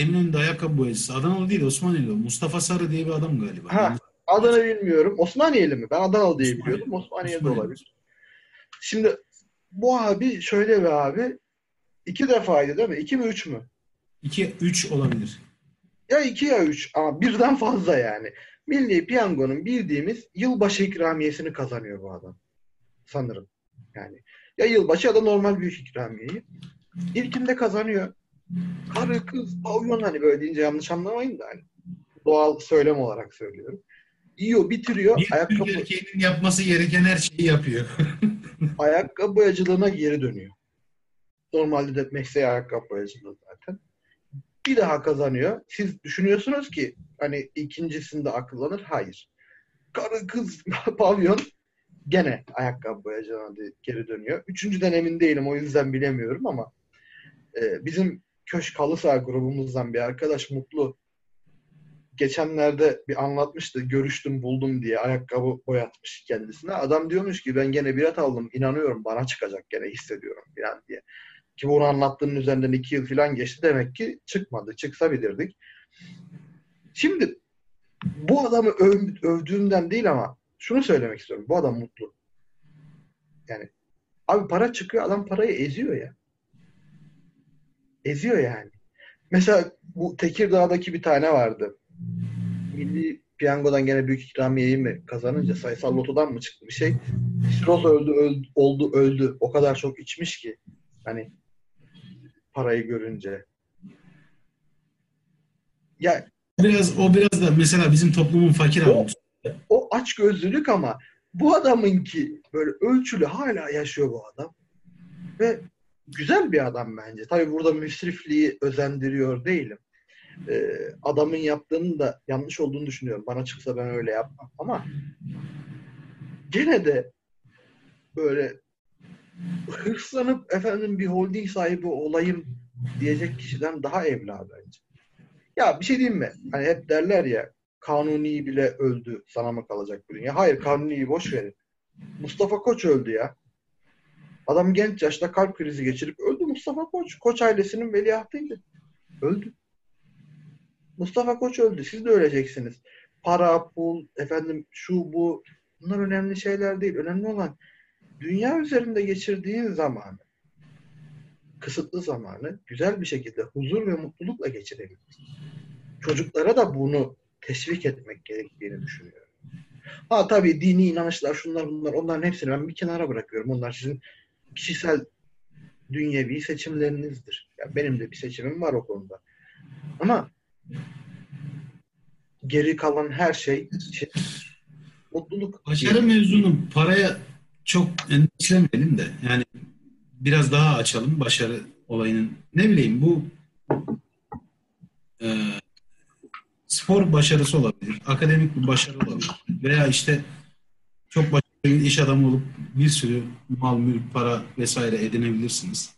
Eminönü'nde 0.00 0.38
ayakkabı 0.38 0.78
boyacısı. 0.78 1.14
Adanalı 1.14 1.50
değil 1.50 1.62
Osmaniyeli 1.62 2.10
Mustafa 2.10 2.60
Sarı 2.60 2.90
diye 2.90 3.06
bir 3.06 3.10
adam 3.10 3.40
galiba. 3.40 3.74
Ha, 3.74 3.96
adını 4.26 4.64
bilmiyorum. 4.64 5.14
Osmaniyeli 5.18 5.76
mi? 5.76 5.86
Ben 5.90 6.00
Adanalı 6.00 6.38
diye 6.38 6.48
Osmaniyeli. 6.54 6.66
biliyordum. 6.66 6.92
Osmaniyeli 6.92 7.44
de 7.44 7.48
olabilir. 7.48 7.94
Şimdi 8.80 9.16
bu 9.72 10.00
abi 10.00 10.40
şöyle 10.42 10.80
bir 10.80 11.06
abi 11.06 11.38
iki 12.06 12.28
defaydı 12.28 12.76
değil 12.76 12.88
mi? 12.88 12.96
İki 12.96 13.16
mi 13.16 13.24
üç 13.26 13.46
mü? 13.46 13.68
İki, 14.22 14.54
üç 14.60 14.92
olabilir. 14.92 15.40
Ya 16.10 16.20
iki 16.20 16.44
ya 16.44 16.64
üç 16.64 16.90
ama 16.94 17.20
birden 17.20 17.56
fazla 17.56 17.96
yani. 17.98 18.32
Milli 18.66 19.06
Piyango'nun 19.06 19.64
bildiğimiz 19.64 20.26
yılbaşı 20.34 20.82
ikramiyesini 20.82 21.52
kazanıyor 21.52 22.02
bu 22.02 22.12
adam. 22.12 22.38
Sanırım. 23.06 23.48
Yani 23.94 24.18
ya 24.58 24.66
yılbaşı 24.66 25.06
ya 25.06 25.14
da 25.14 25.20
normal 25.20 25.58
büyük 25.58 25.80
ikramiyeyi. 25.80 26.44
İlkinde 27.14 27.56
kazanıyor. 27.56 28.14
Karı 28.94 29.26
kız 29.26 29.62
pavyon 29.62 30.00
hani 30.00 30.22
böyle 30.22 30.40
deyince 30.40 30.60
yanlış 30.60 30.90
anlamayın 30.90 31.38
da 31.38 31.44
hani 31.46 31.60
doğal 32.24 32.58
söylem 32.58 32.98
olarak 32.98 33.34
söylüyorum. 33.34 33.82
Yiyor, 34.38 34.70
bitiriyor. 34.70 35.16
Bir 35.16 35.32
ayakkabı... 35.32 35.70
erkeğinin 35.70 36.18
yapması 36.18 36.62
gereken 36.62 37.04
her 37.04 37.16
şeyi 37.16 37.48
yapıyor. 37.48 37.86
ayakkabı 38.78 39.36
boyacılığına 39.36 39.88
geri 39.88 40.20
dönüyor. 40.20 40.50
Normalde 41.52 41.94
de 41.94 42.08
mesleği 42.12 42.46
ayakkabı 42.46 42.90
boyacılığı 42.90 43.36
zaten. 43.44 43.78
Bir 44.66 44.76
daha 44.76 45.02
kazanıyor. 45.02 45.60
Siz 45.68 46.02
düşünüyorsunuz 46.02 46.70
ki 46.70 46.96
hani 47.20 47.50
ikincisinde 47.54 48.30
akıllanır. 48.30 48.80
Hayır. 48.80 49.30
Karı 49.92 50.26
kız 50.26 50.62
pavyon 50.98 51.40
gene 52.08 52.44
ayakkabı 52.54 53.04
boyacılığına 53.04 53.54
geri 53.82 54.08
dönüyor. 54.08 54.44
Üçüncüden 54.46 54.92
emin 54.92 55.20
değilim 55.20 55.48
o 55.48 55.56
yüzden 55.56 55.92
bilemiyorum 55.92 56.46
ama 56.46 56.72
e, 57.60 57.84
bizim 57.84 58.22
Köşk 58.50 58.78
Halı 58.78 58.96
grubumuzdan 58.96 59.94
bir 59.94 59.98
arkadaş 59.98 60.50
Mutlu 60.50 60.98
geçenlerde 62.14 63.02
bir 63.08 63.24
anlatmıştı. 63.24 63.80
Görüştüm 63.80 64.42
buldum 64.42 64.82
diye 64.82 64.98
ayakkabı 64.98 65.60
boyatmış 65.66 66.24
kendisine. 66.28 66.72
Adam 66.72 67.10
diyormuş 67.10 67.42
ki 67.42 67.56
ben 67.56 67.72
gene 67.72 67.96
bilet 67.96 68.18
aldım. 68.18 68.50
inanıyorum 68.52 69.04
bana 69.04 69.26
çıkacak 69.26 69.70
gene 69.70 69.88
hissediyorum 69.88 70.44
falan 70.58 70.82
diye. 70.88 71.02
Ki 71.56 71.68
bunu 71.68 71.84
anlattığının 71.84 72.36
üzerinden 72.36 72.72
iki 72.72 72.94
yıl 72.94 73.06
falan 73.06 73.34
geçti. 73.34 73.62
Demek 73.62 73.94
ki 73.94 74.20
çıkmadı. 74.26 74.76
Çıksa 74.76 75.12
bilirdik. 75.12 75.56
Şimdi 76.94 77.38
bu 78.04 78.40
adamı 78.40 78.70
öv, 78.70 79.08
övdüğümden 79.22 79.90
değil 79.90 80.10
ama 80.10 80.36
şunu 80.58 80.82
söylemek 80.82 81.20
istiyorum. 81.20 81.46
Bu 81.48 81.56
adam 81.56 81.78
mutlu. 81.78 82.14
Yani 83.48 83.68
abi 84.28 84.48
para 84.48 84.72
çıkıyor 84.72 85.04
adam 85.04 85.26
parayı 85.26 85.52
eziyor 85.52 85.96
ya. 85.96 86.19
Eziyor 88.04 88.38
yani. 88.38 88.70
Mesela 89.30 89.72
bu 89.82 90.16
Tekirdağ'daki 90.16 90.94
bir 90.94 91.02
tane 91.02 91.32
vardı. 91.32 91.78
Milli 92.76 93.22
piyangodan 93.38 93.86
gene 93.86 94.06
büyük 94.06 94.22
ikramiyeyi 94.22 94.76
mi 94.76 95.02
kazanınca 95.06 95.54
sayısal 95.54 95.96
lotodan 95.96 96.32
mı 96.32 96.40
çıktı 96.40 96.66
bir 96.66 96.72
şey. 96.72 96.96
Siros 97.58 97.84
öldü, 97.84 98.10
öldü, 98.10 98.48
oldu, 98.54 98.92
öldü. 98.92 99.36
O 99.40 99.52
kadar 99.52 99.74
çok 99.74 99.98
içmiş 99.98 100.38
ki. 100.38 100.56
Hani 101.04 101.32
parayı 102.52 102.86
görünce. 102.86 103.44
Ya 106.00 106.26
biraz 106.60 106.98
o 106.98 107.14
biraz 107.14 107.42
da 107.42 107.50
mesela 107.58 107.92
bizim 107.92 108.12
toplumun 108.12 108.52
fakir 108.52 108.86
o, 108.86 109.06
o 109.68 109.88
aç 109.90 110.14
gözlülük 110.14 110.68
ama 110.68 110.98
bu 111.34 111.54
adamınki 111.54 112.42
böyle 112.52 112.70
ölçülü 112.80 113.24
hala 113.24 113.70
yaşıyor 113.70 114.08
bu 114.08 114.22
adam. 114.34 114.54
Ve 115.40 115.60
güzel 116.16 116.52
bir 116.52 116.66
adam 116.66 116.96
bence. 116.96 117.22
Tabii 117.30 117.52
burada 117.52 117.72
müsrifliği 117.72 118.58
özendiriyor 118.62 119.44
değilim. 119.44 119.78
Ee, 120.48 120.72
adamın 121.02 121.36
yaptığının 121.36 121.98
da 121.98 122.20
yanlış 122.28 122.60
olduğunu 122.60 122.86
düşünüyorum. 122.86 123.24
Bana 123.26 123.44
çıksa 123.44 123.76
ben 123.76 123.90
öyle 123.90 124.10
yapmam. 124.10 124.50
Ama 124.58 124.84
gene 126.50 126.84
de 126.84 127.12
böyle 128.16 128.60
hırslanıp 129.70 130.54
efendim 130.54 130.98
bir 130.98 131.06
holding 131.06 131.50
sahibi 131.50 131.86
olayım 131.86 132.44
diyecek 133.00 133.38
kişiden 133.38 133.82
daha 133.82 134.06
evla 134.06 134.46
bence. 134.50 134.80
Ya 135.56 135.80
bir 135.80 135.84
şey 135.84 135.98
diyeyim 135.98 136.18
mi? 136.18 136.32
Hani 136.52 136.66
hep 136.66 136.88
derler 136.88 137.24
ya 137.24 137.50
Kanuni 137.80 138.46
bile 138.46 138.68
öldü 138.68 139.24
sana 139.28 139.52
mı 139.52 139.66
kalacak 139.66 140.02
bu 140.10 140.14
dünya? 140.14 140.34
Hayır 140.34 140.60
Kanuni'yi 140.60 141.08
boş 141.08 141.32
verin. 141.32 141.54
Mustafa 142.20 142.56
Koç 142.56 142.84
öldü 142.84 143.10
ya. 143.10 143.36
Adam 144.50 144.74
genç 144.74 145.02
yaşta 145.02 145.32
kalp 145.32 145.56
krizi 145.56 145.84
geçirip 145.84 146.20
öldü 146.20 146.44
Mustafa 146.44 146.84
Koç. 146.84 147.18
Koç 147.18 147.42
ailesinin 147.42 147.92
veliahtıydı. 147.92 148.60
Öldü. 149.22 149.52
Mustafa 150.98 151.38
Koç 151.38 151.58
öldü. 151.58 151.84
Siz 151.84 152.04
de 152.04 152.10
öleceksiniz. 152.10 152.82
Para, 153.22 153.68
pul, 153.68 154.06
efendim 154.16 154.66
şu 154.70 154.94
bu 154.94 155.42
bunlar 155.80 155.98
önemli 155.98 156.40
şeyler 156.40 156.80
değil. 156.80 156.96
Önemli 156.96 157.26
olan 157.26 157.56
dünya 158.20 158.58
üzerinde 158.58 159.02
geçirdiğin 159.02 159.68
zamanı 159.68 160.18
kısıtlı 161.60 162.02
zamanı 162.02 162.58
güzel 162.66 163.00
bir 163.00 163.06
şekilde 163.06 163.42
huzur 163.42 163.86
ve 163.86 163.94
mutlulukla 163.94 164.48
geçirebilmek. 164.48 165.20
Çocuklara 166.00 166.56
da 166.56 166.74
bunu 166.74 167.16
teşvik 167.40 167.86
etmek 167.86 168.24
gerektiğini 168.24 168.82
düşünüyorum. 168.82 169.28
Ha 170.08 170.26
tabii 170.26 170.60
dini 170.60 170.86
inanışlar, 170.86 171.34
şunlar 171.34 171.66
bunlar, 171.66 171.92
onların 171.92 172.26
hepsini 172.26 172.50
ben 172.50 172.68
bir 172.68 172.74
kenara 172.74 173.08
bırakıyorum. 173.08 173.50
Onlar 173.50 173.72
sizin 173.72 174.00
kişisel 174.54 175.04
dünyevi 175.92 176.40
seçimlerinizdir. 176.40 177.50
Ya 177.58 177.74
benim 177.74 178.00
de 178.00 178.10
bir 178.10 178.16
seçimim 178.16 178.62
var 178.62 178.72
o 178.72 178.86
konuda. 178.86 179.20
Ama 180.00 180.30
geri 182.46 182.76
kalan 182.76 183.10
her 183.10 183.32
şey 183.32 183.68
için 183.88 184.08
mutluluk. 185.12 185.66
Başarı 185.66 186.02
mezunu 186.02 186.56
paraya 186.74 187.16
çok 187.64 187.88
endişelenmeyelim 188.10 188.98
de 188.98 189.06
yani 189.28 189.44
biraz 190.20 190.52
daha 190.52 190.76
açalım 190.76 191.20
başarı 191.20 191.60
olayının. 191.88 192.32
Ne 192.54 192.70
bileyim 192.70 193.02
bu 193.02 193.24
e, 195.22 195.28
spor 196.66 197.12
başarısı 197.12 197.58
olabilir, 197.58 198.02
akademik 198.06 198.56
bir 198.56 198.66
başarı 198.66 198.98
olabilir 198.98 199.30
veya 199.48 199.86
işte 199.86 200.24
çok 201.08 201.24
başarılı 201.24 201.49
iş 201.64 201.98
adamı 201.98 202.28
olup 202.28 202.42
bir 202.74 202.88
sürü 202.88 203.22
mal, 203.48 203.78
mülk, 203.78 204.14
para 204.14 204.42
vesaire 204.58 205.04
edinebilirsiniz. 205.04 205.94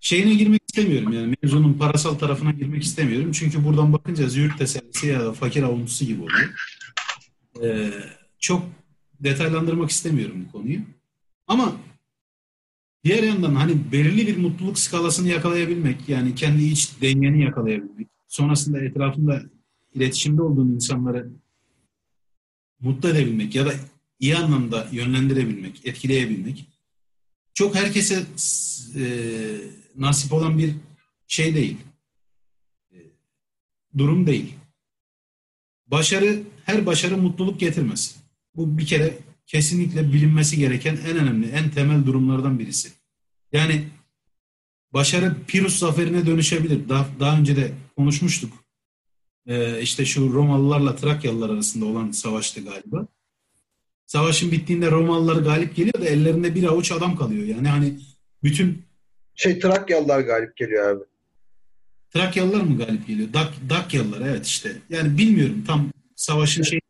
Şeyine 0.00 0.34
girmek 0.34 0.62
istemiyorum 0.68 1.12
yani 1.12 1.34
mevzunun 1.42 1.72
parasal 1.72 2.14
tarafına 2.14 2.50
girmek 2.50 2.82
istemiyorum. 2.82 3.32
Çünkü 3.32 3.64
buradan 3.64 3.92
bakınca 3.92 4.28
züğürt 4.28 4.58
tesellisi 4.58 5.06
ya 5.06 5.20
da 5.20 5.32
fakir 5.32 5.62
avuntusu 5.62 6.04
gibi 6.04 6.22
oluyor. 6.22 6.54
Ee, 7.62 7.92
çok 8.38 8.62
detaylandırmak 9.20 9.90
istemiyorum 9.90 10.44
bu 10.48 10.52
konuyu. 10.52 10.80
Ama 11.46 11.76
diğer 13.04 13.22
yandan 13.22 13.54
hani 13.54 13.92
belirli 13.92 14.26
bir 14.26 14.36
mutluluk 14.36 14.78
skalasını 14.78 15.28
yakalayabilmek, 15.28 16.08
yani 16.08 16.34
kendi 16.34 16.64
iç 16.64 16.90
dengeni 17.00 17.42
yakalayabilmek, 17.42 18.08
sonrasında 18.28 18.80
etrafında 18.80 19.42
iletişimde 19.94 20.42
olduğun 20.42 20.68
insanları 20.68 21.28
mutlu 22.82 23.08
edebilmek 23.08 23.54
ya 23.54 23.66
da 23.66 23.74
iyi 24.20 24.36
anlamda 24.36 24.88
yönlendirebilmek, 24.92 25.86
etkileyebilmek 25.86 26.66
çok 27.54 27.74
herkese 27.74 28.24
e, 28.96 29.04
nasip 29.96 30.32
olan 30.32 30.58
bir 30.58 30.74
şey 31.26 31.54
değil. 31.54 31.76
E, 32.92 32.96
durum 33.98 34.26
değil. 34.26 34.54
Başarı, 35.86 36.42
her 36.64 36.86
başarı 36.86 37.16
mutluluk 37.16 37.60
getirmez. 37.60 38.16
Bu 38.56 38.78
bir 38.78 38.86
kere 38.86 39.18
kesinlikle 39.46 40.12
bilinmesi 40.12 40.56
gereken 40.56 40.96
en 40.96 41.16
önemli, 41.16 41.46
en 41.46 41.70
temel 41.70 42.06
durumlardan 42.06 42.58
birisi. 42.58 42.92
Yani 43.52 43.88
başarı 44.92 45.36
Pirus 45.46 45.78
zaferine 45.78 46.26
dönüşebilir. 46.26 46.88
Daha, 46.88 47.08
daha 47.20 47.38
önce 47.38 47.56
de 47.56 47.72
konuşmuştuk. 47.96 48.61
Ee, 49.46 49.80
işte 49.80 50.04
şu 50.04 50.32
Romalılarla 50.32 50.96
Trakyalılar 50.96 51.50
arasında 51.50 51.84
olan 51.84 52.10
savaştı 52.10 52.60
galiba. 52.64 53.06
Savaşın 54.06 54.52
bittiğinde 54.52 54.90
Romalılar 54.90 55.42
galip 55.42 55.76
geliyor 55.76 56.00
da 56.00 56.04
ellerinde 56.04 56.54
bir 56.54 56.64
avuç 56.64 56.92
adam 56.92 57.16
kalıyor. 57.16 57.44
Yani 57.44 57.68
hani 57.68 57.98
bütün 58.42 58.82
şey 59.34 59.58
Trakyalılar 59.58 60.20
galip 60.20 60.56
geliyor 60.56 60.96
abi. 60.96 61.04
Trakyalılar 62.10 62.60
mı 62.60 62.78
galip 62.78 63.06
geliyor? 63.06 63.28
Dak, 63.32 63.52
Dakyalılar 63.70 64.20
evet 64.20 64.46
işte. 64.46 64.72
Yani 64.90 65.18
bilmiyorum 65.18 65.64
tam 65.66 65.90
savaşın 66.16 66.62
şey 66.62 66.80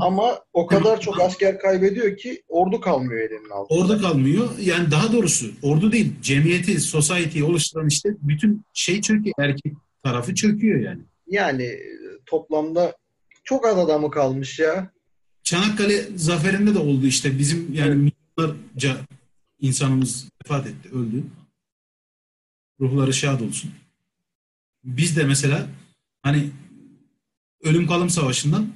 ama 0.00 0.38
o 0.52 0.66
kadar 0.66 1.00
çok 1.00 1.20
asker 1.20 1.58
kaybediyor 1.58 2.16
ki 2.16 2.42
ordu 2.48 2.80
kalmıyor 2.80 3.20
elinin 3.20 3.50
altında. 3.50 3.80
Ordu 3.80 4.02
kalmıyor. 4.02 4.48
Yani 4.60 4.90
daha 4.90 5.12
doğrusu 5.12 5.46
ordu 5.62 5.92
değil, 5.92 6.12
cemiyeti, 6.22 6.80
society'yi 6.80 7.44
oluşturan 7.44 7.88
işte 7.88 8.08
bütün 8.22 8.62
şey 8.72 9.00
çöküyor. 9.00 9.34
Erkek 9.38 9.72
tarafı 10.04 10.34
çöküyor 10.34 10.80
yani. 10.80 11.00
Yani 11.26 11.78
toplamda 12.26 12.96
çok 13.44 13.66
az 13.66 13.78
adamı 13.78 14.10
kalmış 14.10 14.58
ya. 14.58 14.90
Çanakkale 15.42 16.18
zaferinde 16.18 16.74
de 16.74 16.78
oldu 16.78 17.06
işte. 17.06 17.38
Bizim 17.38 17.74
yani 17.74 17.88
evet. 17.88 18.12
milyonlarca 18.38 18.96
insanımız 19.60 20.28
vefat 20.44 20.66
etti, 20.66 20.88
öldü. 20.88 21.24
Ruhları 22.80 23.14
şad 23.14 23.40
olsun. 23.40 23.70
Biz 24.84 25.16
de 25.16 25.24
mesela 25.24 25.66
hani 26.22 26.50
ölüm 27.62 27.86
kalım 27.86 28.10
savaşından 28.10 28.72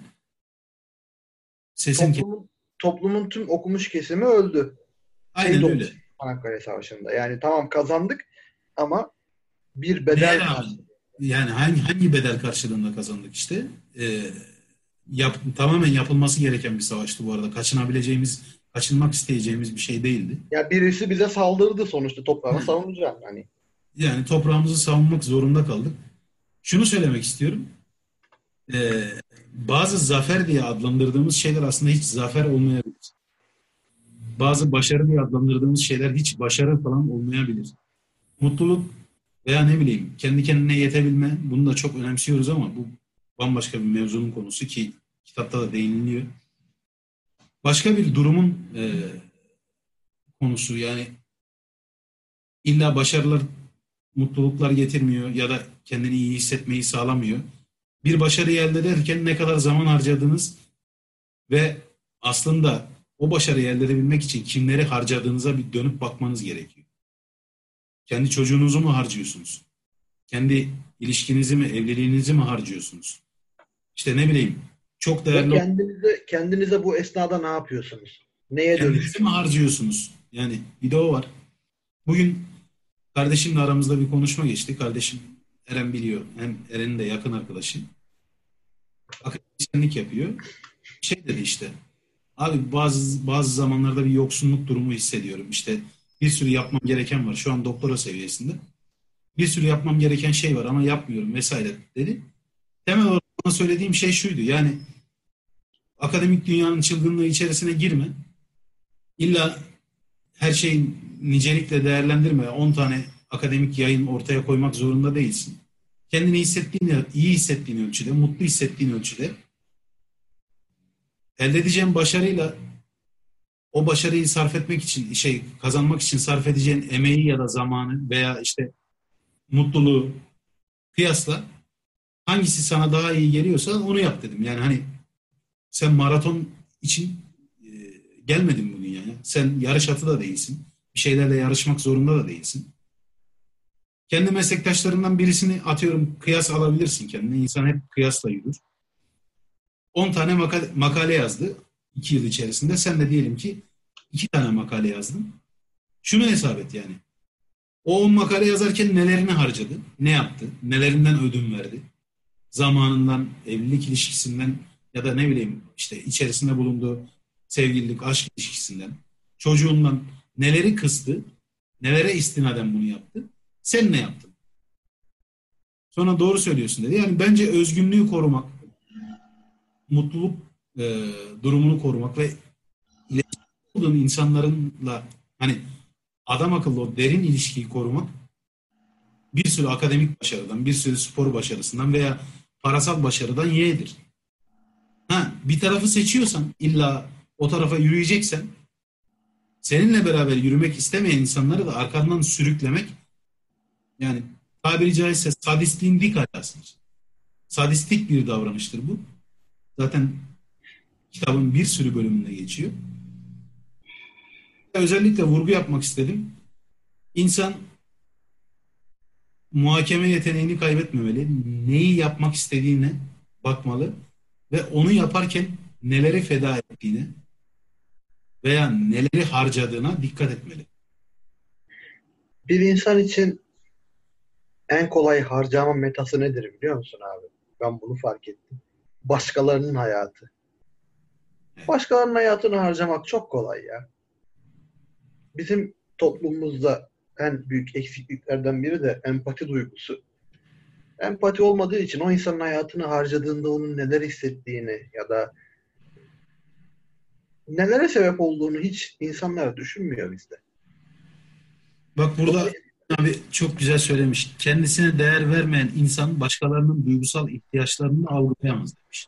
sesin 1.75 2.13
toplumun, 2.13 2.49
toplumun 2.79 3.29
tüm 3.29 3.51
okumuş 3.51 3.89
kesimi 3.89 4.25
öldü. 4.25 4.77
Aynen 5.35 5.63
öyle. 5.63 5.89
Çanakkale 6.21 6.61
Savaşı'nda. 6.61 7.13
Yani 7.13 7.41
tamam 7.41 7.69
kazandık 7.69 8.27
ama 8.77 9.11
bir 9.77 10.07
bedel 10.07 10.41
yani 11.21 11.51
hangi 11.51 11.81
hangi 11.81 12.13
bedel 12.13 12.41
karşılığında 12.41 12.95
kazandık 12.95 13.35
işte? 13.35 13.67
Ee, 13.99 14.21
yap, 15.13 15.39
tamamen 15.57 15.93
yapılması 15.93 16.41
gereken 16.41 16.75
bir 16.75 16.83
savaştı 16.83 17.27
bu 17.27 17.33
arada. 17.33 17.51
Kaçınabileceğimiz, 17.51 18.43
kaçınmak 18.73 19.15
isteyeceğimiz 19.15 19.75
bir 19.75 19.81
şey 19.81 20.03
değildi. 20.03 20.39
Ya 20.51 20.71
birisi 20.71 21.11
bize 21.11 21.29
saldırdı 21.29 21.87
sonuçta 21.87 22.25
toprağını 22.25 22.63
savunacağım 22.63 23.17
hani. 23.25 23.45
Yani 23.97 24.25
toprağımızı 24.25 24.77
savunmak 24.77 25.25
zorunda 25.25 25.65
kaldık. 25.65 25.93
Şunu 26.63 26.87
söylemek 26.87 27.25
istiyorum. 27.25 27.69
Ee, 28.75 29.05
bazı 29.53 29.99
zafer 29.99 30.47
diye 30.47 30.63
adlandırdığımız 30.63 31.37
şeyler 31.37 31.63
aslında 31.63 31.93
hiç 31.93 32.05
zafer 32.05 32.45
olmayabilir. 32.45 33.13
Bazı 34.39 34.73
başarı 34.73 35.09
diye 35.09 35.21
adlandırdığımız 35.21 35.81
şeyler 35.81 36.11
hiç 36.11 36.39
başarı 36.39 36.83
falan 36.83 37.11
olmayabilir. 37.11 37.75
Mutluluk 38.41 38.91
veya 39.47 39.65
ne 39.65 39.81
bileyim 39.81 40.15
kendi 40.19 40.43
kendine 40.43 40.79
yetebilme 40.79 41.37
bunu 41.43 41.71
da 41.71 41.75
çok 41.75 41.97
önemsiyoruz 41.97 42.49
ama 42.49 42.77
bu 42.77 42.89
bambaşka 43.39 43.79
bir 43.79 43.85
mevzunun 43.85 44.31
konusu 44.31 44.67
ki 44.67 44.93
kitapta 45.25 45.61
da 45.61 45.73
değiniliyor. 45.73 46.23
Başka 47.65 47.97
bir 47.97 48.15
durumun 48.15 48.59
e, 48.77 48.93
konusu 50.41 50.77
yani 50.77 51.07
illa 52.65 52.97
başarılar 52.97 53.43
mutluluklar 54.17 54.71
getirmiyor 54.71 55.31
ya 55.31 55.51
da 55.51 55.63
kendini 55.85 56.15
iyi 56.15 56.35
hissetmeyi 56.35 56.83
sağlamıyor. 56.83 57.39
Bir 58.05 58.21
başarı 58.21 58.53
elde 58.53 58.79
ederken 58.79 59.25
ne 59.25 59.37
kadar 59.37 59.57
zaman 59.57 59.87
harcadınız 59.87 60.59
ve 61.51 61.77
aslında 62.21 62.89
o 63.19 63.31
başarıyı 63.31 63.69
elde 63.69 63.85
edebilmek 63.85 64.23
için 64.23 64.45
kimleri 64.45 64.85
harcadığınıza 64.85 65.59
bir 65.59 65.73
dönüp 65.73 66.01
bakmanız 66.01 66.43
gerekiyor. 66.43 66.76
Kendi 68.07 68.31
çocuğunuzu 68.31 68.81
mu 68.81 68.97
harcıyorsunuz? 68.97 69.63
Kendi 70.27 70.69
ilişkinizi 71.01 71.57
mi, 71.57 71.67
evliliğinizi 71.67 72.33
mi 72.33 72.43
harcıyorsunuz? 72.43 73.21
İşte 73.97 74.17
ne 74.17 74.29
bileyim 74.29 74.59
çok 74.99 75.27
değerli... 75.27 75.53
Ve 75.53 75.57
kendinize, 75.57 76.25
kendinize 76.29 76.85
bu 76.85 76.97
esnada 76.97 77.39
ne 77.39 77.47
yapıyorsunuz? 77.47 78.27
Neye 78.51 78.77
Kendinizi 78.77 79.23
mi 79.23 79.29
harcıyorsunuz? 79.29 80.15
Yani 80.33 80.61
bir 80.83 80.91
de 80.91 80.97
o 80.97 81.13
var. 81.13 81.27
Bugün 82.07 82.39
kardeşimle 83.15 83.61
aramızda 83.61 84.01
bir 84.01 84.11
konuşma 84.11 84.47
geçti. 84.47 84.77
Kardeşim 84.77 85.21
Eren 85.67 85.93
biliyor. 85.93 86.21
Hem 86.39 86.59
Eren'in 86.71 86.99
de 86.99 87.05
yakın 87.05 87.33
arkadaşı. 87.33 87.79
Akademisyenlik 89.25 89.97
yapıyor. 89.97 90.35
Şey 91.01 91.25
dedi 91.25 91.41
işte. 91.41 91.71
Abi 92.37 92.73
bazı 92.73 93.27
bazı 93.27 93.55
zamanlarda 93.55 94.05
bir 94.05 94.11
yoksunluk 94.11 94.67
durumu 94.67 94.93
hissediyorum. 94.93 95.47
İşte 95.51 95.81
bir 96.21 96.31
sürü 96.31 96.49
yapmam 96.49 96.81
gereken 96.85 97.29
var. 97.29 97.35
Şu 97.35 97.53
an 97.53 97.65
doktora 97.65 97.97
seviyesinde. 97.97 98.53
Bir 99.39 99.47
sürü 99.47 99.67
yapmam 99.67 100.01
gereken 100.01 100.33
şey 100.33 100.57
var 100.57 100.65
ama 100.65 100.83
yapmıyorum 100.83 101.35
vesaire 101.35 101.71
dedi. 101.97 102.23
Temel 102.87 103.07
olarak 103.07 103.23
söylediğim 103.51 103.95
şey 103.95 104.13
şuydu. 104.13 104.41
Yani 104.41 104.73
akademik 105.99 106.47
dünyanın 106.47 106.81
çılgınlığı 106.81 107.27
içerisine 107.27 107.73
girme. 107.73 108.09
İlla 109.19 109.59
her 110.35 110.53
şeyi 110.53 110.91
nicelikle 111.23 111.85
değerlendirme. 111.85 112.49
10 112.49 112.73
tane 112.73 113.05
akademik 113.31 113.79
yayın 113.79 114.07
ortaya 114.07 114.47
koymak 114.47 114.77
zorunda 114.77 115.15
değilsin. 115.15 115.59
Kendini 116.11 116.39
hissettiğin, 116.39 117.05
iyi 117.15 117.33
hissettiğin 117.33 117.89
ölçüde, 117.89 118.11
mutlu 118.11 118.45
hissettiğin 118.45 118.93
ölçüde 118.93 119.31
elde 121.39 121.59
edeceğin 121.59 121.95
başarıyla 121.95 122.55
o 123.77 123.87
başarıyı 123.87 124.29
sarf 124.29 124.55
etmek 124.55 124.83
için, 124.83 125.13
şey 125.13 125.43
kazanmak 125.63 126.01
için 126.03 126.19
sarf 126.19 126.47
edeceğin 126.47 126.89
emeği 126.91 127.27
ya 127.27 127.39
da 127.39 127.47
zamanı 127.47 128.11
veya 128.11 128.41
işte 128.41 128.73
mutluluğu 129.51 130.13
kıyasla 130.93 131.45
hangisi 132.27 132.63
sana 132.63 132.93
daha 132.93 133.13
iyi 133.13 133.31
geliyorsa 133.31 133.83
onu 133.83 134.01
yap 134.01 134.23
dedim. 134.23 134.43
Yani 134.43 134.61
hani 134.61 134.83
sen 135.71 135.93
maraton 135.93 136.49
için 136.83 137.21
e, 137.63 137.69
gelmedin 138.27 138.79
bu 138.79 138.83
dünyaya. 138.83 139.15
Sen 139.23 139.61
yarış 139.61 139.89
atı 139.89 140.07
da 140.07 140.21
değilsin. 140.21 140.65
Bir 140.95 141.01
şeylerle 141.01 141.37
yarışmak 141.37 141.81
zorunda 141.81 142.17
da 142.17 142.29
değilsin. 142.29 142.69
Kendi 144.09 144.31
meslektaşlarından 144.31 145.19
birisini 145.19 145.63
atıyorum 145.63 146.17
kıyas 146.21 146.51
alabilirsin 146.51 147.09
kendine. 147.09 147.39
İnsan 147.39 147.67
hep 147.67 147.91
kıyasla 147.91 148.31
yürür. 148.31 148.57
10 149.95 150.13
tane 150.13 150.35
makale, 150.35 150.67
makale 150.75 151.15
yazdı 151.15 151.57
2 151.97 152.15
yıl 152.15 152.25
içerisinde. 152.25 152.77
Sen 152.77 153.01
de 153.01 153.11
diyelim 153.11 153.37
ki 153.37 153.63
2 154.13 154.29
tane 154.29 154.51
makale 154.51 154.89
yazdın. 154.89 155.33
Şunu 156.03 156.27
hesap 156.27 156.59
et 156.59 156.75
yani. 156.75 156.97
O 157.85 158.03
10 158.05 158.13
makale 158.13 158.47
yazarken 158.47 158.97
nelerini 158.97 159.31
harcadı, 159.31 159.75
ne 160.01 160.11
yaptı, 160.11 160.47
nelerinden 160.63 161.21
ödün 161.21 161.59
verdi. 161.59 161.83
Zamanından, 162.51 163.29
evlilik 163.47 163.89
ilişkisinden 163.89 164.59
ya 164.95 165.05
da 165.05 165.15
ne 165.15 165.29
bileyim 165.29 165.63
işte 165.77 166.05
içerisinde 166.05 166.57
bulunduğu 166.57 167.01
sevgililik, 167.49 168.03
aşk 168.03 168.29
ilişkisinden, 168.37 168.91
çocuğundan 169.39 170.03
neleri 170.39 170.75
kıstı, 170.75 171.25
nelere 171.81 172.15
istinaden 172.15 172.75
bunu 172.75 172.85
yaptı, 172.85 173.25
sen 173.63 173.93
ne 173.93 174.01
yaptın? 174.01 174.31
Sonra 175.91 176.19
doğru 176.19 176.39
söylüyorsun 176.39 176.85
dedi. 176.85 176.95
Yani 176.95 177.19
bence 177.19 177.51
özgünlüğü 177.51 178.07
korumak, 178.07 178.45
mutluluk 179.91 180.46
e, 180.79 181.07
durumunu 181.43 181.83
korumak 181.83 182.19
ve 182.19 182.33
iletişim 183.11 183.43
olduğun 183.75 183.97
insanlarınla 183.97 185.03
hani 185.39 185.59
adam 186.27 186.53
akıllı 186.53 186.81
o 186.81 186.97
derin 186.97 187.23
ilişkiyi 187.23 187.69
korumak 187.69 188.09
bir 189.35 189.49
sürü 189.49 189.67
akademik 189.67 190.21
başarıdan, 190.21 190.67
bir 190.67 190.73
sürü 190.73 190.97
spor 190.97 191.35
başarısından 191.35 191.93
veya 191.93 192.21
parasal 192.63 193.03
başarıdan 193.03 193.47
yeğdir. 193.47 193.97
Ha, 195.09 195.33
bir 195.45 195.61
tarafı 195.61 195.89
seçiyorsan 195.89 196.55
illa 196.59 197.07
o 197.39 197.49
tarafa 197.49 197.77
yürüyeceksen 197.77 198.43
seninle 199.61 200.07
beraber 200.07 200.37
yürümek 200.37 200.79
istemeyen 200.79 201.19
insanları 201.19 201.67
da 201.67 201.77
arkandan 201.77 202.21
sürüklemek 202.21 202.89
yani 203.99 204.23
tabiri 204.63 204.95
caizse 204.95 205.31
sadistliğin 205.41 206.01
dik 206.01 206.17
ayasıdır. 206.17 206.75
Sadistik 207.49 208.11
bir 208.11 208.27
davranıştır 208.27 208.89
bu. 208.89 208.99
Zaten 209.79 210.13
kitabın 211.21 211.55
bir 211.55 211.65
sürü 211.65 211.95
bölümünde 211.95 212.35
geçiyor. 212.35 212.71
Özellikle 214.75 215.23
vurgu 215.23 215.51
yapmak 215.51 215.83
istedim. 215.83 216.33
İnsan 217.15 217.55
muhakeme 219.53 220.09
yeteneğini 220.09 220.59
kaybetmemeli. 220.59 221.29
Neyi 221.71 221.97
yapmak 221.97 222.35
istediğine 222.35 222.93
bakmalı 223.45 223.93
ve 224.53 224.65
onu 224.65 224.93
yaparken 224.93 225.47
neleri 225.83 226.23
feda 226.23 226.59
ettiğine 226.59 227.07
veya 228.45 228.71
neleri 228.71 229.25
harcadığına 229.25 230.03
dikkat 230.03 230.33
etmeli. 230.33 230.67
Bir 232.49 232.61
insan 232.61 232.99
için 232.99 233.41
en 234.69 234.89
kolay 234.89 235.21
harcama 235.21 235.73
metası 235.73 236.21
nedir 236.21 236.53
biliyor 236.55 236.77
musun 236.77 237.01
abi? 237.01 237.27
Ben 237.61 237.81
bunu 237.81 237.97
fark 237.97 238.29
ettim. 238.29 238.59
Başkalarının 239.05 239.75
hayatı. 239.75 240.31
Başkalarının 241.69 242.15
hayatını 242.15 242.57
harcamak 242.57 243.07
çok 243.07 243.31
kolay 243.31 243.65
ya. 243.65 243.89
Bizim 245.37 245.75
toplumumuzda 245.99 246.91
en 247.19 247.51
büyük 247.51 247.77
eksikliklerden 247.77 248.63
biri 248.63 248.83
de 248.83 249.01
empati 249.05 249.49
duygusu. 249.49 250.03
Empati 250.99 251.43
olmadığı 251.43 251.79
için 251.79 252.01
o 252.01 252.11
insanın 252.13 252.41
hayatını 252.41 252.85
harcadığında 252.87 253.51
onun 253.51 253.77
neler 253.77 254.01
hissettiğini 254.01 254.91
ya 254.93 255.09
da 255.09 255.33
nelere 257.49 257.89
sebep 257.89 258.21
olduğunu 258.21 258.59
hiç 258.59 258.97
insanlar 259.01 259.57
düşünmüyor 259.57 260.13
bizde. 260.13 260.35
Bak 261.97 262.19
burada 262.19 262.53
abi 262.99 263.17
çok 263.31 263.59
güzel 263.59 263.79
söylemiş. 263.79 264.37
Kendisine 264.39 264.99
değer 264.99 265.31
vermeyen 265.31 265.71
insan 265.77 266.21
başkalarının 266.21 266.87
duygusal 266.87 267.29
ihtiyaçlarını 267.29 268.09
algılayamaz 268.09 268.75
demiş. 268.77 269.07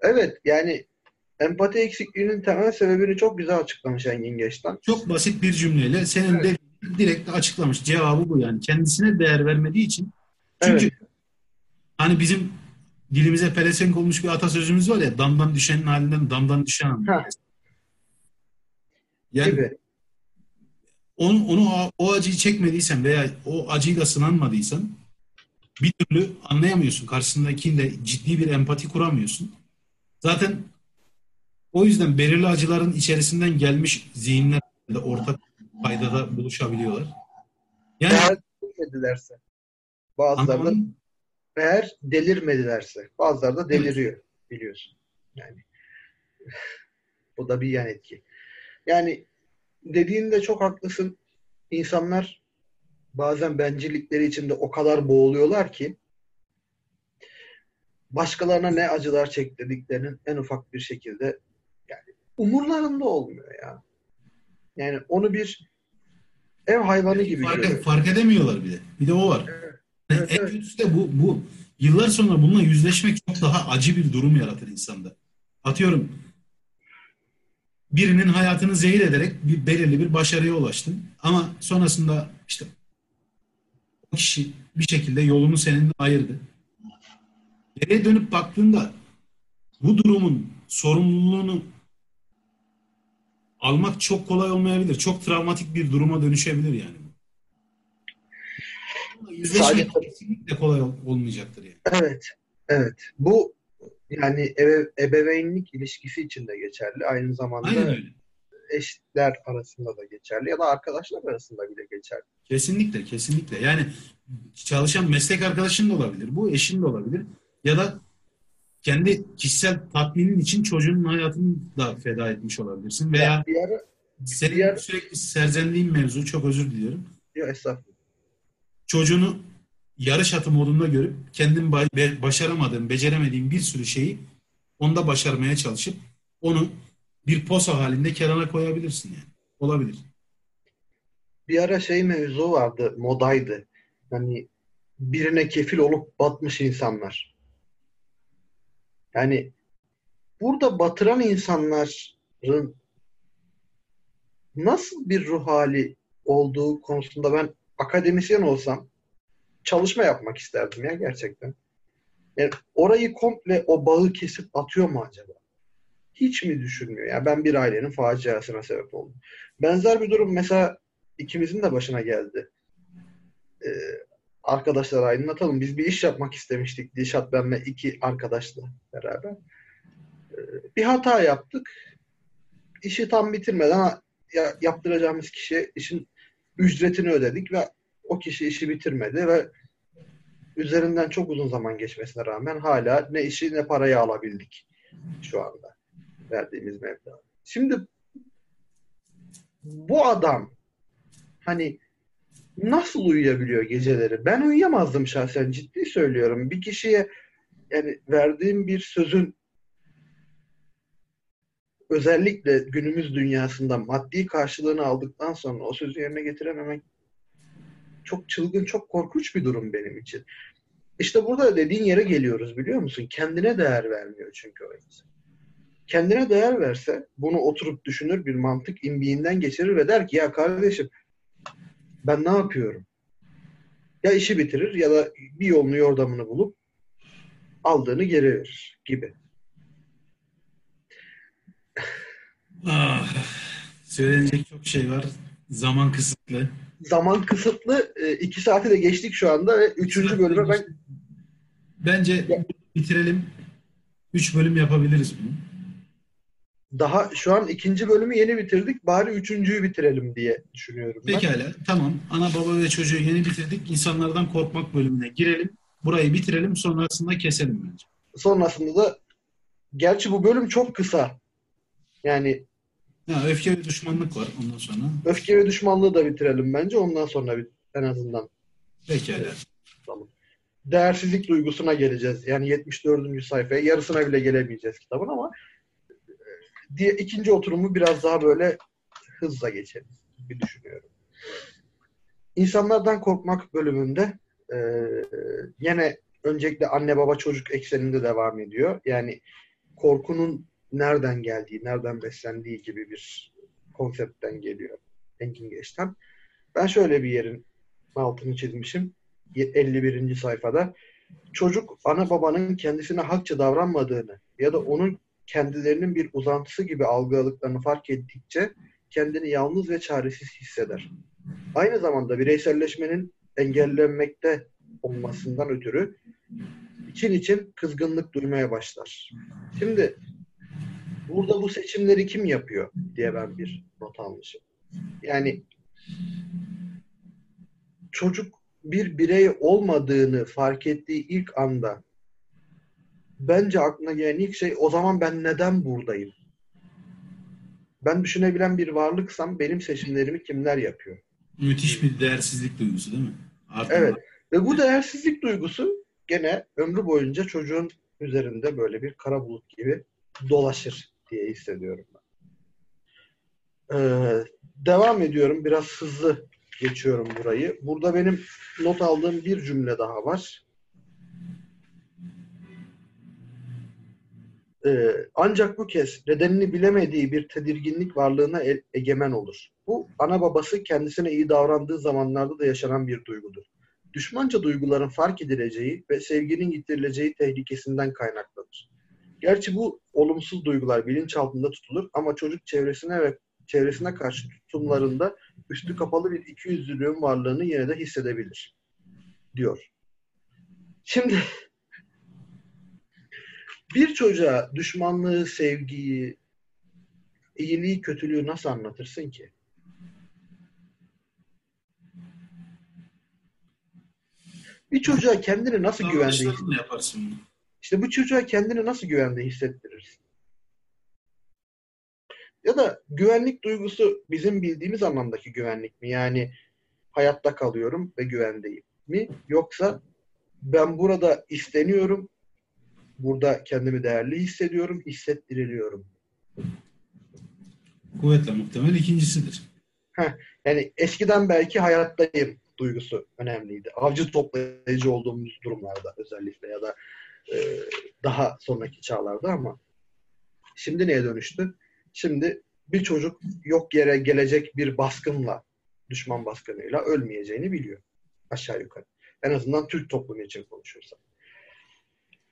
Evet 0.00 0.38
yani 0.44 0.84
empati 1.44 1.78
eksikliğinin 1.78 2.42
temel 2.42 2.72
sebebini 2.72 3.16
çok 3.16 3.38
güzel 3.38 3.58
açıklamış 3.58 4.06
Engin 4.06 4.38
Geçten. 4.38 4.78
Çok 4.82 5.08
basit 5.08 5.42
bir 5.42 5.52
cümleyle 5.52 6.06
senin 6.06 6.34
evet. 6.34 6.44
de 6.44 6.98
direkt 6.98 7.28
açıklamış. 7.28 7.84
Cevabı 7.84 8.28
bu 8.28 8.38
yani. 8.38 8.60
Kendisine 8.60 9.18
değer 9.18 9.46
vermediği 9.46 9.86
için. 9.86 10.12
Çünkü 10.62 10.84
evet. 10.84 10.92
hani 11.98 12.20
bizim 12.20 12.52
dilimize 13.14 13.54
pelesenk 13.54 13.96
olmuş 13.96 14.24
bir 14.24 14.28
atasözümüz 14.28 14.90
var 14.90 14.96
ya 14.96 15.18
damdan 15.18 15.54
düşenin 15.54 15.82
halinden 15.82 16.30
damdan 16.30 16.66
düşen 16.66 16.90
anlar. 16.90 17.26
Yani 19.32 19.50
Gibi. 19.50 19.76
onu, 21.16 21.46
onu 21.46 21.90
o 21.98 22.12
acıyı 22.12 22.36
çekmediysen 22.36 23.04
veya 23.04 23.30
o 23.46 23.70
acıyla 23.70 24.06
sınanmadıysan 24.06 24.90
bir 25.82 25.92
türlü 25.92 26.30
anlayamıyorsun. 26.44 27.06
Karşısındakinde 27.06 28.04
ciddi 28.04 28.38
bir 28.38 28.48
empati 28.48 28.88
kuramıyorsun. 28.88 29.52
Zaten 30.20 30.56
o 31.74 31.84
yüzden 31.84 32.18
belirli 32.18 32.46
acıların 32.46 32.92
içerisinden 32.92 33.58
gelmiş 33.58 34.10
zihinler 34.14 34.60
de 34.94 34.98
ortak 34.98 35.40
paydada 35.82 36.36
buluşabiliyorlar. 36.36 37.04
Yani 38.00 38.14
eğer 38.14 38.38
delirmedilerse 38.62 39.34
bazıları 40.18 40.66
da 40.66 40.72
eğer 41.56 41.96
delirmedilerse 42.02 43.10
bazıları 43.18 43.56
da 43.56 43.68
deliriyor 43.68 44.20
biliyorsun. 44.50 44.92
Yani 45.34 45.64
bu 47.38 47.48
da 47.48 47.60
bir 47.60 47.68
yan 47.68 47.86
etki. 47.86 48.22
Yani 48.86 49.26
dediğinde 49.84 50.40
çok 50.40 50.60
haklısın. 50.60 51.18
İnsanlar 51.70 52.42
bazen 53.14 53.58
bencillikleri 53.58 54.24
içinde 54.24 54.54
o 54.54 54.70
kadar 54.70 55.08
boğuluyorlar 55.08 55.72
ki 55.72 55.96
başkalarına 58.10 58.70
ne 58.70 58.88
acılar 58.88 59.30
çektirdiklerinin 59.30 60.20
en 60.26 60.36
ufak 60.36 60.72
bir 60.72 60.80
şekilde 60.80 61.38
umurlarında 62.36 63.04
olmuyor 63.04 63.48
ya. 63.62 63.82
Yani 64.76 65.00
onu 65.08 65.32
bir 65.32 65.70
ev 66.66 66.78
hayvanı 66.78 67.22
gibi 67.22 67.42
fark, 67.42 67.56
görüyor. 67.56 67.82
Fark 67.82 68.08
edemiyorlar 68.08 68.64
bir 68.64 68.72
de. 68.72 68.78
Bir 69.00 69.06
de 69.06 69.12
o 69.12 69.28
var. 69.28 69.44
Evet. 69.48 69.64
Evet, 70.10 70.32
en 70.32 70.36
evet. 70.36 70.50
kötüsü 70.50 70.78
de 70.78 70.96
bu, 70.96 71.10
bu. 71.12 71.42
Yıllar 71.78 72.08
sonra 72.08 72.42
bununla 72.42 72.62
yüzleşmek 72.62 73.26
çok 73.26 73.42
daha 73.42 73.70
acı 73.70 73.96
bir 73.96 74.12
durum 74.12 74.36
yaratır 74.36 74.68
insanda. 74.68 75.16
Atıyorum 75.64 76.12
birinin 77.92 78.28
hayatını 78.28 78.76
zehir 78.76 79.00
ederek 79.00 79.34
bir 79.42 79.66
belirli 79.66 80.00
bir 80.00 80.14
başarıya 80.14 80.54
ulaştın. 80.54 81.04
Ama 81.22 81.50
sonrasında 81.60 82.30
işte 82.48 82.64
o 84.12 84.16
kişi 84.16 84.52
bir 84.76 84.84
şekilde 84.84 85.20
yolunu 85.20 85.56
seninle 85.56 85.92
ayırdı. 85.98 86.40
Geriye 87.80 88.04
dönüp 88.04 88.32
baktığında 88.32 88.92
bu 89.82 89.98
durumun 89.98 90.50
sorumluluğunu 90.68 91.62
almak 93.64 94.00
çok 94.00 94.28
kolay 94.28 94.50
olmayabilir. 94.50 94.94
Çok 94.94 95.24
travmatik 95.24 95.74
bir 95.74 95.92
duruma 95.92 96.22
dönüşebilir 96.22 96.72
yani. 96.72 96.96
Yüzleşmek 99.30 99.90
kesinlikle 100.02 100.56
kolay 100.56 100.80
olmayacaktır 101.06 101.62
yani. 101.62 101.76
Evet. 101.92 102.26
Evet. 102.68 102.94
Bu 103.18 103.54
yani 104.10 104.54
ebe, 104.58 104.90
ebeveynlik 105.00 105.74
ilişkisi 105.74 106.22
için 106.22 106.46
de 106.46 106.58
geçerli. 106.58 107.06
Aynı 107.06 107.34
zamanda 107.34 107.68
Aynen 107.68 107.88
öyle. 107.88 108.06
eşler 108.70 109.34
arasında 109.44 109.96
da 109.96 110.04
geçerli 110.04 110.50
ya 110.50 110.58
da 110.58 110.64
arkadaşlar 110.64 111.22
arasında 111.30 111.62
bile 111.62 111.86
geçerli. 111.90 112.22
Kesinlikle, 112.44 113.04
kesinlikle. 113.04 113.58
Yani 113.58 113.86
çalışan 114.54 115.10
meslek 115.10 115.42
arkadaşın 115.42 115.90
da 115.90 115.94
olabilir. 115.94 116.28
Bu 116.30 116.50
eşin 116.50 116.82
de 116.82 116.86
olabilir. 116.86 117.22
Ya 117.64 117.76
da 117.76 117.98
kendi 118.84 119.36
kişisel 119.36 119.80
tatminin 119.92 120.38
için 120.38 120.62
çocuğunun 120.62 121.04
hayatını 121.04 121.54
da 121.78 121.96
feda 121.96 122.30
etmiş 122.30 122.60
olabilirsin. 122.60 123.12
Veya 123.12 123.24
yani 123.24 123.44
bir 123.46 123.56
ara, 123.56 123.80
senin 124.24 124.56
bir 124.56 124.64
ara, 124.64 124.76
sürekli 124.76 125.16
serzendiğin 125.16 125.92
mevzu, 125.92 126.24
çok 126.24 126.44
özür 126.44 126.70
diliyorum. 126.70 127.04
Yok 127.34 127.48
estağfurullah. 127.48 127.96
Çocuğunu 128.86 129.36
yarış 129.98 130.34
atı 130.34 130.50
modunda 130.50 130.86
görüp 130.86 131.14
kendin 131.32 131.72
başaramadığın, 132.22 132.88
beceremediğin 132.88 133.50
bir 133.50 133.60
sürü 133.60 133.84
şeyi 133.84 134.18
onda 134.78 135.06
başarmaya 135.06 135.56
çalışıp 135.56 135.94
onu 136.40 136.68
bir 137.26 137.46
posa 137.46 137.78
halinde 137.78 138.12
kenara 138.12 138.48
koyabilirsin 138.48 139.08
yani. 139.08 139.24
Olabilir. 139.58 139.96
bir 141.48 141.62
ara 141.62 141.80
şey 141.80 142.02
mevzu 142.02 142.50
vardı, 142.52 142.94
modaydı. 142.98 143.66
Hani 144.10 144.48
birine 144.98 145.48
kefil 145.48 145.78
olup 145.78 146.18
batmış 146.18 146.60
insanlar. 146.60 147.33
Yani 149.14 149.52
burada 150.40 150.78
batıran 150.78 151.20
insanların 151.20 152.76
nasıl 154.56 155.08
bir 155.08 155.26
ruh 155.26 155.46
hali 155.46 155.96
olduğu 156.24 156.80
konusunda 156.80 157.32
ben 157.32 157.54
akademisyen 157.78 158.42
olsam 158.42 158.88
çalışma 159.64 160.04
yapmak 160.04 160.38
isterdim 160.38 160.84
ya 160.84 160.94
gerçekten. 160.94 161.54
Yani 162.36 162.50
orayı 162.74 163.12
komple 163.12 163.64
o 163.66 163.86
bağı 163.86 164.12
kesip 164.12 164.56
atıyor 164.56 164.88
mu 164.88 165.04
acaba? 165.08 165.32
Hiç 166.14 166.42
mi 166.44 166.60
düşünmüyor? 166.60 167.06
Yani 167.06 167.26
ben 167.26 167.44
bir 167.44 167.54
ailenin 167.54 167.90
faciasına 167.90 168.62
sebep 168.62 168.94
oldum. 168.94 169.14
Benzer 169.62 170.00
bir 170.00 170.10
durum 170.10 170.34
mesela 170.34 170.78
ikimizin 171.18 171.62
de 171.62 171.72
başına 171.72 172.00
geldi. 172.00 172.50
Ee, 173.66 173.70
arkadaşlara 174.44 175.06
aydınlatalım. 175.06 175.60
Biz 175.60 175.78
bir 175.78 175.84
iş 175.84 176.04
yapmak 176.04 176.34
istemiştik. 176.34 176.96
Dişat 176.96 177.32
ben 177.32 177.50
ve 177.50 177.58
iki 177.66 177.98
arkadaşla 178.00 178.62
beraber. 178.92 179.32
Ee, 180.32 180.38
bir 180.76 180.84
hata 180.84 181.22
yaptık. 181.22 181.70
İşi 182.82 183.08
tam 183.08 183.32
bitirmeden 183.32 183.90
yaptıracağımız 184.60 185.30
kişiye 185.30 185.70
işin 185.74 186.08
ücretini 186.58 187.10
ödedik 187.10 187.52
ve 187.52 187.68
o 188.04 188.18
kişi 188.18 188.46
işi 188.46 188.68
bitirmedi 188.68 189.28
ve 189.28 189.48
üzerinden 190.56 191.08
çok 191.08 191.30
uzun 191.30 191.48
zaman 191.48 191.78
geçmesine 191.78 192.26
rağmen 192.26 192.58
hala 192.58 193.08
ne 193.10 193.22
işi 193.22 193.54
ne 193.54 193.66
parayı 193.66 193.98
alabildik 193.98 194.68
şu 195.22 195.42
anda 195.42 195.76
verdiğimiz 196.30 196.82
meblağ. 196.82 197.20
Şimdi 197.44 197.76
bu 199.64 200.06
adam 200.06 200.54
hani 201.44 201.78
nasıl 202.62 203.04
uyuyabiliyor 203.04 203.62
geceleri? 203.62 204.24
Ben 204.24 204.40
uyuyamazdım 204.40 205.06
şahsen 205.06 205.50
ciddi 205.50 205.86
söylüyorum. 205.86 206.50
Bir 206.50 206.60
kişiye 206.60 207.08
yani 207.70 208.00
verdiğim 208.08 208.66
bir 208.66 208.78
sözün 208.78 209.36
özellikle 211.90 212.58
günümüz 212.58 213.14
dünyasında 213.14 213.78
maddi 213.78 214.26
karşılığını 214.26 214.82
aldıktan 214.82 215.32
sonra 215.32 215.64
o 215.64 215.72
sözü 215.72 216.00
yerine 216.00 216.22
getirememek 216.22 216.82
çok 218.04 218.28
çılgın, 218.28 218.64
çok 218.64 218.88
korkunç 218.88 219.34
bir 219.34 219.44
durum 219.44 219.72
benim 219.72 219.98
için. 219.98 220.24
İşte 220.98 221.24
burada 221.24 221.56
dediğin 221.56 221.84
yere 221.84 222.02
geliyoruz 222.02 222.56
biliyor 222.56 222.78
musun? 222.78 223.06
Kendine 223.10 223.58
değer 223.58 223.90
vermiyor 223.90 224.30
çünkü 224.34 224.64
o 224.64 224.74
insan. 224.74 225.08
Kendine 225.86 226.30
değer 226.30 226.60
verse 226.60 227.06
bunu 227.18 227.38
oturup 227.38 227.84
düşünür, 227.84 228.26
bir 228.26 228.34
mantık 228.34 228.84
imbiğinden 228.84 229.40
geçirir 229.40 229.76
ve 229.76 229.88
der 229.88 230.08
ki 230.08 230.16
ya 230.16 230.32
kardeşim 230.32 230.90
ben 232.04 232.24
ne 232.24 232.28
yapıyorum? 232.28 232.86
Ya 234.02 234.12
işi 234.12 234.38
bitirir 234.38 234.74
ya 234.74 234.90
da 234.90 235.08
bir 235.40 235.46
yolunu 235.46 235.76
yordamını 235.76 236.26
bulup 236.26 236.56
aldığını 237.64 238.04
geri 238.04 238.26
verir 238.26 238.78
gibi. 238.84 239.14
Ah, 242.66 243.14
söylenecek 243.84 244.46
çok 244.48 244.66
şey 244.66 244.90
var. 244.90 245.04
Zaman 245.50 245.92
kısıtlı. 245.92 246.48
Zaman 246.80 247.26
kısıtlı. 247.26 247.92
E, 247.96 248.12
iki 248.12 248.40
saati 248.40 248.70
de 248.70 248.76
geçtik 248.76 249.14
şu 249.14 249.32
anda 249.32 249.58
ve 249.58 249.68
üçüncü 249.68 250.18
bölüme 250.18 250.48
ben... 250.48 250.66
Bence 251.78 252.44
bitirelim. 252.74 253.26
Üç 254.14 254.34
bölüm 254.34 254.56
yapabiliriz 254.56 255.14
bunu. 255.18 255.30
Daha 256.78 257.10
şu 257.14 257.34
an 257.34 257.48
ikinci 257.48 257.88
bölümü 257.88 258.18
yeni 258.18 258.38
bitirdik. 258.38 258.86
Bari 258.86 259.10
üçüncüyü 259.10 259.62
bitirelim 259.62 260.14
diye 260.14 260.42
düşünüyorum 260.54 261.02
ben. 261.06 261.20
Pekala. 261.20 261.52
Tamam. 261.66 261.94
Ana 262.10 262.30
baba 262.34 262.58
ve 262.58 262.68
çocuğu 262.68 262.96
yeni 262.96 263.24
bitirdik. 263.24 263.70
İnsanlardan 263.70 264.32
korkmak 264.32 264.74
bölümüne 264.74 265.08
girelim. 265.08 265.50
Burayı 265.84 266.12
bitirelim. 266.12 266.56
Sonrasında 266.56 267.18
keselim 267.18 267.60
bence. 267.64 267.86
Sonrasında 268.16 268.76
da 268.76 268.98
gerçi 269.76 270.12
bu 270.12 270.24
bölüm 270.24 270.48
çok 270.48 270.74
kısa. 270.74 271.20
Yani 272.04 272.44
ya, 273.06 273.24
öfke 273.26 273.52
ve 273.52 273.64
düşmanlık 273.64 274.16
var 274.16 274.28
ondan 274.42 274.58
sonra. 274.58 274.78
Öfke 275.04 275.36
ve 275.36 275.46
düşmanlığı 275.46 275.94
da 275.94 276.06
bitirelim 276.06 276.54
bence. 276.54 276.78
Ondan 276.78 277.06
sonra 277.06 277.36
bir, 277.38 277.46
en 277.74 277.82
azından. 277.82 278.28
Pekala. 278.88 279.32
Tamam. 279.86 280.08
Değersizlik 280.64 281.28
duygusuna 281.28 281.74
geleceğiz. 281.74 282.26
Yani 282.26 282.48
74. 282.48 283.24
sayfaya. 283.24 283.60
Yarısına 283.60 284.06
bile 284.06 284.20
gelemeyeceğiz 284.20 284.78
kitabın 284.78 285.08
ama 285.08 285.30
diye 286.76 286.92
ikinci 286.92 287.32
oturumu 287.32 287.74
biraz 287.74 288.02
daha 288.02 288.22
böyle 288.22 288.58
hızla 289.20 289.50
geçelim 289.50 289.88
bir 290.28 290.40
düşünüyorum. 290.40 290.88
İnsanlardan 292.36 293.00
korkmak 293.00 293.54
bölümünde 293.54 294.18
e, 294.54 294.58
yine 295.60 295.96
öncelikle 296.24 296.66
anne 296.66 296.96
baba 296.96 297.14
çocuk 297.14 297.54
ekseninde 297.54 298.02
devam 298.02 298.40
ediyor. 298.40 298.80
Yani 298.84 299.20
korkunun 299.76 300.48
nereden 300.72 301.22
geldiği, 301.22 301.64
nereden 301.64 302.02
beslendiği 302.02 302.62
gibi 302.62 302.90
bir 302.90 303.32
konseptten 303.72 304.40
geliyor 304.40 304.78
Engin 305.20 305.50
Geç'ten. 305.50 305.94
Ben 306.54 306.66
şöyle 306.66 307.02
bir 307.02 307.10
yerin 307.10 307.46
altını 307.94 308.36
çizmişim. 308.36 308.94
51. 309.36 310.14
sayfada. 310.14 310.74
Çocuk 311.32 311.78
ana 311.84 312.10
babanın 312.10 312.56
kendisine 312.56 313.00
hakça 313.00 313.38
davranmadığını 313.38 314.20
ya 314.38 314.52
da 314.52 314.58
onun 314.58 314.98
kendilerinin 315.26 315.94
bir 315.94 316.10
uzantısı 316.12 316.62
gibi 316.62 316.84
algıladıklarını 316.84 317.60
fark 317.60 317.90
ettikçe 317.90 318.52
kendini 318.90 319.28
yalnız 319.28 319.70
ve 319.70 319.80
çaresiz 319.80 320.28
hisseder. 320.40 320.90
Aynı 321.54 321.78
zamanda 321.78 322.18
bireyselleşmenin 322.18 323.14
engellenmekte 323.36 324.48
olmasından 324.82 325.48
ötürü 325.48 325.96
için 326.88 327.12
için 327.12 327.52
kızgınlık 327.56 328.12
duymaya 328.12 328.50
başlar. 328.50 329.10
Şimdi 329.58 329.98
burada 331.08 331.42
bu 331.42 331.48
seçimleri 331.48 332.06
kim 332.06 332.24
yapıyor 332.24 332.70
diye 332.96 333.14
ben 333.14 333.38
bir 333.38 333.64
not 333.80 334.00
almışım. 334.00 334.40
Yani 335.02 335.44
çocuk 337.92 338.34
bir 338.64 338.98
birey 338.98 339.36
olmadığını 339.40 340.24
fark 340.24 340.66
ettiği 340.66 341.06
ilk 341.06 341.38
anda 341.38 341.82
bence 343.28 343.60
aklına 343.60 343.92
gelen 343.92 344.18
ilk 344.18 344.34
şey 344.36 344.54
o 344.58 344.70
zaman 344.70 345.00
ben 345.00 345.24
neden 345.24 345.64
buradayım? 345.64 346.12
Ben 347.84 348.04
düşünebilen 348.04 348.58
bir 348.58 348.68
varlıksam 348.68 349.38
benim 349.38 349.60
seçimlerimi 349.60 350.22
kimler 350.22 350.56
yapıyor? 350.58 350.98
Müthiş 351.38 351.82
bir 351.82 352.00
değersizlik 352.00 352.58
duygusu 352.58 352.92
değil 352.92 353.02
mi? 353.02 353.14
Artık 353.48 353.76
evet. 353.76 353.94
Ve 354.32 354.44
bu 354.44 354.58
değersizlik 354.58 355.22
duygusu 355.22 355.84
gene 356.06 356.44
ömrü 356.56 356.84
boyunca 356.84 357.24
çocuğun 357.24 357.70
üzerinde 358.00 358.58
böyle 358.58 358.82
bir 358.82 358.94
kara 358.94 359.20
bulut 359.20 359.48
gibi 359.48 359.84
dolaşır 360.28 360.94
diye 361.10 361.30
hissediyorum 361.30 361.84
ben. 361.94 362.00
Ee, 363.78 364.24
devam 364.56 365.02
ediyorum. 365.02 365.44
Biraz 365.44 365.64
hızlı 365.80 366.26
geçiyorum 366.60 367.08
burayı. 367.18 367.58
Burada 367.62 367.94
benim 367.94 368.20
not 368.62 368.82
aldığım 368.82 369.24
bir 369.24 369.40
cümle 369.42 369.78
daha 369.78 370.04
var. 370.04 370.43
Ancak 375.14 375.58
bu 375.58 375.66
kez 375.66 376.02
nedenini 376.06 376.52
bilemediği 376.52 377.12
bir 377.12 377.28
tedirginlik 377.28 377.96
varlığına 377.96 378.42
e- 378.42 378.62
egemen 378.74 379.12
olur. 379.12 379.48
Bu 379.66 379.88
ana 379.98 380.20
babası 380.20 380.62
kendisine 380.62 381.12
iyi 381.12 381.28
davrandığı 381.28 381.78
zamanlarda 381.78 382.38
da 382.38 382.46
yaşanan 382.46 382.86
bir 382.88 383.04
duygudur. 383.04 383.44
Düşmanca 383.92 384.42
duyguların 384.42 384.88
fark 384.88 385.22
edileceği 385.22 385.84
ve 385.90 386.00
sevginin 386.00 386.50
yitirileceği 386.50 387.14
tehlikesinden 387.14 387.92
kaynaklanır. 387.92 388.70
Gerçi 389.20 389.54
bu 389.56 389.80
olumsuz 389.92 390.44
duygular 390.44 390.86
bilinçaltında 390.86 391.50
tutulur 391.50 391.88
ama 391.94 392.14
çocuk 392.14 392.46
çevresine 392.46 393.00
ve 393.00 393.18
çevresine 393.46 393.94
karşı 393.94 394.28
tutumlarında 394.28 395.16
üstü 395.50 395.76
kapalı 395.76 396.10
bir 396.10 396.26
ikiyüzlülüğün 396.26 397.02
varlığını 397.02 397.44
yine 397.44 397.68
de 397.68 397.74
hissedebilir. 397.74 398.56
Diyor. 399.36 399.70
Şimdi 400.84 401.14
bir 403.74 403.94
çocuğa 403.94 404.50
düşmanlığı, 404.54 405.26
sevgiyi, 405.26 406.18
iyiliği, 407.36 407.80
kötülüğü 407.80 408.26
nasıl 408.26 408.48
anlatırsın 408.48 409.10
ki? 409.10 409.32
Bir 414.72 414.82
çocuğa 414.82 415.20
kendini 415.20 415.62
nasıl 415.62 415.90
güvende 415.90 416.24
yaparsın 416.56 417.14
İşte 417.62 417.82
bu 417.82 417.90
çocuğa 417.90 418.26
kendini 418.26 418.64
nasıl 418.64 418.86
güvende 418.86 419.24
hissettirirsin? 419.24 420.04
Ya 422.44 422.56
da 422.56 422.82
güvenlik 422.88 423.44
duygusu 423.44 424.04
bizim 424.10 424.42
bildiğimiz 424.42 424.82
anlamdaki 424.82 425.32
güvenlik 425.32 425.82
mi? 425.82 425.88
Yani 425.88 426.32
hayatta 426.90 427.34
kalıyorum 427.34 427.92
ve 427.98 428.04
güvendeyim 428.04 428.62
mi? 428.86 429.08
Yoksa 429.28 429.82
ben 430.42 430.78
burada 430.78 431.24
isteniyorum, 431.28 432.08
burada 432.98 433.44
kendimi 433.44 433.82
değerli 433.82 434.18
hissediyorum, 434.18 434.82
hissettiriliyorum. 434.86 435.86
Kuvvetle 438.00 438.32
muhtemel 438.32 438.74
ikincisidir. 438.74 439.42
Heh, 439.92 440.12
Yani 440.44 440.72
eskiden 440.76 441.28
belki 441.28 441.60
hayattayım 441.60 442.40
duygusu 442.58 443.06
önemliydi. 443.18 443.70
Avcı 443.76 444.10
toplayıcı 444.10 444.92
olduğumuz 444.92 445.38
durumlarda 445.44 445.94
özellikle 445.96 446.48
ya 446.48 446.62
da 446.62 446.74
e, 447.34 447.36
daha 448.04 448.36
sonraki 448.40 448.80
çağlarda 448.80 449.28
ama 449.28 449.60
şimdi 450.56 450.86
neye 450.86 451.04
dönüştü? 451.04 451.54
Şimdi 451.92 452.42
bir 452.68 452.82
çocuk 452.84 453.20
yok 453.44 453.74
yere 453.74 453.96
gelecek 453.98 454.56
bir 454.56 454.78
baskınla, 454.78 455.42
düşman 455.90 456.26
baskınıyla 456.26 456.80
ölmeyeceğini 456.80 457.52
biliyor. 457.52 457.82
Aşağı 458.30 458.60
yukarı. 458.60 458.84
En 459.22 459.30
azından 459.30 459.68
Türk 459.68 459.90
toplumu 459.90 460.22
için 460.22 460.44
konuşursam. 460.44 460.98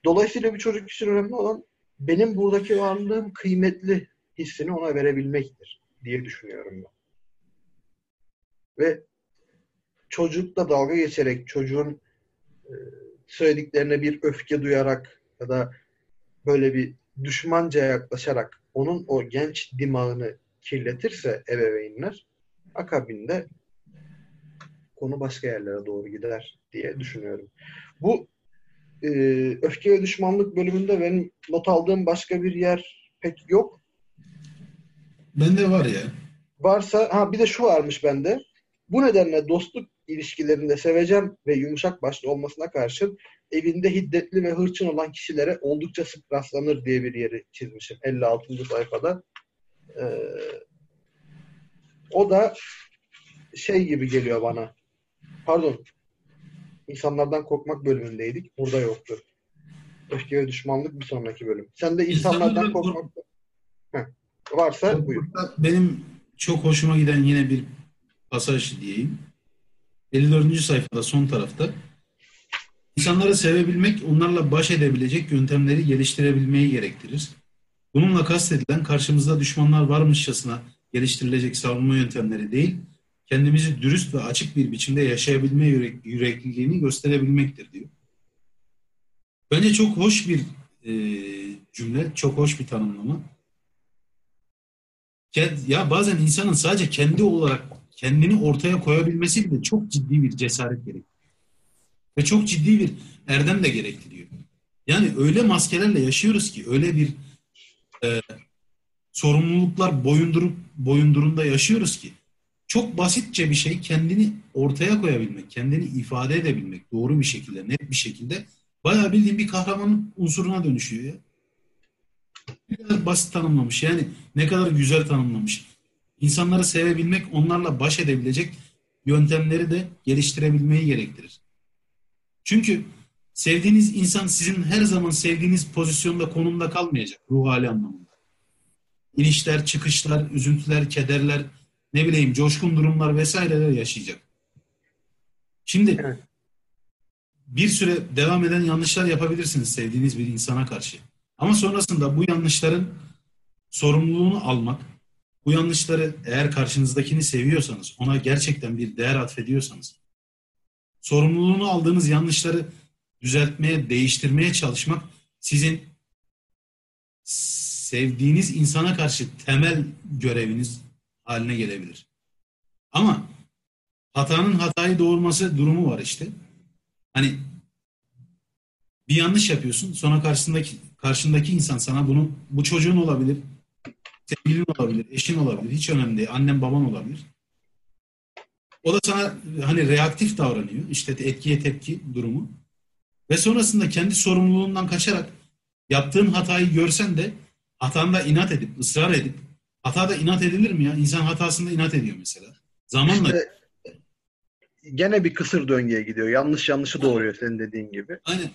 Dolayısıyla 0.04 0.54
bir 0.54 0.58
çocuk 0.58 0.90
için 0.90 1.08
önemli 1.08 1.34
olan 1.34 1.64
benim 2.00 2.36
buradaki 2.36 2.78
varlığım 2.78 3.32
kıymetli 3.32 4.08
hissini 4.38 4.72
ona 4.72 4.94
verebilmektir 4.94 5.82
diye 6.04 6.24
düşünüyorum 6.24 6.84
ben. 6.84 6.92
Ve 8.84 9.00
çocukla 10.08 10.68
dalga 10.68 10.94
geçerek, 10.94 11.48
çocuğun 11.48 12.00
e, 12.64 12.74
söylediklerine 13.26 14.02
bir 14.02 14.18
öfke 14.22 14.62
duyarak 14.62 15.22
ya 15.40 15.48
da 15.48 15.72
böyle 16.46 16.74
bir 16.74 16.94
düşmanca 17.24 17.84
yaklaşarak 17.84 18.62
onun 18.74 19.04
o 19.08 19.28
genç 19.28 19.72
dimağını 19.78 20.36
kirletirse 20.60 21.42
ebeveynler 21.48 22.26
akabinde 22.74 23.46
konu 24.96 25.20
başka 25.20 25.46
yerlere 25.46 25.86
doğru 25.86 26.08
gider 26.08 26.58
diye 26.72 27.00
düşünüyorum. 27.00 27.50
Bu 28.00 28.28
e, 29.02 29.08
öfke 29.62 29.92
ve 29.92 30.02
düşmanlık 30.02 30.56
bölümünde 30.56 31.00
benim 31.00 31.30
not 31.50 31.68
aldığım 31.68 32.06
başka 32.06 32.42
bir 32.42 32.54
yer 32.54 33.10
pek 33.20 33.44
yok. 33.48 33.82
Bende 35.34 35.70
var 35.70 35.84
ya. 35.84 36.02
Varsa 36.58 37.08
ha 37.12 37.32
bir 37.32 37.38
de 37.38 37.46
şu 37.46 37.62
varmış 37.62 38.04
bende. 38.04 38.42
Bu 38.88 39.02
nedenle 39.02 39.48
dostluk 39.48 39.90
ilişkilerinde 40.08 40.76
sevecen 40.76 41.36
ve 41.46 41.54
yumuşak 41.54 42.02
başlı 42.02 42.30
olmasına 42.30 42.70
karşın 42.70 43.18
evinde 43.50 43.94
hiddetli 43.94 44.42
ve 44.42 44.52
hırçın 44.52 44.86
olan 44.86 45.12
kişilere 45.12 45.58
oldukça 45.60 46.04
sık 46.04 46.32
rastlanır 46.32 46.84
diye 46.84 47.02
bir 47.02 47.14
yeri 47.14 47.44
çizmişim 47.52 47.98
56. 48.02 48.64
sayfada. 48.64 49.22
Ee, 50.00 50.04
o 52.10 52.30
da 52.30 52.54
şey 53.56 53.84
gibi 53.84 54.10
geliyor 54.10 54.42
bana. 54.42 54.74
Pardon. 55.46 55.84
İnsanlardan 56.92 57.44
korkmak 57.44 57.84
bölümündeydik. 57.84 58.58
Burada 58.58 58.80
yoktu. 58.80 59.14
Öfke 60.10 60.36
ve 60.38 60.48
düşmanlık 60.48 61.00
bir 61.00 61.04
sonraki 61.04 61.46
bölüm. 61.46 61.68
Sen 61.74 61.98
de 61.98 62.06
insanlardan 62.06 62.72
korkmak 62.72 63.04
Heh. 63.92 64.04
varsa 64.52 65.06
buyur. 65.06 65.24
Benim 65.58 66.04
çok 66.36 66.64
hoşuma 66.64 66.98
giden 66.98 67.22
yine 67.22 67.50
bir 67.50 67.64
pasaj 68.30 68.80
diyeyim. 68.80 69.18
54. 70.12 70.60
sayfada 70.60 71.02
son 71.02 71.26
tarafta 71.26 71.68
İnsanları 72.96 73.36
sevebilmek, 73.36 74.02
onlarla 74.10 74.50
baş 74.50 74.70
edebilecek 74.70 75.32
yöntemleri 75.32 75.86
geliştirebilmeyi 75.86 76.70
gerektirir. 76.70 77.28
Bununla 77.94 78.24
kastedilen 78.24 78.82
karşımızda 78.82 79.40
düşmanlar 79.40 79.82
varmışçasına 79.82 80.62
geliştirilecek 80.92 81.56
savunma 81.56 81.96
yöntemleri 81.96 82.52
değil, 82.52 82.76
kendimizi 83.26 83.82
dürüst 83.82 84.14
ve 84.14 84.20
açık 84.20 84.56
bir 84.56 84.72
biçimde 84.72 85.02
yaşayabilme 85.02 85.66
yürek, 85.66 86.06
yürekliliğini 86.06 86.80
gösterebilmektir 86.80 87.72
diyor. 87.72 87.88
Bence 89.50 89.72
çok 89.72 89.96
hoş 89.96 90.28
bir 90.28 90.40
e, 90.84 90.92
cümle, 91.72 92.12
çok 92.14 92.38
hoş 92.38 92.60
bir 92.60 92.66
tanımlama. 92.66 93.20
Ya 95.66 95.90
bazen 95.90 96.16
insanın 96.16 96.52
sadece 96.52 96.90
kendi 96.90 97.22
olarak 97.22 97.62
kendini 97.96 98.42
ortaya 98.42 98.80
koyabilmesi 98.80 99.50
bile 99.50 99.62
çok 99.62 99.88
ciddi 99.88 100.22
bir 100.22 100.30
cesaret 100.36 100.84
gerekiyor. 100.84 101.04
Ve 102.18 102.24
çok 102.24 102.48
ciddi 102.48 102.80
bir 102.80 102.90
erdem 103.28 103.64
de 103.64 103.68
gerektiriyor. 103.68 104.26
Yani 104.86 105.12
öyle 105.16 105.42
maskelerle 105.42 106.00
yaşıyoruz 106.00 106.52
ki, 106.52 106.64
öyle 106.68 106.96
bir 106.96 107.08
e, 108.04 108.20
sorumluluklar 109.12 110.04
boyundurup 110.04 110.56
boyundurunda 110.76 111.44
yaşıyoruz 111.44 111.98
ki 111.98 112.12
çok 112.72 112.98
basitçe 112.98 113.50
bir 113.50 113.54
şey 113.54 113.80
kendini 113.80 114.32
ortaya 114.54 115.00
koyabilmek, 115.00 115.50
kendini 115.50 115.84
ifade 115.84 116.36
edebilmek 116.36 116.92
doğru 116.92 117.20
bir 117.20 117.24
şekilde, 117.24 117.68
net 117.68 117.90
bir 117.90 117.96
şekilde 117.96 118.44
bayağı 118.84 119.12
bildiğin 119.12 119.38
bir 119.38 119.46
kahramanın 119.46 120.12
unsuruna 120.16 120.64
dönüşüyor 120.64 121.04
ya. 121.04 121.14
Ne 122.70 122.76
kadar 122.76 123.06
basit 123.06 123.32
tanımlamış 123.32 123.82
yani 123.82 124.08
ne 124.36 124.46
kadar 124.46 124.70
güzel 124.70 125.06
tanımlamış. 125.06 125.64
İnsanları 126.20 126.64
sevebilmek, 126.64 127.26
onlarla 127.32 127.80
baş 127.80 127.98
edebilecek 127.98 128.54
yöntemleri 129.06 129.70
de 129.70 129.88
geliştirebilmeyi 130.04 130.86
gerektirir. 130.86 131.40
Çünkü 132.44 132.84
sevdiğiniz 133.34 133.96
insan 133.96 134.26
sizin 134.26 134.62
her 134.62 134.82
zaman 134.82 135.10
sevdiğiniz 135.10 135.66
pozisyonda, 135.66 136.30
konumda 136.30 136.70
kalmayacak 136.70 137.20
ruh 137.30 137.48
hali 137.48 137.68
anlamında. 137.68 138.12
İnişler, 139.16 139.66
çıkışlar, 139.66 140.30
üzüntüler, 140.30 140.90
kederler, 140.90 141.42
ne 141.92 142.06
bileyim 142.06 142.32
coşkun 142.32 142.76
durumlar 142.76 143.16
vesaireler 143.16 143.70
yaşayacak. 143.70 144.20
Şimdi 145.64 145.98
evet. 146.00 146.18
bir 147.46 147.68
süre 147.68 148.16
devam 148.16 148.44
eden 148.44 148.60
yanlışlar 148.60 149.04
yapabilirsiniz 149.04 149.72
sevdiğiniz 149.72 150.18
bir 150.18 150.26
insana 150.26 150.66
karşı. 150.66 150.98
Ama 151.38 151.54
sonrasında 151.54 152.16
bu 152.16 152.24
yanlışların 152.28 152.88
sorumluluğunu 153.70 154.48
almak, 154.48 154.80
bu 155.44 155.52
yanlışları 155.52 156.14
eğer 156.26 156.50
karşınızdakini 156.50 157.22
seviyorsanız, 157.22 157.94
ona 157.98 158.16
gerçekten 158.16 158.78
bir 158.78 158.96
değer 158.96 159.14
atfediyorsanız, 159.14 159.96
sorumluluğunu 161.00 161.70
aldığınız 161.70 162.08
yanlışları 162.08 162.66
düzeltmeye, 163.20 163.90
değiştirmeye 163.90 164.52
çalışmak 164.52 165.04
sizin 165.40 165.82
sevdiğiniz 167.24 168.56
insana 168.56 168.96
karşı 168.96 169.26
temel 169.46 169.84
göreviniz 170.04 170.80
haline 171.24 171.56
gelebilir. 171.56 172.06
Ama 172.92 173.26
hatanın 174.14 174.52
hatayı 174.52 174.98
doğurması 174.98 175.58
durumu 175.58 175.90
var 175.90 175.98
işte. 175.98 176.26
Hani 177.12 177.38
bir 179.08 179.14
yanlış 179.14 179.50
yapıyorsun 179.50 179.92
sonra 179.92 180.22
karşısındaki 180.22 180.76
karşındaki 180.96 181.52
insan 181.52 181.78
sana 181.78 182.08
bunu 182.08 182.30
bu 182.50 182.64
çocuğun 182.64 182.96
olabilir, 182.96 183.36
sevgilin 184.26 184.64
olabilir, 184.78 185.06
eşin 185.10 185.38
olabilir, 185.38 185.72
hiç 185.72 185.90
önemli 185.90 186.16
değil, 186.16 186.28
annen 186.32 186.62
baban 186.62 186.84
olabilir. 186.90 187.20
O 188.82 188.94
da 188.94 188.98
sana 189.04 189.34
hani 189.64 189.88
reaktif 189.88 190.38
davranıyor. 190.38 190.90
İşte 190.90 191.12
etkiye 191.12 191.60
tepki 191.60 192.00
durumu. 192.14 192.50
Ve 193.30 193.36
sonrasında 193.36 193.88
kendi 193.88 194.14
sorumluluğundan 194.14 194.86
kaçarak 194.86 195.30
yaptığın 195.90 196.26
hatayı 196.26 196.72
görsen 196.72 197.16
de 197.16 197.32
hatanda 197.78 198.22
inat 198.22 198.52
edip, 198.52 198.78
ısrar 198.78 199.10
edip 199.10 199.34
hatada 199.82 200.16
inat 200.16 200.42
edilir 200.42 200.70
mi 200.72 200.84
ya? 200.84 200.94
İnsan 200.94 201.20
hatasında 201.20 201.70
inat 201.70 201.94
ediyor 201.94 202.16
mesela. 202.18 202.56
Zamanla 202.86 203.28
işte, 203.28 203.52
gene 204.94 205.24
bir 205.24 205.34
kısır 205.34 205.68
döngüye 205.68 206.02
gidiyor. 206.02 206.28
Yanlış 206.28 206.68
yanlışı 206.68 207.02
doğuruyor 207.02 207.34
senin 207.40 207.58
dediğin 207.58 207.92
gibi. 207.92 208.18
Aynen. 208.24 208.50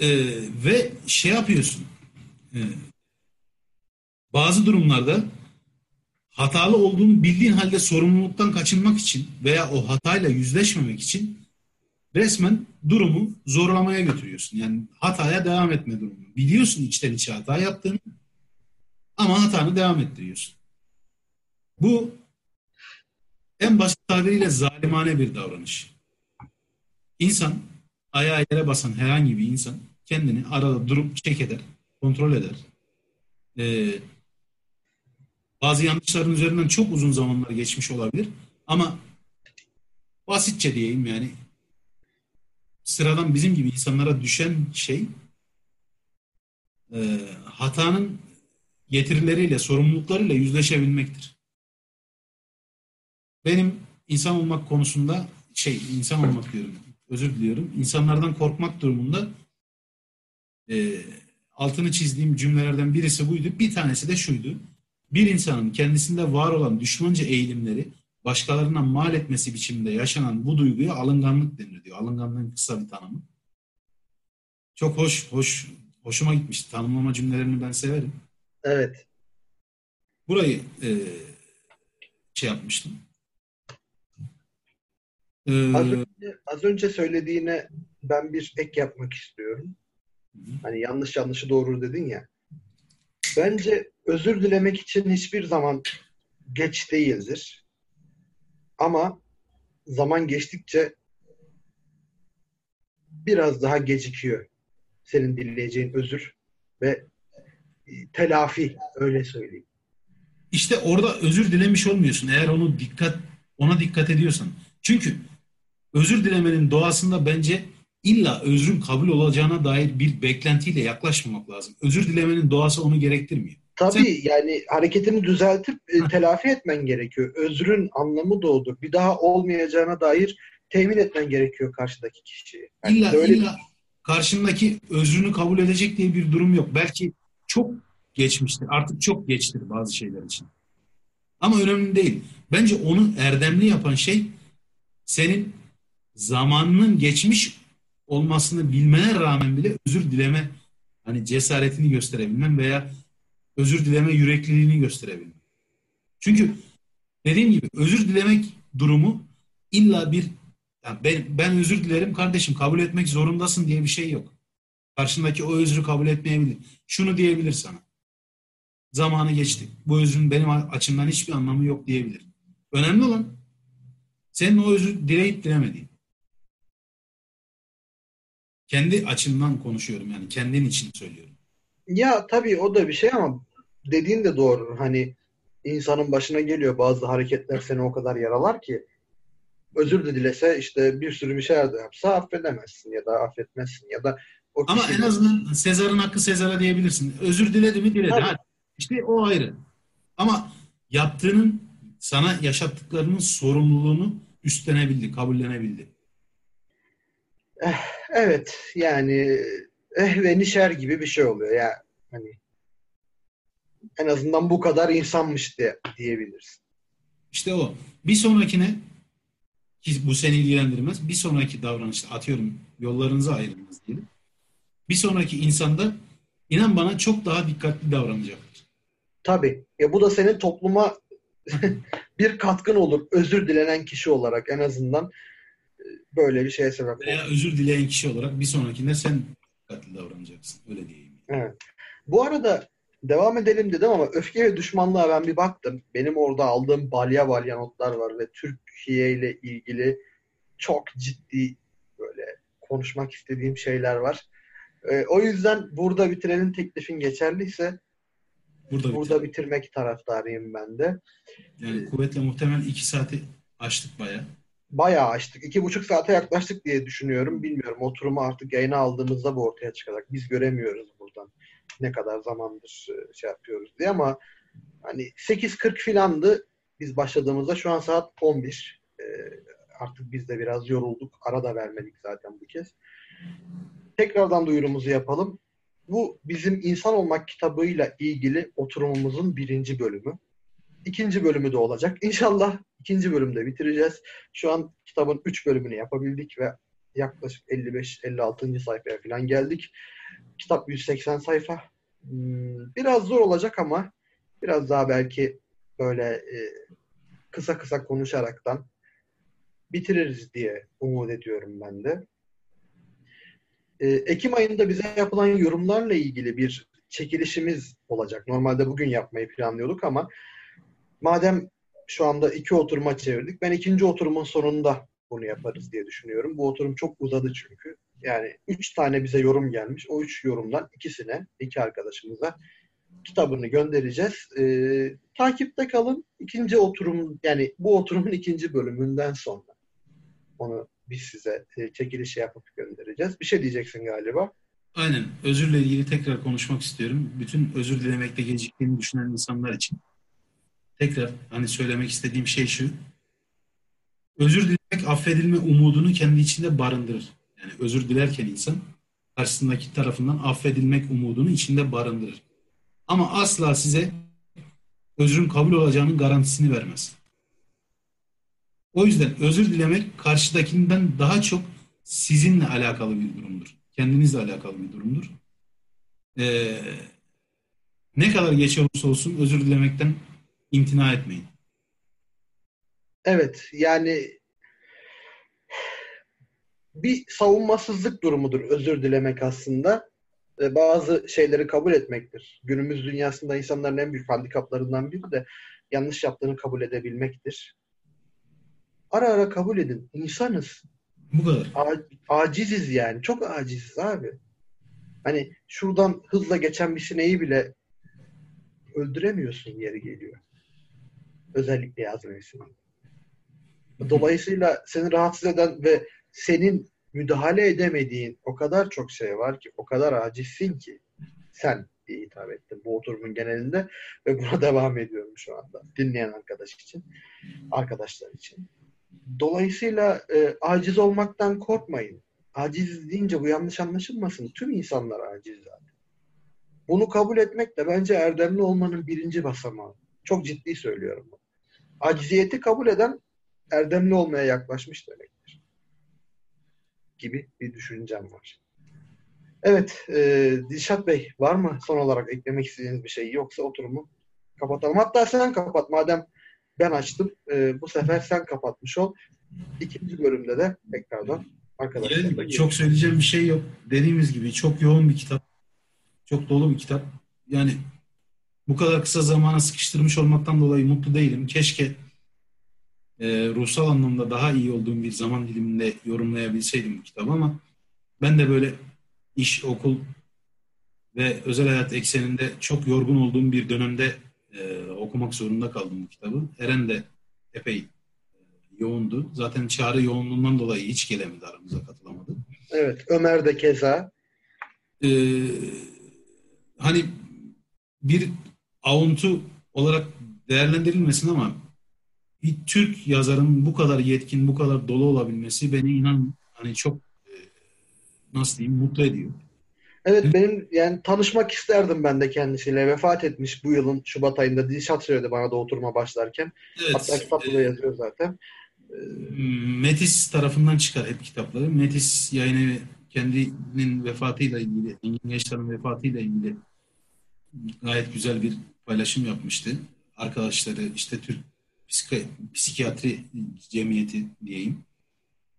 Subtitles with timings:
[0.00, 0.08] Ee,
[0.64, 1.84] ve şey yapıyorsun.
[2.54, 2.58] E,
[4.32, 5.24] bazı durumlarda
[6.30, 11.38] hatalı olduğunu bildiğin halde sorumluluktan kaçınmak için veya o hatayla yüzleşmemek için
[12.14, 14.58] resmen durumu zorlamaya götürüyorsun.
[14.58, 16.26] Yani hataya devam etme durumu.
[16.36, 17.98] Biliyorsun içten içe hata yaptığını
[19.16, 20.57] ama hatanı devam ettiriyorsun.
[21.80, 22.10] Bu
[23.60, 25.94] en basit tabiriyle zalimane bir davranış.
[27.18, 27.54] İnsan,
[28.12, 29.76] ayağa yere basan herhangi bir insan
[30.06, 31.60] kendini arada durup çek eder,
[32.00, 32.56] kontrol eder.
[33.58, 33.98] Ee,
[35.62, 38.28] bazı yanlışların üzerinden çok uzun zamanlar geçmiş olabilir.
[38.66, 38.98] Ama
[40.28, 41.30] basitçe diyeyim yani
[42.84, 45.04] sıradan bizim gibi insanlara düşen şey
[46.94, 48.18] e, hatanın
[48.88, 51.37] getirileriyle, sorumluluklarıyla yüzleşebilmektir.
[53.48, 56.74] Benim insan olmak konusunda şey, insan olmak diyorum,
[57.08, 57.72] özür diliyorum.
[57.76, 59.28] İnsanlardan korkmak durumunda
[60.70, 61.00] e,
[61.54, 63.48] altını çizdiğim cümlelerden birisi buydu.
[63.58, 64.58] Bir tanesi de şuydu
[65.12, 67.88] bir insanın kendisinde var olan düşmanca eğilimleri
[68.24, 71.98] başkalarına mal etmesi biçiminde yaşanan bu duyguya alınganlık denir diyor.
[71.98, 73.22] Alınganlığın kısa bir tanımı.
[74.74, 76.70] Çok hoş, hoş, hoşuma gitmişti.
[76.70, 78.12] Tanımlama cümlelerini ben severim.
[78.64, 79.06] Evet.
[80.28, 80.88] Burayı e,
[82.34, 83.07] şey yapmıştım.
[85.48, 87.68] Ee, Az önce, az önce söylediğine
[88.02, 89.76] ben bir ek yapmak istiyorum.
[90.62, 92.28] Hani yanlış yanlışı doğru dedin ya.
[93.36, 95.82] Bence özür dilemek için hiçbir zaman
[96.52, 97.66] geç değildir.
[98.78, 99.22] Ama
[99.86, 100.94] zaman geçtikçe
[103.10, 104.46] biraz daha gecikiyor.
[105.04, 106.34] Senin dileyeceğin özür
[106.82, 107.06] ve
[108.12, 109.66] telafi öyle söyleyeyim.
[110.52, 113.18] İşte orada özür dilemiş olmuyorsun eğer onu dikkat
[113.58, 114.48] ona dikkat ediyorsan.
[114.82, 115.16] Çünkü
[115.92, 117.64] özür dilemenin doğasında bence
[118.02, 121.74] illa özrün kabul olacağına dair bir beklentiyle yaklaşmamak lazım.
[121.82, 123.56] Özür dilemenin doğası onu gerektirmiyor.
[123.76, 124.30] Tabii Sen...
[124.30, 127.34] yani hareketini düzeltip e, telafi etmen gerekiyor.
[127.34, 128.76] Özrün anlamı da odur.
[128.82, 130.36] Bir daha olmayacağına dair
[130.70, 132.70] temin etmen gerekiyor karşıdaki kişiyi.
[132.84, 133.56] Yani illa, öyle illa
[134.02, 136.68] karşındaki özrünü kabul edecek diye bir durum yok.
[136.74, 137.12] Belki
[137.46, 137.70] çok
[138.14, 138.66] geçmiştir.
[138.70, 140.46] Artık çok geçtir bazı şeyler için.
[141.40, 142.20] Ama önemli değil.
[142.52, 144.22] Bence onu erdemli yapan şey
[145.04, 145.52] senin
[146.18, 147.58] zamanının geçmiş
[148.06, 150.50] olmasını bilmene rağmen bile özür dileme
[151.04, 152.90] hani cesaretini gösterebilmen veya
[153.56, 155.40] özür dileme yürekliliğini gösterebilmen.
[156.20, 156.54] Çünkü
[157.26, 158.44] dediğim gibi özür dilemek
[158.78, 159.26] durumu
[159.70, 160.26] illa bir
[160.84, 164.34] yani ben, ben özür dilerim kardeşim kabul etmek zorundasın diye bir şey yok.
[164.96, 166.56] Karşındaki o özrü kabul etmeyebilir.
[166.86, 167.78] Şunu diyebilir sana.
[168.92, 169.68] Zamanı geçti.
[169.86, 172.22] Bu özrün benim açımdan hiçbir anlamı yok diyebilir.
[172.72, 173.26] Önemli olan
[174.32, 175.87] senin o özrü dileyip dilemediğin.
[178.68, 181.34] Kendi açımdan konuşuyorum yani kendin için söylüyorum.
[181.86, 183.44] Ya tabii o da bir şey ama
[183.90, 184.76] dediğin de doğru.
[184.78, 185.14] Hani
[185.64, 188.86] insanın başına geliyor bazı hareketler seni o kadar yaralar ki
[189.76, 194.04] özür de dilese işte bir sürü bir şeyler de yapsa affedemezsin ya da affetmezsin ya
[194.04, 194.16] da
[194.54, 197.14] o Ama en azından Sezar'ın hakkı Sezar'a diyebilirsin.
[197.20, 198.10] Özür diledi mi diledi.
[198.10, 198.36] Ha,
[198.78, 199.54] işte o ayrı.
[200.16, 200.52] Ama
[200.90, 201.62] yaptığının
[201.98, 204.14] sana yaşattıklarının sorumluluğunu
[204.44, 205.86] üstlenebildi, kabullenebildi.
[207.62, 207.80] Eh,
[208.10, 209.40] evet yani
[209.96, 212.32] eh ve nişer gibi bir şey oluyor ya hani
[213.98, 216.60] en azından bu kadar insanmış diye diyebiliriz.
[217.32, 217.74] İşte o.
[218.04, 218.74] Bir sonrakine
[219.82, 221.08] ki bu seni ilgilendirmez.
[221.08, 224.06] Bir sonraki davranışta atıyorum yollarınızı ayrılmaz diyelim.
[224.88, 225.92] Bir sonraki insanda
[226.50, 228.66] inan bana çok daha dikkatli davranacaktır.
[229.22, 229.64] Tabii.
[229.78, 230.96] Ya bu da senin topluma
[232.18, 233.06] bir katkın olur.
[233.12, 235.10] Özür dilenen kişi olarak en azından
[236.16, 237.06] böyle bir şeye sebep.
[237.06, 239.22] Veya özür dileyen kişi olarak bir sonrakinde sen
[239.62, 240.60] dikkatli davranacaksın.
[240.70, 241.12] Öyle diyeyim.
[241.28, 241.54] Evet.
[242.06, 242.68] Bu arada
[243.02, 245.82] devam edelim dedim ama öfke ve düşmanlığa ben bir baktım.
[245.94, 249.98] Benim orada aldığım balya balya notlar var ve Türkiye ile ilgili
[250.58, 251.56] çok ciddi
[251.98, 252.26] böyle
[252.60, 254.20] konuşmak istediğim şeyler var.
[254.90, 257.78] Ee, o yüzden burada bitirenin teklifin geçerliyse
[258.70, 261.00] burada, burada bitirmek taraftarıyım ben de.
[261.58, 263.20] Yani kuvvetle muhtemel iki saati
[263.58, 264.24] açtık baya.
[264.70, 265.44] Bayağı açtık.
[265.44, 267.42] İki buçuk saate yaklaştık diye düşünüyorum.
[267.42, 267.78] Bilmiyorum.
[267.80, 270.12] Oturumu artık yayına aldığımızda bu ortaya çıkacak.
[270.12, 271.32] Biz göremiyoruz buradan
[271.80, 274.18] ne kadar zamandır e, şey yapıyoruz diye ama
[274.82, 276.48] hani 8.40 filandı
[276.80, 278.82] biz başladığımızda şu an saat 11.
[279.00, 279.04] Ee,
[279.80, 281.18] artık biz de biraz yorulduk.
[281.22, 282.74] Ara da vermedik zaten bu kez.
[283.96, 285.38] Tekrardan duyurumuzu yapalım.
[285.88, 290.18] Bu bizim insan olmak kitabıyla ilgili oturumumuzun birinci bölümü.
[290.88, 291.98] İkinci bölümü de olacak.
[292.02, 294.02] İnşallah ikinci bölümde bitireceğiz.
[294.32, 296.52] Şu an kitabın üç bölümünü yapabildik ve
[296.94, 298.58] yaklaşık 55-56.
[298.58, 299.72] sayfaya falan geldik.
[300.38, 301.62] Kitap 180 sayfa.
[302.02, 303.92] Hmm, biraz zor olacak ama
[304.42, 305.40] biraz daha belki
[305.78, 306.38] böyle e,
[307.30, 308.66] kısa kısa konuşaraktan
[309.72, 312.06] bitiririz diye umut ediyorum ben de.
[313.80, 318.28] E, Ekim ayında bize yapılan yorumlarla ilgili bir çekilişimiz olacak.
[318.28, 320.08] Normalde bugün yapmayı planlıyorduk ama
[321.00, 321.48] madem
[321.86, 326.38] şu anda iki oturuma çevirdik, ben ikinci oturumun sonunda bunu yaparız diye düşünüyorum.
[326.38, 327.76] Bu oturum çok uzadı çünkü.
[328.02, 329.86] Yani üç tane bize yorum gelmiş.
[329.88, 332.36] O üç yorumdan ikisine, iki arkadaşımıza
[333.04, 334.28] kitabını göndereceğiz.
[334.38, 336.04] Ee, takipte kalın.
[336.20, 339.42] İkinci oturum, yani bu oturumun ikinci bölümünden sonra
[340.38, 343.20] onu biz size e, yapıp göndereceğiz.
[343.20, 344.32] Bir şey diyeceksin galiba.
[344.74, 345.04] Aynen.
[345.24, 347.10] Özürle ilgili tekrar konuşmak istiyorum.
[347.20, 349.78] Bütün özür dilemekte geciktiğini düşünen insanlar için
[350.78, 352.70] tekrar hani söylemek istediğim şey şu.
[354.16, 357.08] Özür dilemek affedilme umudunu kendi içinde barındırır.
[357.42, 358.56] Yani özür dilerken insan
[359.16, 362.22] karşısındaki tarafından affedilmek umudunu içinde barındırır.
[362.86, 363.92] Ama asla size
[364.98, 366.98] özrün kabul olacağının garantisini vermez.
[368.72, 371.42] O yüzden özür dilemek karşıdakinden daha çok
[371.84, 373.56] sizinle alakalı bir durumdur.
[373.76, 375.10] Kendinizle alakalı bir durumdur.
[376.18, 376.60] Ee,
[377.96, 379.94] ne kadar geç olursa olsun özür dilemekten
[380.50, 381.24] imtina etmeyin.
[383.04, 384.18] Evet yani
[386.74, 389.88] bir savunmasızlık durumudur özür dilemek aslında.
[390.38, 392.40] Ve bazı şeyleri kabul etmektir.
[392.44, 395.26] Günümüz dünyasında insanların en büyük handikaplarından biri de
[395.72, 397.56] yanlış yaptığını kabul edebilmektir.
[398.90, 399.90] Ara ara kabul edin.
[399.92, 400.62] İnsanız.
[401.12, 401.52] Bu kadar.
[401.54, 403.02] A- aciziz yani.
[403.02, 404.12] Çok aciziz abi.
[405.04, 407.54] Hani şuradan hızla geçen bir sineği bile
[408.74, 410.18] öldüremiyorsun yeri geliyor.
[411.34, 412.52] Özellikle yaz mevsiminde.
[413.90, 419.64] Dolayısıyla seni rahatsız eden ve senin müdahale edemediğin o kadar çok şey var ki, o
[419.64, 420.80] kadar acizsin ki
[421.32, 423.68] sen diye hitap ettim bu oturumun genelinde
[424.06, 426.84] ve buna devam ediyorum şu anda dinleyen arkadaş için,
[427.50, 428.48] arkadaşlar için.
[429.20, 432.02] Dolayısıyla e, aciz olmaktan korkmayın.
[432.34, 434.32] Aciz deyince bu yanlış anlaşılmasın.
[434.34, 435.74] Tüm insanlar aciz zaten.
[436.68, 439.74] Bunu kabul etmek de bence erdemli olmanın birinci basamağı.
[440.08, 441.06] Çok ciddi söylüyorum.
[441.10, 441.20] bunu.
[441.80, 443.00] Aciziyeti kabul eden
[443.50, 445.42] erdemli olmaya yaklaşmış demektir.
[446.98, 448.40] Gibi bir düşüncem var.
[449.42, 453.90] Evet, e, Dilşat Bey var mı son olarak eklemek istediğiniz bir şey yoksa oturumu
[454.40, 454.76] kapatalım.
[454.76, 456.06] Hatta sen kapat madem
[456.58, 457.10] ben açtım.
[457.32, 458.94] e, bu sefer sen kapatmış ol.
[459.60, 461.24] İkinci bölümde de tekrardan
[461.74, 462.36] görüşürüz.
[462.36, 463.42] çok söyleyeceğim bir şey yok.
[463.70, 465.22] Dediğimiz gibi çok yoğun bir kitap.
[466.04, 466.82] Çok dolu bir kitap.
[467.26, 467.52] Yani
[468.48, 471.26] bu kadar kısa zamana sıkıştırmış olmaktan dolayı mutlu değilim.
[471.26, 471.72] Keşke
[473.00, 477.40] e, ruhsal anlamda daha iyi olduğum bir zaman diliminde yorumlayabilseydim bu kitabı ama
[478.02, 478.54] ben de böyle
[479.16, 479.76] iş, okul
[480.96, 483.96] ve özel hayat ekseninde çok yorgun olduğum bir dönemde
[484.32, 486.22] e, okumak zorunda kaldım bu kitabı.
[486.38, 486.82] Eren de
[487.34, 487.64] epey e,
[488.58, 489.10] yoğundu.
[489.14, 492.16] Zaten çağrı yoğunluğundan dolayı hiç gelemedi aramıza katılamadı.
[492.50, 493.90] Evet, Ömer de keza.
[494.84, 494.88] Ee,
[496.58, 496.84] hani
[497.82, 498.08] bir
[498.68, 499.20] avuntu
[499.54, 499.86] olarak
[500.28, 501.32] değerlendirilmesin ama
[502.22, 507.14] bir Türk yazarın bu kadar yetkin, bu kadar dolu olabilmesi beni inan hani çok e,
[508.14, 509.10] nasıl diyeyim mutlu ediyor.
[509.84, 512.66] Evet benim yani tanışmak isterdim ben de kendisiyle.
[512.66, 514.48] Vefat etmiş bu yılın Şubat ayında.
[514.48, 516.32] Dilşat söyledi bana da oturma başlarken.
[516.72, 518.18] Hatta Evet, kitapta da yazıyor zaten.
[518.70, 518.76] e,
[519.60, 521.50] Metis tarafından çıkar hep kitapları.
[521.50, 522.56] Metis yayını
[522.90, 526.36] kendinin vefatıyla ilgili, Engin Yaşar'ın vefatıyla ilgili
[527.62, 528.32] gayet güzel bir
[528.68, 529.50] paylaşım yapmıştı.
[529.96, 531.18] Arkadaşları işte Türk
[531.68, 533.00] Psiki- Psikiyatri
[533.48, 534.58] Cemiyeti diyeyim.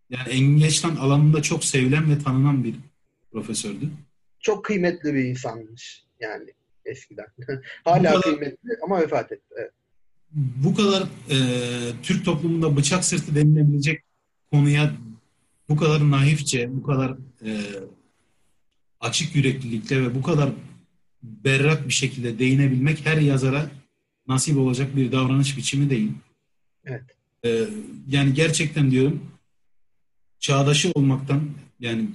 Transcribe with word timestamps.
Yani 0.09 0.29
Engin 0.29 0.95
alanında 0.97 1.41
çok 1.41 1.63
sevilen 1.63 2.11
ve 2.11 2.19
tanınan 2.19 2.63
bir 2.63 2.75
profesördü. 3.31 3.89
Çok 4.39 4.65
kıymetli 4.65 5.13
bir 5.13 5.23
insanmış 5.23 6.03
yani 6.19 6.49
eskiden. 6.85 7.25
Hala 7.83 8.09
kadar- 8.09 8.21
kıymetli 8.21 8.69
ama 8.83 9.01
vefat 9.01 9.31
etti. 9.31 9.43
Evet. 9.57 9.71
bu 10.33 10.75
kadar 10.75 11.03
e, 11.29 11.37
Türk 12.03 12.25
toplumunda 12.25 12.77
bıçak 12.77 13.05
sırtı 13.05 13.35
denilebilecek 13.35 14.01
konuya 14.51 14.95
bu 15.69 15.77
kadar 15.77 16.11
naifçe, 16.11 16.69
bu 16.75 16.83
kadar 16.83 17.17
e, 17.45 17.49
açık 18.99 19.35
yüreklilikle 19.35 20.01
ve 20.01 20.15
bu 20.15 20.21
kadar 20.21 20.49
berrak 21.23 21.87
bir 21.87 21.93
şekilde 21.93 22.39
değinebilmek 22.39 23.05
her 23.05 23.17
yazara 23.17 23.71
nasip 24.27 24.57
olacak 24.57 24.95
bir 24.95 25.11
davranış 25.11 25.57
biçimi 25.57 25.89
değil. 25.89 26.11
Evet. 26.85 27.03
E, 27.45 27.65
yani 28.07 28.33
gerçekten 28.33 28.91
diyorum 28.91 29.21
çağdaşı 30.39 30.91
olmaktan 30.91 31.41
yani 31.79 32.09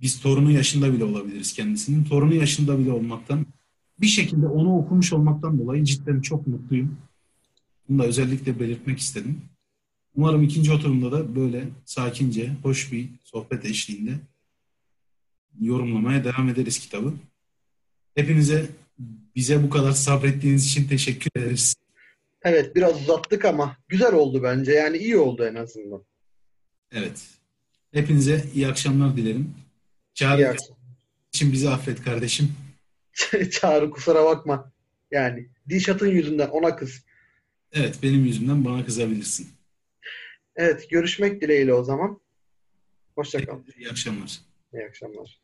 biz 0.00 0.20
torunu 0.20 0.50
yaşında 0.50 0.92
bile 0.92 1.04
olabiliriz 1.04 1.52
kendisinin. 1.52 2.04
Torunu 2.04 2.34
yaşında 2.34 2.78
bile 2.78 2.92
olmaktan 2.92 3.46
bir 4.00 4.06
şekilde 4.06 4.46
onu 4.46 4.76
okumuş 4.76 5.12
olmaktan 5.12 5.58
dolayı 5.58 5.84
cidden 5.84 6.20
çok 6.20 6.46
mutluyum. 6.46 6.96
Bunu 7.88 7.98
da 7.98 8.04
özellikle 8.04 8.60
belirtmek 8.60 8.98
istedim. 8.98 9.42
Umarım 10.14 10.42
ikinci 10.42 10.72
oturumda 10.72 11.12
da 11.12 11.36
böyle 11.36 11.68
sakince, 11.84 12.52
hoş 12.62 12.92
bir 12.92 13.08
sohbet 13.24 13.64
eşliğinde 13.64 14.20
yorumlamaya 15.60 16.24
devam 16.24 16.48
ederiz 16.48 16.78
kitabı. 16.78 17.14
Hepinize 18.14 18.66
bize 19.36 19.62
bu 19.62 19.70
kadar 19.70 19.92
sabrettiğiniz 19.92 20.66
için 20.66 20.88
teşekkür 20.88 21.30
ederiz. 21.36 21.74
Evet 22.42 22.76
biraz 22.76 23.02
uzattık 23.02 23.44
ama 23.44 23.76
güzel 23.88 24.14
oldu 24.14 24.42
bence. 24.42 24.72
Yani 24.72 24.96
iyi 24.96 25.16
oldu 25.16 25.44
en 25.44 25.54
azından. 25.54 26.04
Evet. 26.92 27.28
Hepinize 27.92 28.44
iyi 28.54 28.68
akşamlar 28.68 29.16
dilerim. 29.16 29.40
İyi 29.40 30.14
Çağrı 30.14 30.56
için 31.32 31.52
bizi 31.52 31.70
affet 31.70 32.02
kardeşim. 32.02 32.52
Çağrı 33.50 33.90
kusura 33.90 34.24
bakma. 34.24 34.72
Yani 35.10 35.48
Dilşat'ın 35.68 36.08
yüzünden 36.08 36.48
ona 36.48 36.76
kız. 36.76 37.04
Evet 37.72 37.98
benim 38.02 38.24
yüzümden 38.24 38.64
bana 38.64 38.84
kızabilirsin. 38.84 39.48
Evet 40.56 40.90
görüşmek 40.90 41.40
dileğiyle 41.40 41.74
o 41.74 41.84
zaman. 41.84 42.20
Hoşçakalın. 43.14 43.66
İyi 43.78 43.90
akşamlar. 43.90 44.40
İyi 44.74 44.84
akşamlar. 44.84 45.41